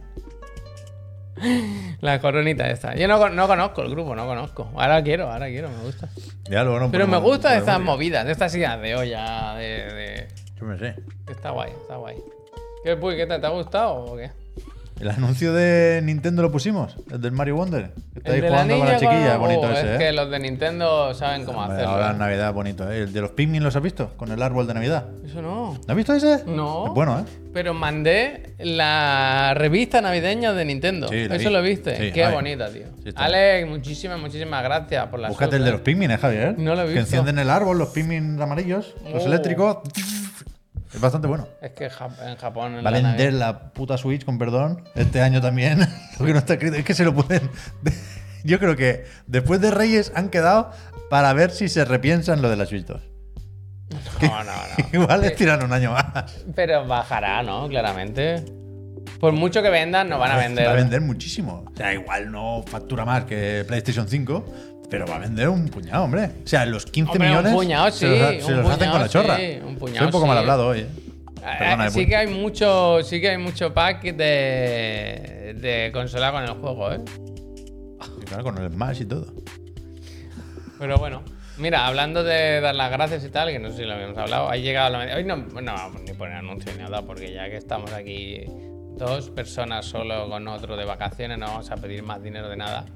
La 2.00 2.20
coronita 2.20 2.68
esta. 2.70 2.94
Yo 2.94 3.08
no, 3.08 3.28
no 3.30 3.46
conozco 3.46 3.82
el 3.82 3.90
grupo, 3.90 4.14
no 4.14 4.26
conozco. 4.26 4.70
Ahora 4.74 5.02
quiero, 5.02 5.30
ahora 5.30 5.46
quiero, 5.46 5.68
me 5.68 5.82
gusta. 5.84 6.08
Ya, 6.48 6.62
luego 6.64 6.80
no 6.80 6.90
Pero 6.90 7.06
me 7.06 7.18
gustan 7.18 7.58
estas 7.58 7.80
movidas, 7.80 8.24
de 8.26 8.32
estas 8.32 8.54
ideas 8.54 8.80
de 8.80 8.94
olla, 8.96 9.54
de, 9.54 9.64
de- 9.66 10.28
Yo 10.58 10.66
me 10.66 10.78
sé. 10.78 10.94
Está 11.28 11.50
guay, 11.50 11.72
está 11.82 11.96
guay. 11.96 12.16
¿Qué, 12.84 12.96
puy, 12.96 13.16
qué 13.16 13.26
tal? 13.26 13.40
¿Te 13.40 13.46
ha 13.46 13.50
gustado 13.50 13.94
o 14.04 14.16
qué? 14.16 14.30
El 14.98 15.10
anuncio 15.10 15.52
de 15.52 16.00
Nintendo 16.02 16.40
lo 16.40 16.50
pusimos, 16.50 16.96
el 17.10 17.20
del 17.20 17.32
Mario 17.32 17.56
Wonder. 17.56 17.90
Que 18.14 18.18
está 18.20 18.32
ahí 18.32 18.36
El 18.38 18.42
de 18.44 18.48
la 18.50 18.56
jugando 18.62 18.78
con 18.78 18.88
la 18.88 18.96
chiquilla, 18.98 19.30
con- 19.32 19.40
bonito 19.40 19.60
Oh, 19.66 19.70
ese, 19.70 19.80
Es 19.80 19.86
¿eh? 19.86 19.98
que 19.98 20.12
los 20.12 20.30
de 20.30 20.38
Nintendo 20.38 21.12
saben 21.14 21.44
cómo 21.44 21.58
Hombre, 21.58 21.74
hacerlo. 21.76 21.92
Ahora 21.92 22.08
¿eh? 22.08 22.12
en 22.12 22.18
Navidad 22.18 22.52
bonito, 22.54 22.90
¿eh? 22.90 23.02
El 23.02 23.12
de 23.12 23.20
los 23.20 23.30
Pikmin 23.32 23.62
los 23.62 23.76
has 23.76 23.82
visto, 23.82 24.12
con 24.16 24.32
el 24.32 24.40
árbol 24.42 24.66
de 24.66 24.72
Navidad. 24.72 25.04
Eso 25.26 25.42
no. 25.42 25.74
¿No 25.74 25.80
has 25.86 25.96
visto 25.96 26.14
ese? 26.14 26.44
No. 26.46 26.86
Es 26.86 26.92
bueno, 26.94 27.18
¿eh? 27.20 27.24
Pero 27.52 27.74
mandé 27.74 28.54
la 28.58 29.52
revista 29.54 30.00
navideña 30.00 30.52
de 30.54 30.64
Nintendo. 30.64 31.08
Sí, 31.08 31.16
Eso 31.30 31.48
vi. 31.48 31.54
lo 31.54 31.62
viste. 31.62 31.96
Sí, 31.96 32.12
Qué 32.12 32.24
ay. 32.24 32.32
bonita, 32.34 32.70
tío. 32.70 32.86
Sí, 33.04 33.10
Alex, 33.16 33.68
muchísimas, 33.68 34.18
muchísimas 34.18 34.62
gracias 34.64 35.06
por 35.08 35.20
la 35.20 35.28
Búscate 35.28 35.56
el 35.56 35.64
de 35.64 35.72
los 35.72 35.80
Pikmin, 35.82 36.10
¿eh, 36.10 36.18
Javier? 36.18 36.58
No 36.58 36.74
lo 36.74 36.82
he 36.82 36.84
Que 36.86 36.92
visto. 36.92 37.00
encienden 37.16 37.38
el 37.38 37.50
árbol, 37.50 37.76
los 37.78 37.90
Pikmin 37.90 38.40
amarillos, 38.40 38.94
los 39.12 39.22
Oh. 39.24 39.26
eléctricos. 39.26 39.78
Es 40.94 41.00
bastante 41.00 41.26
bueno. 41.26 41.48
Es 41.60 41.72
que 41.72 41.84
en 41.84 42.36
Japón. 42.36 42.76
en 42.76 42.84
Va 42.84 42.90
a 42.90 42.92
vender 42.92 43.32
la 43.32 43.70
puta 43.72 43.96
Switch, 43.98 44.24
con 44.24 44.38
perdón, 44.38 44.84
este 44.94 45.20
año 45.20 45.40
también. 45.40 45.80
Lo 46.18 46.26
que 46.26 46.32
no 46.32 46.38
está 46.38 46.54
escrito 46.54 46.76
es 46.76 46.84
que 46.84 46.94
se 46.94 47.04
lo 47.04 47.14
pueden. 47.14 47.50
Yo 48.44 48.58
creo 48.58 48.76
que 48.76 49.04
después 49.26 49.60
de 49.60 49.70
Reyes 49.70 50.12
han 50.14 50.28
quedado 50.28 50.70
para 51.10 51.32
ver 51.32 51.50
si 51.50 51.68
se 51.68 51.84
repiensan 51.84 52.42
lo 52.42 52.48
de 52.48 52.56
la 52.56 52.66
Switch 52.66 52.86
2. 52.86 53.00
No, 54.22 54.44
no, 54.44 54.44
no. 54.44 54.52
Igual 54.92 55.20
les 55.20 55.36
tiran 55.36 55.62
un 55.64 55.72
año 55.72 55.92
más. 55.92 56.44
Pero 56.54 56.86
bajará, 56.86 57.42
¿no? 57.42 57.68
Claramente. 57.68 58.44
Por 59.20 59.32
mucho 59.32 59.62
que 59.62 59.70
vendan, 59.70 60.08
no 60.08 60.18
van 60.18 60.32
a 60.32 60.36
vender. 60.38 60.66
Va 60.66 60.72
a 60.72 60.74
vender 60.74 61.00
muchísimo. 61.00 61.64
O 61.72 61.76
sea, 61.76 61.92
igual 61.92 62.30
no 62.30 62.62
factura 62.66 63.04
más 63.04 63.24
que 63.24 63.64
PlayStation 63.66 64.08
5, 64.08 64.75
pero 64.90 65.06
va 65.06 65.16
a 65.16 65.18
vender 65.18 65.48
un 65.48 65.68
puñado, 65.68 66.04
hombre. 66.04 66.30
O 66.44 66.46
sea, 66.46 66.64
los 66.66 66.86
15 66.86 67.12
Hombre, 67.12 67.28
un 67.28 67.32
millones 67.32 67.52
puñado, 67.52 67.90
se 67.90 68.08
los, 68.08 68.30
sí, 68.30 68.40
se 68.42 68.52
los 68.52 68.70
hacen 68.70 68.90
con 68.90 69.00
la 69.00 69.08
chorra. 69.08 69.36
sí, 69.36 69.58
un 69.64 69.76
puñado, 69.76 69.98
Soy 69.98 70.06
un 70.06 70.12
poco 70.12 70.24
sí. 70.24 70.28
mal 70.28 70.38
hablado 70.38 70.68
hoy. 70.68 70.80
¿eh? 70.80 70.88
Perdona, 71.58 71.90
sí 71.90 72.06
que 72.06 72.16
hay 72.16 72.26
mucho, 72.26 73.02
sí 73.02 73.20
que 73.20 73.30
hay 73.30 73.38
mucho 73.38 73.72
pack 73.72 74.02
de, 74.02 75.56
de 75.60 75.90
consola 75.92 76.32
con 76.32 76.42
el 76.42 76.50
juego, 76.50 76.92
¿eh? 76.92 77.00
Y 78.20 78.24
claro, 78.24 78.42
con 78.42 78.58
el 78.58 78.70
Smash 78.70 79.02
y 79.02 79.04
todo. 79.06 79.26
Pero 80.78 80.98
bueno, 80.98 81.22
mira, 81.56 81.86
hablando 81.86 82.24
de 82.24 82.60
dar 82.60 82.74
las 82.74 82.90
gracias 82.90 83.24
y 83.24 83.28
tal, 83.28 83.50
que 83.50 83.58
no 83.58 83.70
sé 83.70 83.78
si 83.78 83.84
lo 83.84 83.94
habíamos 83.94 84.18
hablado, 84.18 84.48
ha 84.48 84.56
llegado 84.56 84.90
la. 84.90 85.16
Hoy 85.16 85.24
no, 85.24 85.36
no 85.36 85.72
vamos 85.72 86.02
ni 86.02 86.12
poner 86.12 86.34
anuncio 86.36 86.72
ni 86.72 86.82
nada, 86.82 87.02
porque 87.02 87.32
ya 87.32 87.48
que 87.48 87.56
estamos 87.56 87.92
aquí 87.92 88.44
dos 88.96 89.30
personas 89.30 89.86
solo 89.86 90.28
con 90.28 90.48
otro 90.48 90.76
de 90.76 90.84
vacaciones, 90.84 91.38
no 91.38 91.46
vamos 91.46 91.70
a 91.70 91.76
pedir 91.76 92.02
más 92.02 92.22
dinero 92.22 92.48
de 92.48 92.56
nada. 92.56 92.86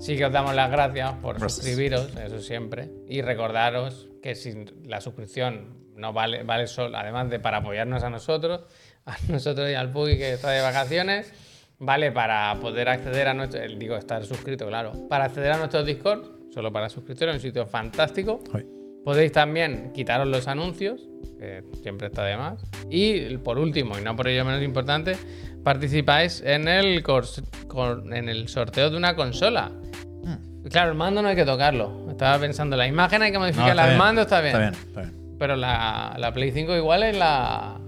Sí 0.00 0.16
que 0.16 0.26
os 0.26 0.32
damos 0.32 0.54
las 0.54 0.70
gracias 0.70 1.12
por 1.14 1.38
Gracias. 1.38 1.54
suscribiros, 1.54 2.16
eso 2.16 2.40
siempre. 2.40 2.90
Y 3.08 3.22
recordaros 3.22 4.08
que 4.22 4.34
sin 4.34 4.88
la 4.88 5.00
suscripción 5.00 5.86
no 5.96 6.12
vale, 6.12 6.42
vale 6.42 6.66
solo, 6.66 6.96
además 6.96 7.30
de 7.30 7.40
para 7.40 7.58
apoyarnos 7.58 8.02
a 8.02 8.10
nosotros, 8.10 8.62
a 9.04 9.16
nosotros 9.28 9.70
y 9.70 9.74
al 9.74 9.90
Puy 9.92 10.18
que 10.18 10.34
está 10.34 10.50
de 10.50 10.60
vacaciones, 10.60 11.32
vale 11.78 12.12
para 12.12 12.54
poder 12.60 12.88
acceder 12.88 13.28
a 13.28 13.34
nuestro, 13.34 13.60
digo, 13.78 13.96
estar 13.96 14.24
suscrito, 14.24 14.66
claro, 14.66 14.92
para 15.08 15.24
acceder 15.24 15.52
a 15.52 15.58
nuestro 15.58 15.84
Discord, 15.84 16.52
solo 16.52 16.72
para 16.72 16.88
suscriptores, 16.88 17.34
un 17.34 17.40
sitio 17.40 17.66
fantástico. 17.66 18.40
Joder. 18.50 18.66
Podéis 19.04 19.30
también 19.30 19.92
quitaros 19.92 20.26
los 20.26 20.48
anuncios, 20.48 21.08
que 21.38 21.62
siempre 21.80 22.08
está 22.08 22.24
de 22.24 22.36
más. 22.36 22.60
Y 22.90 23.36
por 23.36 23.56
último, 23.56 23.96
y 23.96 24.02
no 24.02 24.16
por 24.16 24.26
ello 24.26 24.44
menos 24.44 24.62
importante, 24.62 25.16
participáis 25.66 26.42
en 26.46 26.68
el, 26.68 27.02
en 28.12 28.28
el 28.28 28.46
sorteo 28.46 28.88
de 28.88 28.96
una 28.96 29.16
consola. 29.16 29.72
Claro, 30.70 30.92
el 30.92 30.96
mando 30.96 31.22
no 31.22 31.28
hay 31.28 31.34
que 31.34 31.44
tocarlo. 31.44 32.06
Estaba 32.08 32.38
pensando, 32.38 32.76
la 32.76 32.86
imagen 32.86 33.20
hay 33.22 33.32
que 33.32 33.38
No, 33.38 33.40
modificarla, 33.40 33.82
está 33.82 33.92
el 33.92 33.98
mando 33.98 34.22
está 34.22 34.40
bien. 34.40 34.54
Está 34.54 34.70
bien, 34.70 34.74
está 34.74 35.00
bien. 35.00 35.36
Pero 35.40 35.56
la, 35.56 36.14
la 36.18 36.32
Play 36.32 36.52
5 36.52 36.76
igual 36.76 37.02
es 37.02 37.18
la, 37.18 37.80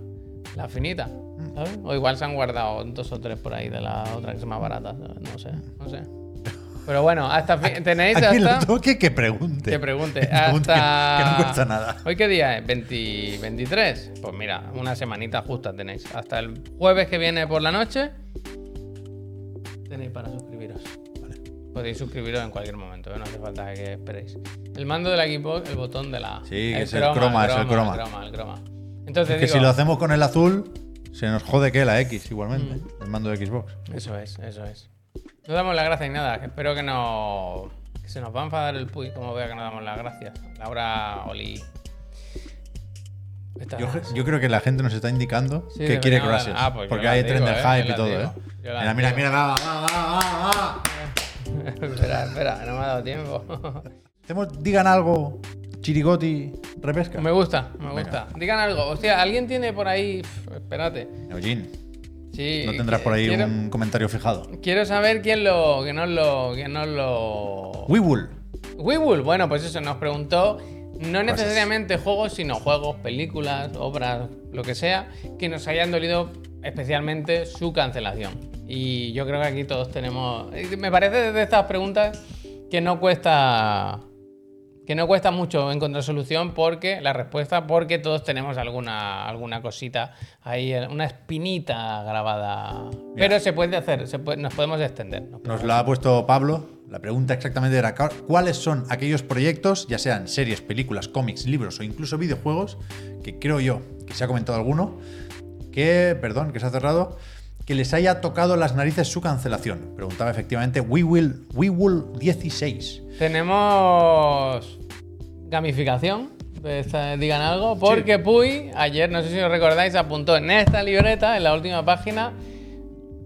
la 0.57 0.69
finita. 0.69 1.09
¿sabes? 1.55 1.79
O 1.85 1.95
igual 1.95 2.17
se 2.17 2.25
han 2.25 2.35
guardado 2.35 2.83
dos 2.83 3.13
o 3.13 3.21
tres 3.21 3.39
por 3.39 3.55
ahí 3.55 3.69
de 3.69 3.81
la 3.81 4.03
otra 4.17 4.33
que 4.33 4.39
es 4.39 4.45
más 4.45 4.61
barata. 4.61 4.93
No 4.93 5.39
sé, 5.39 5.53
no 5.79 5.89
sé. 5.89 6.03
Pero 6.89 7.03
bueno, 7.03 7.31
hasta 7.31 7.59
fi- 7.59 7.83
tenéis 7.83 8.17
A 8.17 8.31
quien 8.31 8.47
hasta. 8.49 8.61
lo 8.61 8.67
toque, 8.79 8.97
que 8.99 9.11
pregunte. 9.11 9.71
Que 9.71 9.79
pregunte. 9.79 10.21
Que 10.27 10.27
pregunte, 10.27 10.71
Hasta... 10.73 11.19
que, 11.19 11.23
que 11.25 11.31
no 11.31 11.37
cuesta 11.37 11.65
nada. 11.67 11.97
¿Hoy 12.07 12.17
qué 12.17 12.29
día 12.29 12.57
es? 12.57 12.67
¿20 12.67 13.41
¿23? 13.41 14.21
Pues 14.23 14.35
mira, 14.35 14.73
una 14.75 14.97
semanita 14.97 15.43
justa 15.43 15.75
tenéis. 15.75 16.07
Hasta 16.15 16.39
el 16.39 16.63
jueves 16.79 17.09
que 17.09 17.19
viene 17.19 17.47
por 17.47 17.61
la 17.61 17.73
noche 17.73 18.11
tenéis 19.87 20.11
para 20.13 20.31
suscribiros. 20.31 20.81
Podéis 21.75 21.99
suscribiros 21.99 22.43
en 22.43 22.51
cualquier 22.51 22.77
momento, 22.79 23.11
¿eh? 23.15 23.19
no 23.19 23.25
hace 23.25 23.39
falta 23.39 23.75
que 23.75 23.93
esperéis. 23.93 24.39
El 24.75 24.87
mando 24.87 25.11
del 25.11 25.21
equipo, 25.21 25.59
el 25.59 25.77
botón 25.77 26.11
de 26.11 26.21
la. 26.21 26.41
Sí, 26.45 26.73
que 26.73 26.83
es 26.85 26.95
el 26.95 27.03
croma, 27.13 27.47
es 27.47 27.55
el 27.55 27.67
croma. 27.67 27.95
El 27.97 28.01
croma, 28.01 28.25
el 28.27 28.33
croma. 28.33 28.55
Entonces 29.07 29.35
Es 29.35 29.41
que 29.41 29.47
digo, 29.47 29.59
si 29.59 29.63
lo 29.63 29.69
hacemos 29.69 29.99
con 29.99 30.11
el 30.11 30.23
azul, 30.23 30.73
se 31.13 31.27
nos 31.27 31.43
jode 31.43 31.71
que 31.71 31.85
la 31.85 32.01
X 32.01 32.31
igualmente. 32.31 32.77
Mm. 32.77 33.03
El 33.03 33.11
mando 33.11 33.29
de 33.29 33.37
Xbox. 33.45 33.75
Eso 33.95 34.19
es, 34.19 34.39
eso 34.39 34.65
es. 34.65 34.89
No 35.49 35.55
damos 35.55 35.75
las 35.75 35.87
gracias 35.87 36.11
ni 36.11 36.15
nada. 36.15 36.35
Espero 36.37 36.75
que 36.75 36.83
no. 36.83 37.71
Que 38.03 38.09
se 38.11 38.21
nos 38.21 38.37
va 38.37 38.43
a 38.43 38.45
enfadar 38.45 38.77
el 38.77 38.87
Puy 38.87 39.13
como 39.15 39.33
vea 39.33 39.49
que 39.49 39.55
no 39.55 39.63
damos 39.63 39.83
las 39.83 39.97
gracias. 39.97 40.39
Laura 40.59 41.25
Oli. 41.25 41.65
Yo, 43.79 43.89
yo 44.15 44.25
creo 44.27 44.39
que 44.41 44.49
la 44.51 44.61
gente 44.61 44.85
nos 44.85 44.93
está 44.93 45.09
indicando 45.09 45.69
Sí, 45.71 45.85
que 45.85 45.99
quiere 45.99 46.21
gracias. 46.21 46.55
ah, 46.57 46.73
pues 46.73 46.89
porque 46.89 47.09
hay 47.09 47.25
digo, 47.25 47.35
tren 47.35 47.45
del 47.47 47.55
eh, 47.57 47.63
hype 47.81 47.93
y 47.93 47.97
todo, 47.97 48.07
digo, 48.07 48.21
¿eh? 48.21 48.31
Mira, 48.63 48.95
mira, 48.95 49.13
mira, 49.15 49.31
va, 49.31 49.47
va, 49.49 49.81
va, 49.81 49.87
va, 49.91 50.51
va. 50.55 50.83
espera, 51.87 52.25
espera, 52.25 52.63
no 52.67 52.73
me 52.75 52.79
ha 52.79 52.87
dado 52.87 53.03
tiempo. 53.03 53.83
Digan 54.61 54.87
algo, 54.87 55.41
Chirigoti, 55.81 56.53
repesca. 56.83 57.21
me 57.21 57.33
gusta, 57.33 57.71
me 57.81 57.91
gusta. 57.91 58.29
Digan 58.37 58.61
algo. 58.61 58.85
Hostia, 58.85 59.21
¿alguien 59.21 59.49
tiene 59.49 59.73
por 59.73 59.89
ahí. 59.89 60.23
Pf, 60.23 60.55
espérate. 60.55 61.09
Eugene, 61.31 61.69
Sí. 62.39 62.63
no 62.67 62.73
tendrás 62.73 63.01
que- 63.01 63.05
por 63.05 63.13
ahí 63.15 63.27
quiero, 63.27 63.47
un 63.47 63.69
comentario 63.69 64.09
fijado. 64.09 64.49
quiero 64.63 64.85
saber 64.87 65.23
quién 65.23 65.43
lo. 65.43 65.81
quién 65.83 65.97
nos 65.97 66.09
lo. 66.09 66.53
quién 66.55 66.73
nos 66.73 66.87
lo. 66.87 67.73
Weewool. 67.89 68.31
Weewool, 68.77 69.23
bueno, 69.23 69.49
pues 69.49 69.65
eso 69.65 69.81
nos 69.81 69.97
preguntó 69.97 70.59
no 71.01 71.23
necesariamente 71.25 71.97
juegos, 71.97 72.35
sino 72.35 72.55
juegos, 72.57 72.97
películas, 73.03 73.71
obras, 73.77 74.29
lo 74.53 74.63
que 74.63 74.75
sea, 74.77 75.09
que 75.39 75.49
nos 75.49 75.67
hayan 75.69 75.91
dolido 75.91 76.31
especialmente 76.63 77.45
su 77.47 77.73
cancelación. 77.73 78.33
Y 78.69 79.13
yo 79.15 79.27
creo 79.27 79.41
que 79.41 79.47
aquí 79.49 79.65
todos 79.65 79.91
tenemos. 79.91 80.53
eh, 80.55 80.77
Me 80.79 80.91
parece 80.93 81.33
de 81.33 81.43
estas 81.43 81.65
preguntas 81.67 82.23
que 82.71 82.81
no 82.81 83.01
cuesta. 83.01 84.01
Que 84.89 84.95
no 84.95 85.07
cuesta 85.07 85.31
mucho 85.31 85.71
encontrar 85.71 86.03
solución 86.03 86.55
porque 86.55 87.03
la 87.03 87.13
respuesta, 87.13 87.67
porque 87.67 87.99
todos 87.99 88.25
tenemos 88.25 88.57
alguna, 88.57 89.29
alguna 89.29 89.61
cosita 89.61 90.15
ahí, 90.43 90.73
una 90.91 91.05
espinita 91.05 92.03
grabada. 92.05 92.89
Pero 93.15 93.39
se 93.39 93.53
puede 93.53 93.77
hacer, 93.77 94.09
se 94.09 94.19
puede- 94.19 94.39
nos 94.41 94.55
podemos 94.55 94.81
extender. 94.81 95.25
nos 95.25 95.43
Nos 95.43 95.63
la 95.63 95.81
ha 95.81 95.85
puesto 95.85 96.25
Pablo. 96.25 96.71
La 96.89 97.01
pregunta 97.01 97.35
exactamente 97.35 97.77
era 97.77 97.95
"¿Cu- 97.95 98.25
cuáles 98.27 98.57
son 98.57 98.87
aquellos 98.89 99.23
proyectos, 99.23 99.87
ya 99.89 99.99
sean 99.99 100.27
series, 100.27 100.63
películas, 100.63 101.07
cómics, 101.07 101.45
libros 101.45 101.79
o 101.81 101.83
incluso 101.83 102.17
videojuegos, 102.17 102.79
que 103.23 103.39
creo 103.39 103.61
yo 103.61 103.83
que 104.07 104.15
se 104.15 104.25
ha 104.25 104.27
comentado 104.27 104.57
alguno, 104.57 105.01
que, 105.71 106.17
perdón, 106.19 106.51
que 106.51 106.61
se 106.61 106.65
ha 106.67 106.71
cerrado, 106.71 107.19
que 107.69 107.75
les 107.75 107.93
haya 107.93 108.23
tocado 108.23 108.57
las 108.57 108.75
narices 108.75 109.09
su 109.09 109.21
cancelación. 109.21 109.93
Preguntaba 109.95 110.31
efectivamente 110.31 110.81
We 110.81 111.03
Will, 111.05 111.45
We 111.53 111.69
Will 111.69 112.05
16. 112.19 113.03
Tenemos 113.19 114.79
gamificación. 115.51 116.31
digan 117.19 117.43
algo. 117.43 117.79
Porque 117.79 118.19
Puy, 118.19 118.71
ayer, 118.75 119.11
no 119.13 119.21
sé 119.23 119.29
si 119.29 119.39
os 119.39 119.51
recordáis, 119.51 119.95
apuntó 119.97 120.39
en 120.39 120.51
esta 120.51 120.83
libreta, 120.83 121.37
en 121.37 121.45
la 121.45 121.53
última 121.53 121.85
página, 121.85 122.33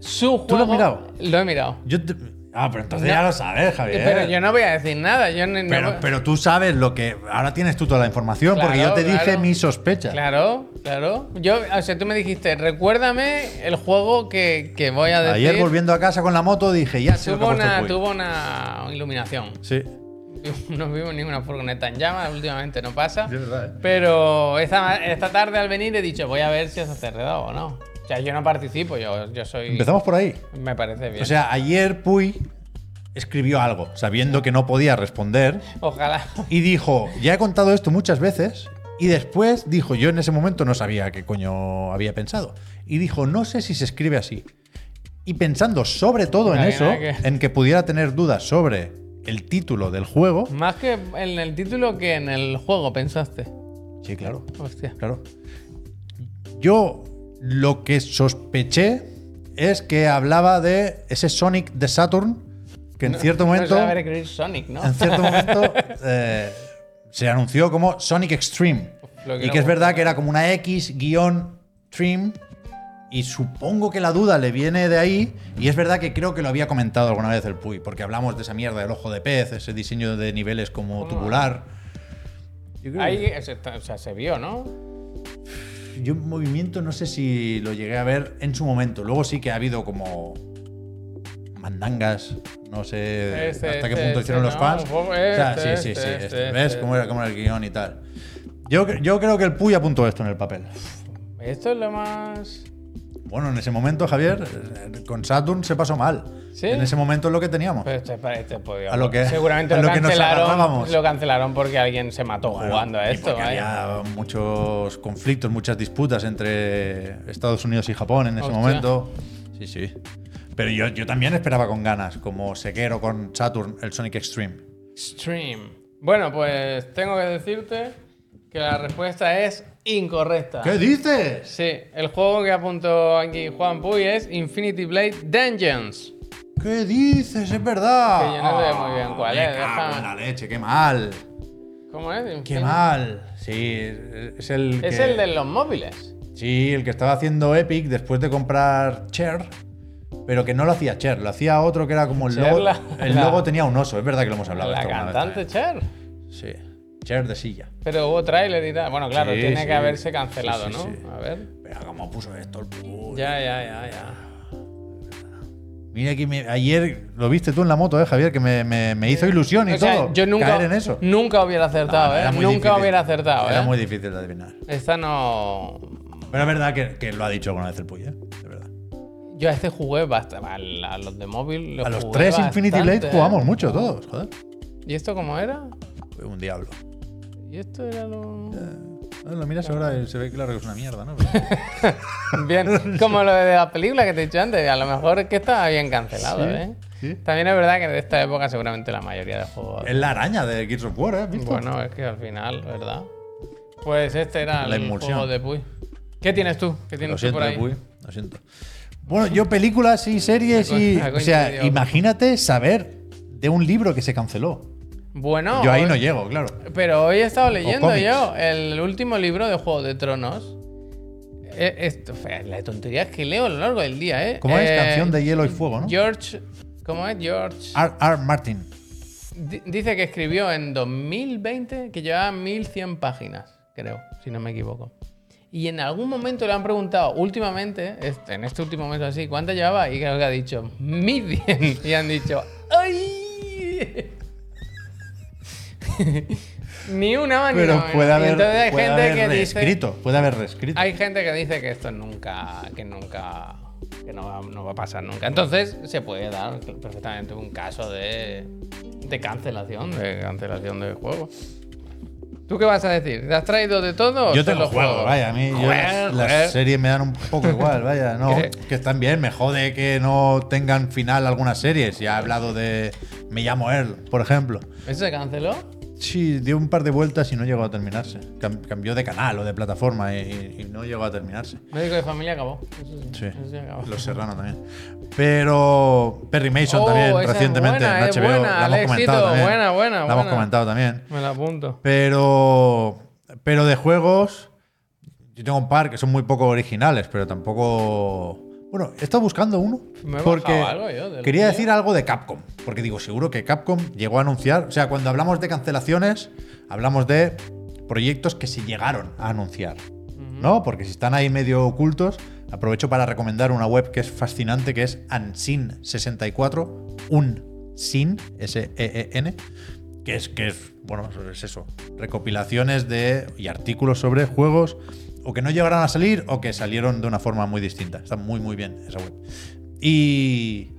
su 0.01 0.27
juego. 0.31 0.45
¿Tú 0.47 0.57
lo 0.57 0.63
has 0.63 0.69
mirado? 0.69 1.07
Lo 1.21 1.39
he 1.39 1.45
mirado. 1.45 1.77
Yo 1.85 2.03
te- 2.03 2.13
Ah, 2.55 2.69
pero 2.71 2.83
entonces 2.83 3.07
No. 3.07 3.13
ya 3.15 3.23
lo 3.23 3.31
sabes, 3.31 3.73
Javier. 3.75 4.01
Pero 4.03 4.25
yo 4.29 4.39
no 4.39 4.51
voy 4.51 4.61
a 4.61 4.73
decir 4.73 4.95
nada. 4.97 5.31
Yo 5.31 5.47
ni- 5.47 5.63
no 5.63 5.99
Pero, 5.99 6.21
tú 6.21 6.37
sabes 6.37 6.75
lo 6.75 6.93
que. 6.93 7.17
Ahora 7.31 7.53
tienes 7.53 7.75
tú 7.75 7.87
toda 7.87 7.99
la 8.01 8.05
información, 8.05 8.57
porque 8.61 8.77
yo 8.77 8.83
Claro, 8.83 8.95
te 8.95 9.03
dije 9.03 9.23
claro. 9.23 9.39
mi 9.39 9.55
sospecha. 9.55 10.11
Claro, 10.11 10.65
claro. 10.83 11.29
Yo, 11.35 11.59
o 11.75 11.81
sea, 11.81 11.97
tú 11.97 12.05
me 12.05 12.13
dijiste, 12.13 12.55
recuérdame 12.55 13.65
el 13.65 13.75
juego 13.75 14.29
que, 14.29 14.73
que 14.77 14.91
voy 14.91 15.11
a 15.11 15.21
decir. 15.21 15.47
Ayer 15.47 15.57
volviendo 15.61 15.93
a 15.93 15.99
casa 15.99 16.21
con 16.21 16.33
la 16.33 16.43
moto 16.43 16.71
dije, 16.71 17.01
ya 17.01 17.17
sé 17.17 17.31
lo 17.31 17.37
que 17.37 17.45
tuvo 17.45 17.55
puesto 17.55 17.65
el 17.73 17.79
una, 17.79 17.87
tuvo 17.87 18.09
una 18.11 18.85
iluminación. 18.93 19.51
Sí. 19.61 19.81
No 20.69 20.91
vimos 20.91 21.13
ninguna 21.13 21.41
furgoneta 21.41 21.87
en 21.87 21.95
llamas, 21.95 22.29
últimamente 22.33 22.81
no 22.81 22.91
pasa. 22.91 23.29
Sí, 23.29 23.35
es 23.35 23.41
verdad, 23.41 23.65
¿eh? 23.67 23.79
Pero 23.81 24.59
esta, 24.59 24.97
esta 24.97 25.29
tarde 25.29 25.57
al 25.57 25.69
venir 25.69 25.95
he 25.95 26.01
dicho, 26.01 26.27
voy 26.27 26.41
a 26.41 26.49
ver 26.49 26.67
si 26.69 26.81
os 26.81 26.89
ha 26.89 26.95
cerrado 26.95 27.43
o 27.45 27.53
no. 27.53 27.79
O 28.03 28.07
sea, 28.07 28.19
yo 28.19 28.33
no 28.33 28.43
participo, 28.43 28.97
yo, 28.97 29.31
yo 29.31 29.45
soy. 29.45 29.67
Empezamos 29.69 30.03
por 30.03 30.15
ahí. 30.15 30.35
Me 30.59 30.75
parece 30.75 31.09
bien. 31.09 31.23
O 31.23 31.25
sea, 31.25 31.51
ayer 31.51 32.01
Puy 32.03 32.35
escribió 33.15 33.61
algo, 33.61 33.89
sabiendo 33.95 34.41
que 34.41 34.51
no 34.51 34.65
podía 34.65 34.95
responder, 34.95 35.61
Ojalá. 35.79 36.25
y 36.49 36.61
dijo, 36.61 37.09
ya 37.21 37.33
he 37.35 37.37
contado 37.37 37.73
esto 37.73 37.91
muchas 37.91 38.19
veces, 38.19 38.69
y 38.99 39.07
después 39.07 39.69
dijo, 39.69 39.95
yo 39.95 40.09
en 40.09 40.17
ese 40.19 40.31
momento 40.31 40.65
no 40.65 40.73
sabía 40.73 41.11
qué 41.11 41.23
coño 41.23 41.93
había 41.93 42.13
pensado, 42.13 42.55
y 42.85 42.97
dijo, 42.97 43.25
no 43.27 43.45
sé 43.45 43.61
si 43.61 43.75
se 43.75 43.85
escribe 43.85 44.17
así. 44.17 44.43
Y 45.25 45.35
pensando 45.35 45.85
sobre 45.85 46.27
todo 46.27 46.53
en 46.55 46.63
eso, 46.63 46.89
que- 46.99 47.15
en 47.23 47.39
que 47.39 47.49
pudiera 47.49 47.85
tener 47.85 48.15
dudas 48.15 48.43
sobre 48.43 48.91
el 49.25 49.43
título 49.45 49.91
del 49.91 50.03
juego, 50.05 50.47
Más 50.47 50.75
que 50.75 50.93
en 50.93 51.39
el 51.39 51.55
título 51.55 51.97
que 51.97 52.15
en 52.15 52.27
el 52.29 52.57
juego 52.57 52.91
pensaste. 52.91 53.45
sí, 54.03 54.15
claro, 54.17 54.45
Hostia. 54.59 54.93
claro. 54.97 55.23
Yo 56.59 57.03
lo 57.45 57.83
que 57.83 57.99
sospeché 57.99 59.03
es 59.57 59.81
que 59.81 60.07
hablaba 60.07 60.61
de 60.61 61.03
ese 61.09 61.27
Sonic 61.27 61.73
de 61.73 61.89
Saturn, 61.89 62.41
que 62.97 63.07
en 63.07 63.15
cierto 63.15 63.45
momento... 63.45 63.75
saber 63.75 63.97
escribir 63.97 64.25
Sonic, 64.25 64.69
¿no? 64.69 64.81
en 64.81 64.93
cierto 64.93 65.21
momento 65.21 65.73
eh, 66.05 66.53
se 67.11 67.27
anunció 67.27 67.69
como 67.69 67.99
Sonic 67.99 68.31
Extreme. 68.31 68.91
Y 69.41 69.49
que 69.49 69.59
es 69.59 69.65
verdad 69.65 69.93
que 69.93 69.99
era 69.99 70.15
como 70.15 70.29
una 70.29 70.53
X 70.53 70.97
guion 70.97 71.59
Trim. 71.89 72.31
Y 73.11 73.23
supongo 73.23 73.89
que 73.89 73.99
la 73.99 74.13
duda 74.13 74.37
le 74.37 74.53
viene 74.53 74.87
de 74.87 74.97
ahí. 74.97 75.35
Y 75.59 75.67
es 75.67 75.75
verdad 75.75 75.99
que 75.99 76.13
creo 76.13 76.33
que 76.33 76.41
lo 76.41 76.47
había 76.47 76.69
comentado 76.69 77.09
alguna 77.09 77.27
vez 77.27 77.43
el 77.43 77.55
Puy, 77.55 77.79
porque 77.79 78.03
hablamos 78.03 78.37
de 78.37 78.43
esa 78.43 78.53
mierda 78.53 78.79
del 78.79 78.91
ojo 78.91 79.11
de 79.11 79.19
pez, 79.19 79.51
ese 79.51 79.73
diseño 79.73 80.15
de 80.15 80.31
niveles 80.31 80.71
como 80.71 81.05
tubular. 81.09 81.63
Yo 82.81 82.91
creo 82.91 83.03
Ahí, 83.03 83.29
se- 83.41 83.51
o 83.53 83.81
sea, 83.81 83.97
se 83.97 84.13
vio, 84.13 84.39
¿no? 84.39 84.92
Yo 86.01 86.13
en 86.13 86.27
movimiento 86.27 86.81
no 86.81 86.91
sé 86.91 87.05
si 87.05 87.59
lo 87.61 87.73
llegué 87.73 87.97
a 87.97 88.03
ver 88.03 88.35
en 88.39 88.55
su 88.55 88.65
momento. 88.65 89.03
Luego 89.03 89.23
sí 89.23 89.39
que 89.39 89.51
ha 89.51 89.55
habido 89.55 89.83
como 89.83 90.33
mandangas, 91.59 92.35
no 92.71 92.83
sé 92.83 93.49
Este, 93.49 93.69
hasta 93.69 93.87
qué 93.87 93.93
este, 93.93 94.05
punto 94.05 94.19
hicieron 94.21 94.45
este, 94.45 94.59
los 94.59 94.67
fans. 94.67 94.83
o 94.91 95.13
sea, 95.13 95.77
sí, 95.77 95.93
sí, 95.93 95.95
sí. 95.95 96.35
¿Ves 96.53 96.75
cómo 96.77 96.95
era, 96.95 97.07
cómo 97.07 97.21
era 97.21 97.29
el 97.29 97.35
guion 97.35 97.63
y 97.63 97.69
tal? 97.69 98.01
Yo, 98.69 98.87
yo 98.95 99.19
creo 99.19 99.37
que 99.37 99.43
el 99.43 99.55
Puy 99.55 99.73
apuntó 99.73 100.07
esto 100.07 100.23
en 100.23 100.29
el 100.29 100.37
papel. 100.37 100.63
Esto 101.39 101.71
es 101.71 101.77
lo 101.77 101.91
más. 101.91 102.63
Bueno, 103.33 103.49
en 103.49 103.57
ese 103.57 103.71
momento, 103.71 104.07
Javier, 104.07 104.43
con 105.07 105.25
Saturn 105.25 105.63
se 105.63 105.75
pasó 105.75 105.97
mal. 105.97 106.23
¿Sí? 106.53 106.67
En 106.67 106.81
ese 106.81 106.95
momento 106.95 107.29
es 107.29 107.31
lo 107.31 107.39
que 107.39 107.49
teníamos. 107.49 107.83
Pero 107.83 107.97
este, 107.97 108.19
para 108.19 108.35
este 108.39 108.59
podía- 108.59 108.93
A 108.93 108.95
lo 108.97 109.09
que- 109.09 109.25
Seguramente 109.25 109.73
a 109.73 109.77
lo, 109.77 109.87
lo 109.87 109.89
que 109.91 110.01
nos 110.01 110.11
cancelaron. 110.11 110.91
Lo 110.91 111.01
cancelaron 111.01 111.53
porque 111.55 111.79
alguien 111.79 112.11
se 112.11 112.23
mató 112.23 112.51
Bueno, 112.51 112.69
jugando 112.69 112.99
a 112.99 113.09
esto. 113.09 113.35
había 113.35 114.03
muchos 114.13 114.99
conflictos, 114.99 115.49
muchas 115.49 115.75
disputas 115.79 116.23
entre 116.25 117.27
Estados 117.31 117.65
Unidos 117.65 117.89
y 117.89 117.95
Japón 117.95 118.27
en 118.27 118.35
ese 118.37 118.45
Hostia. 118.45 118.59
momento. 118.59 119.11
Sí, 119.57 119.65
sí. 119.65 119.91
Pero 120.55 120.69
yo, 120.69 120.89
yo 120.89 121.07
también 121.07 121.33
esperaba 121.33 121.67
con 121.67 121.81
ganas, 121.81 122.19
como 122.19 122.53
Sekiro 122.53 123.01
con 123.01 123.35
Saturn, 123.35 123.77
el 123.81 123.91
Sonic 123.93 124.13
Extreme. 124.13 124.57
Stream. 124.95 125.71
Bueno, 126.01 126.31
pues 126.31 126.93
tengo 126.93 127.15
que 127.17 127.23
decirte 127.23 127.93
que 128.51 128.59
la 128.59 128.77
respuesta 128.77 129.39
es 129.39 129.63
incorrecta. 129.85 130.61
¿Qué 130.61 130.77
dices? 130.77 131.47
Sí, 131.47 131.71
el 131.93 132.07
juego 132.07 132.43
que 132.43 132.51
apuntó 132.51 133.17
aquí 133.17 133.49
Juan 133.49 133.81
Puy 133.81 134.03
es 134.03 134.29
Infinity 134.31 134.85
Blade 134.85 135.15
Dungeons. 135.23 136.13
¿Qué 136.61 136.85
dices? 136.85 137.51
Es 137.51 137.63
verdad. 137.63 138.29
Que 138.31 138.37
yo 138.37 138.43
no 138.43 138.59
sé 138.61 138.73
muy 138.73 138.95
bien 138.95 139.13
cuál 139.15 139.35
me 139.35 139.43
es, 139.43 139.57
cago 139.57 139.59
déjame- 139.91 139.97
en 139.97 140.03
la 140.03 140.15
leche, 140.15 140.47
qué 140.47 140.59
mal. 140.59 141.09
¿Cómo 141.91 142.13
es? 142.13 142.23
Qué 142.23 142.55
Infinity- 142.55 142.61
mal. 142.63 143.23
Sí, 143.35 143.79
es 144.37 144.49
el 144.49 144.83
Es 144.83 144.97
que- 144.97 145.03
el 145.03 145.17
de 145.17 145.27
los 145.27 145.45
móviles. 145.45 146.15
Sí, 146.35 146.73
el 146.73 146.83
que 146.83 146.89
estaba 146.89 147.11
haciendo 147.11 147.55
Epic 147.55 147.87
después 147.87 148.19
de 148.19 148.29
comprar 148.29 149.07
Cher, 149.11 149.45
pero 150.25 150.45
que 150.45 150.53
no 150.53 150.65
lo 150.65 150.71
hacía 150.71 150.97
Cher, 150.97 151.19
lo 151.19 151.29
hacía 151.29 151.61
otro 151.61 151.85
que 151.85 151.93
era 151.93 152.07
como 152.07 152.27
el 152.27 152.35
Cher, 152.35 152.47
logo. 152.51 152.59
la- 152.63 152.79
el 152.99 153.13
la- 153.15 153.25
logo 153.25 153.43
tenía 153.43 153.65
un 153.65 153.75
oso, 153.77 153.99
es 153.99 154.05
verdad 154.05 154.23
que 154.23 154.29
lo 154.29 154.35
hemos 154.35 154.49
hablado. 154.49 154.71
La 154.71 154.77
esto 154.81 154.89
vez 154.89 154.97
cantante 154.97 155.45
Cher. 155.47 155.79
Sí, 156.29 156.53
Cher 157.03 157.27
de 157.27 157.35
silla. 157.35 157.69
Pero 157.83 158.09
hubo 158.09 158.23
tráiler 158.23 158.65
y 158.65 158.73
tal. 158.73 158.89
Bueno, 158.91 159.09
claro, 159.09 159.33
Sí, 159.33 159.39
tiene 159.41 159.61
sí. 159.61 159.67
que 159.67 159.73
haberse 159.73 160.11
cancelado, 160.11 160.67
Sí, 160.69 160.73
¿no? 161.03 161.11
A 161.11 161.19
ver. 161.19 161.47
Pero 161.63 161.79
cómo 161.85 162.09
puso 162.09 162.35
esto 162.35 162.59
el 162.61 162.67
puto. 162.67 163.17
Ya, 163.17 163.39
ya, 163.39 163.63
ya, 163.63 163.89
ya. 163.91 164.13
Mira 165.93 166.11
aquí, 166.11 166.25
me- 166.25 166.47
ayer 166.49 167.09
lo 167.15 167.29
viste 167.29 167.51
tú 167.51 167.61
en 167.61 167.67
la 167.67 167.75
moto, 167.75 168.01
¿eh, 168.01 168.05
Javier? 168.07 168.31
Que 168.31 168.39
me, 168.39 168.63
me- 168.63 168.95
me 168.95 169.11
hizo 169.11 169.27
ilusión 169.27 169.69
y 169.69 169.73
O 169.73 169.77
sea, 169.77 169.95
todo. 169.95 170.13
yo 170.13 170.25
nunca, 170.25 170.47
caer 170.47 170.63
en 170.63 170.73
eso. 170.73 170.97
nunca 171.01 171.43
hubiera 171.45 171.65
acertado, 171.65 172.13
No, 172.13 172.17
¿eh? 172.19 172.31
Nunca 172.31 172.47
difícil. 172.49 172.71
hubiera 172.81 172.99
acertado, 173.01 173.49
Era 173.49 173.61
¿eh? 173.61 173.65
muy 173.65 173.77
difícil 173.77 174.11
de 174.11 174.17
adivinar. 174.17 174.53
Esta 174.67 174.97
no. 174.97 175.79
Pero 176.31 176.43
es 176.43 176.47
verdad 176.47 176.73
que, 176.73 176.95
que 176.97 177.13
lo 177.13 177.23
ha 177.25 177.29
dicho 177.29 177.51
alguna 177.51 177.67
vez 177.67 177.77
el 177.77 177.85
Puy, 177.85 178.01
¿eh? 178.05 178.13
De 178.41 178.47
verdad. 178.49 178.67
Yo 179.37 179.49
a 179.49 179.51
este 179.51 179.69
jugué 179.69 180.05
bastante. 180.05 180.47
A 180.47 180.97
los 180.97 181.19
de 181.19 181.27
móvil. 181.27 181.77
los 181.77 181.85
A 181.85 181.89
los 181.91 182.09
tres 182.11 182.39
Infinity 182.39 182.81
Blade 182.81 183.11
jugamos 183.11 183.45
mucho 183.45 183.71
todos, 183.71 184.07
joder. 184.07 184.29
¿Y 184.87 184.95
esto 184.95 185.13
cómo 185.13 185.37
era? 185.37 185.61
Un 186.23 186.39
diablo. 186.39 186.69
¿Y 187.53 187.59
esto 187.59 187.87
era 187.87 188.07
lo.? 188.07 188.49
Ah, 189.27 189.31
Lo 189.31 189.45
miras 189.45 189.69
ahora 189.69 189.95
y 189.95 190.07
se 190.07 190.17
ve 190.17 190.31
claro 190.31 190.53
que 190.53 190.57
es 190.57 190.63
una 190.63 190.73
mierda, 190.73 191.05
¿no? 191.05 191.15
Bien, 192.47 192.97
como 192.97 193.23
lo 193.23 193.31
de 193.31 193.53
la 193.53 193.71
película 193.71 194.05
que 194.05 194.13
te 194.15 194.23
he 194.23 194.25
dicho 194.25 194.39
antes, 194.41 194.67
a 194.67 194.75
lo 194.75 194.87
mejor 194.87 195.19
es 195.19 195.27
que 195.27 195.35
estaba 195.35 195.69
bien 195.69 195.91
cancelado, 195.91 196.45
Sí, 196.45 196.49
¿eh? 196.51 196.73
sí. 196.99 197.15
También 197.23 197.45
es 197.45 197.55
verdad 197.55 197.77
que 197.77 197.87
de 197.89 197.99
esta 197.99 198.23
época 198.23 198.49
seguramente 198.49 198.91
la 198.91 199.01
mayoría 199.01 199.37
de 199.37 199.45
juegos... 199.45 199.83
Es 199.85 199.93
la 199.93 200.09
araña 200.09 200.47
de 200.47 200.65
Gears 200.65 200.85
of 200.85 200.97
War, 200.97 201.13
¿eh? 201.13 201.37
Bueno, 201.45 201.79
es 201.83 201.91
que 201.91 202.03
al 202.03 202.17
final, 202.17 202.63
¿verdad? 202.63 203.03
Pues 203.83 204.15
este 204.15 204.41
era 204.41 204.67
La 204.67 204.77
el 204.77 204.89
juego 204.89 205.27
de 205.27 205.39
Puy. 205.39 205.61
¿Qué 206.19 206.33
tienes 206.33 206.57
tú? 206.57 206.75
¿Qué 206.89 206.95
Lo 206.95 206.99
tienes 207.01 207.15
tú 207.17 207.19
siento, 207.19 207.37
por 207.37 207.47
ahí? 207.47 207.55
Puy, 207.55 207.75
lo 208.03 208.11
siento. 208.11 208.37
Bueno, 209.03 209.27
yo 209.27 209.47
películas 209.47 210.07
y 210.07 210.19
series 210.19 210.71
y... 210.71 210.99
O 210.99 211.19
sea, 211.19 211.63
imagínate 211.63 212.35
saber 212.37 212.97
de 213.29 213.49
un 213.49 213.63
libro 213.63 213.93
que 213.93 214.01
se 214.01 214.15
canceló. 214.15 214.72
Bueno, 215.13 215.63
Yo 215.63 215.71
ahí 215.71 215.85
no 215.85 215.95
llego, 215.95 216.27
claro. 216.27 216.47
pero 216.73 217.05
hoy 217.05 217.17
he 217.17 217.23
estado 217.23 217.51
leyendo 217.51 217.95
yo 217.95 218.35
el 218.35 218.79
último 218.79 219.17
libro 219.17 219.47
de 219.47 219.55
Juego 219.57 219.83
de 219.83 219.93
Tronos. 219.95 220.57
Eh, 221.55 221.75
Esto, 221.79 222.13
la 222.45 222.63
tontería 222.63 223.11
que 223.11 223.25
leo 223.25 223.45
a 223.45 223.49
lo 223.49 223.59
largo 223.59 223.81
del 223.81 223.99
día, 223.99 224.27
¿eh? 224.27 224.39
¿Cómo 224.39 224.57
es? 224.57 224.67
Eh, 224.69 224.75
Canción 224.75 225.11
de 225.11 225.23
hielo 225.23 225.45
y 225.45 225.49
fuego, 225.49 225.81
¿no? 225.81 225.87
George... 225.87 226.41
¿Cómo 226.83 227.07
es? 227.07 227.17
George... 227.19 227.57
R. 227.77 227.91
R. 228.01 228.17
Martin. 228.17 228.65
Di- 229.35 229.61
Dice 229.65 229.95
que 229.95 230.03
escribió 230.03 230.51
en 230.51 230.73
2020 230.73 231.91
que 231.91 232.01
llevaba 232.01 232.31
1100 232.31 232.97
páginas, 232.97 233.53
creo, 233.75 233.99
si 234.23 234.31
no 234.31 234.39
me 234.39 234.49
equivoco. 234.51 234.91
Y 235.51 235.67
en 235.67 235.79
algún 235.79 236.09
momento 236.09 236.47
le 236.47 236.53
han 236.53 236.63
preguntado, 236.63 237.13
últimamente, 237.13 237.95
este- 238.01 238.33
en 238.33 238.43
este 238.45 238.63
último 238.63 238.87
mes 238.89 238.99
o 238.99 239.05
así, 239.05 239.27
¿cuánto 239.27 239.53
llevaba? 239.53 239.87
Y 239.91 239.99
creo 239.99 240.17
que 240.17 240.23
ha 240.23 240.29
dicho 240.29 240.71
1100. 240.79 241.77
Y 241.83 241.93
han 241.93 242.07
dicho, 242.07 242.41
¡ay! 242.71 244.09
Ni 246.89 247.15
una 247.17 247.39
más 247.41 247.53
ni 247.53 247.61
Pero 247.61 247.85
puede 247.93 248.11
haber, 248.11 248.31
entonces 248.31 248.55
hay 248.55 248.71
puede 248.71 248.87
gente 248.87 249.01
haber 249.01 249.15
que 249.15 249.21
dice. 249.21 249.59
reescrito. 249.59 249.93
Puede 250.03 250.17
haber 250.17 250.35
reescrito. 250.35 250.79
Hay 250.79 250.93
gente 250.93 251.23
que 251.23 251.33
dice 251.33 251.61
que 251.61 251.71
esto 251.71 251.91
nunca, 251.91 252.61
que 252.75 252.83
nunca, 252.85 253.55
que 254.05 254.13
no 254.13 254.25
va, 254.25 254.41
no 254.41 254.63
va 254.65 254.71
a 254.71 254.75
pasar 254.75 255.03
nunca. 255.03 255.27
Entonces 255.27 255.77
se 255.85 256.01
puede 256.01 256.29
dar 256.29 256.59
perfectamente 256.59 257.33
un 257.33 257.51
caso 257.51 257.89
de, 257.89 258.45
de 259.07 259.19
cancelación, 259.19 259.91
de 259.91 260.19
cancelación 260.19 260.79
del 260.79 260.95
juego. 260.95 261.29
¿Tú 262.47 262.59
qué 262.59 262.65
vas 262.65 262.83
a 262.83 262.89
decir? 262.89 263.25
¿Te 263.27 263.33
has 263.33 263.45
traído 263.45 263.81
de 263.81 263.93
todo? 263.93 264.35
Yo 264.35 264.43
solo 264.43 264.67
juegos, 264.67 264.71
juegos? 264.71 265.05
vaya, 265.05 265.29
a 265.29 265.33
mí 265.33 265.49
yo 265.49 265.57
Joder, 265.57 266.13
las, 266.13 266.13
las 266.13 266.51
series 266.51 266.77
me 266.77 266.89
dan 266.89 267.01
un 267.01 267.13
poco 267.13 267.47
igual, 267.47 267.81
vaya, 267.83 268.15
no, 268.15 268.35
¿Qué? 268.35 268.51
que 268.67 268.75
están 268.75 268.99
bien, 268.99 269.21
me 269.21 269.31
jode 269.31 269.73
que 269.73 269.99
no 270.01 270.41
tengan 270.49 270.91
final 270.91 271.25
algunas 271.25 271.57
series, 271.57 271.99
ya 271.99 272.15
he 272.15 272.17
hablado 272.17 272.53
de 272.53 272.91
Me 273.31 273.41
llamo 273.41 273.71
Earl, 273.71 273.95
por 274.11 274.19
ejemplo. 274.21 274.59
¿Eso 274.85 275.05
se 275.05 275.09
canceló? 275.11 275.55
Sí, 276.03 276.39
dio 276.39 276.57
un 276.57 276.67
par 276.67 276.83
de 276.83 276.91
vueltas 276.91 277.31
y 277.31 277.35
no 277.37 277.45
llegó 277.45 277.63
a 277.63 277.71
terminarse. 277.71 278.19
Cam- 278.39 278.59
cambió 278.67 278.93
de 278.93 279.03
canal 279.05 279.39
o 279.39 279.43
de 279.45 279.53
plataforma 279.53 280.13
y, 280.13 280.57
y 280.59 280.63
no 280.65 280.83
llegó 280.83 281.05
a 281.05 281.11
terminarse. 281.11 281.57
Médico 281.71 281.95
de 281.95 282.03
familia 282.03 282.33
acabó. 282.33 282.59
Eso 282.81 283.01
sí, 283.01 283.09
Sí, 283.13 283.25
eso 283.27 283.49
sí 283.49 283.57
acabó. 283.57 283.83
Los 283.87 284.03
Serrano 284.03 284.35
también. 284.35 284.57
Pero 285.15 286.27
Perry 286.29 286.49
Mason 286.49 286.81
Oh, 286.81 286.85
también, 286.85 287.15
recientemente 287.25 287.79
buena, 287.79 287.99
en 287.99 288.09
es 288.09 288.15
HBO. 288.17 288.23
buena, 288.23 288.41
la 288.41 288.49
hemos 288.49 288.63
Alexito, 288.65 288.87
comentado 288.93 289.23
también. 289.27 289.45
buena, 289.47 289.71
buena, 289.71 290.05
La 290.05 290.13
hemos 290.13 290.25
comentado 290.27 290.65
también. 290.65 291.03
Me 291.09 291.21
la 291.21 291.29
apunto. 291.29 291.79
Pero, 291.81 292.99
pero 293.43 293.65
de 293.65 293.75
juegos, 293.77 294.49
yo 295.35 295.43
tengo 295.43 295.57
un 295.57 295.69
par 295.69 295.89
que 295.89 295.97
son 295.97 296.11
muy 296.11 296.23
poco 296.23 296.47
originales, 296.47 297.07
pero 297.09 297.25
tampoco. 297.27 298.39
Bueno, 298.73 298.91
he 298.99 299.03
estado 299.03 299.21
buscando 299.21 299.59
uno. 299.59 299.81
Me 300.03 300.17
he 300.17 300.23
porque 300.23 300.51
algo 300.51 300.89
yo 300.89 301.11
del 301.11 301.23
quería 301.23 301.45
decir 301.45 301.69
algo 301.69 301.93
de 301.93 302.05
Capcom. 302.05 302.39
Porque 302.65 302.81
digo, 302.81 302.99
seguro 302.99 303.29
que 303.29 303.43
Capcom 303.43 303.77
llegó 303.95 304.17
a 304.17 304.21
anunciar. 304.21 304.63
O 304.63 304.71
sea, 304.71 304.89
cuando 304.89 305.11
hablamos 305.11 305.39
de 305.39 305.47
cancelaciones, 305.47 306.31
hablamos 306.69 307.05
de 307.05 307.37
proyectos 307.87 308.33
que 308.33 308.47
se 308.47 308.63
llegaron 308.63 309.11
a 309.19 309.29
anunciar. 309.29 309.77
¿No? 310.41 310.63
Porque 310.63 310.85
si 310.85 310.89
están 310.89 311.13
ahí 311.13 311.29
medio 311.29 311.67
ocultos, 311.67 312.17
aprovecho 312.51 312.89
para 312.89 313.05
recomendar 313.05 313.51
una 313.51 313.67
web 313.67 313.91
que 313.91 313.99
es 313.99 314.09
fascinante, 314.09 314.73
que 314.73 314.81
es 314.81 315.07
Ansin64, 315.07 316.97
un 317.11 317.73
sin, 317.75 318.17
S-E-E-N, 318.39 319.35
que 320.03 320.15
es, 320.15 320.29
que 320.29 320.47
es, 320.47 320.73
bueno, 320.81 321.11
es 321.31 321.43
eso, 321.43 321.67
recopilaciones 321.95 322.89
de 322.89 323.27
y 323.37 323.49
artículos 323.49 323.99
sobre 323.99 324.25
juegos 324.25 324.77
o 325.23 325.33
que 325.33 325.41
no 325.41 325.49
llegaron 325.51 325.79
a 325.79 325.87
salir 325.87 326.23
o 326.27 326.41
que 326.41 326.53
salieron 326.53 327.01
de 327.01 327.07
una 327.07 327.19
forma 327.19 327.45
muy 327.45 327.61
distinta. 327.61 327.99
Está 327.99 328.15
muy, 328.17 328.39
muy 328.39 328.55
bien 328.55 328.79
esa 328.87 328.99
web. 328.99 329.13
Y, 329.81 330.71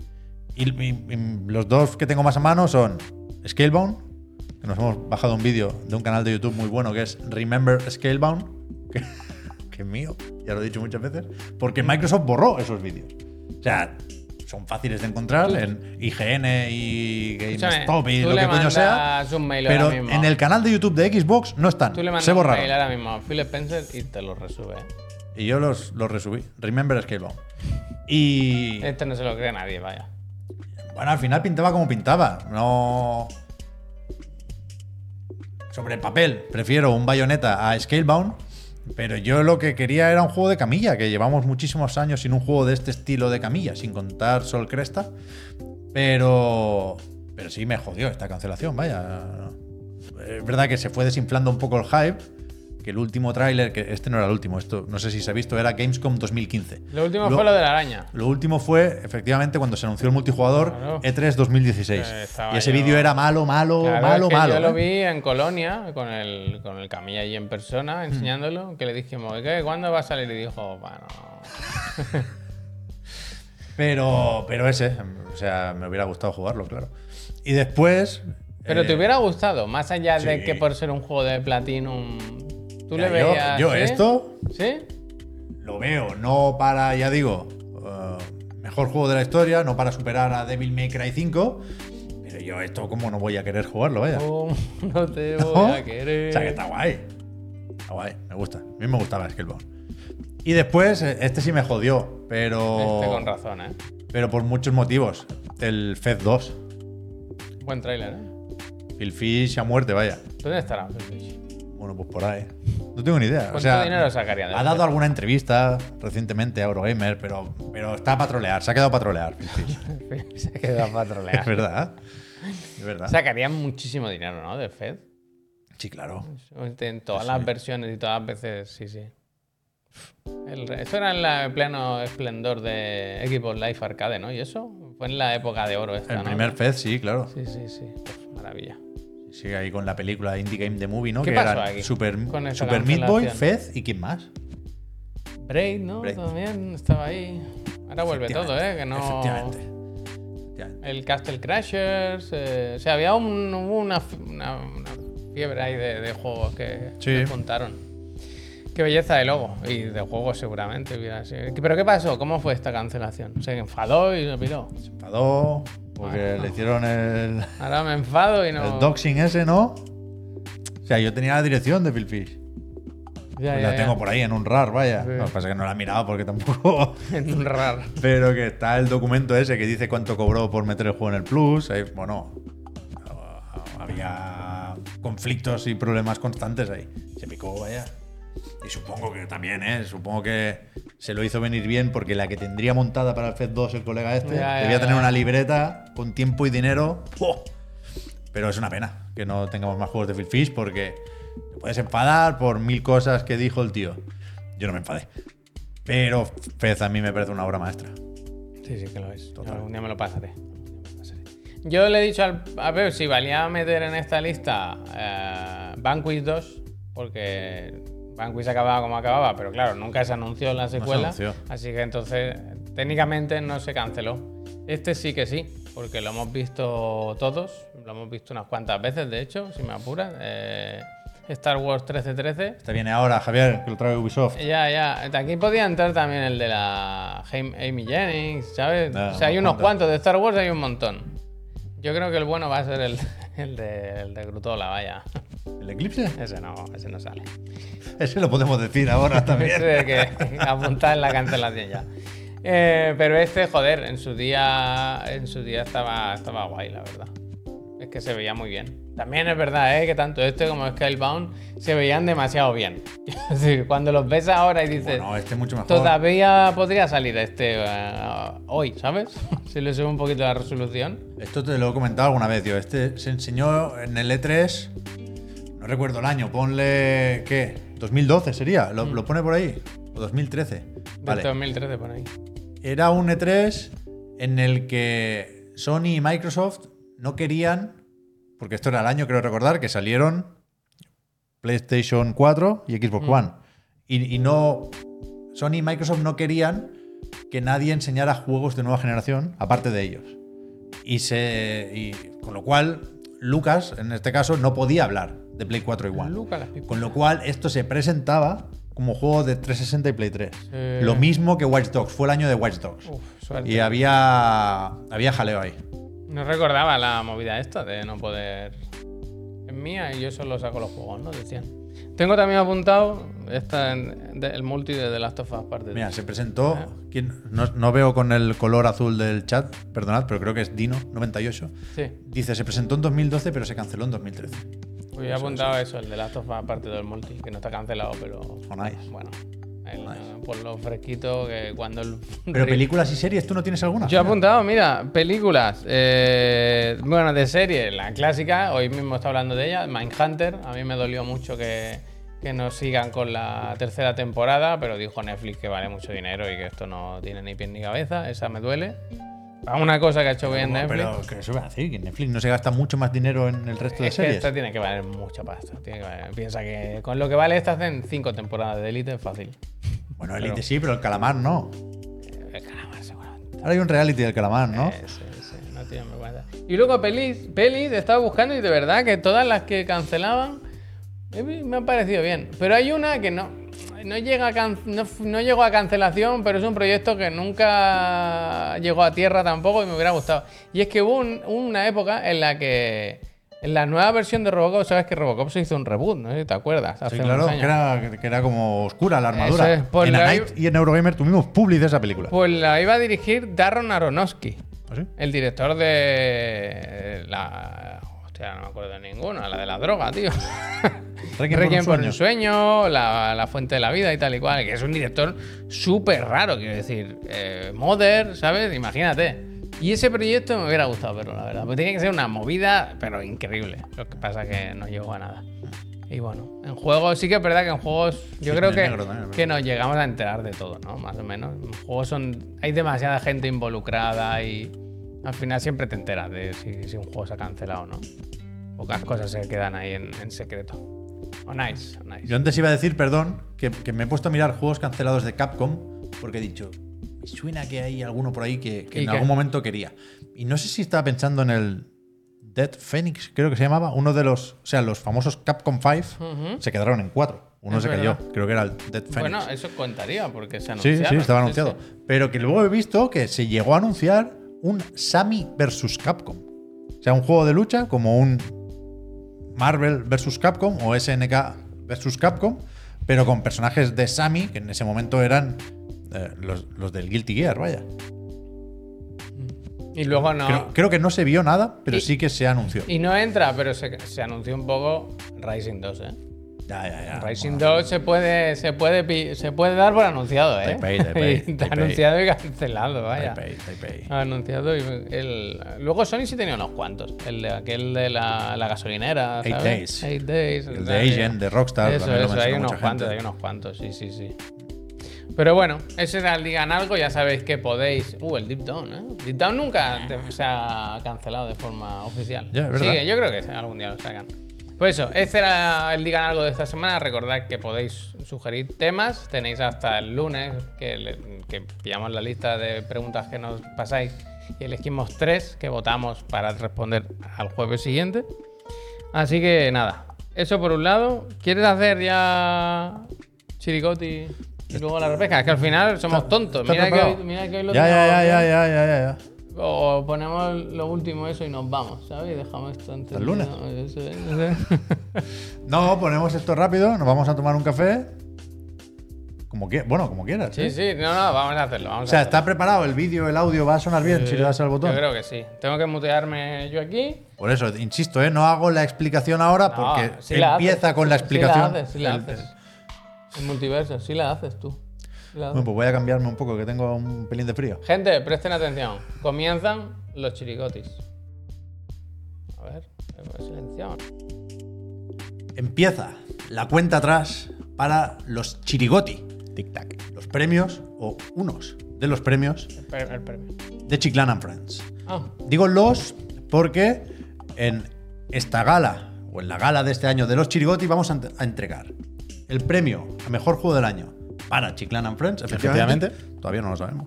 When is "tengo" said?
2.07-2.23, 113.05-113.19, 173.77-173.97, 321.97-322.17, 555.41-555.59, 566.45-566.75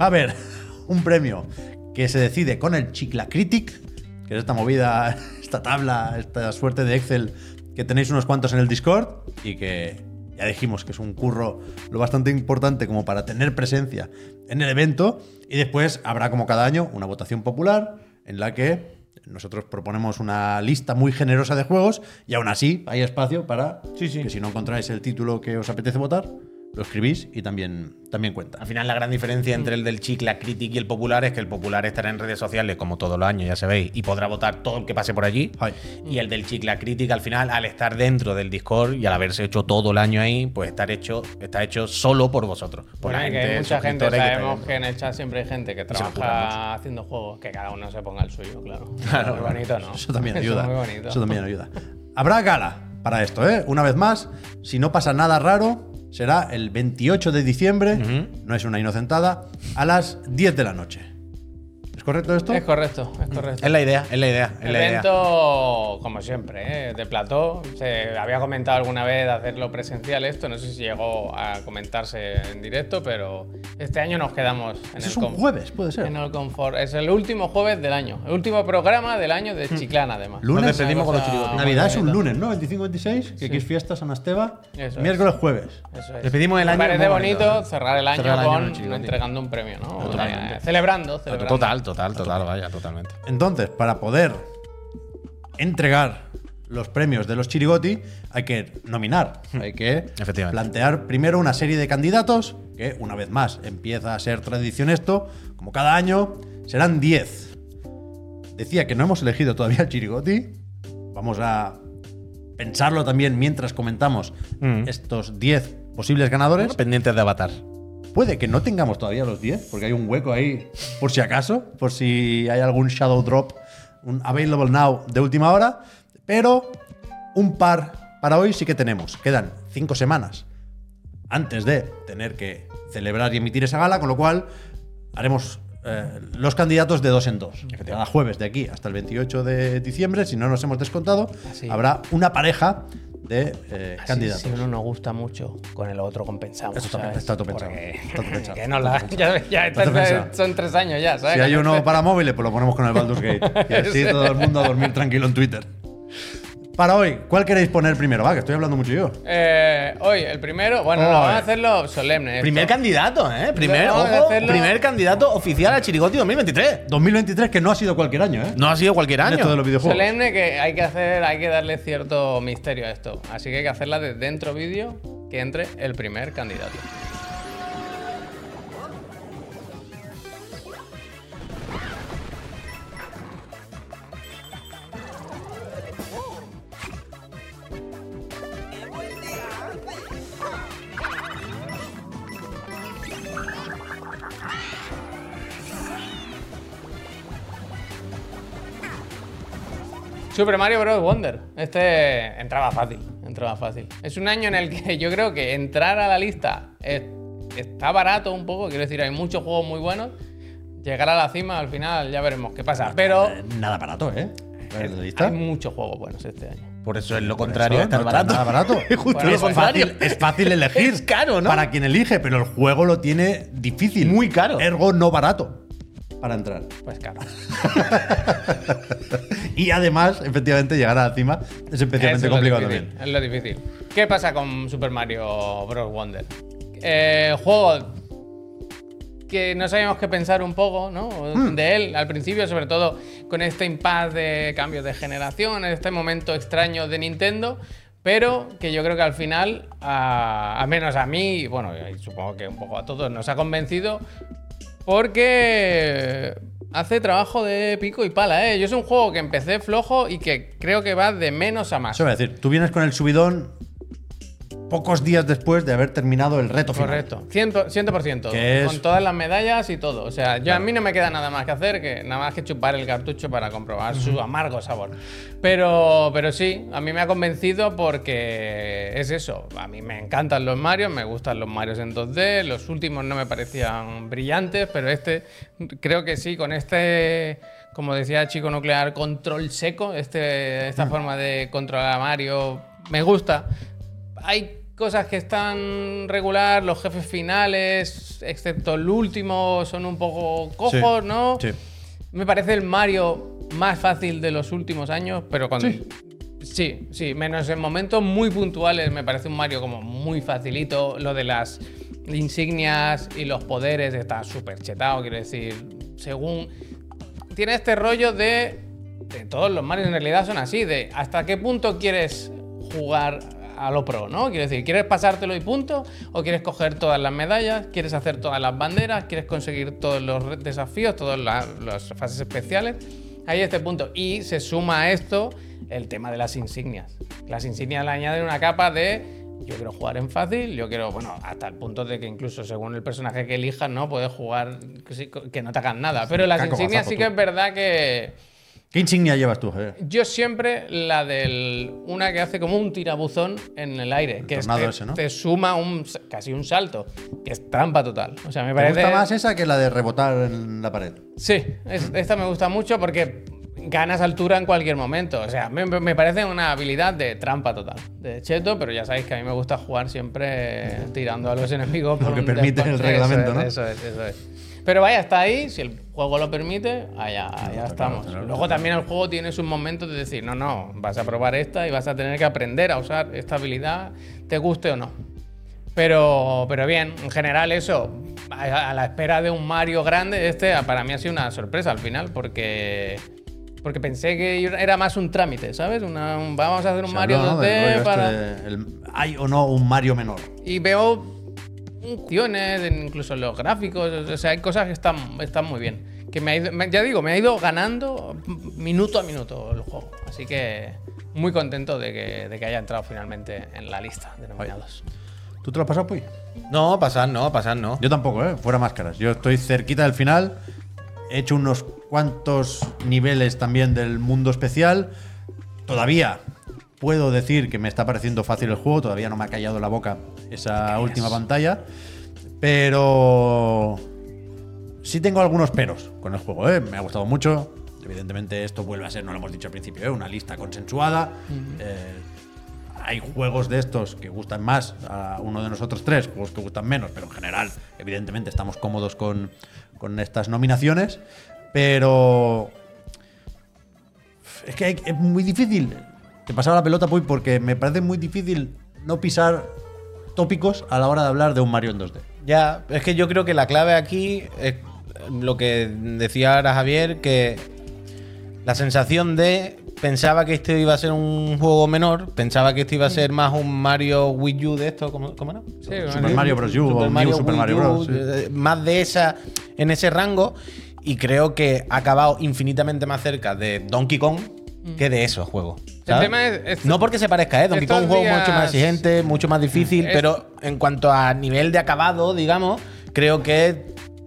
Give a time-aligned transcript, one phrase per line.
[0.00, 0.34] Va a haber
[0.88, 1.46] un premio
[1.94, 3.72] que se decide con el Chicla Critic,
[4.26, 7.32] que es esta movida, esta tabla, esta suerte de Excel
[7.74, 9.08] que tenéis unos cuantos en el Discord
[9.44, 10.00] y que
[10.36, 11.60] ya dijimos que es un curro
[11.90, 14.10] lo bastante importante como para tener presencia
[14.48, 15.22] en el evento.
[15.48, 18.91] Y después habrá, como cada año, una votación popular en la que
[19.26, 24.30] nosotros proponemos una lista muy generosa de juegos y aún así hay espacio para que
[24.30, 26.28] si no encontráis el título que os apetece votar,
[26.74, 28.58] lo escribís y también, también cuenta.
[28.58, 31.40] Al final, la gran diferencia entre el del Chicla Critic y el Popular es que
[31.40, 34.62] el Popular estará en redes sociales como todos los años, ya sabéis, y podrá votar
[34.62, 35.52] todo el que pase por allí.
[35.58, 35.74] Ay.
[36.08, 39.44] Y el del Chicla Critic, al final, al estar dentro del Discord y al haberse
[39.44, 42.86] hecho todo el año ahí, pues estar hecho, está hecho solo por vosotros.
[43.00, 45.46] Por Bueno, la que hay mucha gente, que sabemos que en el chat siempre hay
[45.46, 48.94] gente que trabaja haciendo juegos, que cada uno se ponga el suyo, claro.
[49.10, 49.92] Claro, muy bonito, ¿no?
[49.92, 50.62] Eso también ayuda.
[50.62, 51.08] es muy bonito.
[51.10, 51.68] Eso también ayuda.
[52.16, 53.64] Habrá gala para esto, ¿eh?
[53.66, 54.30] Una vez más,
[54.62, 57.96] si no pasa nada raro, será el 28 de diciembre,
[58.46, 61.11] no es una inocentada, a las 10 de la noche.
[62.02, 62.52] ¿Es correcto esto?
[62.52, 63.64] Es correcto, es correcto.
[63.64, 64.52] Es la idea, es la idea.
[64.60, 64.88] Es la idea.
[64.88, 66.94] Evento, como siempre, ¿eh?
[66.94, 67.62] de plató.
[67.78, 72.60] Se había comentado alguna vez hacerlo presencial esto, no sé si llegó a comentarse en
[72.60, 73.46] directo, pero
[73.78, 76.06] este año nos quedamos en el es un con- jueves, puede ser.
[76.06, 76.76] En el confort.
[76.76, 80.42] Es el último jueves del año, el último programa del año de Chiclana, además.
[80.42, 80.64] Lunes.
[80.66, 81.54] Nos despedimos con los chirigotes.
[81.56, 82.52] Navidad es un lunes, ¿no?
[82.52, 84.60] 25-26, que aquí es fiesta San Esteba.
[84.76, 85.68] Eso Miércoles, jueves.
[85.96, 86.24] Eso es.
[86.24, 88.84] Despedimos el Me año parece muy bonito, bonito, cerrar el año Cerrar el año con
[88.86, 89.86] el entregando un premio, ¿no?
[89.98, 90.54] Totalmente.
[90.56, 91.54] Eh, celebrando, celebrando.
[91.54, 93.10] Total, total, total, vaya, totalmente.
[93.26, 94.32] Entonces, para poder
[95.58, 96.26] entregar
[96.68, 97.98] los premios de los Chirigoti,
[98.30, 100.06] hay que nominar, hay que
[100.50, 105.28] plantear primero una serie de candidatos, que una vez más empieza a ser tradición esto,
[105.56, 107.58] como cada año, serán 10.
[108.56, 110.52] Decía que no hemos elegido todavía el Chirigoti,
[111.14, 111.74] vamos a
[112.56, 114.88] pensarlo también mientras comentamos Mm.
[114.88, 116.74] estos 10 posibles ganadores.
[116.74, 117.50] Pendientes de Avatar.
[118.14, 120.68] Puede que no tengamos todavía los 10, porque hay un hueco ahí,
[121.00, 123.52] por si acaso, por si hay algún Shadow Drop,
[124.02, 125.80] un Available Now de última hora,
[126.26, 126.70] pero
[127.34, 129.16] un par para hoy sí que tenemos.
[129.16, 130.44] Quedan cinco semanas
[131.30, 134.46] antes de tener que celebrar y emitir esa gala, con lo cual
[135.14, 137.66] haremos eh, los candidatos de dos en dos.
[137.86, 141.70] Cada jueves de aquí hasta el 28 de diciembre, si no nos hemos descontado, Así.
[141.70, 142.84] habrá una pareja
[143.22, 144.42] de eh, Así, candidatos.
[144.42, 146.76] Si uno nos gusta mucho, con el otro compensamos.
[146.76, 147.16] Eso está- ¿sabes?
[147.18, 148.54] está todo pensado, Porque- está todo pensado.
[148.56, 150.34] que no la, ya, ya Está todo está- pensado.
[150.34, 151.34] son tres años ya, ¿sabes?
[151.36, 153.66] Si hay uno para móviles, pues lo ponemos con el Baldur's Gate.
[153.70, 154.10] Y así Sí.
[154.10, 155.64] todo el mundo a dormir tranquilo en Twitter.
[156.76, 158.24] Para hoy, ¿cuál queréis poner primero?
[158.24, 159.12] Va, que estoy hablando mucho yo.
[159.26, 161.14] Eh, hoy, el primero, bueno, no, Hoy.
[161.14, 162.30] vamos a hacerlo solemne.
[162.36, 162.42] esto.
[162.42, 163.52] Primer candidato, ¿eh?
[163.54, 166.80] Primer, Vamos a ojo, hacerlo- primer candidato oficial a Chirigoti 2023.
[166.88, 168.54] 2023, que no ha sido cualquier año, ¿eh?
[168.56, 169.36] No ha sido cualquier En año.
[169.36, 169.98] esto de los videojuegos.
[169.98, 173.20] Solemne que hay que hacer, hay que darle cierto misterio a esto.
[173.30, 174.98] Así que hay que hacerla de dentro vídeo
[175.30, 176.72] que entre el primer candidato.
[200.42, 201.00] Super Mario Bros.
[201.00, 201.38] Wonder.
[201.56, 203.86] Este entraba fácil, entraba fácil.
[204.02, 207.02] Es un año en el que yo creo que entrar a la lista es-
[207.56, 210.10] está barato un poco, quiero decir, hay muchos juegos muy buenos.
[210.82, 212.92] Llegar a la cima al final ya veremos qué pasa.
[212.96, 214.30] Pero Eh, Nada barato, ¿eh?
[214.72, 215.26] ¿La lista?
[215.26, 216.72] hay muchos juegos buenos este año.
[216.82, 218.32] Por eso es lo Por contrario, eso, es tan no está barato.
[218.34, 218.74] Nada barato.
[218.96, 220.92] Justo Bueno, lo es, fácil, es fácil elegir.
[220.94, 221.48] Es caro, ¿no?
[221.48, 224.08] Para quien elige, pero el juego lo tiene difícil.
[224.08, 224.58] Muy caro.
[224.58, 225.61] Ergo no barato
[226.22, 226.62] para entrar.
[226.84, 227.20] Pues claro.
[229.54, 231.40] Y además, efectivamente, llegar a la cima
[231.70, 233.06] es especialmente complicado difícil, también.
[233.06, 233.58] es lo difícil.
[233.94, 235.92] ¿Qué pasa con Super Mario Bros.
[235.92, 236.24] Wonder?
[236.80, 237.92] Eh, juego
[239.28, 241.08] que no sabíamos qué pensar un poco, ¿no?
[241.34, 241.54] Hmm.
[241.54, 245.90] De él al principio, sobre todo con este impasse de cambios de generación, en este
[245.90, 247.58] momento extraño de Nintendo,
[248.02, 252.36] pero que yo creo que al final, a, al menos a mí, bueno, y supongo
[252.36, 254.00] que un poco a todos, nos ha convencido
[254.84, 256.34] porque
[256.72, 258.58] hace trabajo de pico y pala, ¿eh?
[258.58, 261.78] Yo es un juego que empecé flojo y que creo que va de menos a
[261.78, 261.96] más.
[261.96, 263.52] Eso decir, tú vienes con el subidón
[264.72, 266.88] pocos días después de haber terminado el reto final.
[266.88, 270.02] Correcto, 100%, 100% Que es- con todas las medallas y todo.
[270.04, 272.32] O sea, yo a mí no me queda nada más que hacer que nada más
[272.34, 274.90] que chupar el cartucho para comprobar su amargo sabor.
[275.42, 279.46] Pero, pero sí, a mí me ha convencido porque es eso.
[279.56, 282.42] A mí me encantan los Marios, me gustan los Marios en 2D.
[282.44, 285.24] Los últimos no me parecían brillantes, pero este
[285.80, 287.40] creo que sí, con este.
[287.74, 293.46] Como decía Chico Nuclear, control seco, este, esta forma de controlar a Mario, me gusta.
[294.24, 301.02] hay cosas que están regular, los jefes finales, excepto el último, son un poco cojos,
[301.02, 301.38] Sí, ¿no?
[301.40, 301.50] sí.
[302.10, 305.60] Me parece el Mario más fácil de los últimos años, pero con.
[305.60, 305.86] Sí.
[306.42, 310.98] Sí, sí, menos en momentos muy puntuales me parece un Mario como muy facilito.
[310.98, 311.60] Lo de las
[312.08, 315.54] insignias y los poderes está súper chetado, quiero decir.
[315.96, 316.48] Según.
[317.36, 318.58] Tiene este rollo de.
[319.06, 322.32] de todos los Marios en realidad son así, de hasta qué punto quieres
[322.72, 323.20] jugar
[323.66, 324.28] a lo pro, ¿no?
[324.30, 325.84] Quiero decir, ¿quieres pasártelo y punto?
[326.12, 327.66] ¿O quieres coger todas las medallas?
[327.72, 329.04] ¿Quieres hacer todas las banderas?
[329.04, 332.76] ¿Quieres conseguir todos los desafíos, todas la- las fases especiales?
[333.26, 333.90] Ahí este punto.
[333.94, 335.30] Y se suma a esto
[335.70, 336.96] el tema de las insignias.
[337.28, 341.14] Las insignias le añaden una capa de yo quiero jugar en fácil, yo quiero, bueno,
[341.22, 343.88] hasta el punto de que incluso según el personaje que elijas, ¿no?
[343.88, 344.58] Puedes jugar
[345.32, 346.06] que, no te hagan nada.
[346.08, 348.12] Pero las Caco insignias sí que es verdad que...
[348.72, 349.74] ¿Qué insignia llevas tú, Javier?
[349.86, 351.70] Yo siempre la del.
[351.86, 354.24] Una que hace como un tirabuzón en el aire.
[354.26, 354.94] que es- te, ese, ¿no?
[354.94, 356.86] te suma un, casi un salto.
[357.24, 358.14] Que es trampa total.
[358.26, 358.80] O sea, me ¿Te parece.
[358.80, 360.94] gusta más esa que la de rebotar en la pared?
[361.18, 363.24] Sí, es- esta me gusta mucho porque
[363.64, 365.20] ganas altura en cualquier momento.
[365.20, 367.76] O sea, me, me parece una habilidad de trampa total.
[368.00, 371.52] De cheto, pero ya sabéis que a mí me gusta jugar siempre tirando a los
[371.52, 373.40] enemigos por Lo que permite despo- el reglamento, eso ¿no?
[373.42, 374.28] es, Eso es, eso es.
[374.64, 378.06] Pero vaya, está ahí, si el juego lo permite, allá, allá estamos.
[378.06, 381.66] Luego también el juego tiene sus momentos de decir, no, no, vas a probar esta
[381.66, 383.90] y vas a tener que aprender a usar esta habilidad,
[384.28, 384.90] te guste o no.
[385.74, 387.90] Pero, pero bien, en general eso,
[388.30, 391.78] a, la espera de un Mario grande, este para mí ha sido una sorpresa al
[391.78, 393.00] final, porque,
[393.62, 395.82] porque pensé que era más un trámite, ¿sabes?
[395.82, 397.38] Una- un- vamos a hacer un Se Mario habló, ¿no?
[397.42, 398.10] 2D del rollo para...
[398.10, 400.20] este el- ¿Hay o no un Mario menor?
[400.44, 401.21] Y veo
[401.82, 406.06] funciones, en- incluso en los gráficos, o sea, hay cosas que están, están muy bien.
[406.12, 408.16] Que me ha ido- ya digo, me ha ido ganando
[408.56, 409.90] minuto a minuto el juego.
[410.06, 410.74] Así que
[411.14, 414.84] muy contento de que, de que haya entrado finalmente en la lista de nominados.
[415.42, 416.02] ¿Tú te lo has pasado, Puy?
[416.50, 417.78] No, pasar no, pasar no.
[417.80, 418.36] Yo tampoco, ¿eh?
[418.36, 418.98] Fuera máscaras.
[418.98, 420.38] Yo estoy cerquita del final.
[421.10, 424.90] He hecho unos cuantos niveles también del mundo especial.
[425.66, 426.20] Todavía
[426.82, 428.82] puedo decir que me está pareciendo fácil el juego.
[428.82, 429.98] Todavía no me ha callado la boca
[430.32, 431.60] esa última pantalla.
[432.40, 433.78] Pero
[434.82, 436.60] sí tengo algunos peros con el juego, ¿eh?
[436.60, 437.54] Me ha gustado mucho.
[437.84, 439.90] Evidentemente esto vuelve a ser, no lo hemos dicho al principio, ¿eh?
[439.90, 441.12] una lista consensuada.
[441.60, 441.94] Eh,
[442.84, 446.66] hay juegos de estos que gustan más a uno de nosotros tres, juegos que gustan
[446.66, 447.48] menos, pero en general,
[447.78, 449.30] evidentemente, estamos cómodos con,
[449.78, 450.98] con estas nominaciones.
[451.52, 452.50] Pero
[454.48, 455.76] es que hay- es muy difícil.
[456.26, 458.54] Te pasaba la pelota, Puy, porque me parece muy difícil
[458.86, 459.44] no pisar
[460.14, 461.94] tópicos a la hora de hablar de un Mario en 2D.
[462.26, 464.54] Ya, es que yo creo que la clave aquí es
[465.10, 467.36] lo que decía ahora Javier, que
[468.44, 472.76] la sensación de pensaba que este iba a ser un juego menor, pensaba que este
[472.76, 475.42] iba a ser más un Mario Wii U de esto, ¿cómo, cómo era?
[475.60, 476.54] Sí, Super Mario Bros.
[476.54, 477.86] U o New Super Mario U, Bros.
[477.86, 477.92] sí.
[477.94, 479.16] eh, Más de esa,
[479.56, 480.34] en ese rango.
[480.84, 484.18] Y creo que ha acabado infinitamente más cerca de Donkey Kong
[484.78, 485.60] que de esos juegos.
[485.86, 486.02] ¿sabes?
[486.04, 487.48] tema es- es- no porque se parezca, ¿eh?
[487.48, 490.92] Donkey Kong es un juego mucho más exigente, mucho más difícil, Es- pero en cuanto
[490.92, 492.60] a nivel de acabado, digamos,
[492.92, 493.64] creo que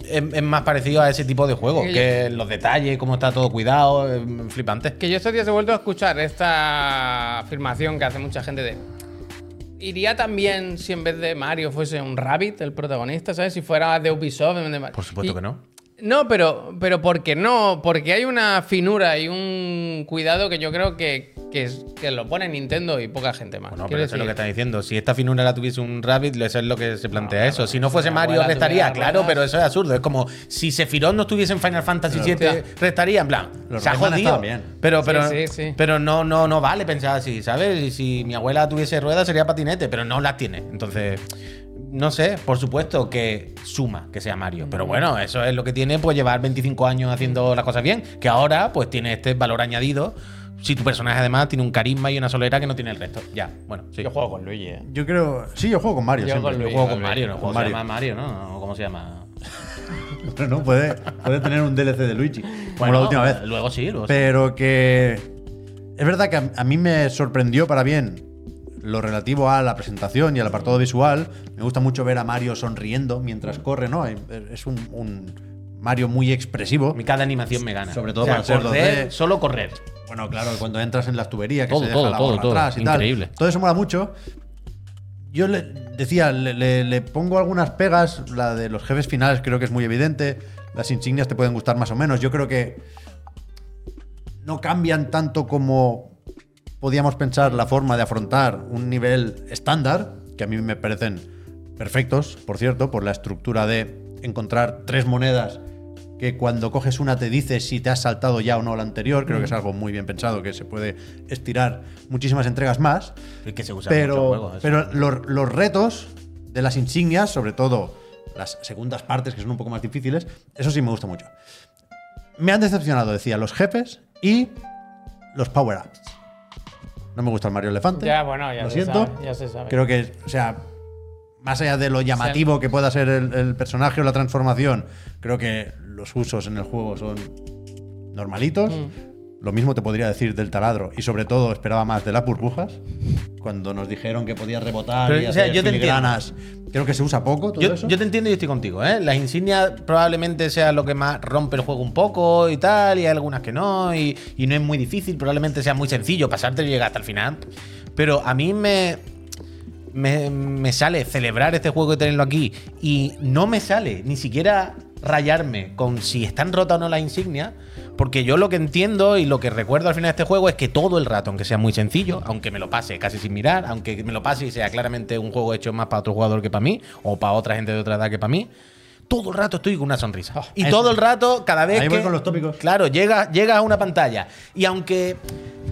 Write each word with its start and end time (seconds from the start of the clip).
es, 0.10 0.42
más 0.44 0.62
parecido 0.62 1.02
a 1.02 1.10
ese 1.10 1.26
tipo 1.26 1.48
de 1.48 1.56
juegos, 1.56 1.86
Que 1.88 2.28
yo- 2.30 2.36
los 2.38 2.48
detalles, 2.48 2.98
cómo 2.98 3.16
está 3.16 3.32
todo 3.32 3.50
cuidado, 3.52 4.14
es 4.14 4.22
flipante. 4.54 4.94
Que 4.94 5.10
yo 5.10 5.18
estos 5.18 5.34
días 5.34 5.48
he 5.48 5.52
vuelto 5.52 5.72
a 5.72 5.76
escuchar 5.76 6.18
esta 6.20 7.40
afirmación 7.40 7.98
que 8.00 8.06
hace 8.06 8.20
mucha 8.20 8.42
gente 8.44 8.62
de. 8.62 8.78
¿Iría 9.80 10.16
también 10.16 10.78
si 10.78 10.94
en 10.94 11.04
vez 11.04 11.18
de 11.20 11.36
Mario 11.36 11.72
fuese 11.72 12.02
un 12.02 12.16
Rabbit 12.18 12.62
el 12.62 12.72
protagonista, 12.74 13.34
¿sabes? 13.34 13.54
Si 13.54 13.62
fuera 13.62 14.00
de 14.00 14.10
Ubisoft 14.12 14.58
en 14.58 14.64
vez 14.64 14.72
de 14.72 14.80
Mario. 14.80 14.96
Por 14.96 15.04
supuesto 15.04 15.32
Y- 15.32 15.36
que 15.36 15.42
no. 15.42 15.60
No, 16.06 16.28
pero, 16.28 16.76
pero 16.80 17.02
porque 17.02 17.36
no, 17.36 17.82
porque 17.84 18.14
hay 18.14 18.26
una 18.26 18.62
finura 18.62 19.18
y 19.18 19.28
un 19.28 20.06
cuidado 20.08 20.50
que 20.50 20.60
yo 20.60 20.72
creo 20.72 20.96
que, 20.98 21.34
que, 21.52 21.64
es- 21.64 21.84
que 22.00 22.12
lo 22.12 22.28
pone 22.28 22.48
Nintendo 22.48 23.00
y 23.00 23.08
poca 23.08 23.34
gente 23.34 23.60
más. 23.60 23.72
Bueno, 23.72 23.88
pero 23.90 24.04
eso 24.04 24.14
es 24.14 24.20
lo 24.20 24.26
que 24.26 24.32
está 24.32 24.44
diciendo. 24.44 24.84
Si 24.84 24.96
esta 24.98 25.16
finura 25.16 25.44
la 25.44 25.56
tuviese 25.56 25.82
un 25.82 26.04
Rabbit, 26.04 26.36
eso 26.40 26.60
es 26.60 26.66
lo 26.66 26.76
que 26.76 26.98
se 26.98 27.10
plantea 27.10 27.40
No, 27.42 27.46
eso. 27.48 27.56
claro, 27.58 27.68
Si 27.72 27.80
no 27.80 27.90
fuese 27.90 28.12
Mario, 28.12 28.44
restaría, 28.44 28.94
claro, 28.94 29.24
pero 29.26 29.42
eso 29.42 29.58
es 29.58 29.64
absurdo. 29.64 29.96
Es 29.96 30.00
como 30.00 30.28
si 30.48 30.72
Sephiroth 30.72 31.16
no 31.16 31.24
estuviese 31.24 31.54
en 31.54 31.60
Final 31.60 31.82
Fantasy 31.82 32.20
VII, 32.20 32.62
restaría, 32.80 33.22
en 33.22 33.28
plan. 33.28 33.50
Los 33.70 33.82
se 33.82 33.90
ha 33.90 33.96
jodido. 33.96 34.40
Pero, 34.80 35.00
Sí, 35.02 35.06
pero, 35.08 35.30
sí, 35.30 35.48
sí. 35.48 35.74
pero 35.76 35.98
no, 35.98 36.24
no, 36.24 36.48
no 36.48 36.62
vale 36.62 36.86
pensar 36.86 37.16
así, 37.16 37.42
¿sabes? 37.42 37.82
Y 37.82 37.90
si 37.90 38.24
mi 38.26 38.36
abuela 38.36 38.70
tuviese 38.70 39.00
ruedas 39.00 39.26
sería 39.26 39.48
patinete, 39.48 39.90
pero 39.90 40.06
no 40.06 40.22
las 40.22 40.38
tiene. 40.38 40.60
Entonces, 40.60 41.20
no 41.96 42.12
sé, 42.12 42.38
por 42.46 42.58
supuesto 42.58 43.10
que 43.10 43.56
suma 43.64 44.10
que 44.12 44.20
sea 44.22 44.36
Mario. 44.36 44.68
Pero 44.70 44.86
bueno, 44.86 45.18
eso 45.18 45.44
es 45.44 45.56
lo 45.56 45.64
que 45.64 45.72
tiene, 45.74 45.98
pues 45.98 46.16
llevar 46.16 46.42
25 46.42 46.86
años 46.86 47.12
haciendo 47.12 47.56
las 47.56 47.64
cosas 47.64 47.82
bien. 47.84 48.04
Que 48.20 48.28
ahora, 48.28 48.74
pues 48.74 48.90
tiene 48.90 49.14
este 49.14 49.34
valor 49.34 49.62
añadido. 49.62 50.14
Si 50.62 50.76
tu 50.76 50.84
personaje 50.84 51.20
además 51.20 51.48
tiene 51.50 51.64
un 51.64 51.72
carisma 51.72 52.12
y 52.12 52.18
una 52.18 52.28
solera 52.30 52.60
que 52.60 52.68
no 52.68 52.76
tiene 52.76 52.92
el 52.92 52.98
resto. 52.98 53.22
Ya, 53.34 53.50
bueno, 53.68 53.86
sí. 53.92 54.04
Yo 54.04 54.12
juego 54.12 54.30
con 54.32 54.46
Luigi, 54.46 54.68
¿eh? 54.68 54.84
Yo 54.92 55.06
creo. 55.06 55.46
Sí, 55.54 55.70
yo 55.70 55.80
juego 55.80 55.98
con 55.98 56.06
Mario. 56.06 56.26
Yo 56.28 56.34
siempre. 56.34 56.52
con 56.52 56.60
Yo 56.60 56.64
Luigi, 56.64 56.76
juego 56.76 56.90
con. 56.90 57.02
Mario, 57.02 57.28
no 57.28 57.34
juego 57.38 57.50
se 57.50 57.54
Mario. 57.56 57.72
llama 57.72 57.84
Mario, 57.94 58.16
¿no? 58.16 58.60
¿Cómo 58.60 58.76
se 58.76 58.82
llama? 58.84 59.26
Pero 60.36 60.50
no, 60.50 60.64
puede, 60.64 60.96
puede 61.24 61.40
tener 61.40 61.62
un 61.62 61.76
DLC 61.76 61.98
de 61.98 62.14
Luigi. 62.14 62.44
como 62.78 62.92
la 62.92 63.00
última 63.02 63.24
vez. 63.24 63.42
Luego 63.44 63.70
sí, 63.70 63.92
luego 63.92 64.08
sí. 64.08 64.14
Pero 64.14 64.56
que. 64.56 65.14
Es 65.98 66.06
verdad 66.06 66.30
que 66.30 66.36
a, 66.38 66.52
a 66.58 66.64
mí 66.64 66.78
me 66.78 67.10
sorprendió 67.10 67.68
para 67.68 67.84
bien 67.84 68.25
lo 68.86 69.02
relativo 69.02 69.50
a 69.50 69.62
la 69.62 69.76
presentación 69.76 70.38
y 70.38 70.40
al 70.40 70.48
apartado 70.48 70.78
visual. 70.78 71.28
Me 71.56 71.64
gusta 71.64 71.80
mucho 71.80 72.04
ver 72.04 72.18
a 72.18 72.24
Mario 72.24 72.56
sonriendo 72.56 73.20
mientras 73.20 73.60
corre, 73.60 73.90
¿no? 73.90 74.04
Hay- 74.04 74.16
Es 74.52 74.66
un, 74.68 74.80
un 74.92 75.78
Mario 75.82 76.08
muy 76.08 76.32
expresivo. 76.32 76.94
Mi 76.94 77.04
cada 77.04 77.24
animación 77.24 77.64
me 77.64 77.74
gana. 77.74 77.94
Sobre 77.94 78.14
todo 78.14 78.24
O 78.24 78.28
sea, 78.28 78.36
para 78.36 78.46
ser 78.46 78.62
correr, 78.62 79.08
2D. 79.08 79.12
solo 79.12 79.40
correr. 79.40 79.72
Bueno, 80.08 80.30
claro, 80.30 80.52
cuando 80.60 80.80
entras 80.80 81.08
en 81.08 81.16
las 81.18 81.30
tuberías, 81.30 81.68
que 81.68 81.72
Todo, 81.74 81.82
se 81.82 81.88
deja 81.88 81.98
todo, 82.00 82.10
la 82.12 82.18
todo, 82.18 82.52
atrás 82.52 82.78
y 82.78 82.82
Increíble. 82.82 83.28
tal. 83.28 83.36
Todo 83.36 83.50
eso 83.50 83.60
mola 83.60 83.74
mucho. 83.74 84.14
Yo 85.32 85.48
le 85.48 85.62
decía, 85.64 86.32
le, 86.32 86.54
le- 86.54 86.84
le 86.84 87.02
pongo 87.02 87.38
algunas 87.40 87.72
pegas. 87.72 88.24
La 88.32 88.56
de 88.56 88.70
los 88.70 88.84
jefes 88.84 89.08
finales 89.08 89.42
creo 89.44 89.60
que 89.60 89.66
es 89.66 89.72
muy 89.72 89.84
evidente. 89.84 90.40
Las 90.76 90.92
insignias 90.92 91.28
te 91.28 91.36
pueden 91.36 91.54
gustar 91.54 91.76
más 91.78 91.92
o 91.92 91.96
menos. 91.96 92.20
Yo 92.20 92.32
creo 92.32 92.48
que 92.48 92.78
no 94.44 94.62
cambian 94.62 95.10
tanto 95.12 95.48
como 95.48 96.15
podíamos 96.86 97.16
pensar 97.16 97.52
la 97.52 97.66
forma 97.66 97.98
de 97.98 98.04
afrontar 98.04 98.64
un 98.70 98.92
nivel 98.92 99.44
estándar, 99.50 100.14
que 100.38 100.44
a 100.44 100.48
mí 100.48 100.56
me 100.62 100.76
parecen 100.76 101.20
perfectos, 101.80 102.38
por 102.46 102.60
cierto, 102.60 102.92
por 102.92 103.04
la 103.04 103.10
estructura 103.10 103.66
de 103.66 104.00
encontrar 104.22 104.84
tres 104.86 105.08
monedas 105.08 105.60
que 106.20 106.38
cuando 106.38 106.70
coges 106.70 107.00
una 107.00 107.16
te 107.16 107.32
dice 107.32 107.60
si 107.60 107.80
te 107.80 107.90
has 107.90 108.04
saltado 108.04 108.40
ya 108.40 108.60
o 108.60 108.62
no 108.62 108.76
la 108.76 108.84
anterior. 108.84 109.26
Creo 109.26 109.40
que 109.40 109.46
es 109.46 109.52
algo 109.52 109.74
muy 109.74 109.94
bien 109.94 110.06
pensado, 110.06 110.44
que 110.44 110.54
se 110.54 110.64
puede 110.64 110.96
estirar 111.28 111.82
muchísimas 112.10 112.46
entregas 112.46 112.80
más. 112.80 113.16
Es 113.48 113.54
que 113.54 113.64
se 113.64 113.74
usa 113.74 113.90
Pero, 113.90 114.28
juegos, 114.28 114.52
eso. 114.52 114.62
pero 114.62 114.94
los, 114.94 115.26
los 115.26 115.52
retos 115.52 116.10
de 116.52 116.62
las 116.62 116.78
insignias, 116.78 117.32
sobre 117.32 117.54
todo 117.54 117.96
las 118.38 118.60
segundas 118.62 119.02
partes 119.02 119.34
que 119.34 119.42
son 119.42 119.50
un 119.50 119.58
poco 119.58 119.72
más 119.72 119.82
difíciles, 119.82 120.28
eso 120.54 120.70
sí 120.70 120.84
me 120.84 120.92
gusta 120.92 121.08
mucho. 121.08 121.26
Me 122.38 122.52
han 122.52 122.62
decepcionado, 122.62 123.12
decía, 123.12 123.38
los 123.38 123.54
jefes 123.54 124.02
y 124.22 124.50
los 125.36 125.50
power-ups. 125.50 126.15
No 127.16 127.24
me 127.24 127.30
gusta 127.30 127.48
el 127.48 127.54
Mario 127.54 127.70
Elefante. 127.70 128.06
Ya, 128.06 128.24
bueno, 128.24 128.54
ya 128.54 128.64
lo 128.64 128.70
se 128.70 128.84
siento. 128.84 129.06
sabe, 129.08 129.26
ya 129.26 129.34
se 129.34 129.48
sabe. 129.48 129.70
Creo 129.70 129.86
que, 129.88 130.12
o 130.26 130.30
sea, 130.30 130.58
más 131.42 131.62
allá 131.62 131.78
de 131.78 131.90
lo 131.90 132.02
llamativo 132.02 132.60
que 132.60 132.70
pueda 132.70 132.92
ser 132.92 133.08
el, 133.08 133.34
el 133.34 133.56
personaje 133.56 134.02
o 134.02 134.04
la 134.04 134.12
transformación, 134.14 134.86
creo 135.22 135.38
que 135.38 135.74
los 135.82 136.16
usos 136.16 136.48
en 136.48 136.58
el 136.58 136.64
juego 136.64 136.98
son 136.98 137.16
normalitos. 138.14 138.72
Mm. 138.72 139.05
Lo 139.42 139.52
mismo 139.52 139.76
te 139.76 139.82
podría 139.82 140.08
decir 140.08 140.34
del 140.34 140.50
taladro 140.50 140.92
y 140.98 141.04
sobre 141.04 141.26
todo 141.26 141.52
esperaba 141.52 141.86
más 141.86 142.04
de 142.04 142.12
las 142.12 142.26
burbujas. 142.26 142.74
Cuando 143.40 143.74
nos 143.76 143.88
dijeron 143.88 144.26
que 144.26 144.34
podía 144.34 144.60
rebotar 144.60 145.08
Pero, 145.08 145.22
y 145.22 145.26
o 145.28 145.34
sea, 145.34 145.44
hacer 145.44 145.56
yo 145.56 145.64
te 145.64 145.72
filigranas. 145.72 146.34
Creo 146.72 146.84
que 146.86 146.96
se 146.96 147.04
usa 147.04 147.24
poco 147.24 147.52
todo 147.52 147.62
Yo, 147.62 147.76
eso. 147.76 147.88
yo 147.88 147.98
te 147.98 148.04
entiendo 148.04 148.30
y 148.30 148.34
estoy 148.34 148.48
contigo, 148.48 148.84
¿eh? 148.84 149.00
Las 149.00 149.16
insignias 149.18 149.74
probablemente 149.86 150.50
sea 150.50 150.72
lo 150.72 150.84
que 150.84 150.96
más 150.96 151.22
rompe 151.22 151.58
el 151.58 151.62
juego 151.62 151.82
un 151.82 151.94
poco 151.94 152.50
y 152.50 152.58
tal, 152.58 152.98
y 152.98 153.02
hay 153.02 153.08
algunas 153.08 153.42
que 153.42 153.52
no, 153.52 153.94
y, 153.94 154.18
y 154.36 154.48
no 154.48 154.56
es 154.56 154.62
muy 154.62 154.78
difícil, 154.80 155.16
probablemente 155.16 155.62
sea 155.62 155.76
muy 155.76 155.88
sencillo 155.88 156.28
pasarte 156.28 156.64
y 156.64 156.68
llegar 156.68 156.88
hasta 156.88 157.00
el 157.00 157.06
final. 157.06 157.38
Pero 157.96 158.26
a 158.26 158.34
mí 158.34 158.52
me, 158.54 158.98
me, 159.94 160.30
me 160.32 160.74
sale 160.74 161.06
celebrar 161.06 161.54
este 161.54 161.70
juego 161.70 161.94
y 161.94 161.98
tenerlo 161.98 162.24
aquí, 162.24 162.52
y 162.82 163.14
no 163.22 163.46
me 163.46 163.60
sale 163.60 164.02
ni 164.04 164.16
siquiera 164.18 164.76
rayarme 165.02 165.76
con 165.76 166.02
si 166.02 166.24
están 166.26 166.52
rotas 166.52 166.78
o 166.78 166.80
no 166.80 166.90
las 166.90 167.00
insignias, 167.00 167.52
porque 167.96 168.24
yo 168.24 168.38
lo 168.38 168.50
que 168.50 168.56
entiendo 168.56 169.18
y 169.18 169.26
lo 169.26 169.40
que 169.40 169.50
recuerdo 169.50 169.90
al 169.90 169.96
final 169.96 170.10
de 170.10 170.12
este 170.12 170.24
juego 170.24 170.50
es 170.50 170.56
que 170.56 170.68
todo 170.68 170.98
el 170.98 171.06
rato, 171.06 171.30
aunque 171.30 171.46
sea 171.46 171.58
muy 171.58 171.74
sencillo, 171.74 172.22
aunque 172.26 172.52
me 172.52 172.60
lo 172.60 172.70
pase 172.70 173.00
casi 173.00 173.18
sin 173.18 173.34
mirar, 173.34 173.66
aunque 173.68 174.04
me 174.04 174.12
lo 174.12 174.22
pase 174.22 174.46
y 174.46 174.52
sea 174.52 174.70
claramente 174.70 175.18
un 175.18 175.32
juego 175.32 175.54
hecho 175.54 175.74
más 175.74 175.88
para 175.88 176.02
otro 176.02 176.14
jugador 176.14 176.42
que 176.42 176.50
para 176.50 176.64
mí, 176.64 176.82
o 177.04 177.18
para 177.18 177.34
otra 177.34 177.56
gente 177.56 177.72
de 177.72 177.80
otra 177.80 177.96
edad 177.96 178.10
que 178.10 178.20
para 178.20 178.32
mí, 178.32 178.50
todo 179.08 179.32
el 179.32 179.38
rato 179.38 179.58
estoy 179.58 179.76
con 179.76 179.84
una 179.86 179.98
sonrisa. 179.98 180.34
y 180.56 180.64
eso. 180.64 180.72
todo 180.72 180.92
el 180.92 180.98
rato, 180.98 181.44
cada 181.46 181.66
vez 181.66 181.82
Ahí 181.82 181.88
que. 181.88 181.96
voy 181.96 182.04
con 182.04 182.12
los 182.12 182.24
tópicos. 182.24 182.56
Claro, 182.58 182.88
llega, 182.88 183.32
llega 183.32 183.58
a 183.58 183.62
una 183.62 183.78
pantalla. 183.78 184.28
Y 184.54 184.66
aunque 184.66 185.18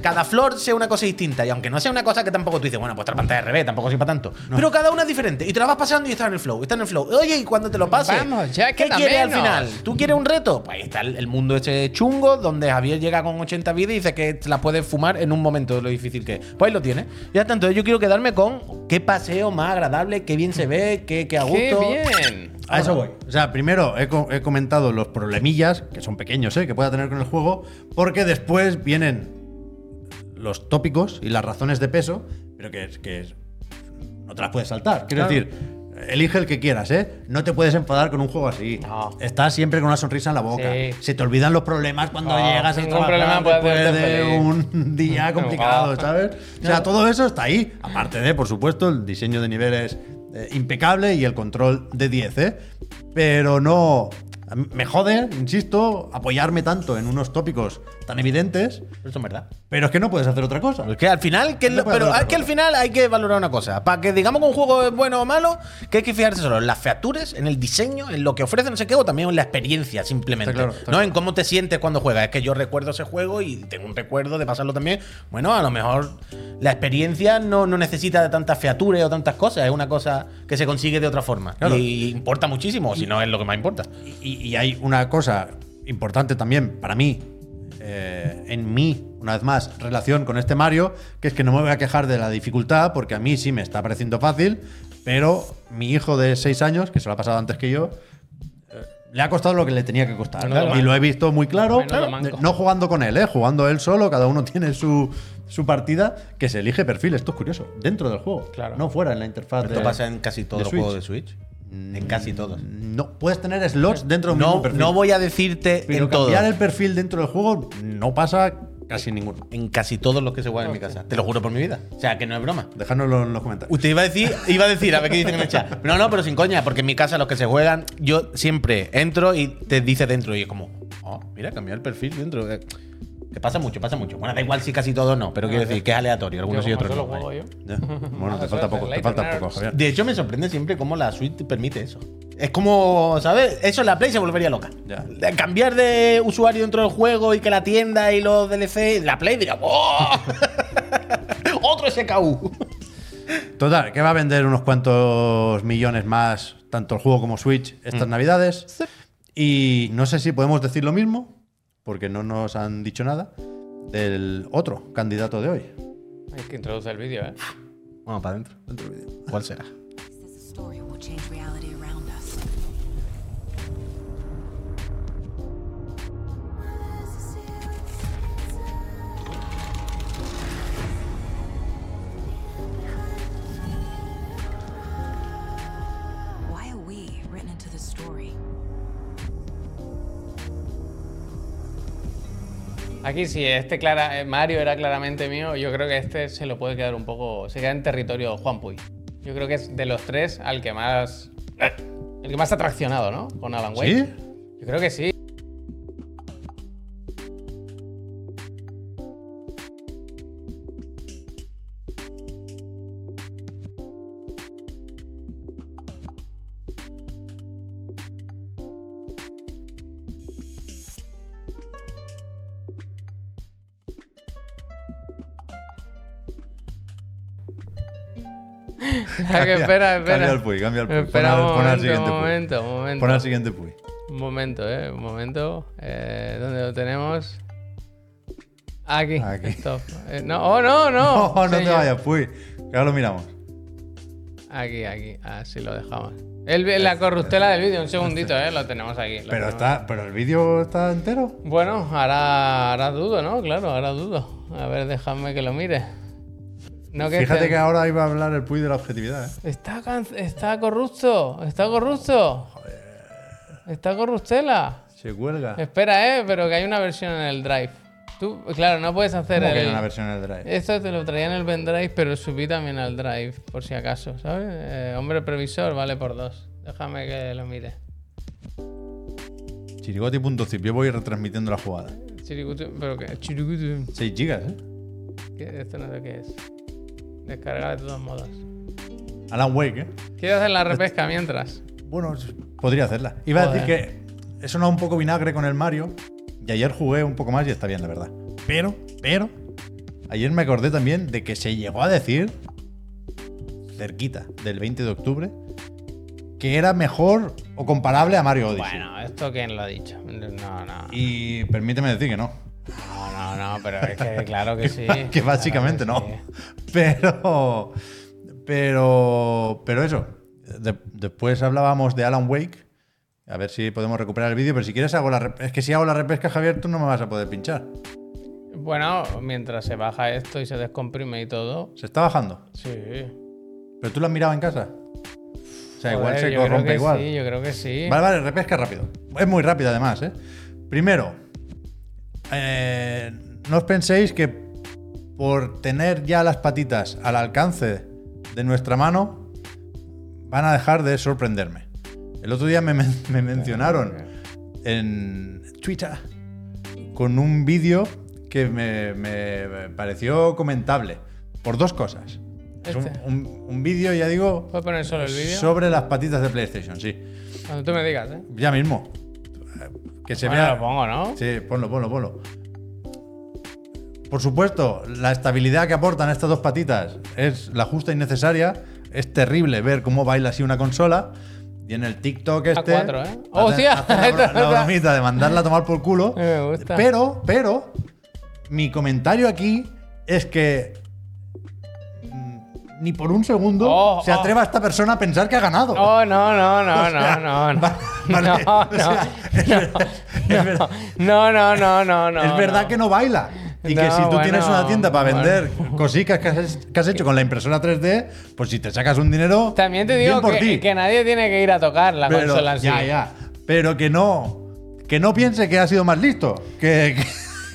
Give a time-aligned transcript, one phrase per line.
[0.01, 2.65] cada flor sea una cosa distinta, y aunque no sea una cosa que tampoco tú
[2.65, 4.33] dices, bueno, pues otra pantalla al revés, tampoco para tanto.
[4.53, 5.47] Pero cada una es diferente.
[5.47, 7.07] Y te la vas pasando y estás en el flow, estás en el flow.
[7.19, 9.43] Oye, y cuando te lo pases, Vamos, ya ¿qué quieres al menos.
[9.43, 9.69] final?
[9.83, 10.63] ¿Tú quieres un reto?
[10.63, 14.13] Pues ahí está el, mundo ese chungo, donde Javier llega con 80 vidas y dice
[14.13, 16.39] que la puedes fumar en un momento de lo difícil que es.
[16.57, 17.05] Pues ahí lo tienes.
[17.33, 21.03] Ya está, entonces yo quiero quedarme con qué paseo más agradable, qué bien se ve,
[21.07, 21.79] qué, qué a gusto.
[21.79, 22.57] ¡Qué bien!
[22.69, 23.09] A eso voy.
[23.27, 26.67] O sea, primero he, co- he comentado los problemillas, que son pequeños, ¿eh?
[26.67, 27.63] que pueda tener con el juego,
[27.95, 29.29] porque después vienen
[30.35, 32.25] los tópicos y las razones de peso,
[32.57, 33.33] pero que, que
[34.25, 35.07] no te las puedes saltar.
[35.07, 35.45] Quiero Claro.
[35.45, 35.73] decir,
[36.09, 37.23] elige el que quieras, ¿eh?
[37.29, 38.79] No te puedes enfadar con un juego así.
[38.81, 39.11] No.
[39.21, 40.71] Estás siempre con una sonrisa en la boca.
[40.73, 40.89] Sí.
[40.99, 45.95] Se te olvidan los problemas cuando llegas a ningún trabajar después de un día complicado.
[45.95, 46.31] ¿sabes?
[46.61, 47.73] O sea, todo eso está ahí.
[47.81, 49.97] Aparte de, por supuesto, el diseño de niveles
[50.35, 52.57] eh, impecable y el control de 10, ¿eh?
[53.13, 54.09] Pero no.
[54.71, 59.47] Me jode, insisto, apoyarme tanto en unos tópicos tan evidentes, eso es verdad.
[59.69, 60.85] pero es que no puedes hacer otra cosa.
[60.87, 63.39] Es que al final, que No lo- pero es que al final hay que valorar
[63.39, 63.83] una cosa.
[63.83, 65.57] Para que digamos que un juego es bueno o malo,
[65.89, 68.69] que hay que fijarse solo en las features, en el diseño, en lo que ofrece,
[68.69, 70.51] no sé qué, o también en la experiencia, simplemente.
[70.51, 71.03] Está claro, está no claro.
[71.07, 72.25] en cómo te sientes cuando juegas.
[72.25, 74.99] Es que yo recuerdo ese juego y tengo un recuerdo de pasarlo también.
[75.31, 76.11] Bueno, a lo mejor
[76.59, 79.65] la experiencia no, no necesita de tantas features o tantas cosas.
[79.65, 81.53] Es una cosa que se consigue de otra forma.
[81.53, 81.75] Claro.
[81.75, 83.83] Y importa muchísimo, si no es lo que más importa.
[84.21, 85.47] Y, y hay una cosa
[85.87, 87.19] importante también para mí,
[87.79, 91.61] eh, en mi, una vez más, relación con este Mario, que es que no me
[91.61, 94.59] voy a quejar de la dificultad, porque a mí sí me está pareciendo fácil,
[95.03, 97.89] pero mi hijo de 6 años, que se lo ha pasado antes que yo,
[99.13, 100.49] le ha costado lo que le tenía que costar.
[100.75, 101.83] Y lo he visto muy claro,
[102.41, 103.25] no jugando con él, ¿eh?
[103.27, 105.09] jugando él solo, cada uno tiene su,
[105.47, 107.13] su partida, que se elige perfil.
[107.13, 108.75] Esto es curioso, dentro del juego, Claro.
[108.75, 111.37] no fuera en la interfaz Esto de, pasa en casi todos los juegos de Switch.
[111.71, 112.61] En casi todos.
[112.61, 114.79] No, puedes tener slots dentro de un mismo No, perfil.
[114.79, 118.53] no voy a decirte Pero en cambiar el perfil dentro del juego no pasa
[118.93, 119.47] casi ninguno.
[119.51, 121.03] En casi todos los que se juegan en mi casa.
[121.03, 121.79] Te lo juro por mi vida.
[121.91, 122.67] O sea, que no es broma.
[122.75, 123.75] Dejádnoslo en los comentarios.
[123.75, 125.83] Usted iba a decir, iba a decir, a ver qué dicen en el chat.
[125.83, 128.89] No, no, pero sin coña, porque en mi casa los que se juegan, yo siempre
[128.93, 130.69] entro y te dice dentro y es como,
[131.03, 132.51] oh, mira, cambiar el perfil dentro.
[132.51, 132.59] eh,
[133.33, 134.17] Que pasa mucho, pasa mucho.
[134.19, 136.71] Bueno, da igual si casi todos no, pero quiero decir que es aleatorio, algunos Yo
[136.71, 137.19] y como otros solo no.
[137.23, 138.09] juego yo.
[138.19, 139.73] Bueno, te falta poco, te falta poco, Javier.
[139.73, 141.99] De hecho, me sorprende siempre cómo la Switch te permite eso.
[142.37, 143.59] Es como, ¿sabes?
[143.61, 144.69] Eso en la Play se volvería loca.
[144.87, 145.05] Ya.
[145.35, 149.37] Cambiar de usuario dentro del juego y que la tienda y los DLC, la Play
[149.37, 150.19] diría, ¡oh!
[151.61, 152.51] ¡Otro SKU!
[153.57, 158.07] Total, que va a vender unos cuantos millones más, tanto el juego como Switch, estas
[158.07, 158.83] navidades.
[159.35, 161.43] Y no sé si podemos decir lo mismo,
[161.83, 163.33] porque no nos han dicho nada,
[163.91, 165.61] del otro candidato de hoy.
[166.35, 167.33] Hay que introducir el vídeo, ¿eh?
[168.05, 168.55] Vamos para adentro.
[169.29, 169.63] ¿Cuál será?
[170.25, 170.99] This story will
[193.03, 195.57] Aquí sí, este clara, eh, Mario era claramente mío.
[195.57, 197.49] Yo creo que este se lo puede quedar un poco.
[197.49, 198.77] Se queda en territorio Juan Puy.
[199.21, 201.29] Yo creo que es de los tres al que más.
[202.23, 203.27] El que más ha atraccionado, ¿no?
[203.41, 204.05] Con Alan Wake.
[204.05, 204.13] ¿Sí?
[204.61, 205.11] Yo creo que sí.
[229.43, 230.17] Que espera, espera.
[230.17, 230.97] Cambia el Puy, cambia el Puy.
[230.97, 232.19] Espera Pon un pon al momento, siguiente un Puy.
[232.21, 232.99] momento, un momento.
[232.99, 233.73] Pon al siguiente Puy.
[234.09, 235.65] Un momento, eh, un momento.
[235.79, 237.39] Eh, ¿Dónde lo tenemos?
[238.85, 239.17] Aquí.
[239.17, 239.47] Aquí.
[239.47, 239.81] Stop.
[240.09, 241.33] Eh, no, oh, no, no.
[241.35, 242.27] No, no te vayas, Puy.
[242.27, 243.23] Que ahora lo miramos.
[244.49, 245.17] Aquí, aquí.
[245.23, 246.13] Así lo dejamos.
[246.45, 248.51] El, la corruptela del vídeo, un segundito, eh.
[248.51, 249.19] Lo tenemos aquí.
[249.19, 249.53] lo Pero tenemos.
[249.53, 251.31] está, pero el vídeo está entero.
[251.45, 253.41] Bueno, ahora, ahora dudo, ¿no?
[253.41, 254.27] Claro, ahora dudo.
[254.59, 255.85] A ver, déjame que lo mire.
[256.93, 259.25] No que Fíjate que ahora iba a hablar el Puy de la objetividad.
[259.25, 259.29] ¿eh?
[259.49, 262.47] Está, can- está corrupto, está corrupto.
[263.67, 264.83] Está corruptela.
[264.95, 265.55] Se cuelga.
[265.57, 267.69] Espera, eh, pero que hay una versión en el Drive.
[268.19, 269.65] Tú, claro, no puedes hacer ¿Cómo que el.
[269.65, 270.55] hay una versión en el Drive?
[270.55, 274.17] Esto te lo traía en el pendrive, pero subí también al Drive, por si acaso,
[274.19, 274.47] ¿sabes?
[274.49, 276.47] Eh, hombre previsor vale por dos.
[276.63, 277.75] Déjame que lo mire.
[279.81, 280.61] Chirigoti.zip.
[280.63, 281.89] Yo voy retransmitiendo la jugada.
[282.23, 283.17] Chirigutu, pero que.
[283.17, 283.91] Chirigutu.
[283.91, 284.55] 6 gigas, ¿eh?
[285.37, 286.35] ¿Qué- Esto no sé qué es.
[287.25, 288.29] Descargar de todos modos.
[289.31, 289.87] Alan Wake, ¿eh?
[290.17, 291.61] ¿Quieres hacer la repesca mientras?
[291.85, 292.15] Bueno,
[292.59, 293.15] podría hacerla.
[293.25, 294.03] Iba a decir Joder.
[294.39, 295.95] que he sonado un poco vinagre con el Mario.
[296.45, 298.09] Y ayer jugué un poco más y está bien, la verdad.
[298.45, 299.29] Pero, pero,
[300.09, 302.31] ayer me acordé también de que se llegó a decir,
[303.77, 305.31] cerquita del 20 de octubre,
[306.39, 308.69] que era mejor o comparable a Mario Odyssey.
[308.69, 309.97] Bueno, ¿esto quién lo ha dicho?
[310.05, 310.87] No, no.
[310.91, 312.31] Y permíteme decir que no.
[313.57, 314.85] No, pero es que claro que sí.
[315.11, 316.07] que básicamente Claro no.
[316.07, 316.33] sí.
[316.73, 317.73] Pero,
[318.45, 320.05] pero, pero eso.
[320.59, 322.63] De- después hablábamos de Alan Wake.
[323.27, 324.53] A ver si podemos recuperar el vídeo.
[324.53, 326.85] Pero si quieres hago la Es que si hago la repesca, Javier, tú no me
[326.85, 327.65] vas a poder pinchar.
[328.55, 331.71] Bueno, mientras se baja esto y se descomprime y todo.
[331.75, 332.45] Se está bajando.
[332.53, 332.69] Sí.
[333.81, 334.69] Pero tú lo has mirado en casa.
[335.77, 336.97] O sea, igual se corrompe igual.
[336.99, 337.87] Sí, yo creo que sí.
[337.89, 338.87] Vale, vale, repesca rápido.
[339.19, 340.11] Es muy rápida además, ¿eh?
[340.69, 341.13] Primero,
[342.31, 343.11] eh,
[343.49, 344.27] no os penséis que
[345.17, 347.85] por tener ya las patitas al alcance
[348.35, 349.31] de nuestra mano
[350.29, 351.67] van a dejar de sorprenderme.
[352.23, 353.93] El otro día me, men- me mencionaron
[354.65, 355.91] en Twitter
[356.93, 357.83] con un vídeo
[358.29, 360.97] que me, me pareció comentable
[361.43, 362.19] por dos cosas.
[362.65, 362.99] Es un, Este.
[363.05, 365.37] un- un vídeo, ya digo, ¿Puedes poner solo el vídeo?
[365.37, 366.97] sobre las patitas de PlayStation, sí.
[367.45, 368.21] Cuando tú me digas, ¿eh?
[368.35, 368.91] Ya mismo.
[370.07, 370.53] Que se Bueno, vea.
[370.55, 371.15] lo pongo, ¿no?
[371.17, 372.21] Sí, ponlo, ponlo, ponlo.
[374.13, 378.53] Por supuesto, la estabilidad que aportan estas dos patitas es la justa y necesaria.
[378.91, 381.13] Es terrible ver cómo baila así una consola.
[381.67, 382.73] Y en el TikTok este.
[382.73, 383.07] cuatro, ¿eh?
[383.07, 383.73] hacen- ¡Hostia!
[383.73, 386.13] hacen la, la bromita de mandarla a tomar por culo.
[386.15, 386.75] Me gusta.
[386.75, 387.73] Pero, pero,
[388.51, 389.67] mi comentario aquí
[390.05, 390.73] es que.
[392.03, 392.37] mm,
[392.81, 394.19] Ni por un segundo Oh, se oh.
[394.19, 395.73] atreva esta persona a pensar que ha ganado.
[395.73, 397.61] Oh, no, no, no, O sea, no, no, no.
[397.61, 397.77] va-
[398.09, 399.07] vale, no, o sea,
[400.99, 402.23] no, no, no, no, no, no.
[402.23, 402.67] es verdad no.
[402.67, 403.29] que no baila.
[403.65, 405.25] Y que si tú tienes bueno, una tienda para bueno.
[405.25, 408.97] vender cositas que has, que has hecho con la impresora 3D, pues si te sacas
[408.97, 409.53] un dinero.
[409.55, 412.59] También te digo que, que nadie tiene que ir a tocar la Pero, consola en
[412.59, 412.67] sí.
[412.67, 413.11] ya, ya.
[413.45, 414.41] Pero que no.
[414.87, 417.03] Que no piense que ha sido más listo que, que,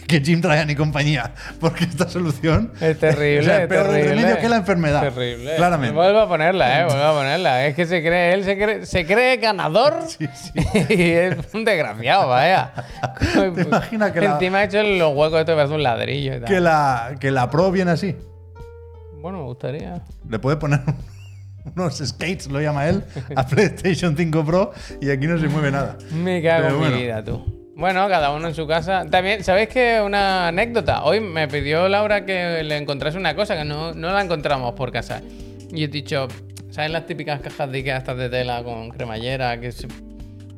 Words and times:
que 0.09 0.20
Jim 0.20 0.40
Ryan 0.43 0.70
y 0.70 0.74
compañía. 0.74 1.32
Porque 1.60 1.85
esta 1.85 2.09
solución. 2.09 2.72
Es 2.80 2.98
terrible, 2.98 3.40
o 3.40 3.43
sea, 3.44 3.62
es 3.62 3.68
peor 3.68 3.86
terrible. 3.89 4.14
remedio 4.16 4.39
que 4.39 4.48
la 4.48 4.56
enfermedad. 4.56 5.02
Terrible. 5.02 5.55
Claramente. 5.56 5.94
Vuelvo 5.94 6.18
a 6.20 6.28
ponerla, 6.28 6.80
eh, 6.80 6.85
vuelvo 6.86 7.02
a 7.05 7.12
ponerla. 7.12 7.66
Es 7.66 7.74
que 7.76 7.86
se 7.86 8.01
cree, 8.01 8.32
él 8.35 8.43
se 8.44 8.56
cree, 8.56 8.86
se 8.86 9.06
cree 9.06 9.36
ganador 9.36 9.98
y 10.18 11.02
es 11.12 11.36
un 11.55 11.64
desgraciado, 11.64 12.26
vaya. 12.28 12.72
¿Te 13.55 13.62
imaginas 13.62 14.10
que 14.12 14.20
la- 14.22 14.32
Encima 14.32 14.59
ha 14.59 14.64
hecho 14.64 14.82
los 14.82 15.14
huecos 15.14 15.40
estos 15.40 15.55
parece 15.55 15.74
un 15.74 15.82
ladrillo 15.82 16.35
y 16.36 16.40
tal. 16.40 16.48
Que 16.48 16.60
la, 16.60 17.14
que 17.20 17.30
la 17.30 17.48
Pro 17.51 17.70
viene 17.70 17.90
así. 17.93 18.16
Bueno, 19.20 19.39
me 19.39 19.44
gustaría. 19.44 20.01
Le 20.28 20.39
puede 20.39 20.56
poner 20.56 20.80
unos 21.76 21.98
skates, 21.98 22.47
lo 22.47 22.60
llama 22.60 22.89
él, 22.89 23.05
a 23.36 23.47
PlayStation 23.47 24.16
5 24.16 24.44
Pro 24.44 24.72
y 25.02 25.10
aquí 25.10 25.26
no 25.26 25.39
se 25.39 25.48
mueve 25.48 25.70
nada. 25.70 25.98
Me 26.12 26.43
cago 26.43 26.62
Pero 26.62 26.74
en 26.74 26.80
bueno. 26.80 26.97
mi 26.97 27.02
vida, 27.02 27.22
tú. 27.22 27.55
Bueno, 27.79 28.09
cada 28.09 28.33
uno 28.33 28.49
en 28.49 28.55
su 28.55 28.67
casa. 28.67 29.07
También, 29.09 29.45
¿sabéis 29.45 29.69
que 29.69 30.01
una 30.05 30.49
anécdota? 30.49 31.05
Hoy 31.05 31.21
me 31.21 31.47
pidió 31.47 31.89
Laura 31.89 32.27
que 32.27 32.65
le 32.65 32.77
encontrase 32.77 33.17
una 33.17 33.37
cosa 33.37 33.57
que 33.57 33.65
no, 33.65 33.95
no 33.95 34.13
la 34.13 34.21
encontramos 34.21 34.75
por 34.75 34.91
casa. 34.91 35.23
Y 35.73 35.85
he 35.85 35.89
dicho, 35.89 36.27
¿sabes 36.71 36.91
las 36.91 37.07
típicas 37.07 37.41
cajas 37.41 37.71
de 37.71 37.79
Ikea 37.79 37.99
estas 37.99 38.17
de 38.19 38.29
tela 38.31 38.65
con 38.65 38.89
cremallera 38.91 39.61
que, 39.61 39.71
se- 39.71 39.87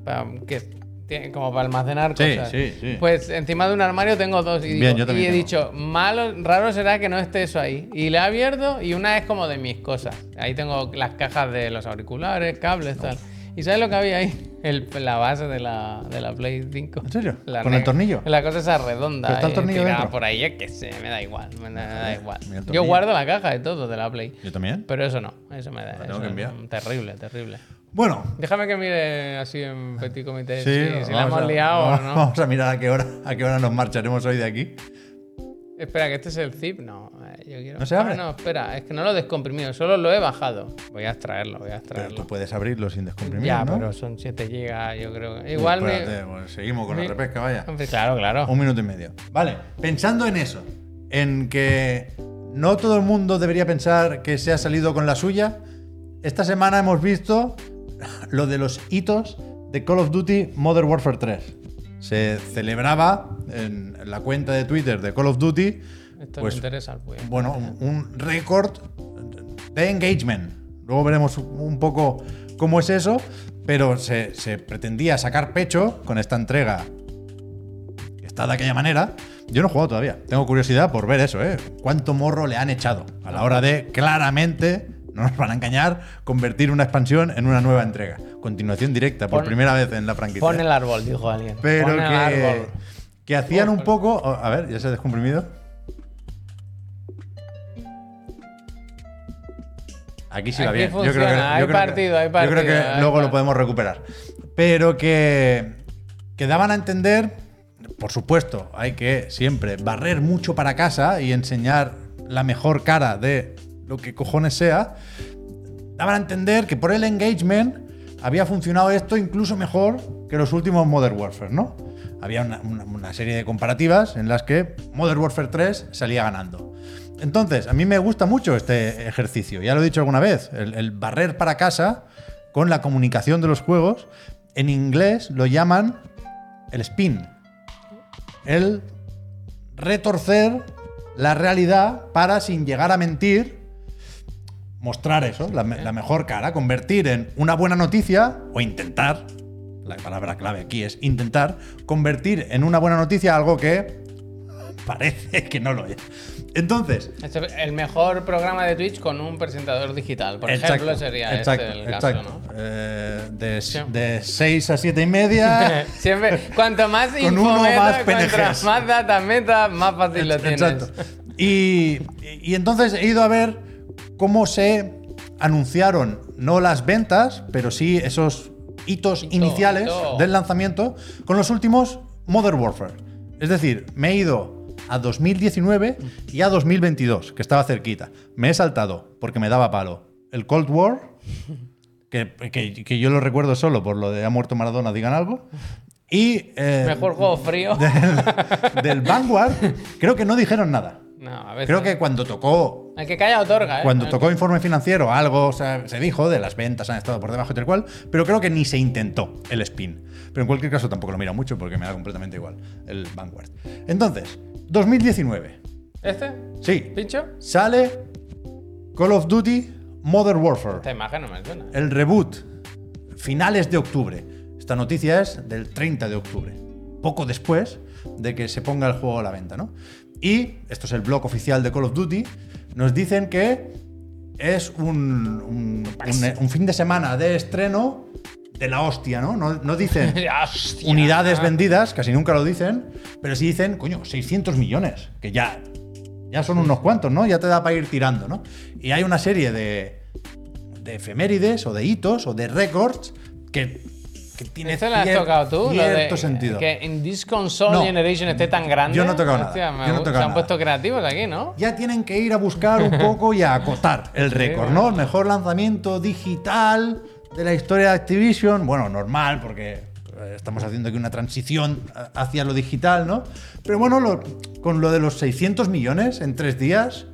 pa- 0.03 0.27
que 0.49 0.63
tiene 1.07 1.31
como 1.31 1.51
para 1.53 1.67
almacenar 1.67 2.15
Sí, 2.17 2.37
cosas? 2.37 2.51
sí, 2.51 2.73
sí. 2.81 2.97
Pues 2.99 3.29
encima 3.29 3.69
de 3.69 3.75
un 3.75 3.83
armario 3.83 4.17
tengo 4.17 4.43
dos. 4.43 4.65
Y, 4.65 4.69
digo- 4.69 4.81
Bien, 4.81 4.97
yo 4.97 5.05
y 5.13 5.19
he 5.21 5.25
tengo. 5.25 5.35
dicho, 5.37 5.71
malo, 5.75 6.33
raro 6.43 6.73
será 6.73 6.99
que 7.01 7.11
no 7.11 7.19
esté 7.19 7.43
eso 7.43 7.61
ahí. 7.61 7.91
Y 7.93 8.09
la 8.09 8.21
he 8.21 8.27
abierto 8.29 8.81
y 8.81 8.95
una 8.95 9.19
es 9.19 9.27
como 9.27 9.47
de 9.47 9.59
mis 9.59 9.77
cosas. 9.81 10.17
Ahí 10.39 10.55
tengo 10.55 10.91
las 10.95 11.11
cajas 11.17 11.53
de 11.53 11.69
los 11.71 11.85
auriculares, 11.85 12.59
cables, 12.59 12.97
tal. 12.97 13.19
¿Y 13.61 13.63
sabes 13.63 13.79
lo 13.79 13.91
que 13.91 13.95
había 13.95 14.17
ahí? 14.17 14.51
El- 14.63 14.89
la 15.01 15.17
base 15.17 15.47
de 15.47 15.61
la, 15.61 16.03
de 16.11 16.21
la 16.23 16.35
Play 16.35 16.67
5. 16.73 17.01
¿En 17.05 17.13
serio? 17.13 17.37
La 17.45 17.63
¿Con 17.63 17.75
el 17.75 17.85
tornillo? 17.85 18.23
La 18.25 18.43
cosa 18.43 18.59
esa 18.61 18.79
redonda. 18.79 19.29
¿Pero 19.29 19.37
está 19.39 19.49
el 19.49 19.55
tornillo 19.55 19.85
dentro? 19.85 20.09
por 20.11 20.25
ahí, 20.25 20.43
es 20.43 20.55
que 20.55 20.69
sé, 20.69 20.91
me 21.03 21.11
da 21.11 21.21
igual. 21.21 21.51
Me 21.59 21.65
da, 21.65 21.69
me 21.69 21.77
da 21.95 22.15
igual. 22.15 22.39
Yo 22.73 22.85
guardo 22.85 23.13
la 23.13 23.27
caja 23.27 23.55
y 23.55 23.59
todo 23.59 23.87
de 23.87 23.97
la 23.99 24.11
Play. 24.11 24.33
Yo 24.43 24.51
también. 24.51 24.85
Pero 24.89 25.05
eso 25.05 25.21
no, 25.21 25.35
eso 25.55 25.71
me 25.71 25.83
da. 25.85 25.99
La 25.99 26.07
tengo 26.07 26.21
que 26.23 26.29
enviar. 26.29 26.53
Terrible, 26.71 27.13
terrible. 27.15 27.59
Bueno, 27.93 28.23
Déjame 28.39 28.67
que 28.67 28.77
mire 28.77 29.37
así 29.39 29.63
en 29.63 29.97
petit 29.99 30.25
comité 30.25 30.63
sí, 30.63 30.99
si, 31.01 31.05
si 31.07 31.13
la 31.13 31.23
hemos 31.25 31.43
a- 31.43 31.45
liado 31.45 31.83
vamos, 31.83 32.01
o 32.01 32.03
no. 32.05 32.15
Vamos 32.15 32.39
a 32.39 32.47
mirar 32.47 32.77
a 32.77 32.79
qué 32.79 32.89
hora, 32.89 33.05
a 33.25 33.35
qué 33.35 33.45
hora 33.45 33.59
nos 33.59 33.73
marcharemos 33.73 34.25
hoy 34.25 34.37
de 34.39 34.45
aquí. 34.45 34.77
Espera, 35.81 36.09
que 36.09 36.17
este 36.17 36.29
es 36.29 36.37
el 36.37 36.53
zip. 36.53 36.81
No, 36.81 37.11
eh, 37.25 37.43
yo 37.51 37.59
quiero. 37.59 37.79
¿No 37.79 37.87
se 37.87 37.97
abre? 37.97 38.13
Ah, 38.13 38.17
no, 38.17 38.31
espera, 38.31 38.77
es 38.77 38.85
que 38.85 38.93
no 38.93 39.03
lo 39.03 39.13
he 39.13 39.15
descomprimido, 39.15 39.73
solo 39.73 39.97
lo 39.97 40.13
he 40.13 40.19
bajado. 40.19 40.77
Voy 40.93 41.05
a 41.05 41.11
extraerlo, 41.13 41.59
voy 41.59 41.69
a 41.69 41.71
Pero 41.71 41.79
extraerlo. 41.79 42.17
tú 42.17 42.27
puedes 42.27 42.53
abrirlo 42.53 42.91
sin 42.91 43.07
descomprimir, 43.07 43.47
ya, 43.47 43.65
¿no? 43.65 43.79
pero 43.79 43.93
son 43.95 44.19
7 44.19 44.47
GB, 44.47 45.01
yo 45.01 45.13
creo. 45.13 45.47
Igual 45.49 45.81
me. 45.81 46.03
Espérate, 46.03 46.49
seguimos 46.49 46.87
con 46.87 46.99
la 46.99 47.05
repesca, 47.05 47.41
vaya. 47.41 47.65
Claro, 47.89 48.17
claro. 48.19 48.47
Un 48.49 48.59
minuto 48.59 48.81
y 48.81 48.83
medio. 48.83 49.13
Vale, 49.33 49.57
pensando 49.81 50.27
en 50.27 50.37
eso, 50.37 50.63
en 51.09 51.49
que 51.49 52.13
no 52.53 52.77
todo 52.77 52.97
el 52.97 53.03
mundo 53.03 53.39
debería 53.39 53.65
pensar 53.65 54.21
que 54.21 54.37
se 54.37 54.53
ha 54.53 54.59
salido 54.59 54.93
con 54.93 55.07
la 55.07 55.15
suya, 55.15 55.61
esta 56.23 56.45
semana 56.45 56.79
hemos 56.81 57.01
visto 57.01 57.57
lo 58.29 58.47
de 58.47 58.59
los 58.59 58.83
hitos 58.91 59.39
de 59.73 59.83
Call 59.85 60.01
of 60.01 60.11
Duty 60.11 60.51
Modern 60.57 60.89
Warfare 60.89 61.17
3. 61.17 61.57
Se 62.01 62.39
celebraba 62.53 63.37
en 63.53 63.97
la 64.05 64.21
cuenta 64.21 64.53
de 64.53 64.65
Twitter 64.65 65.01
de 65.01 65.15
Call 65.15 65.27
of 65.27 65.39
Duty, 65.39 65.81
Esto 66.21 66.41
pues, 66.41 66.55
me 66.55 66.59
interesa. 66.59 66.99
Pues. 66.99 67.29
bueno, 67.29 67.53
un, 67.53 67.77
un 67.87 68.19
récord 68.19 68.73
de 69.73 69.91
engagement. 69.91 70.53
Luego 70.87 71.05
veremos 71.05 71.39
un 71.39 71.79
poco 71.79 72.25
cómo 72.59 72.81
es 72.81 72.91
eso, 72.91 73.19
pero 73.67 73.97
se, 73.99 74.35
se 74.35 74.59
pretendía 74.59 75.19
sacar 75.19 75.53
pecho 75.53 76.03
con 76.05 76.19
esta 76.19 76.37
entrega 76.37 76.85
está 78.31 78.47
de 78.47 78.55
aquella 78.55 78.75
manera. 78.75 79.15
Yo 79.49 79.63
no 79.63 79.69
he 79.69 79.71
jugado 79.71 79.89
todavía. 79.89 80.19
Tengo 80.29 80.47
curiosidad 80.47 80.93
por 80.93 81.07
ver 81.07 81.21
eso, 81.21 81.43
¿eh? 81.43 81.57
¿Cuánto 81.83 82.15
morro 82.15 82.47
le 82.47 82.57
han 82.57 82.71
echado 82.71 83.05
a 83.25 83.33
la 83.33 83.43
hora 83.43 83.61
de 83.61 83.89
claramente, 83.93 84.89
no 85.15 85.23
nos 85.23 85.37
van 85.37 85.51
a 85.51 85.55
engañar, 85.55 86.01
convertir 86.25 86.71
una 86.71 86.85
expansión 86.85 87.33
en 87.37 87.47
una 87.47 87.61
nueva 87.61 87.83
entrega? 87.83 88.17
Continuación 88.41 88.93
directa, 88.95 89.29
por 89.29 89.41
Pon- 89.41 89.47
primera 89.47 89.75
vez 89.75 89.93
en 89.93 90.07
la 90.07 90.15
franquicia. 90.15 90.41
Pon 90.41 90.59
el 90.61 90.71
árbol, 90.71 91.05
dijo 91.05 91.29
alguien. 91.31 91.57
Pero 91.63 91.85
Pon 91.89 91.93
el 91.93 91.99
que, 92.09 92.15
árbol. 92.15 92.67
que 93.25 93.37
hacían 93.37 93.69
un 93.69 93.83
poco. 93.85 94.25
A 94.27 94.49
ver, 94.51 94.69
ya 94.69 94.79
se 94.81 94.89
ha 94.89 94.91
descomprimido. 94.91 95.45
Aquí 100.33 100.53
sí 100.53 100.63
va 100.65 100.71
bien. 100.73 100.93
Yo 100.93 101.01
creo 101.01 101.13
que, 101.13 101.21
hay 101.25 101.61
yo 101.61 101.67
creo 101.67 101.81
que- 101.81 101.87
partido, 101.87 102.19
hay 102.19 102.27
Yo 102.27 102.31
creo 102.33 102.49
partido, 102.55 102.65
que 102.65 103.01
luego 103.01 103.07
lo 103.07 103.13
partido. 103.15 103.31
podemos 103.31 103.57
recuperar. 103.57 104.03
Pero 104.55 104.97
que, 104.97 105.73
que 106.37 106.47
daban 106.47 106.71
a 106.71 106.75
entender, 106.75 107.31
por 107.99 108.13
supuesto, 108.13 108.71
hay 108.75 108.93
que 108.93 109.27
siempre 109.31 109.77
barrer 109.77 110.21
mucho 110.21 110.55
para 110.55 110.77
casa 110.77 111.21
y 111.21 111.33
enseñar 111.33 111.95
la 112.29 112.45
mejor 112.45 112.85
cara 112.85 113.17
de 113.17 113.57
lo 113.91 113.97
que 113.97 114.15
cojones 114.15 114.55
sea. 114.55 114.95
Daban 115.97 116.15
a 116.15 116.17
entender 116.17 116.67
que 116.67 116.77
por 116.77 116.93
el 116.93 117.03
engagement 117.03 117.91
había 118.23 118.47
funcionado 118.47 118.91
esto 118.91 119.17
incluso 119.17 119.57
mejor 119.57 120.01
que 120.29 120.39
los 120.39 120.53
últimos 120.53 120.87
Modern 120.87 121.19
Warfare, 121.19 121.53
¿no? 121.53 121.77
Había 122.23 122.43
una, 122.63 123.13
serie 123.13 123.35
de 123.35 123.45
comparativas 123.45 124.17
en 124.17 124.29
las 124.29 124.45
que 124.45 124.77
Modern 124.95 125.19
Warfare 125.19 125.49
3 125.49 125.89
salía 125.91 126.23
ganando. 126.23 126.73
Entonces, 127.21 127.67
a 127.67 127.73
mí 127.73 127.85
me 127.85 127.99
gusta 127.99 128.27
mucho 128.27 128.55
este 128.55 129.09
ejercicio, 129.09 129.61
ya 129.61 129.75
lo 129.75 129.81
he 129.81 129.85
dicho 129.85 130.01
alguna 130.01 130.21
vez, 130.21 130.51
el 130.53 130.91
barrer 130.93 131.37
para 131.37 131.57
casa 131.57 132.05
con 132.53 132.71
la 132.71 132.81
comunicación 132.81 133.41
de 133.41 133.49
los 133.49 133.61
juegos, 133.61 134.07
en 134.55 134.71
inglés 134.71 135.31
lo 135.31 135.47
llaman 135.47 136.01
el 136.71 136.81
spin, 136.83 137.27
el 138.47 138.83
retorcer 139.77 140.65
la 141.17 141.35
realidad 141.35 142.07
para, 142.13 142.41
sin 142.41 142.65
llegar 142.65 142.93
a 142.93 142.97
mentir, 142.97 143.60
mostrar 144.81 145.25
eso, 145.25 145.49
la, 145.53 145.63
me- 145.65 145.83
la 145.83 145.93
mejor 145.93 146.27
cara, 146.27 146.53
convertir 146.53 147.07
en 147.09 147.29
una 147.37 147.55
buena 147.55 147.77
noticia 147.77 148.39
o 148.55 148.61
intentar, 148.61 149.27
la 149.85 149.97
palabra 149.97 150.37
clave 150.37 150.61
aquí 150.61 150.83
es 150.85 150.99
intentar, 151.03 151.59
convertir 151.87 152.47
en 152.51 152.65
una 152.65 152.79
buena 152.79 152.97
noticia 152.97 153.37
algo 153.37 153.57
que 153.57 154.01
parece 154.87 155.45
que 155.45 155.61
no 155.61 155.73
lo 155.75 155.87
es. 155.87 155.97
Entonces, 156.55 157.13
Este 157.23 157.47
es 157.47 157.53
el 157.59 157.71
mejor 157.73 158.25
programa 158.25 158.65
de 158.65 158.75
Twitch 158.75 158.99
con 158.99 159.21
un 159.21 159.39
presentador 159.39 159.95
digital. 159.95 160.41
Por 160.41 160.51
exacto, 160.51 160.75
ejemplo, 160.75 160.97
sería 160.99 161.37
exacto, 161.37 161.65
este 161.65 161.79
el 161.85 161.91
caso, 161.91 162.09
exacto. 162.09 162.41
¿no? 162.49 162.53
Eh, 162.57 163.29
de, 163.31 163.61
Sí. 163.61 163.79
de 163.87 164.21
6 164.21 164.71
a 164.71 164.77
7 164.77 165.01
y 165.03 165.07
media. 165.07 165.87
Siempre, 165.97 166.41
cuanto 166.57 166.89
más 166.89 167.11
Con 167.11 167.21
info 167.21 167.43
uno 167.43 167.63
más 167.63 167.99
PNGs. 168.03 168.65
más 168.65 168.85
data 168.87 169.21
metas, 169.21 169.71
más 169.71 169.95
fácil 169.95 170.29
lo 170.29 170.39
tienes. 170.39 170.61
Exacto. 170.61 170.91
Y, 171.37 172.01
y 172.43 172.55
entonces 172.57 172.95
he 172.95 173.05
ido 173.07 173.23
a 173.23 173.29
ver 173.29 173.70
cómo 174.17 174.47
se 174.47 174.95
anunciaron, 175.39 176.21
no 176.37 176.61
las 176.61 176.85
ventas, 176.87 177.45
pero 177.53 177.71
sí 177.71 177.97
esos 177.99 178.51
hitos 178.87 179.25
Hito, 179.25 179.35
iniciales 179.37 179.85
hito. 179.85 180.17
del 180.19 180.33
lanzamiento 180.33 180.95
con 181.25 181.37
los 181.37 181.51
últimos 181.51 182.01
Modern 182.27 182.59
Warfare. 182.61 182.95
Es 183.41 183.49
decir, 183.49 183.87
me 183.95 184.11
he 184.11 184.15
ido 184.17 184.67
a 184.89 184.99
2019 184.99 185.99
y 186.33 186.43
a 186.43 186.49
2022, 186.49 187.33
que 187.33 187.43
estaba 187.43 187.65
cerquita. 187.65 188.11
Me 188.37 188.51
he 188.51 188.55
saltado 188.55 189.17
porque 189.21 189.39
me 189.41 189.49
daba 189.49 189.71
palo. 189.71 190.05
El 190.33 190.47
Cold 190.47 190.69
War, 190.71 191.01
que, 192.11 192.33
que- 192.53 192.85
que 192.85 192.99
yo 192.99 193.11
lo 193.11 193.21
recuerdo 193.21 193.55
solo 193.55 193.83
por 193.83 193.97
lo 193.97 194.11
de 194.11 194.25
ha 194.25 194.31
muerto 194.31 194.55
Maradona, 194.57 194.93
digan 194.93 195.13
algo. 195.15 195.49
Y 196.11 196.51
eh, 196.57 196.85
Mejor 196.87 197.15
juego 197.15 197.37
frío. 197.37 197.77
del, 197.77 198.83
del 198.83 199.01
Vanguard, 199.01 199.53
creo 199.99 200.17
que 200.17 200.25
no 200.25 200.35
dijeron 200.37 200.71
nada. 200.71 201.01
No, 201.19 201.31
a 201.33 201.55
veces. 201.55 201.67
Creo 201.69 201.83
que 201.83 201.99
cuando 201.99 202.25
tocó 202.25 202.90
El 203.01 203.07
que 203.07 203.17
calla 203.17 203.41
otorga, 203.41 203.81
¿eh? 203.81 203.83
cuando 203.83 204.09
tocó 204.09 204.31
informe 204.31 204.61
financiero, 204.61 205.11
algo 205.13 205.49
o 205.49 205.53
sea, 205.53 205.87
se 205.89 205.99
dijo 206.01 206.29
de 206.29 206.39
las 206.39 206.55
ventas 206.57 206.91
han 206.91 206.99
estado 206.99 207.19
por 207.21 207.31
debajo 207.31 207.53
y 207.53 207.55
tal 207.55 207.65
cual, 207.67 207.85
pero 208.11 208.25
creo 208.25 208.41
que 208.41 208.51
ni 208.51 208.65
se 208.65 208.79
intentó 208.79 209.41
el 209.51 209.61
spin. 209.63 210.05
Pero 210.33 210.43
en 210.43 210.47
cualquier 210.47 210.71
caso 210.71 210.89
tampoco 210.89 211.13
lo 211.13 211.19
mira 211.19 211.33
mucho 211.33 211.57
porque 211.59 211.77
me 211.79 211.87
da 211.87 211.93
completamente 211.93 212.37
igual 212.37 212.57
el 212.87 213.07
Vanguard. 213.15 213.49
Entonces, 213.89 214.39
2019. 214.69 215.61
que- 216.03 216.09
¿Este? 216.11 216.33
Sí, 216.63 216.93
¿Pincho? 216.95 217.27
sale 217.39 217.91
Call 218.97 219.13
of 219.13 219.27
Duty 219.27 219.75
Modern 220.03 220.41
Warfare. 220.41 220.77
Esta 220.77 220.91
imagen 220.91 221.23
no 221.23 221.29
me 221.29 221.45
suena. 221.45 221.67
El 221.73 221.91
reboot, 221.91 222.37
finales 223.17 223.71
de 223.71 223.77
octubre. 223.77 224.25
Esta 224.59 224.77
noticia 224.77 225.21
es 225.21 225.49
del 225.49 225.71
30 225.71 226.09
de 226.09 226.17
octubre, 226.17 226.55
poco 227.03 227.27
después 227.27 227.79
de 228.19 228.35
que 228.35 228.49
se 228.49 228.63
ponga 228.63 228.87
el 228.87 228.95
juego 228.95 229.19
a 229.19 229.23
la 229.23 229.31
venta, 229.31 229.57
¿no? 229.57 229.73
Y, 230.21 230.57
esto 230.69 230.87
es 230.87 230.93
el 230.93 231.01
blog 231.01 231.25
oficial 231.25 231.63
de 231.63 231.73
Call 231.73 231.85
of 231.85 231.95
Duty, 231.95 232.25
nos 232.75 232.93
dicen 232.95 233.29
que 233.29 233.73
es 234.39 234.71
un, 234.79 235.43
un- 235.43 235.89
un- 235.89 236.35
un 236.41 236.49
fin 236.51 236.67
de 236.67 236.73
semana 236.73 237.17
de 237.17 237.37
estreno 237.37 238.07
de 238.59 238.69
la 238.69 238.83
hostia, 238.83 239.21
¿no? 239.21 239.37
No, 239.37 239.55
no 239.63 239.77
dicen 239.77 240.13
unidades 240.85 241.41
vendidas, 241.41 241.95
casi 241.95 242.13
nunca 242.13 242.33
lo 242.35 242.45
dicen, 242.45 242.85
pero 243.23 243.35
sí 243.35 243.47
dicen, 243.47 243.77
coño, 243.79 244.05
600 244.05 244.57
millones, 244.57 245.09
que 245.21 245.33
ya, 245.33 245.61
ya 246.31 246.43
son 246.43 246.59
unos 246.59 246.81
cuantos, 246.81 247.11
¿no? 247.11 247.27
Ya 247.27 247.39
te 247.39 247.47
da 247.47 247.63
para 247.63 247.77
ir 247.77 247.87
tirando, 247.87 248.29
¿no? 248.29 248.43
Y 248.81 248.93
hay 248.93 249.03
una 249.03 249.19
serie 249.19 249.51
de, 249.53 250.03
de 250.83 250.95
efemérides 250.95 251.67
o 251.67 251.73
de 251.73 251.85
hitos 251.85 252.27
o 252.27 252.35
de 252.35 252.49
récords 252.49 253.15
que, 253.53 253.83
que 254.41 254.47
tiene 254.47 254.73
¿Esto 254.73 254.89
lo 254.89 254.97
has 254.97 255.07
cier- 255.07 255.19
tocado 255.19 255.49
tú? 255.49 255.75
Lo 255.75 255.83
de 255.83 255.95
cierto 255.97 256.17
sentido. 256.17 256.59
Que 256.59 256.79
en 256.81 257.03
this 257.03 257.27
console 257.27 257.73
No. 257.73 257.83
generation 257.83 258.31
esté 258.31 258.49
tan 258.49 258.67
grande. 258.67 258.97
Yo 258.97 259.05
no 259.05 259.13
he 259.13 259.15
tocado 259.15 259.37
nada. 259.37 259.49
Hostia, 259.51 259.71
me 259.71 259.79
Yo 259.79 259.79
no 259.79 259.85
he 259.85 259.91
gusta. 259.99 260.05
tocado 260.05 260.15
Se 260.19 260.25
han 260.25 260.29
nada. 260.31 260.35
puesto 260.35 260.59
creativos 260.59 261.05
aquí, 261.05 261.27
¿no? 261.27 261.55
Ya 261.59 261.77
tienen 261.77 262.05
que 262.05 262.19
ir 262.19 262.33
a 262.33 262.39
buscar 262.39 262.83
un 262.83 262.97
poco 262.99 263.35
y 263.35 263.43
a 263.43 263.53
acotar 263.55 264.05
el 264.15 264.31
récord, 264.31 264.71
¿no? 264.71 264.89
El 264.89 264.95
mejor 264.95 265.27
lanzamiento 265.27 266.01
digital 266.01 267.03
de 267.37 267.45
la 267.45 267.53
historia 267.53 267.91
de 267.91 267.95
Activision. 267.97 268.67
Bueno, 268.67 268.89
normal, 268.89 269.41
porque 269.43 269.73
eh, 270.19 270.33
estamos 270.37 270.65
haciendo 270.65 270.89
aquí 270.89 270.97
una 270.97 271.11
transición 271.11 271.81
a- 271.95 272.11
hacia 272.23 272.43
lo 272.45 272.55
digital, 272.55 273.07
¿no? 273.07 273.25
Pero 273.63 273.79
bueno, 273.79 274.01
lo- 274.01 274.21
con 274.63 274.81
lo 274.81 274.91
de 274.91 275.01
los 275.01 275.19
600 275.19 275.69
millones 275.69 276.23
en 276.23 276.35
tres 276.35 276.59
días, 276.59 277.07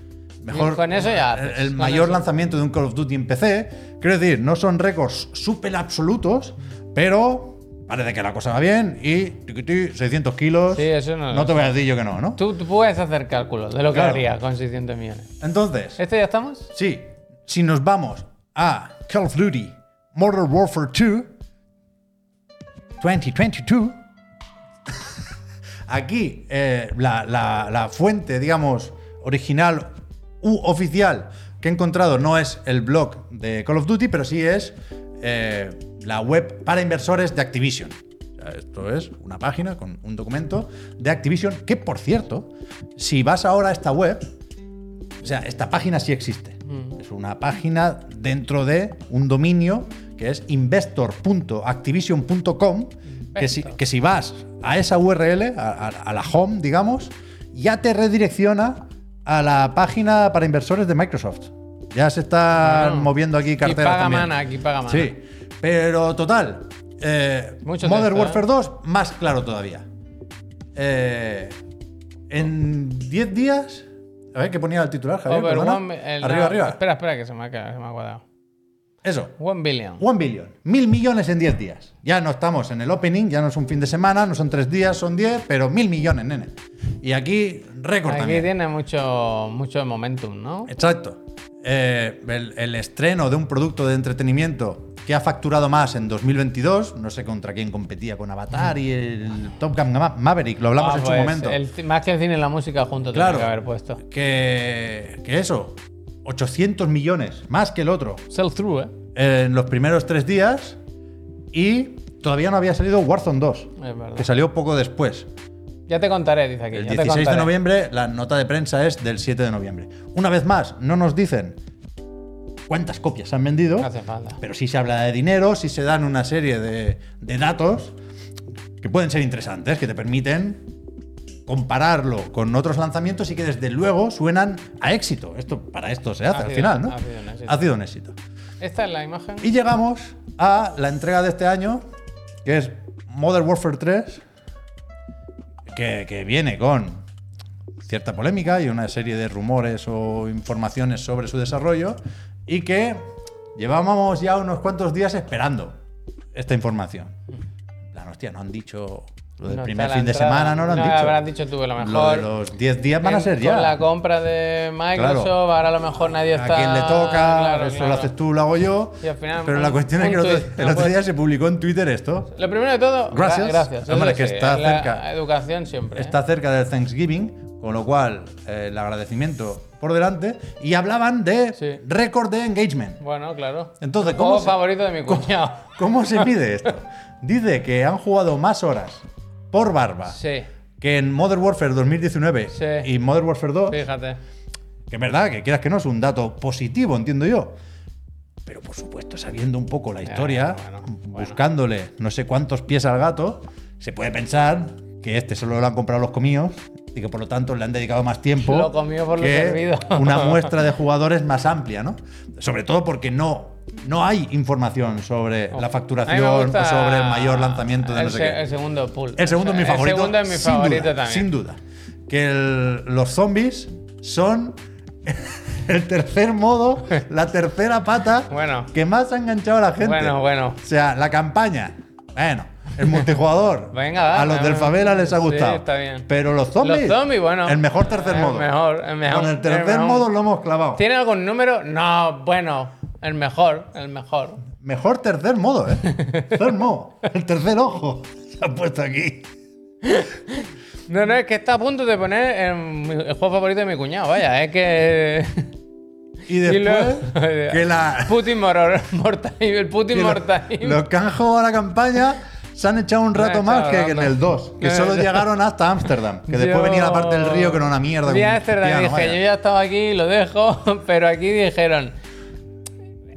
mejor. 0.44 0.77
Con 0.77 0.93
eso 0.93 1.09
ya 1.09 1.35
El, 1.35 1.40
haces, 1.51 1.59
el 1.59 1.69
con 1.69 1.77
mayor 1.78 2.05
eso. 2.05 2.12
lanzamiento 2.12 2.57
de 2.57 2.62
un 2.62 2.69
Call 2.70 2.85
of 2.85 2.94
Duty 2.94 3.15
en 3.16 3.27
PC. 3.27 3.69
Quiero 4.01 4.16
decir, 4.19 4.39
no 4.39 4.55
son 4.55 4.78
récords 4.78 5.28
súper 5.32 5.74
absolutos, 5.74 6.55
pero 6.97 7.60
parece 7.86 8.14
que 8.14 8.23
la 8.23 8.32
cosa 8.32 8.52
va 8.55 8.59
bien 8.60 8.98
y 9.02 9.27
tiquití, 9.27 9.89
600 9.89 10.35
kilos. 10.35 10.77
Sí, 10.77 10.82
eso 10.82 11.14
no- 11.16 11.35
No 11.35 11.44
te 11.44 11.52
voy 11.52 11.62
a 11.62 11.66
decir 11.68 11.85
yo 11.86 11.94
que 11.94 12.02
no, 12.02 12.20
¿no? 12.23 12.35
Tú, 12.35 12.55
tú 12.55 12.66
puedes 12.66 12.98
hacer 12.98 13.28
cálculos 13.28 13.74
de 13.74 13.82
lo 13.82 13.93
que 13.93 13.97
Claro. 13.98 14.10
haría 14.14 14.39
con 14.39 14.56
600 14.56 14.97
millones. 14.97 15.28
Entonces. 15.43 16.01
¿Este 16.01 16.16
ya 16.16 16.24
estamos? 16.24 16.68
Sí, 16.74 17.01
si 17.44 17.62
nos 17.62 17.85
vamos 17.85 18.24
a 18.55 18.89
Call 19.12 19.27
of 19.27 19.36
Duty 19.36 19.70
Modern 20.14 20.51
Warfare 20.51 20.89
2 20.98 21.23
2022, 23.02 23.90
aquí 25.86 26.47
eh, 26.48 26.89
la, 26.97 27.24
la- 27.27 27.68
la 27.70 27.89
fuente, 27.90 28.40
digamos, 28.40 28.93
original 29.23 29.90
u 30.40 30.56
oficial 30.64 31.28
que 31.60 31.68
he 31.68 31.73
encontrado 31.73 32.18
no 32.18 32.39
es 32.39 32.60
el 32.64 32.81
blog 32.81 33.28
de 33.31 33.64
Call 33.64 33.77
of 33.78 33.86
Duty, 33.86 34.09
pero 34.09 34.24
sí 34.24 34.40
es 34.44 34.73
eh, 35.23 35.70
la 36.07 36.20
web 36.20 36.65
para 36.65 36.81
inversores 36.81 37.35
de 37.37 37.43
Activision. 37.43 37.91
O 37.91 38.37
sea, 38.41 38.51
Esto 38.59 38.95
es 38.95 39.11
una 39.23 39.39
página 39.39 39.77
con 39.77 39.99
un 40.03 40.16
documento 40.16 40.69
de 40.99 41.11
Activision 41.11 41.55
que, 41.66 41.77
por 41.77 41.99
cierto, 41.99 42.49
si 42.97 43.23
vas 43.23 43.45
ahora 43.45 43.69
a 43.70 43.73
esta 43.73 43.93
web, 43.93 44.19
o 45.23 45.27
sea, 45.27 45.41
esta 45.41 45.69
página 45.69 45.99
sí 46.01 46.12
existe. 46.12 46.57
Es 47.01 47.11
una 47.11 47.39
página 47.41 48.01
dentro 48.16 48.65
de 48.65 48.95
un 49.11 49.28
dominio 49.28 49.87
que 50.16 50.31
es 50.31 50.43
investor.activision.com, 50.49 52.89
que 53.39 53.49
si, 53.49 53.62
que 53.62 53.87
si 53.87 54.01
vas 54.01 54.35
a 54.62 54.78
esa 54.78 54.99
URL, 54.99 55.55
a, 55.59 55.70
a- 55.70 55.89
a 55.89 56.12
la 56.12 56.23
home, 56.33 56.61
digamos, 56.61 57.11
ya 57.53 57.81
te 57.83 57.93
redirecciona 57.93 58.87
a 59.24 59.43
la 59.43 59.73
página 59.74 60.31
para 60.33 60.47
inversores 60.47 60.87
de 60.87 60.95
Microsoft. 60.95 61.51
Ya 61.95 62.09
se 62.11 62.20
están 62.20 63.03
moviendo 63.03 63.39
aquí 63.39 63.51
aquí 63.53 63.57
carteras 63.59 63.93
paga 63.93 64.03
también. 64.05 64.23
mana, 64.23 64.39
aquí 64.39 64.59
paga 64.59 64.83
mana. 64.83 64.91
Sí, 64.91 65.15
pero 65.61 66.15
total. 66.16 66.69
eh, 67.01 67.59
Modern 67.65 67.78
texto, 67.91 68.15
Warfare 68.15 68.45
¿eh? 68.45 68.49
2, 68.49 68.73
más 68.85 69.12
claro 69.12 69.45
todavía. 69.45 69.85
Eh, 70.74 71.49
en 72.28 72.89
10 72.99 73.35
días. 73.35 73.85
A 74.35 74.41
ver 74.41 74.51
qué 74.51 74.61
ponía 74.61 74.83
el 74.83 74.91
titular, 74.91 75.19
Javier. 75.20 75.57
One- 75.59 75.95
el- 76.16 76.23
arriba, 76.24 76.41
no, 76.41 76.45
arriba. 76.47 76.69
Espera, 76.69 76.93
espera, 76.93 77.16
que 77.16 77.24
se 77.24 77.33
me 77.33 77.45
ha, 77.45 77.51
quedado- 77.51 77.73
se 77.73 77.78
me 77.78 77.87
ha 77.87 77.91
cuadrado. 77.93 78.23
Eso. 79.03 79.31
One 79.39 79.62
billion. 79.62 79.97
One 80.01 80.19
billion. 80.19 80.49
Mil 80.65 80.89
millones 80.89 81.28
en 81.28 81.39
10 81.39 81.57
días. 81.57 81.95
Ya 82.03 82.20
no 82.20 82.31
estamos 82.31 82.70
en 82.73 82.81
el 82.81 82.91
opening, 82.91 83.28
ya 83.28 83.41
no 83.41 83.49
es 83.49 83.57
un 83.57 83.69
fin 83.69 83.78
de 83.78 83.87
semana, 83.87 84.27
no 84.27 84.35
son 84.35 84.51
3 84.51 84.69
días, 84.69 84.97
son 84.97 85.15
10, 85.16 85.43
pero 85.47 85.70
mil 85.70 85.89
millones, 85.89 86.24
nene. 86.24 86.47
Y 87.03 87.12
aquí, 87.12 87.62
récord 87.81 88.11
Aquí 88.12 88.20
también. 88.23 88.43
tiene 88.43 88.66
mucho, 88.69 89.49
mucho 89.53 89.87
momentum, 89.87 90.43
¿no? 90.43 90.66
Exacto. 90.69 91.23
eh, 91.69 92.20
el, 92.28 92.55
el 92.59 92.74
estreno 92.74 93.31
de 93.31 93.37
un 93.37 93.47
producto 93.47 93.87
de 93.89 93.95
entretenimiento 93.95 94.85
que 95.07 95.15
ha 95.15 95.20
facturado 95.20 95.69
más 95.69 95.95
en 95.95 96.09
2022. 96.09 96.97
No 96.97 97.11
sé 97.11 97.24
contra 97.24 97.55
quién 97.55 97.70
competía 97.70 98.16
con 98.16 98.31
Avatar 98.31 98.77
y 98.77 98.91
el 98.91 99.51
Top 99.61 99.77
Gun 99.77 99.93
Ma- 99.93 100.16
Maverick, 100.19 100.61
lo 100.61 100.69
hablamos 100.69 100.95
Ah, 100.95 100.97
en 100.99 101.01
su 101.03 101.07
pues, 101.07 101.20
momento. 101.20 101.51
el 101.51 101.85
más 101.85 102.05
que 102.05 102.11
el 102.12 102.19
cine 102.19 102.35
y 102.37 102.41
la 102.41 102.49
música 102.49 102.85
juntos 102.85 103.12
Claro. 103.15 103.39
que 103.39 103.45
haber 103.45 103.62
puesto. 103.65 103.97
Que, 104.11 105.20
que 105.24 105.39
eso, 105.39 105.74
800 106.24 106.89
millones, 106.89 107.45
más 107.49 107.70
que 107.70 107.83
el 107.83 107.89
otro, 107.89 108.16
Sell 108.28 108.53
through, 108.53 108.81
¿eh? 109.15 109.45
en 109.45 109.55
los 109.55 109.66
primeros 109.66 110.07
tres 110.07 110.27
días. 110.27 110.77
Y 111.53 111.85
todavía 112.23 112.51
no 112.51 112.57
había 112.57 112.74
salido 112.74 112.99
Warzone 113.01 113.39
2, 113.39 113.59
Es 113.77 113.81
verdad. 113.81 114.15
que 114.15 114.24
salió 114.24 114.53
poco 114.53 114.74
después. 114.77 115.27
Ya 115.87 116.01
te 116.01 116.09
contaré, 116.09 116.49
dice 116.49 116.65
aquí. 116.65 116.77
El 116.78 116.85
ya 116.85 116.91
te 116.97 117.03
16 117.05 117.28
de 117.28 117.37
noviembre, 117.37 117.89
la 117.93 118.09
nota 118.09 118.37
de 118.37 118.45
prensa 118.45 118.85
es 118.87 119.03
del 119.05 119.20
7 119.20 119.45
de 119.45 119.51
noviembre. 119.53 119.89
Una 120.16 120.28
vez 120.28 120.45
más, 120.45 120.74
no 120.81 120.97
nos 120.97 121.15
dicen 121.15 121.55
cuántas 122.68 123.01
copias 123.01 123.32
han 123.32 123.44
vendido, 123.44 123.78
No 123.78 123.86
hace 123.86 124.02
falta. 124.02 124.36
pero 124.40 124.55
sí 124.55 124.66
se 124.68 124.78
habla 124.78 125.02
de 125.02 125.12
dinero, 125.12 125.55
sí 125.55 125.68
se 125.68 125.82
dan 125.82 126.05
una 126.05 126.24
serie 126.24 126.59
de, 126.59 126.98
de 127.20 127.38
datos 127.38 127.93
que 128.82 128.88
pueden 128.90 129.10
ser 129.10 129.22
interesantes, 129.22 129.78
que 129.78 129.86
te 129.86 129.94
permiten 129.94 130.64
compararlo 131.47 132.32
con 132.32 132.55
otros 132.56 132.76
lanzamientos 132.76 133.30
y 133.30 133.36
que 133.36 133.44
desde 133.44 133.70
luego 133.70 134.10
suenan 134.10 134.56
a 134.80 134.93
éxito. 134.94 135.34
Esto 135.36 135.62
para 135.70 135.93
esto 135.93 136.14
se 136.14 136.26
hace 136.26 136.36
Ha 136.36 136.40
al 136.40 136.47
sido- 136.47 136.56
final, 136.56 136.82
¿no? 136.82 136.93
ha 136.93 136.98
sido 136.98 137.20
un 137.20 137.28
éxito. 137.28 137.47
Ha 137.52 137.59
sido 137.59 137.74
un 137.74 137.82
éxito. 137.82 138.14
Esta 138.60 138.84
es 138.84 138.90
la 138.90 139.05
imagen. 139.05 139.36
Y 139.43 139.52
llegamos 139.52 140.01
a 140.38 140.74
la 140.76 140.88
entrega 140.88 141.22
de 141.22 141.28
este 141.28 141.47
año, 141.47 141.80
que 142.44 142.56
es 142.59 142.70
Modern 143.09 143.47
Warfare 143.47 143.76
3, 143.76 144.20
que, 145.76 146.06
que 146.09 146.24
viene 146.24 146.59
con 146.59 147.05
cierta 147.82 148.14
polémica 148.16 148.60
y 148.60 148.68
una 148.68 148.88
serie 148.88 149.14
de 149.16 149.28
rumores 149.28 149.84
o 149.86 150.28
informaciones 150.28 151.02
sobre 151.02 151.28
su 151.28 151.38
desarrollo, 151.38 151.97
y 152.47 152.62
que 152.62 152.94
llevábamos 153.56 154.20
ya 154.20 154.36
unos 154.36 154.60
cuantos 154.60 154.93
días 154.94 155.14
esperando 155.14 155.74
esta 156.35 156.55
información. 156.55 157.09
Plan, 157.93 158.09
hostia, 158.09 158.31
no 158.32 158.40
han 158.40 158.52
dicho 158.52 159.05
lo 159.39 159.48
del 159.48 159.56
No 159.59 159.62
primer 159.64 159.89
la 159.89 159.94
fin 159.97 160.05
de 160.06 160.12
entrada. 160.12 160.32
semana, 160.32 160.55
no 160.56 160.64
lo 160.66 160.73
han 160.73 160.78
No, 160.78 160.85
dicho. 160.85 160.97
habrán 160.97 161.24
dicho 161.24 161.44
tú 161.47 161.60
que 161.60 161.66
lo 161.66 161.74
Lo 161.74 161.81
de 161.81 161.85
mejor. 161.86 162.18
los 162.18 162.56
10 162.59 162.81
días 162.81 163.02
van 163.02 163.14
a 163.14 163.16
En- 163.18 163.23
ser 163.23 163.39
ya. 163.40 163.52
Con 163.55 163.62
la 163.62 163.77
compra 163.78 164.20
de 164.23 164.70
Microsoft, 164.73 165.23
Claro. 165.24 165.52
ahora 165.52 165.68
a 165.68 165.73
lo 165.73 165.81
mejor 165.81 166.10
nadie 166.10 166.35
está. 166.35 166.55
a 166.55 166.56
quien 166.56 166.73
le 166.73 166.81
toca, 166.82 167.10
Claro, 167.10 167.66
eso 167.66 167.77
claro. 167.77 167.89
lo 167.93 167.98
haces 167.98 168.16
tú, 168.16 168.32
lo 168.32 168.40
hago 168.40 168.56
yo. 168.56 168.93
Y 169.02 169.09
al 169.09 169.16
final, 169.16 169.43
pero 169.44 169.60
la 169.60 169.70
cuestión 169.70 170.02
es 170.02 170.09
que 170.09 170.14
el 170.14 170.20
otro, 170.20 170.31
el 170.36 170.64
otro 170.64 170.74
puede- 170.77 170.89
día 170.89 171.02
se 171.02 171.12
publicó 171.12 171.48
en 171.48 171.60
Twitter 171.60 171.86
esto. 171.89 172.31
Lo 172.39 172.48
primero 172.48 172.70
de 172.73 172.78
todo, 172.78 173.10
gra- 173.10 173.14
Gracias. 173.16 173.48
gracias. 173.48 173.89
Hombre, 173.90 174.10
eso 174.12 174.16
que 174.18 174.28
sí, 174.28 174.35
está 174.36 174.56
la 174.56 174.68
cerca. 174.70 175.12
educación 175.12 175.66
siempre. 175.66 175.98
¿eh? 175.98 176.02
Está 176.02 176.23
cerca 176.23 176.51
del 176.52 176.68
Thanksgiving, 176.70 177.59
con 177.60 177.74
lo 177.74 177.85
cual 177.85 178.24
eh, 178.47 178.68
el 178.70 178.78
agradecimiento 178.78 179.60
por 179.86 179.94
delante. 179.94 180.36
Y 180.62 180.74
hablaban 180.74 181.22
de 181.24 181.52
Sí. 181.54 181.80
récord 181.86 182.30
de 182.30 182.44
engagement. 182.44 183.00
Bueno, 183.00 183.34
claro. 183.36 183.74
Entonces, 183.80 184.12
El 184.12 184.16
¿cómo 184.18 184.38
se- 184.38 184.46
favorito 184.46 184.82
de 184.84 184.90
mi 185.00 185.06
¿Cómo, 185.06 185.20
cuñado. 185.20 185.52
cómo 185.78 186.04
se 186.04 186.24
mide 186.24 186.54
esto? 186.54 186.74
Dice 187.22 187.62
que 187.62 187.84
han 187.84 187.98
jugado 187.98 188.36
más 188.38 188.62
horas 188.64 189.00
por 189.50 189.72
barba 189.72 190.10
Sí, 190.12 190.42
que 190.80 190.98
en 190.98 191.12
Modern 191.12 191.40
Warfare 191.42 191.72
2019 191.74 192.48
Sí. 192.50 192.90
y 192.92 192.98
Modern 192.98 193.26
Warfare 193.26 193.52
2. 193.52 193.70
fíjate. 193.70 194.16
Que 194.90 194.96
es 194.96 195.00
verdad, 195.00 195.30
que 195.30 195.42
quieras 195.42 195.60
que 195.60 195.70
no, 195.70 195.78
es 195.78 195.86
un 195.86 196.00
dato 196.00 196.36
positivo, 196.36 196.94
entiendo 196.96 197.26
yo. 197.26 197.54
Pero 198.44 198.60
por 198.60 198.76
supuesto, 198.76 199.16
sabiendo 199.16 199.58
un 199.58 199.66
poco 199.66 199.92
la 199.92 200.02
historia, 200.02 200.54
bueno, 200.62 200.82
bueno. 201.08 201.26
buscándole 201.26 201.90
no 201.98 202.10
sé 202.10 202.26
cuántos 202.26 202.62
pies 202.62 202.84
al 202.84 202.98
gato, 202.98 203.40
se 203.78 203.92
puede 203.92 204.10
pensar 204.12 204.66
que 205.02 205.16
este 205.16 205.34
solo 205.34 205.60
lo 205.60 205.66
han 205.66 205.74
comprado 205.74 206.00
los 206.00 206.10
comíos 206.10 206.52
y 206.97 207.01
que 207.02 207.09
por 207.10 207.20
lo 207.20 207.28
tanto 207.28 207.55
le 207.55 207.62
han 207.64 207.73
dedicado 207.73 208.02
más 208.02 208.23
tiempo 208.23 208.56
Lo 208.56 208.73
comido 208.73 209.05
por 209.05 209.18
lo 209.18 209.24
que 209.24 209.36
servido. 209.36 209.78
una 210.01 210.18
muestra 210.24 210.62
de 210.62 210.70
jugadores 210.73 211.23
más 211.23 211.44
amplia, 211.47 211.82
¿no? 211.82 211.94
Sobre 212.39 212.64
todo 212.64 212.85
porque 212.85 213.10
no, 213.10 213.48
no 213.86 214.05
hay 214.05 214.27
información 214.31 214.98
sobre 215.01 215.48
la 215.48 215.52
A 215.52 215.56
mí 215.56 215.60
me 215.62 215.68
facturación 215.68 216.24
o 216.56 216.64
sobre 216.64 216.97
el 216.97 217.05
mayor 217.05 217.39
lanzamiento 217.39 217.94
de 217.94 218.05
no 218.05 218.10
sé 218.10 218.18
qué. 218.18 218.40
El 218.40 218.48
segundo 218.48 218.93
pool. 218.93 219.14
El 219.18 219.28
segundo 219.28 219.52
es 219.52 219.59
mi 219.59 219.64
favorito. 219.64 219.94
El 219.94 219.97
segundo 219.97 220.18
es 220.18 220.28
mi 220.28 220.35
sin 220.36 220.52
favorito 220.52 220.82
duda, 220.82 220.94
también. 220.94 221.12
Sin 221.14 221.31
duda. 221.31 221.56
Que 222.09 222.31
el- 222.31 222.85
los 222.86 223.10
zombies 223.10 223.68
son 224.01 224.55
el 225.68 225.86
tercer 225.86 226.32
modo, 226.32 226.85
la 227.10 227.27
tercera 227.27 227.85
pata 227.85 228.23
Bueno. 228.32 228.64
que 228.73 228.86
más 228.86 229.12
ha 229.12 229.18
enganchado 229.18 229.59
a 229.59 229.60
la 229.60 229.73
gente. 229.73 229.89
Bueno, 229.89 230.20
bueno. 230.20 230.55
O 230.56 230.66
sea, 230.66 230.94
la 230.97 231.10
campaña. 231.10 231.77
Bueno, 232.14 232.47
el 232.78 232.86
multijugador. 232.86 233.73
Venga, 233.74 234.03
dale, 234.03 234.20
a 234.23 234.27
los 234.27 234.43
del 234.43 234.57
favela 234.57 234.94
les 234.94 235.12
ha 235.12 235.16
Sí, 235.19 235.23
gustado. 235.23 235.57
está 235.57 235.77
bien. 235.77 236.05
Pero 236.09 236.32
los 236.32 236.48
zombies. 236.48 236.89
Los 236.89 236.98
zombies, 236.98 237.20
bueno. 237.20 237.48
El 237.48 237.59
mejor 237.59 237.86
tercer 237.86 238.15
El 238.16 238.23
modo. 238.23 238.39
mejor, 238.39 238.85
el 238.86 238.97
mejor, 238.97 239.20
Con 239.20 239.31
el 239.31 239.40
tercer 239.40 239.78
modo 239.81 240.09
lo 240.09 240.20
hemos 240.20 240.40
clavado. 240.40 240.74
¿Tiene 240.74 240.94
algún 240.97 241.24
número? 241.24 241.62
No, 241.65 242.23
bueno. 242.24 242.70
El 243.03 243.15
mejor, 243.15 243.66
el 243.74 243.89
mejor. 243.89 244.36
Mejor 244.62 244.98
tercer 244.98 245.36
modo, 245.36 245.66
¿eh? 245.70 245.77
Tercer 246.28 246.53
modo. 246.53 246.98
El 247.15 247.24
tercer 247.24 247.59
ojo. 247.59 248.03
Se 248.32 248.44
ha 248.44 248.48
puesto 248.55 248.82
aquí. 248.82 249.23
No, 250.89 251.05
no, 251.07 251.15
es 251.15 251.27
que 251.27 251.35
está 251.36 251.55
a 251.55 251.59
punto 251.59 251.85
de 251.85 251.97
poner 251.98 252.36
el 252.51 253.12
juego 253.15 253.35
favorito 253.35 253.61
de 253.61 253.66
mi 253.66 253.77
cuñado, 253.77 254.09
vaya, 254.09 254.43
es 254.43 254.51
que. 254.51 255.24
Y 256.28 256.39
después, 256.39 256.97
luego- 257.15 257.53
que 257.53 257.65
la. 257.65 258.07
Putin 258.09 258.40
Mortime, 258.40 258.81
el 259.40 259.69
Putin 259.69 260.03
Mortime. 260.03 260.59
los 260.62 260.89
que 260.89 260.97
han 260.97 261.11
jugado 261.11 261.39
a 261.39 261.43
la 261.43 261.53
campaña 261.53 262.15
se 262.57 262.69
han 262.69 262.78
echado 262.78 263.03
un 263.03 263.15
rato 263.15 263.43
más 263.43 263.69
que 263.69 263.83
en 263.91 263.99
el 263.99 264.19
2, 264.19 264.53
que 264.61 264.69
Eh, 264.69 264.70
solo 264.70 264.95
llegaron 264.97 265.41
hasta 265.41 265.70
Ámsterdam, 265.70 266.23
que 266.23 266.33
después 266.39 266.57
Yo- 266.57 266.62
venía 266.62 266.83
la 266.83 266.93
parte 266.93 267.16
del 267.19 267.28
río 267.31 267.51
que 267.51 267.59
era 267.59 267.66
una 267.66 267.78
mierda. 267.81 268.09
Con 268.12 268.16
a 268.23 268.41
piano, 268.41 268.81
dije, 268.81 268.93
vaya. 268.93 269.07
yo 269.15 269.20
ya 269.20 269.35
estaba 269.35 269.61
aquí, 269.61 269.95
lo 269.95 270.07
dejo, 270.07 270.83
pero 270.87 271.07
aquí 271.09 271.31
dijeron. 271.31 271.93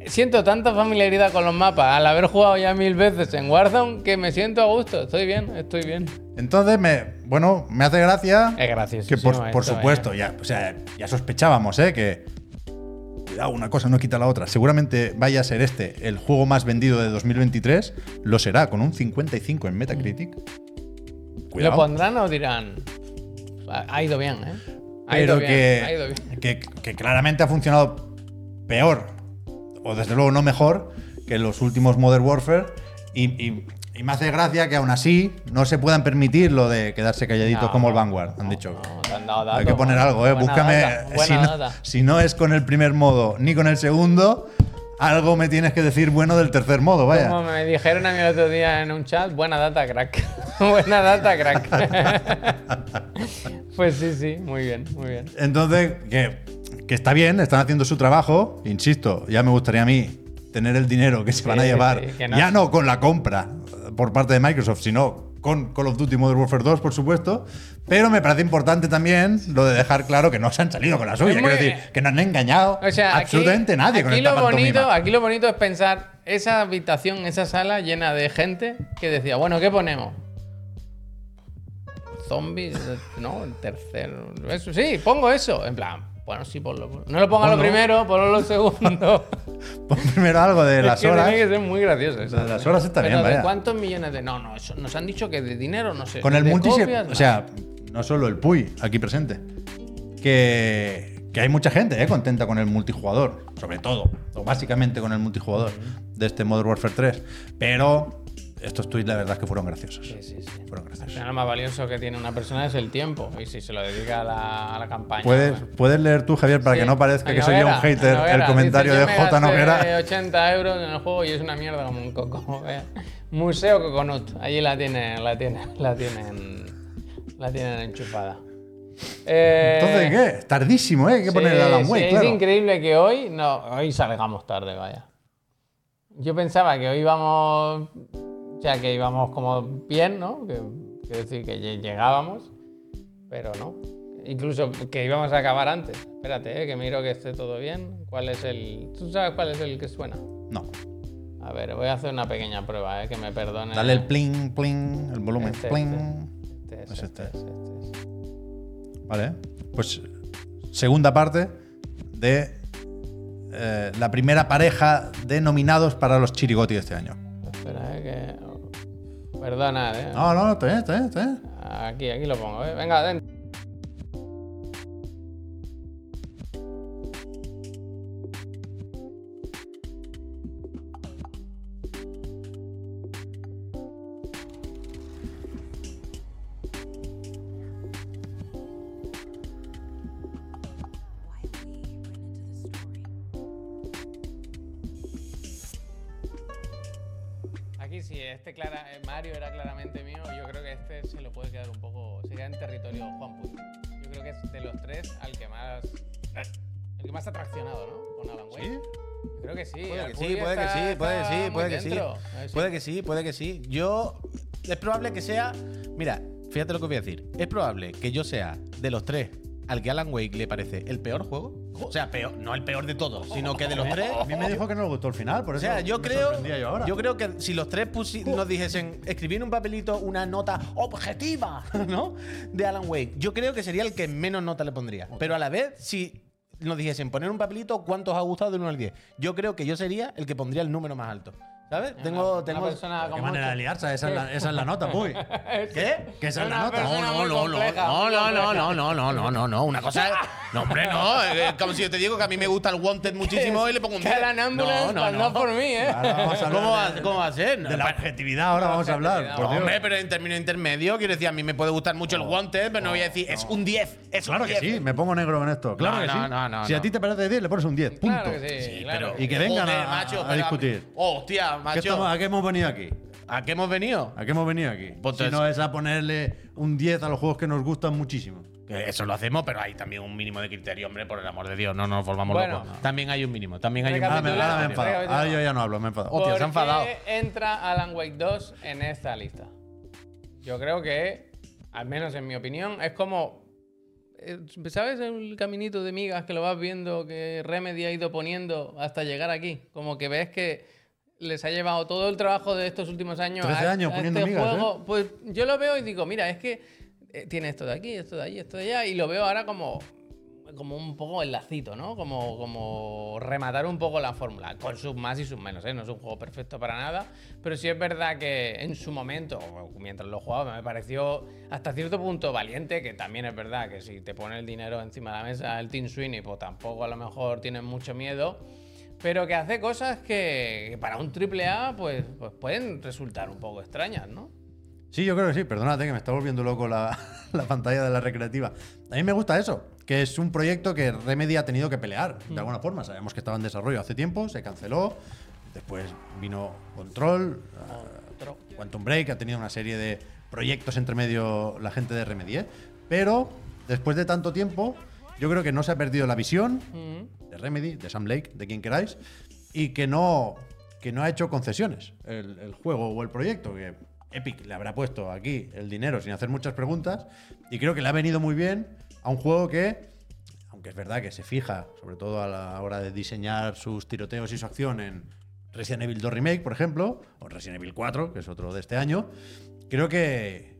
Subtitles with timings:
[0.07, 4.17] Siento tanta familiaridad con los mapas al haber jugado ya mil veces en Warzone que
[4.17, 5.03] me siento a gusto.
[5.03, 6.05] Estoy bien, estoy bien.
[6.35, 9.07] Entonces, me, bueno, me hace gracia Es gracioso.
[9.07, 11.93] que por, por supuesto, ya, o sea, ya sospechábamos, ¿eh?
[11.93, 12.25] Que
[13.39, 14.47] cuidado, una cosa no quita la otra.
[14.47, 17.93] Seguramente vaya a ser este el juego más vendido de 2023.
[18.23, 20.35] Lo será con un 55 en Metacritic.
[20.35, 21.75] ¿Lo Cuidado.
[21.75, 22.75] pondrán o dirán?
[23.87, 24.53] Ha ido bien, ¿eh?
[25.07, 26.39] Ha pero ido bien, ha ido que, bien.
[26.39, 28.15] que, que claramente ha funcionado
[28.67, 29.07] peor,
[29.83, 30.91] o desde luego no mejor,
[31.27, 32.65] que los últimos Modern Warfare.
[33.13, 33.65] Y, y-
[33.99, 37.63] y me hace gracia que aún así no se puedan permitir lo de quedarse calladitos
[37.63, 38.71] No, como el Vanguard, han dicho.
[38.71, 40.31] No, te han dado Hay que poner algo, ¿eh?
[40.31, 40.77] Búscame.
[40.79, 44.49] data, si, no, si no es con el primer modo ni con el segundo,
[45.01, 47.27] algo me tienes que decir bueno del tercer modo, vaya.
[47.27, 50.23] Como me dijeron a mí el otro día en un chat, buena data, crack.
[50.61, 53.03] buena data, crack.
[53.75, 55.25] pues sí, sí, muy bien, muy bien.
[55.37, 56.37] Entonces, que,
[56.87, 58.61] que está bien, están haciendo su trabajo.
[58.63, 60.21] Insisto, ya me gustaría a mí
[60.53, 63.49] tener el dinero que se van a llevar, sí, no- ya no con la compra
[63.99, 67.45] por parte de Microsoft, sino con Call of Duty Modern Warfare 2, por supuesto.
[67.85, 71.05] Pero me parece importante también lo de dejar claro que no se han salido con
[71.07, 71.33] la suya.
[71.33, 74.41] Quiero decir, que no han engañado O sea, aquí- absolutamente nadie con aquí esta lo
[74.41, 74.89] bonito.
[74.89, 79.59] Aquí lo bonito es pensar esa habitación, esa sala llena de gente que decía, bueno,
[79.59, 80.13] ¿qué ponemos?
[82.29, 82.77] Zombies,
[83.17, 84.33] no, el tercero.
[84.49, 85.65] Eso, sí, pongo eso.
[85.65, 86.87] En plan, bueno, sí, ponlo.
[86.87, 87.05] ponlo.
[87.07, 89.25] No lo ponga lo primero, ponlo lo segundo.
[89.89, 91.27] Pon primero algo de Es las que horas.
[91.27, 92.35] tiene que ser muy gracioso eso.
[92.35, 93.41] Lo de las horas está Pero bien, ¿de vaya.
[93.41, 94.21] ¿Cuántos millones de.?
[94.21, 96.19] No, no, eso nos han dicho que de dinero, no sé.
[96.21, 97.47] Con el de multi, se- copias, o sea,
[97.91, 99.39] no solo el Puy aquí presente,
[100.21, 105.11] que, que hay mucha gente eh, contenta con el multijugador, sobre todo, o básicamente con
[105.13, 105.71] el multijugador
[106.15, 107.21] de este Modern Warfare 3.
[107.57, 108.18] Pero
[108.61, 110.05] estos tweets la verdad es que fueron graciosos.
[110.05, 110.49] Sí, sí, sí.
[110.67, 111.25] Fueron graciosos.
[111.25, 113.29] lo más valioso que tiene una persona es el tiempo.
[113.39, 115.23] Y si se lo dedica a la, a la campaña.
[115.23, 116.81] ¿Puedes, pues- puedes leer tú, Javier, para Sí.
[116.81, 118.35] que no parezca La que soy yo un hater, la Noguera.
[118.35, 119.39] el comentario Dice, de "Yo me J.
[119.39, 119.97] Noguera?
[119.99, 122.63] 80 euros en el juego y es una mierda como un coco.
[123.31, 124.31] Museo Coconut.
[124.41, 126.65] Allí la tienen, la tienen, la tienen,
[127.37, 128.37] la tienen enchufada.
[129.25, 130.09] Eh, Entonces,
[130.41, 130.45] ¿qué?
[130.47, 131.13] Tardísimo, ¿eh?
[131.13, 134.45] Hay que poner el sí, Alan sí, Wake, Es increíble que hoy, no, hoy salgamos
[134.45, 135.05] tarde, vaya.
[136.17, 137.87] Yo pensaba que hoy íbamos,
[138.59, 140.45] o sea, que íbamos como bien, ¿no?
[140.45, 140.59] Que,
[141.03, 142.51] quiero decir que lle- llegábamos,
[143.29, 143.73] pero no.
[144.25, 145.97] Incluso que íbamos a acabar antes.
[145.97, 146.67] Espérate, ¿eh?
[146.67, 148.03] que miro que esté todo bien.
[148.09, 148.91] ¿Cuál es el...?
[148.97, 150.17] ¿Tú sabes cuál es el que suena?
[150.51, 150.65] No.
[151.41, 153.07] A ver, voy a hacer una pequeña prueba, ¿eh?
[153.07, 153.73] que me perdone.
[153.73, 155.53] Dale el pling, pling, el volumen.
[155.55, 155.93] Este, pling.
[156.61, 157.37] Este es, Es este este.
[157.37, 159.07] es, este es.
[159.07, 159.31] Vale.
[159.73, 160.01] Pues
[160.73, 161.47] segunda parte
[162.13, 162.59] de
[163.53, 167.15] eh, la primera pareja de nominados para los Chirigoti de este año.
[169.49, 170.11] Perdona, ¿eh?
[170.13, 171.41] No, no, no, está bien, está bien, está bien.
[171.63, 172.75] Aquí, aquí lo pongo, ¿eh?
[172.75, 173.38] Venga, dentro.
[209.83, 209.87] Sí.
[209.87, 211.89] Puede que sí, puede que sí, puede que sí, puede que sí.
[212.53, 213.61] Puede que sí, puede que sí.
[213.67, 214.19] Yo.
[214.63, 215.53] Es probable que sea.
[215.97, 217.25] Mira, fíjate lo que voy a decir.
[217.37, 219.29] Es probable que yo sea de los tres
[219.69, 221.53] al que Alan Wake le parece el peor juego.
[221.79, 224.11] O sea, peor, no el peor de todos, sino que de los tres.
[224.19, 225.99] A mí me dijo que no le gustó el final, por O eso sea, yo
[225.99, 226.85] me creo, yo ahora.
[226.87, 227.87] yo creo que si los tres
[228.25, 232.15] nos dijesen escribir en un papelito una nota objetiva, ¿no?
[232.51, 235.07] De Alan Wake, yo creo que sería el que menos nota le pondría.
[235.19, 236.19] Pero a la vez, si
[236.59, 239.55] nos dijesen poner un papelito cuántos os ha gustado del 1 al 10, yo creo
[239.55, 241.33] que yo sería el que pondría el número más alto.
[241.69, 241.95] ¿Sabes?
[241.97, 242.63] Tengo, Una tengo.
[242.65, 245.13] persona Qué como manera de liarse, esa es la, esa es la nota, muy.
[245.13, 245.97] ¿Qué?
[246.19, 246.77] Que esa es la Una nota.
[246.77, 249.47] persona No, muy no, no, compleja, no, muy no, no, no, no, no, no, no,
[249.47, 250.09] no, una cosa.
[250.51, 251.21] No, hombre, no.
[251.21, 253.73] Es como si yo te digo que a mí me gusta el Wanted muchísimo y
[253.73, 254.15] le pongo un 10.
[254.15, 255.31] Calan Ambulance, No, no, no, no.
[255.33, 255.89] por mí, ¿eh?
[255.91, 257.59] Ahora vamos a hablar ¿Cómo va, de- ¿Cómo va a ser?
[257.67, 259.35] De la objetividad ahora vamos a hablar.
[259.35, 259.61] por No, Dios.
[259.61, 262.71] hombre, pero en términos intermedios, quiero decir, a mí me puede gustar mucho el Wanted,
[262.71, 263.99] pero no voy a decir, es un 10.
[264.11, 264.73] Es Claro un que 10.
[264.73, 265.77] sí, me pongo negro con esto.
[265.77, 266.19] Claro No, que no, sí.
[266.31, 266.81] no, no, si a no.
[266.81, 267.99] ti te parece 10, le pones un 10.
[267.99, 268.07] Punto.
[268.23, 269.13] Claro que sí, claro.
[269.19, 270.87] Y que vengan Joder, a- macho, a pero discutir.
[270.95, 271.79] Hostia, ¿Qué macho.
[271.79, 272.89] estamos- ¿A qué hemos venido aquí?
[273.27, 274.13] ¿A qué hemos venido?
[274.17, 274.91] ¿A qué hemos venido aquí?
[275.01, 278.41] Pues si no es a ponerle un 10 a los juegos que nos gustan muchísimo.
[278.67, 281.55] Eso lo hacemos, pero hay también un mínimo de criterio, hombre, por el amor de
[281.55, 282.63] Dios, no nos volvamos Bueno.
[282.65, 282.81] locos.
[282.81, 284.27] También hay un mínimo, también hay un me, mínimo.
[284.29, 284.43] enfadado.
[284.51, 285.33] Ahora recapitulamos.
[285.33, 286.15] yo ya no hablo, me he enfadado.
[286.15, 286.85] Hostia, se ha ¿Por enfadado.
[286.85, 289.47] qué entra Alan Wake 2 en esta lista?
[290.41, 291.31] Yo creo que,
[291.71, 293.43] al menos en mi opinión, es como.
[294.19, 294.37] eh,
[294.67, 299.03] ¿Sabes el caminito de migas que lo vas viendo que Remedy ha ido poniendo hasta
[299.03, 299.61] llegar aquí?
[299.73, 300.67] Como que ves que
[301.19, 304.19] les ha llevado todo el trabajo de estos últimos años 13 a, años a poniendo
[304.19, 304.49] este migas, ¿eh?
[304.49, 304.85] juego.
[304.85, 306.61] Pues yo lo veo y digo, mira, es que
[307.13, 309.45] eh, tiene esto de aquí, esto de allí, esto de allá, y lo veo ahora
[309.45, 309.79] como
[310.55, 311.95] como un poco el lacito, ¿no?
[311.95, 315.73] Como, como rematar un poco la fórmula, con sus más y sus menos, ¿eh?
[315.73, 317.05] No es un juego perfecto para nada,
[317.41, 319.39] pero sí es verdad que en su momento,
[319.77, 324.01] mientras lo jugaba, me pareció hasta cierto punto valiente, que también es verdad que si
[324.01, 326.97] te pone el dinero encima de la mesa el Team Sweeney, pues tampoco a lo
[326.97, 328.39] mejor tienen mucho miedo,
[329.01, 333.39] pero que hace cosas que, que para un triple A pues, pues pueden resultar un
[333.39, 334.31] poco extrañas, ¿no?
[334.91, 335.43] Sí, yo creo que sí.
[335.43, 336.97] Perdónate que me está volviendo loco la,
[337.33, 338.53] la pantalla de la recreativa.
[338.91, 342.17] A mí me gusta eso, que es un proyecto que Remedy ha tenido que pelear
[342.19, 342.83] de alguna forma.
[342.83, 344.95] Sabemos que estaba en desarrollo hace tiempo, se canceló.
[345.53, 345.85] Después
[346.21, 347.41] vino Control,
[348.15, 348.37] Otro.
[348.55, 349.99] Quantum Break, ha tenido una serie de
[350.29, 352.37] proyectos entre medio la gente de Remedy.
[352.37, 352.45] ¿eh?
[352.87, 353.29] Pero
[353.67, 354.75] después de tanto tiempo,
[355.19, 357.29] yo creo que no se ha perdido la visión Mm.
[357.29, 358.97] de Remedy, de Sam Lake, de quien queráis,
[359.53, 360.35] y que no,
[360.81, 363.73] que no ha hecho concesiones el, el juego o el proyecto, que
[364.11, 367.05] Epic le habrá puesto aquí el dinero sin hacer muchas preguntas,
[367.51, 368.67] y creo que le ha venido muy bien
[369.03, 369.89] a un juego que,
[370.49, 374.31] aunque es verdad que se fija, sobre todo a la hora de diseñar sus tiroteos
[374.33, 375.03] y su acción en
[375.53, 378.75] Resident Evil 2 Remake, por ejemplo, o Resident Evil 4, que es otro de este
[378.77, 379.09] año,
[379.69, 380.57] creo que,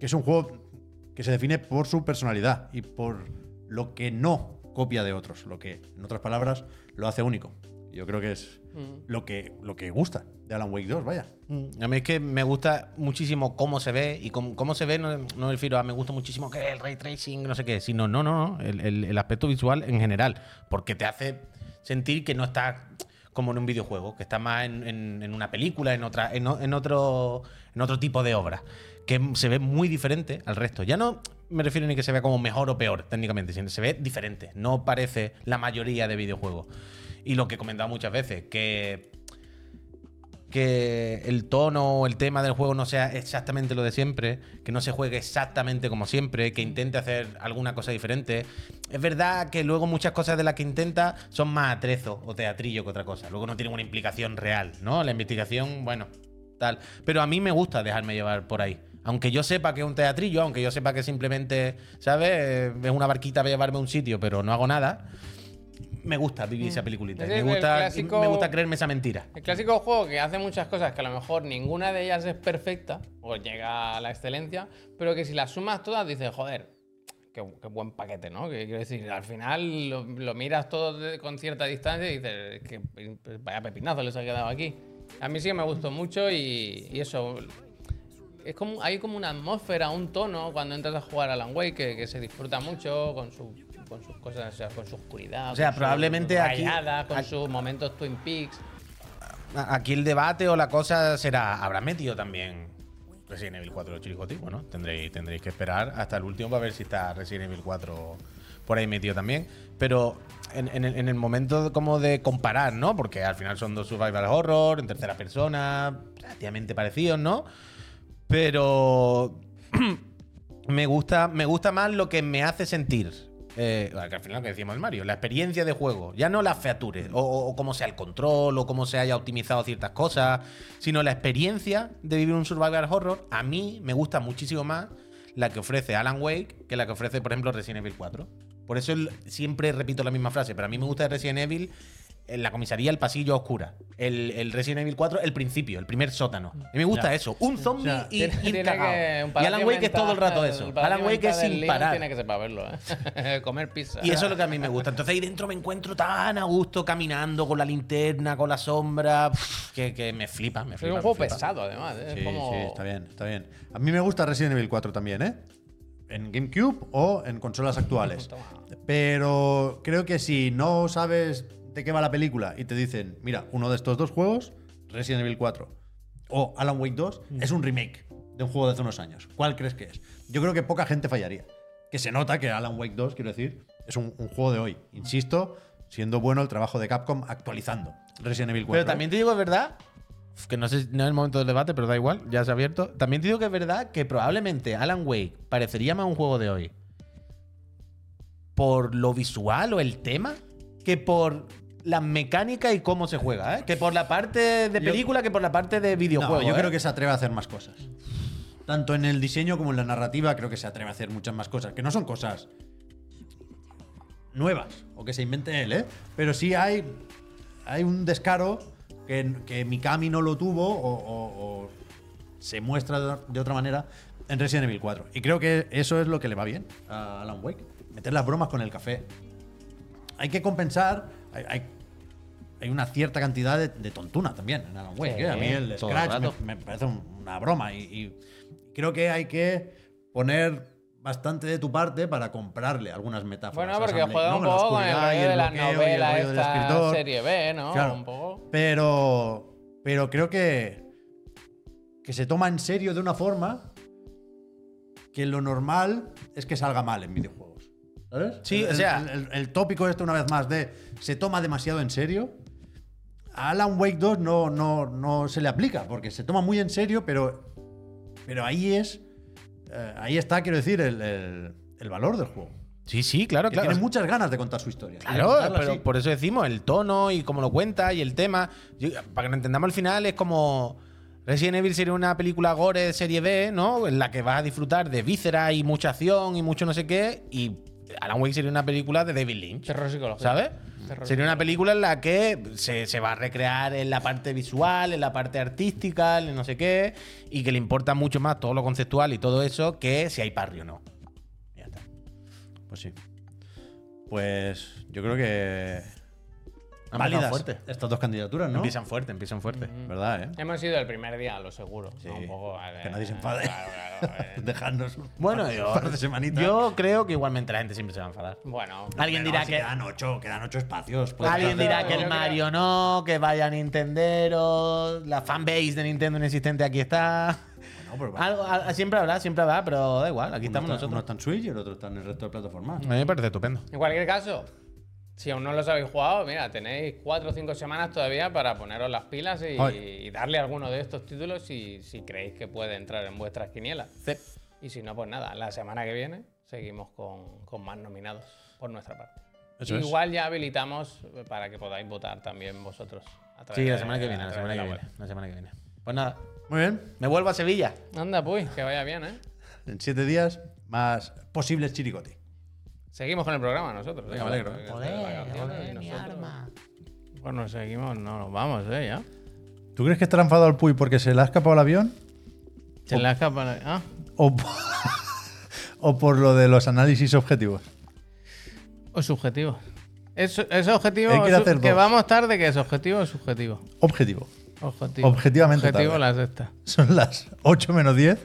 [0.00, 0.70] que es un juego
[1.14, 3.24] que se define por su personalidad y por
[3.72, 7.52] lo que no copia de otros, lo que, en otras palabras, lo hace único.
[7.92, 8.60] Yo creo que es
[9.06, 11.26] lo que, lo que gusta de Alan Wake 2, vaya.
[11.48, 14.86] Mm, A mí es que me gusta muchísimo cómo se ve y cómo, cómo se
[14.86, 17.64] ve, no, no me refiero a me gusta muchísimo que el ray tracing, no sé
[17.66, 20.40] qué, sino no, no, no, el, el- el aspecto visual en general,
[20.70, 21.38] porque te hace
[21.82, 22.76] sentir que no estás
[23.34, 26.46] como en un videojuego, que está más en, en- en una película, en, otra, en,
[26.46, 27.42] en otro,
[27.74, 28.62] en otro tipo de obra,
[29.06, 30.82] que se ve muy diferente al resto.
[30.82, 31.20] Ya no
[31.52, 33.94] me refiero ni que se vea como mejor o peor técnicamente, sino que se ve
[33.94, 36.66] diferente, no parece la mayoría de videojuegos.
[37.24, 39.12] Y lo que he comentado muchas veces, que
[40.52, 44.70] que el tono o el tema del juego no sea exactamente lo de siempre, que
[44.70, 48.46] no se juegue exactamente como siempre, que intente hacer alguna cosa diferente.
[48.90, 52.84] Es verdad que luego muchas cosas de las que intenta son más atrezo o teatrillo
[52.84, 53.30] que otra cosa.
[53.30, 55.02] Luego no tienen una implicación real, ¿no?
[55.02, 56.06] La investigación, bueno,
[56.60, 56.78] tal.
[57.04, 58.78] Pero a mí me gusta dejarme llevar por ahí.
[59.04, 62.28] Aunque yo sepa que es un teatrillo, aunque yo sepa que simplemente, ¿sabes?
[62.32, 65.10] Eh, Es una barquita para llevarme a un sitio, pero no hago nada.
[66.04, 67.24] Me gusta vivir esa peliculita.
[67.24, 69.26] Es Me gusta, clásico- me gusta creerme esa mentira.
[69.36, 72.34] El clásico juego que hace muchas cosas que a lo mejor ninguna de ellas es
[72.34, 74.68] perfecta o llega a la excelencia,
[74.98, 76.70] pero que si las sumas todas dices, joder,
[77.32, 78.50] qué, qué buen paquete, ¿no?
[78.50, 82.62] Que quiero decir, al final lo, lo miras todo de- con cierta distancia y dices,
[82.68, 82.80] que
[83.40, 84.74] vaya pepinazo les ha quedado aquí.
[85.20, 87.36] A mí sí que me gustó mucho y, y eso.
[88.44, 91.74] Es como, hay como una atmósfera, un tono cuando entras a jugar a Alan Wake
[91.74, 93.54] que, que se disfruta mucho con, su,
[93.88, 95.52] con sus cosas, o sea, con su oscuridad.
[95.52, 98.58] O sea, con su probablemente aquí- rayada, con aquí- sus momentos Twin Peaks.
[99.54, 102.68] Aquí el debate o la cosa será, ¿habrá metido también
[103.28, 104.34] Resident Evil 4 Chiricoti?
[104.36, 108.16] Bueno, tendréis, tendréis que esperar hasta el último para ver si está Resident Evil 4
[108.66, 109.46] por ahí metido también.
[109.78, 110.16] Pero
[110.54, 112.96] en, en el- en el momento como de comparar, ¿no?
[112.96, 117.44] Porque al final son dos survival horror en tercera persona, relativamente parecidos, ¿no?
[118.32, 119.38] Pero
[120.66, 123.12] me gusta, me gusta más lo que me hace sentir.
[123.58, 126.56] Eh, al final lo que decíamos el Mario, la experiencia de juego, ya no las
[126.56, 130.40] features, o, cómo sea el control, o cómo se haya optimizado ciertas cosas,
[130.78, 134.86] sino la experiencia de vivir un survival horror, a mí me gusta muchísimo más
[135.34, 138.26] la que ofrece Alan Wake que la que ofrece, por ejemplo, Resident Evil 4.
[138.66, 138.94] Por eso
[139.26, 141.70] siempre repito la misma frase, pero a mí me gusta de Resident Evil
[142.28, 143.74] en la comisaría el pasillo oscura.
[143.98, 146.52] El, el Resident Evil 4, el principio, el primer sótano.
[146.54, 147.14] A mí me gusta Ya.
[147.14, 147.36] eso.
[147.40, 149.24] Un zombie O sea, y cagao.
[149.26, 150.72] un Y palacio Alan Wake es todo el rato el eso.
[150.72, 151.90] palacio Alan Wake es sin parar.
[151.92, 152.64] Tiene que sepa verlo,
[153.16, 153.40] ¿eh?
[153.44, 154.00] Comer pizza.
[154.02, 154.90] Y eso es lo que a mí me gusta.
[154.90, 159.30] Entonces ahí dentro me encuentro tan a gusto caminando con la linterna, con la sombra,
[159.74, 160.94] que, que me flipa, me Es flipa.
[160.94, 161.96] un me juego pesado, además.
[161.98, 162.04] ¿eh?
[162.08, 162.50] Es Sí, como...
[162.52, 163.46] sí, está bien, está bien.
[163.74, 165.34] A mí me gusta Resident Evil 4 también, ¿eh?
[166.08, 168.28] En GameCube o en consolas actuales.
[168.86, 171.44] Pero creo que si no sabes
[171.74, 174.52] de qué va la película y te dicen, mira, uno de estos dos juegos,
[174.88, 175.68] Resident Evil 4
[176.28, 179.28] o Alan Wake 2, es un remake de un juego de hace unos años.
[179.36, 180.00] ¿Cuál crees que es?
[180.28, 181.44] Yo creo que poca gente fallaría.
[181.90, 184.76] Que se nota que Alan Wake 2, quiero decir, es un, un juego de hoy.
[184.94, 185.56] Insisto,
[185.90, 187.92] siendo bueno el trabajo de Capcom actualizando
[188.22, 188.72] Resident Evil 4.
[188.72, 189.76] Pero también te digo, es verdad,
[190.48, 192.54] que no sé, no es el momento del debate, pero da igual, ya se ha
[192.54, 192.88] abierto.
[192.90, 196.50] También te digo que es verdad que probablemente Alan Wake parecería más un juego de
[196.50, 196.72] hoy
[198.54, 200.34] por lo visual o el tema
[200.84, 201.46] que por
[201.84, 203.64] la mecánica y cómo se juega, ¿eh?
[203.66, 206.40] Que por la parte de Yo- película que por la parte de videojuego.
[206.42, 206.58] No, yo ¿eh?
[206.58, 207.74] creo que se atreve a hacer más cosas.
[208.66, 211.34] Tanto en el diseño como en la narrativa, creo que se atreve a hacer muchas
[211.34, 211.72] más cosas.
[211.72, 212.48] Que no son cosas
[214.34, 215.84] nuevas o que se invente él, ¿eh?
[216.16, 216.84] Pero sí hay,
[217.66, 218.58] hay un descaro
[219.06, 221.70] que, que Mikami no lo tuvo o, o- o
[222.38, 223.86] se muestra de otra manera
[224.28, 225.06] en Resident Evil 4.
[225.14, 227.64] Y creo que eso es lo que le va bien a Alan Wake.
[227.94, 229.04] Meter las bromas con el café.
[230.18, 231.08] Hay que compensar.
[231.32, 231.62] Hay, hay-
[232.60, 235.16] hay una cierta cantidad de, de tontuna también en Alan Wake.
[235.16, 235.30] Sí, ¿eh?
[235.30, 237.72] A mí el Scratch me, parece un- una broma.
[237.74, 238.18] Y, y
[238.74, 239.74] creo que hay que
[240.12, 243.56] poner bastante de tu parte para comprarle algunas metáforas.
[243.76, 247.72] Bueno, porque juega un poco con el rollo de la novela esta serie B, ¿no?
[247.72, 247.94] Claro.
[247.94, 248.48] Un poco.
[248.52, 250.84] Pero, pero creo que,
[252.04, 253.72] que se toma en serio de una forma
[255.12, 257.41] que lo normal es que salga mal en videojuegos.
[258.12, 258.34] ¿Sabes?
[258.42, 261.40] Sí, El- o sea- El, el- el tópico este, una vez más, de se toma
[261.40, 262.30] demasiado en serio.
[263.34, 266.68] A Alan Wake 2 no, no, no se le aplica, porque se toma muy en
[266.68, 267.50] serio, pero,
[268.26, 269.00] pero ahí es.
[269.72, 271.54] eh, ahí está, quiero decir, el,
[271.88, 272.50] valor del juego.
[272.84, 273.68] Sí, sí, claro, Que claro.
[273.70, 274.98] tiene muchas ganas de contar su historia.
[274.98, 275.78] Claro, pero así.
[275.78, 278.50] por eso decimos el tono y cómo lo cuenta y el tema.
[279.14, 280.76] Para que lo entendamos al final, es como.
[281.24, 283.86] Resident Evil sería una película gore de serie B, ¿no?
[283.86, 286.84] En la que vas a disfrutar de vísceras y mucha acción y mucho no sé
[286.86, 287.22] qué.
[287.30, 287.58] Y
[288.00, 289.66] Alan Wake sería una película de David Lynch.
[289.66, 290.22] Terror psicológico.
[290.22, 290.50] ¿Sabes?
[290.86, 294.32] Terror Sería una película en la que se, se va a recrear en la parte
[294.32, 296.94] visual, en la parte artística, en no sé qué,
[297.30, 300.30] y que le importa mucho más todo lo conceptual y todo eso que si hay
[300.30, 300.82] parry o no.
[301.56, 301.80] Ya está.
[302.68, 302.92] Pues sí.
[304.08, 305.80] Pues yo creo que
[306.98, 307.58] válidas fuerte.
[307.66, 308.56] estas dos candidaturas, ¿no?
[308.56, 309.68] Empiezan fuerte, empiezan fuerte.
[309.88, 310.30] ¿Verdad, eh?
[310.38, 311.90] Hemos ido el primer día, lo seguro.
[311.98, 312.08] Sí.
[312.08, 312.14] ¿no?
[312.16, 313.42] Un poco, Que nadie se enfade.
[313.44, 313.70] claro,
[314.00, 314.24] claro.
[314.42, 316.44] Dejarnos un Bueno, par- yo, un par de semanitas.
[316.44, 318.38] yo creo que igualmente la gente siempre se va a enfadar.
[318.44, 321.14] Bueno, Alguien dirá si que Quedan ocho, quedan ocho espacios.
[321.14, 326.18] puedes Alguien dirá que el creo- Mario no, que vaya Nintendero, la fanbase de Nintendo
[326.18, 327.38] inexistente aquí está.
[328.16, 331.00] Algo, al- siempre habrá, siempre habrá, pero da igual, aquí uno estamos está, uno nosotros.
[331.00, 332.76] está en Switch y el otro está en el resto de plataformas.
[332.78, 333.60] A mí me parece estupendo.
[333.70, 334.44] en cualquier caso,
[335.16, 338.90] si aún no los habéis jugado, mira, tenéis cuatro o cinco semanas todavía para poneros
[338.90, 343.18] las pilas y, darle alguno de estos títulos si, si creéis que puede entrar en
[343.18, 343.90] vuestras quinielas.
[344.60, 348.24] Y si no, pues nada, la semana que viene seguimos con, con más nominados
[348.58, 349.20] por nuestra parte.
[349.60, 349.84] Eso es.
[349.86, 353.04] Igual ya habilitamos para que podáis votar también vosotros.
[353.36, 354.80] a través Sí, la de- semana que viene, la semana que la viene.
[354.98, 355.50] La semana que viene.
[355.84, 356.16] Pues nada,
[356.48, 356.94] Muy bien.
[356.98, 357.74] me vuelvo a Sevilla.
[357.96, 359.18] Anda, pues, que vaya bien, ¿eh?
[359.66, 362.10] En siete días, más posibles chiricoti.
[362.92, 364.08] Seguimos con el programa nosotros.
[364.08, 364.66] Venga, me alegro, eh.
[364.70, 365.78] Joder,
[367.22, 368.86] Bueno, seguimos, no nos vamos, ¿eh?
[368.88, 369.02] Ya.
[369.74, 371.94] ¿Tú crees que estará enfadado el Puy porque se le ha escapado el avión?
[372.84, 373.44] Se le escapa.
[373.44, 373.80] la- Ah,
[374.16, 374.36] ¿O,
[375.80, 377.62] o por lo de los análisis objetivos?
[378.94, 379.58] o subjetivo.
[380.14, 381.12] ¿Es, es objetivo?
[381.22, 383.58] Quiere o su- que vamos tarde, que es objetivo o subjetivo?
[383.80, 384.28] Objetivo.
[384.60, 385.08] Objetivo.
[385.08, 386.12] Objetivamente Objetivo tarde.
[386.12, 386.50] la sexta.
[386.64, 388.18] Son las 8 menos 10.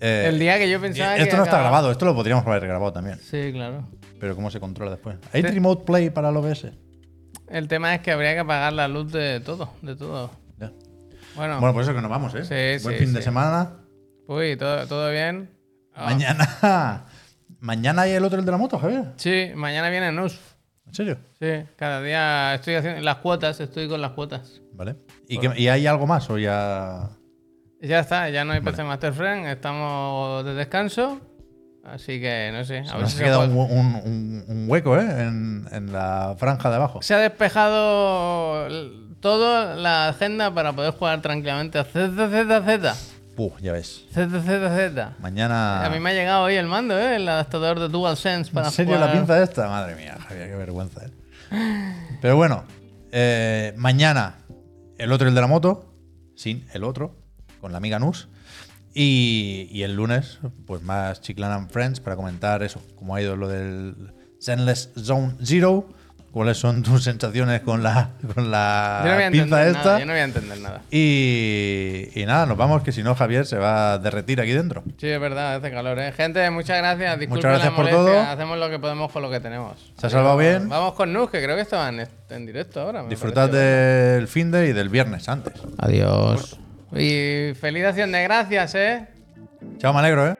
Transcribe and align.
Eh, 0.00 0.26
El 0.28 0.38
día 0.38 0.58
que 0.58 0.68
yo 0.70 0.80
pensaba 0.80 1.16
que 1.16 1.22
Esto 1.22 1.36
no 1.36 1.44
está 1.44 1.58
grabado, 1.60 1.90
esto 1.90 2.04
lo 2.04 2.14
podríamos 2.14 2.46
haber 2.46 2.66
grabado 2.66 2.92
también. 2.92 3.18
Sí, 3.18 3.50
claro. 3.52 3.86
Pero 4.20 4.34
¿cómo 4.36 4.50
se 4.50 4.60
controla 4.60 4.92
después? 4.92 5.16
¿Hay 5.32 5.42
Sí. 5.42 5.48
Remote 5.48 5.84
Play 5.84 6.10
para 6.10 6.28
el 6.30 6.36
OBS? 6.36 6.66
El 7.48 7.66
tema 7.68 7.94
es 7.94 8.00
que 8.02 8.12
habría 8.12 8.34
que 8.34 8.40
apagar 8.40 8.72
la 8.72 8.88
luz 8.88 9.10
de 9.12 9.40
todo, 9.40 9.72
de 9.82 9.96
todo. 9.96 10.30
Ya. 10.58 10.70
Bueno, 11.34 11.58
Bueno, 11.60 11.72
por 11.72 11.82
eso 11.82 11.94
que 11.94 12.00
nos 12.02 12.10
vamos, 12.10 12.34
¿eh? 12.34 12.44
Sí, 12.44 12.82
Buen 12.84 12.98
sí, 12.98 13.04
fin 13.04 13.14
de 13.14 13.22
semana. 13.22 13.70
uy, 14.26 14.56
¿todo, 14.56 14.86
todo 14.86 15.10
bien? 15.10 15.50
Ah, 15.94 16.04
Mañana. 16.06 17.04
Mañana 17.60 18.02
hay 18.02 18.12
el 18.12 18.24
otro 18.24 18.38
el 18.38 18.44
de 18.44 18.52
la 18.52 18.58
moto, 18.58 18.78
Javier. 18.78 19.04
Sí, 19.16 19.50
mañana 19.56 19.90
viene 19.90 20.12
Nus. 20.12 20.38
¿En 20.86 20.94
serio? 20.94 21.18
Sí, 21.40 21.46
cada 21.76 22.00
día 22.02 22.54
estoy 22.54 22.74
haciendo 22.76 23.00
las 23.02 23.16
cuotas, 23.16 23.58
estoy 23.60 23.88
con 23.88 24.00
las 24.00 24.12
cuotas. 24.12 24.60
Vale. 24.74 24.94
¿Y, 25.28 25.38
y 25.62 25.68
hay 25.68 25.86
algo 25.86 26.06
más 26.06 26.30
o 26.30 26.38
ya.? 26.38 27.10
Ya 27.80 28.00
está, 28.00 28.28
ya 28.30 28.44
no 28.44 28.52
hay 28.52 28.60
PC 28.60 28.82
Master 28.82 29.12
Friend, 29.12 29.46
estamos 29.46 30.44
de 30.44 30.54
descanso. 30.54 31.20
Así 31.84 32.20
que 32.20 32.50
no 32.52 32.64
sé. 32.64 32.78
A 32.78 32.94
ver 32.94 33.02
Nos 33.02 33.10
si 33.12 33.16
ha 33.16 33.18
se 33.18 33.24
quedado 33.24 33.40
puede- 33.50 33.72
un, 33.72 33.86
un- 33.86 33.94
un- 34.04 34.44
un 34.48 34.70
hueco, 34.70 34.98
¿eh? 34.98 35.06
En, 35.22 35.66
en 35.70 35.92
la 35.92 36.34
franja 36.38 36.68
de 36.70 36.76
abajo. 36.76 37.00
Se 37.02 37.14
ha 37.14 37.18
despejado 37.18 38.68
toda 39.20 39.76
la 39.76 40.08
agenda 40.08 40.52
para 40.52 40.72
poder 40.72 40.92
jugar 40.92 41.22
tranquilamente 41.22 41.78
a 41.78 41.84
ZZZ. 41.84 43.14
Puh, 43.36 43.52
ya 43.60 43.72
ves. 43.72 44.04
ZZZ. 44.12 45.20
Mañana. 45.20 45.84
A 45.84 45.88
mí 45.88 46.00
me 46.00 46.10
ha 46.10 46.12
llegado 46.14 46.42
hoy 46.44 46.56
el 46.56 46.66
mando, 46.66 46.98
¿eh? 46.98 47.16
El 47.16 47.28
adaptador 47.28 47.78
de 47.78 47.88
DualSense 47.88 48.50
para 48.52 48.66
¿En 48.66 48.72
serio 48.72 48.94
jugar. 48.96 49.08
la 49.08 49.14
pinza 49.16 49.40
esta? 49.42 49.68
Madre 49.68 49.94
mía, 49.94 50.16
Javier, 50.26 50.50
qué 50.50 50.56
vergüenza, 50.56 51.06
¿eh? 51.06 51.10
Pero 52.20 52.36
bueno, 52.36 52.64
eh, 53.12 53.72
mañana 53.76 54.34
el 54.98 55.12
otro, 55.12 55.28
el 55.28 55.34
de 55.34 55.40
la 55.40 55.46
moto, 55.46 55.94
sin 56.34 56.66
el 56.74 56.82
otro, 56.84 57.14
con 57.60 57.72
la 57.72 57.78
amiga 57.78 57.98
Nus. 57.98 58.28
Y, 58.94 59.68
y 59.70 59.82
el 59.82 59.94
lunes, 59.94 60.38
pues 60.66 60.82
más 60.82 61.20
Chiclan 61.20 61.52
and 61.52 61.70
Friends 61.70 62.00
para 62.00 62.16
comentar 62.16 62.62
eso, 62.62 62.82
cómo 62.96 63.14
ha 63.14 63.22
ido 63.22 63.36
lo 63.36 63.46
del 63.48 63.94
Zenless 64.42 64.90
Zone 64.98 65.34
Zero, 65.44 65.86
cuáles 66.32 66.56
son 66.56 66.82
tus 66.82 67.04
sensaciones 67.04 67.60
con 67.60 67.82
la, 67.82 68.10
con 68.34 68.50
la 68.50 69.02
Yo 69.04 69.10
no 69.10 69.14
voy 69.16 69.24
a 69.24 69.30
pinza 69.30 69.44
entender 69.44 69.68
esta. 69.68 69.84
nada, 69.84 69.98
yo 70.00 70.06
no 70.06 70.12
voy 70.12 70.20
a 70.20 70.24
entender 70.24 70.60
nada. 70.60 70.82
y, 70.90 72.08
y 72.14 72.26
nada, 72.26 72.46
nos 72.46 72.56
vamos, 72.56 72.82
que 72.82 72.90
si 72.90 73.02
no 73.04 73.14
Javier 73.14 73.46
se 73.46 73.58
va 73.58 73.92
a 73.92 73.98
derretir 73.98 74.40
aquí 74.40 74.52
dentro. 74.52 74.82
Sí, 74.96 75.06
es 75.06 75.20
verdad, 75.20 75.56
hace 75.56 75.70
calor, 75.70 75.98
¿eh? 76.00 76.10
Gente, 76.12 76.50
muchas 76.50 76.78
gracias. 76.78 77.20
Disculpen 77.20 77.50
Muchas 77.50 77.50
gracias 77.62 77.70
la 77.72 77.76
por 77.76 77.84
molestia, 77.92 78.22
todo. 78.24 78.32
Hacemos 78.32 78.58
lo 78.58 78.70
que 78.70 78.78
podemos 78.80 79.12
con 79.12 79.22
lo 79.22 79.30
que 79.30 79.38
tenemos. 79.40 79.92
Se 79.96 80.06
ha 80.06 80.10
salvado 80.10 80.36
bien. 80.38 80.68
Vamos 80.68 80.94
con 80.94 81.12
Nus, 81.12 81.30
que 81.30 81.40
creo 81.42 81.54
que 81.54 81.62
estaban 81.62 82.00
en, 82.00 82.08
en 82.30 82.46
directo 82.46 82.80
ahora. 82.80 83.04
Disfrutad 83.04 83.48
del 83.48 84.26
fin 84.28 84.50
de 84.50 84.68
y 84.68 84.72
del 84.72 84.88
viernes 84.88 85.28
antes. 85.28 85.54
Adiós. 85.78 86.58
Y 86.92 87.54
feliz 87.54 87.84
acción 87.84 88.12
de 88.12 88.22
gracias, 88.22 88.74
¿eh? 88.74 89.06
Chao, 89.78 89.92
me 89.92 90.00
alegro, 90.00 90.28
¿eh? 90.28 90.34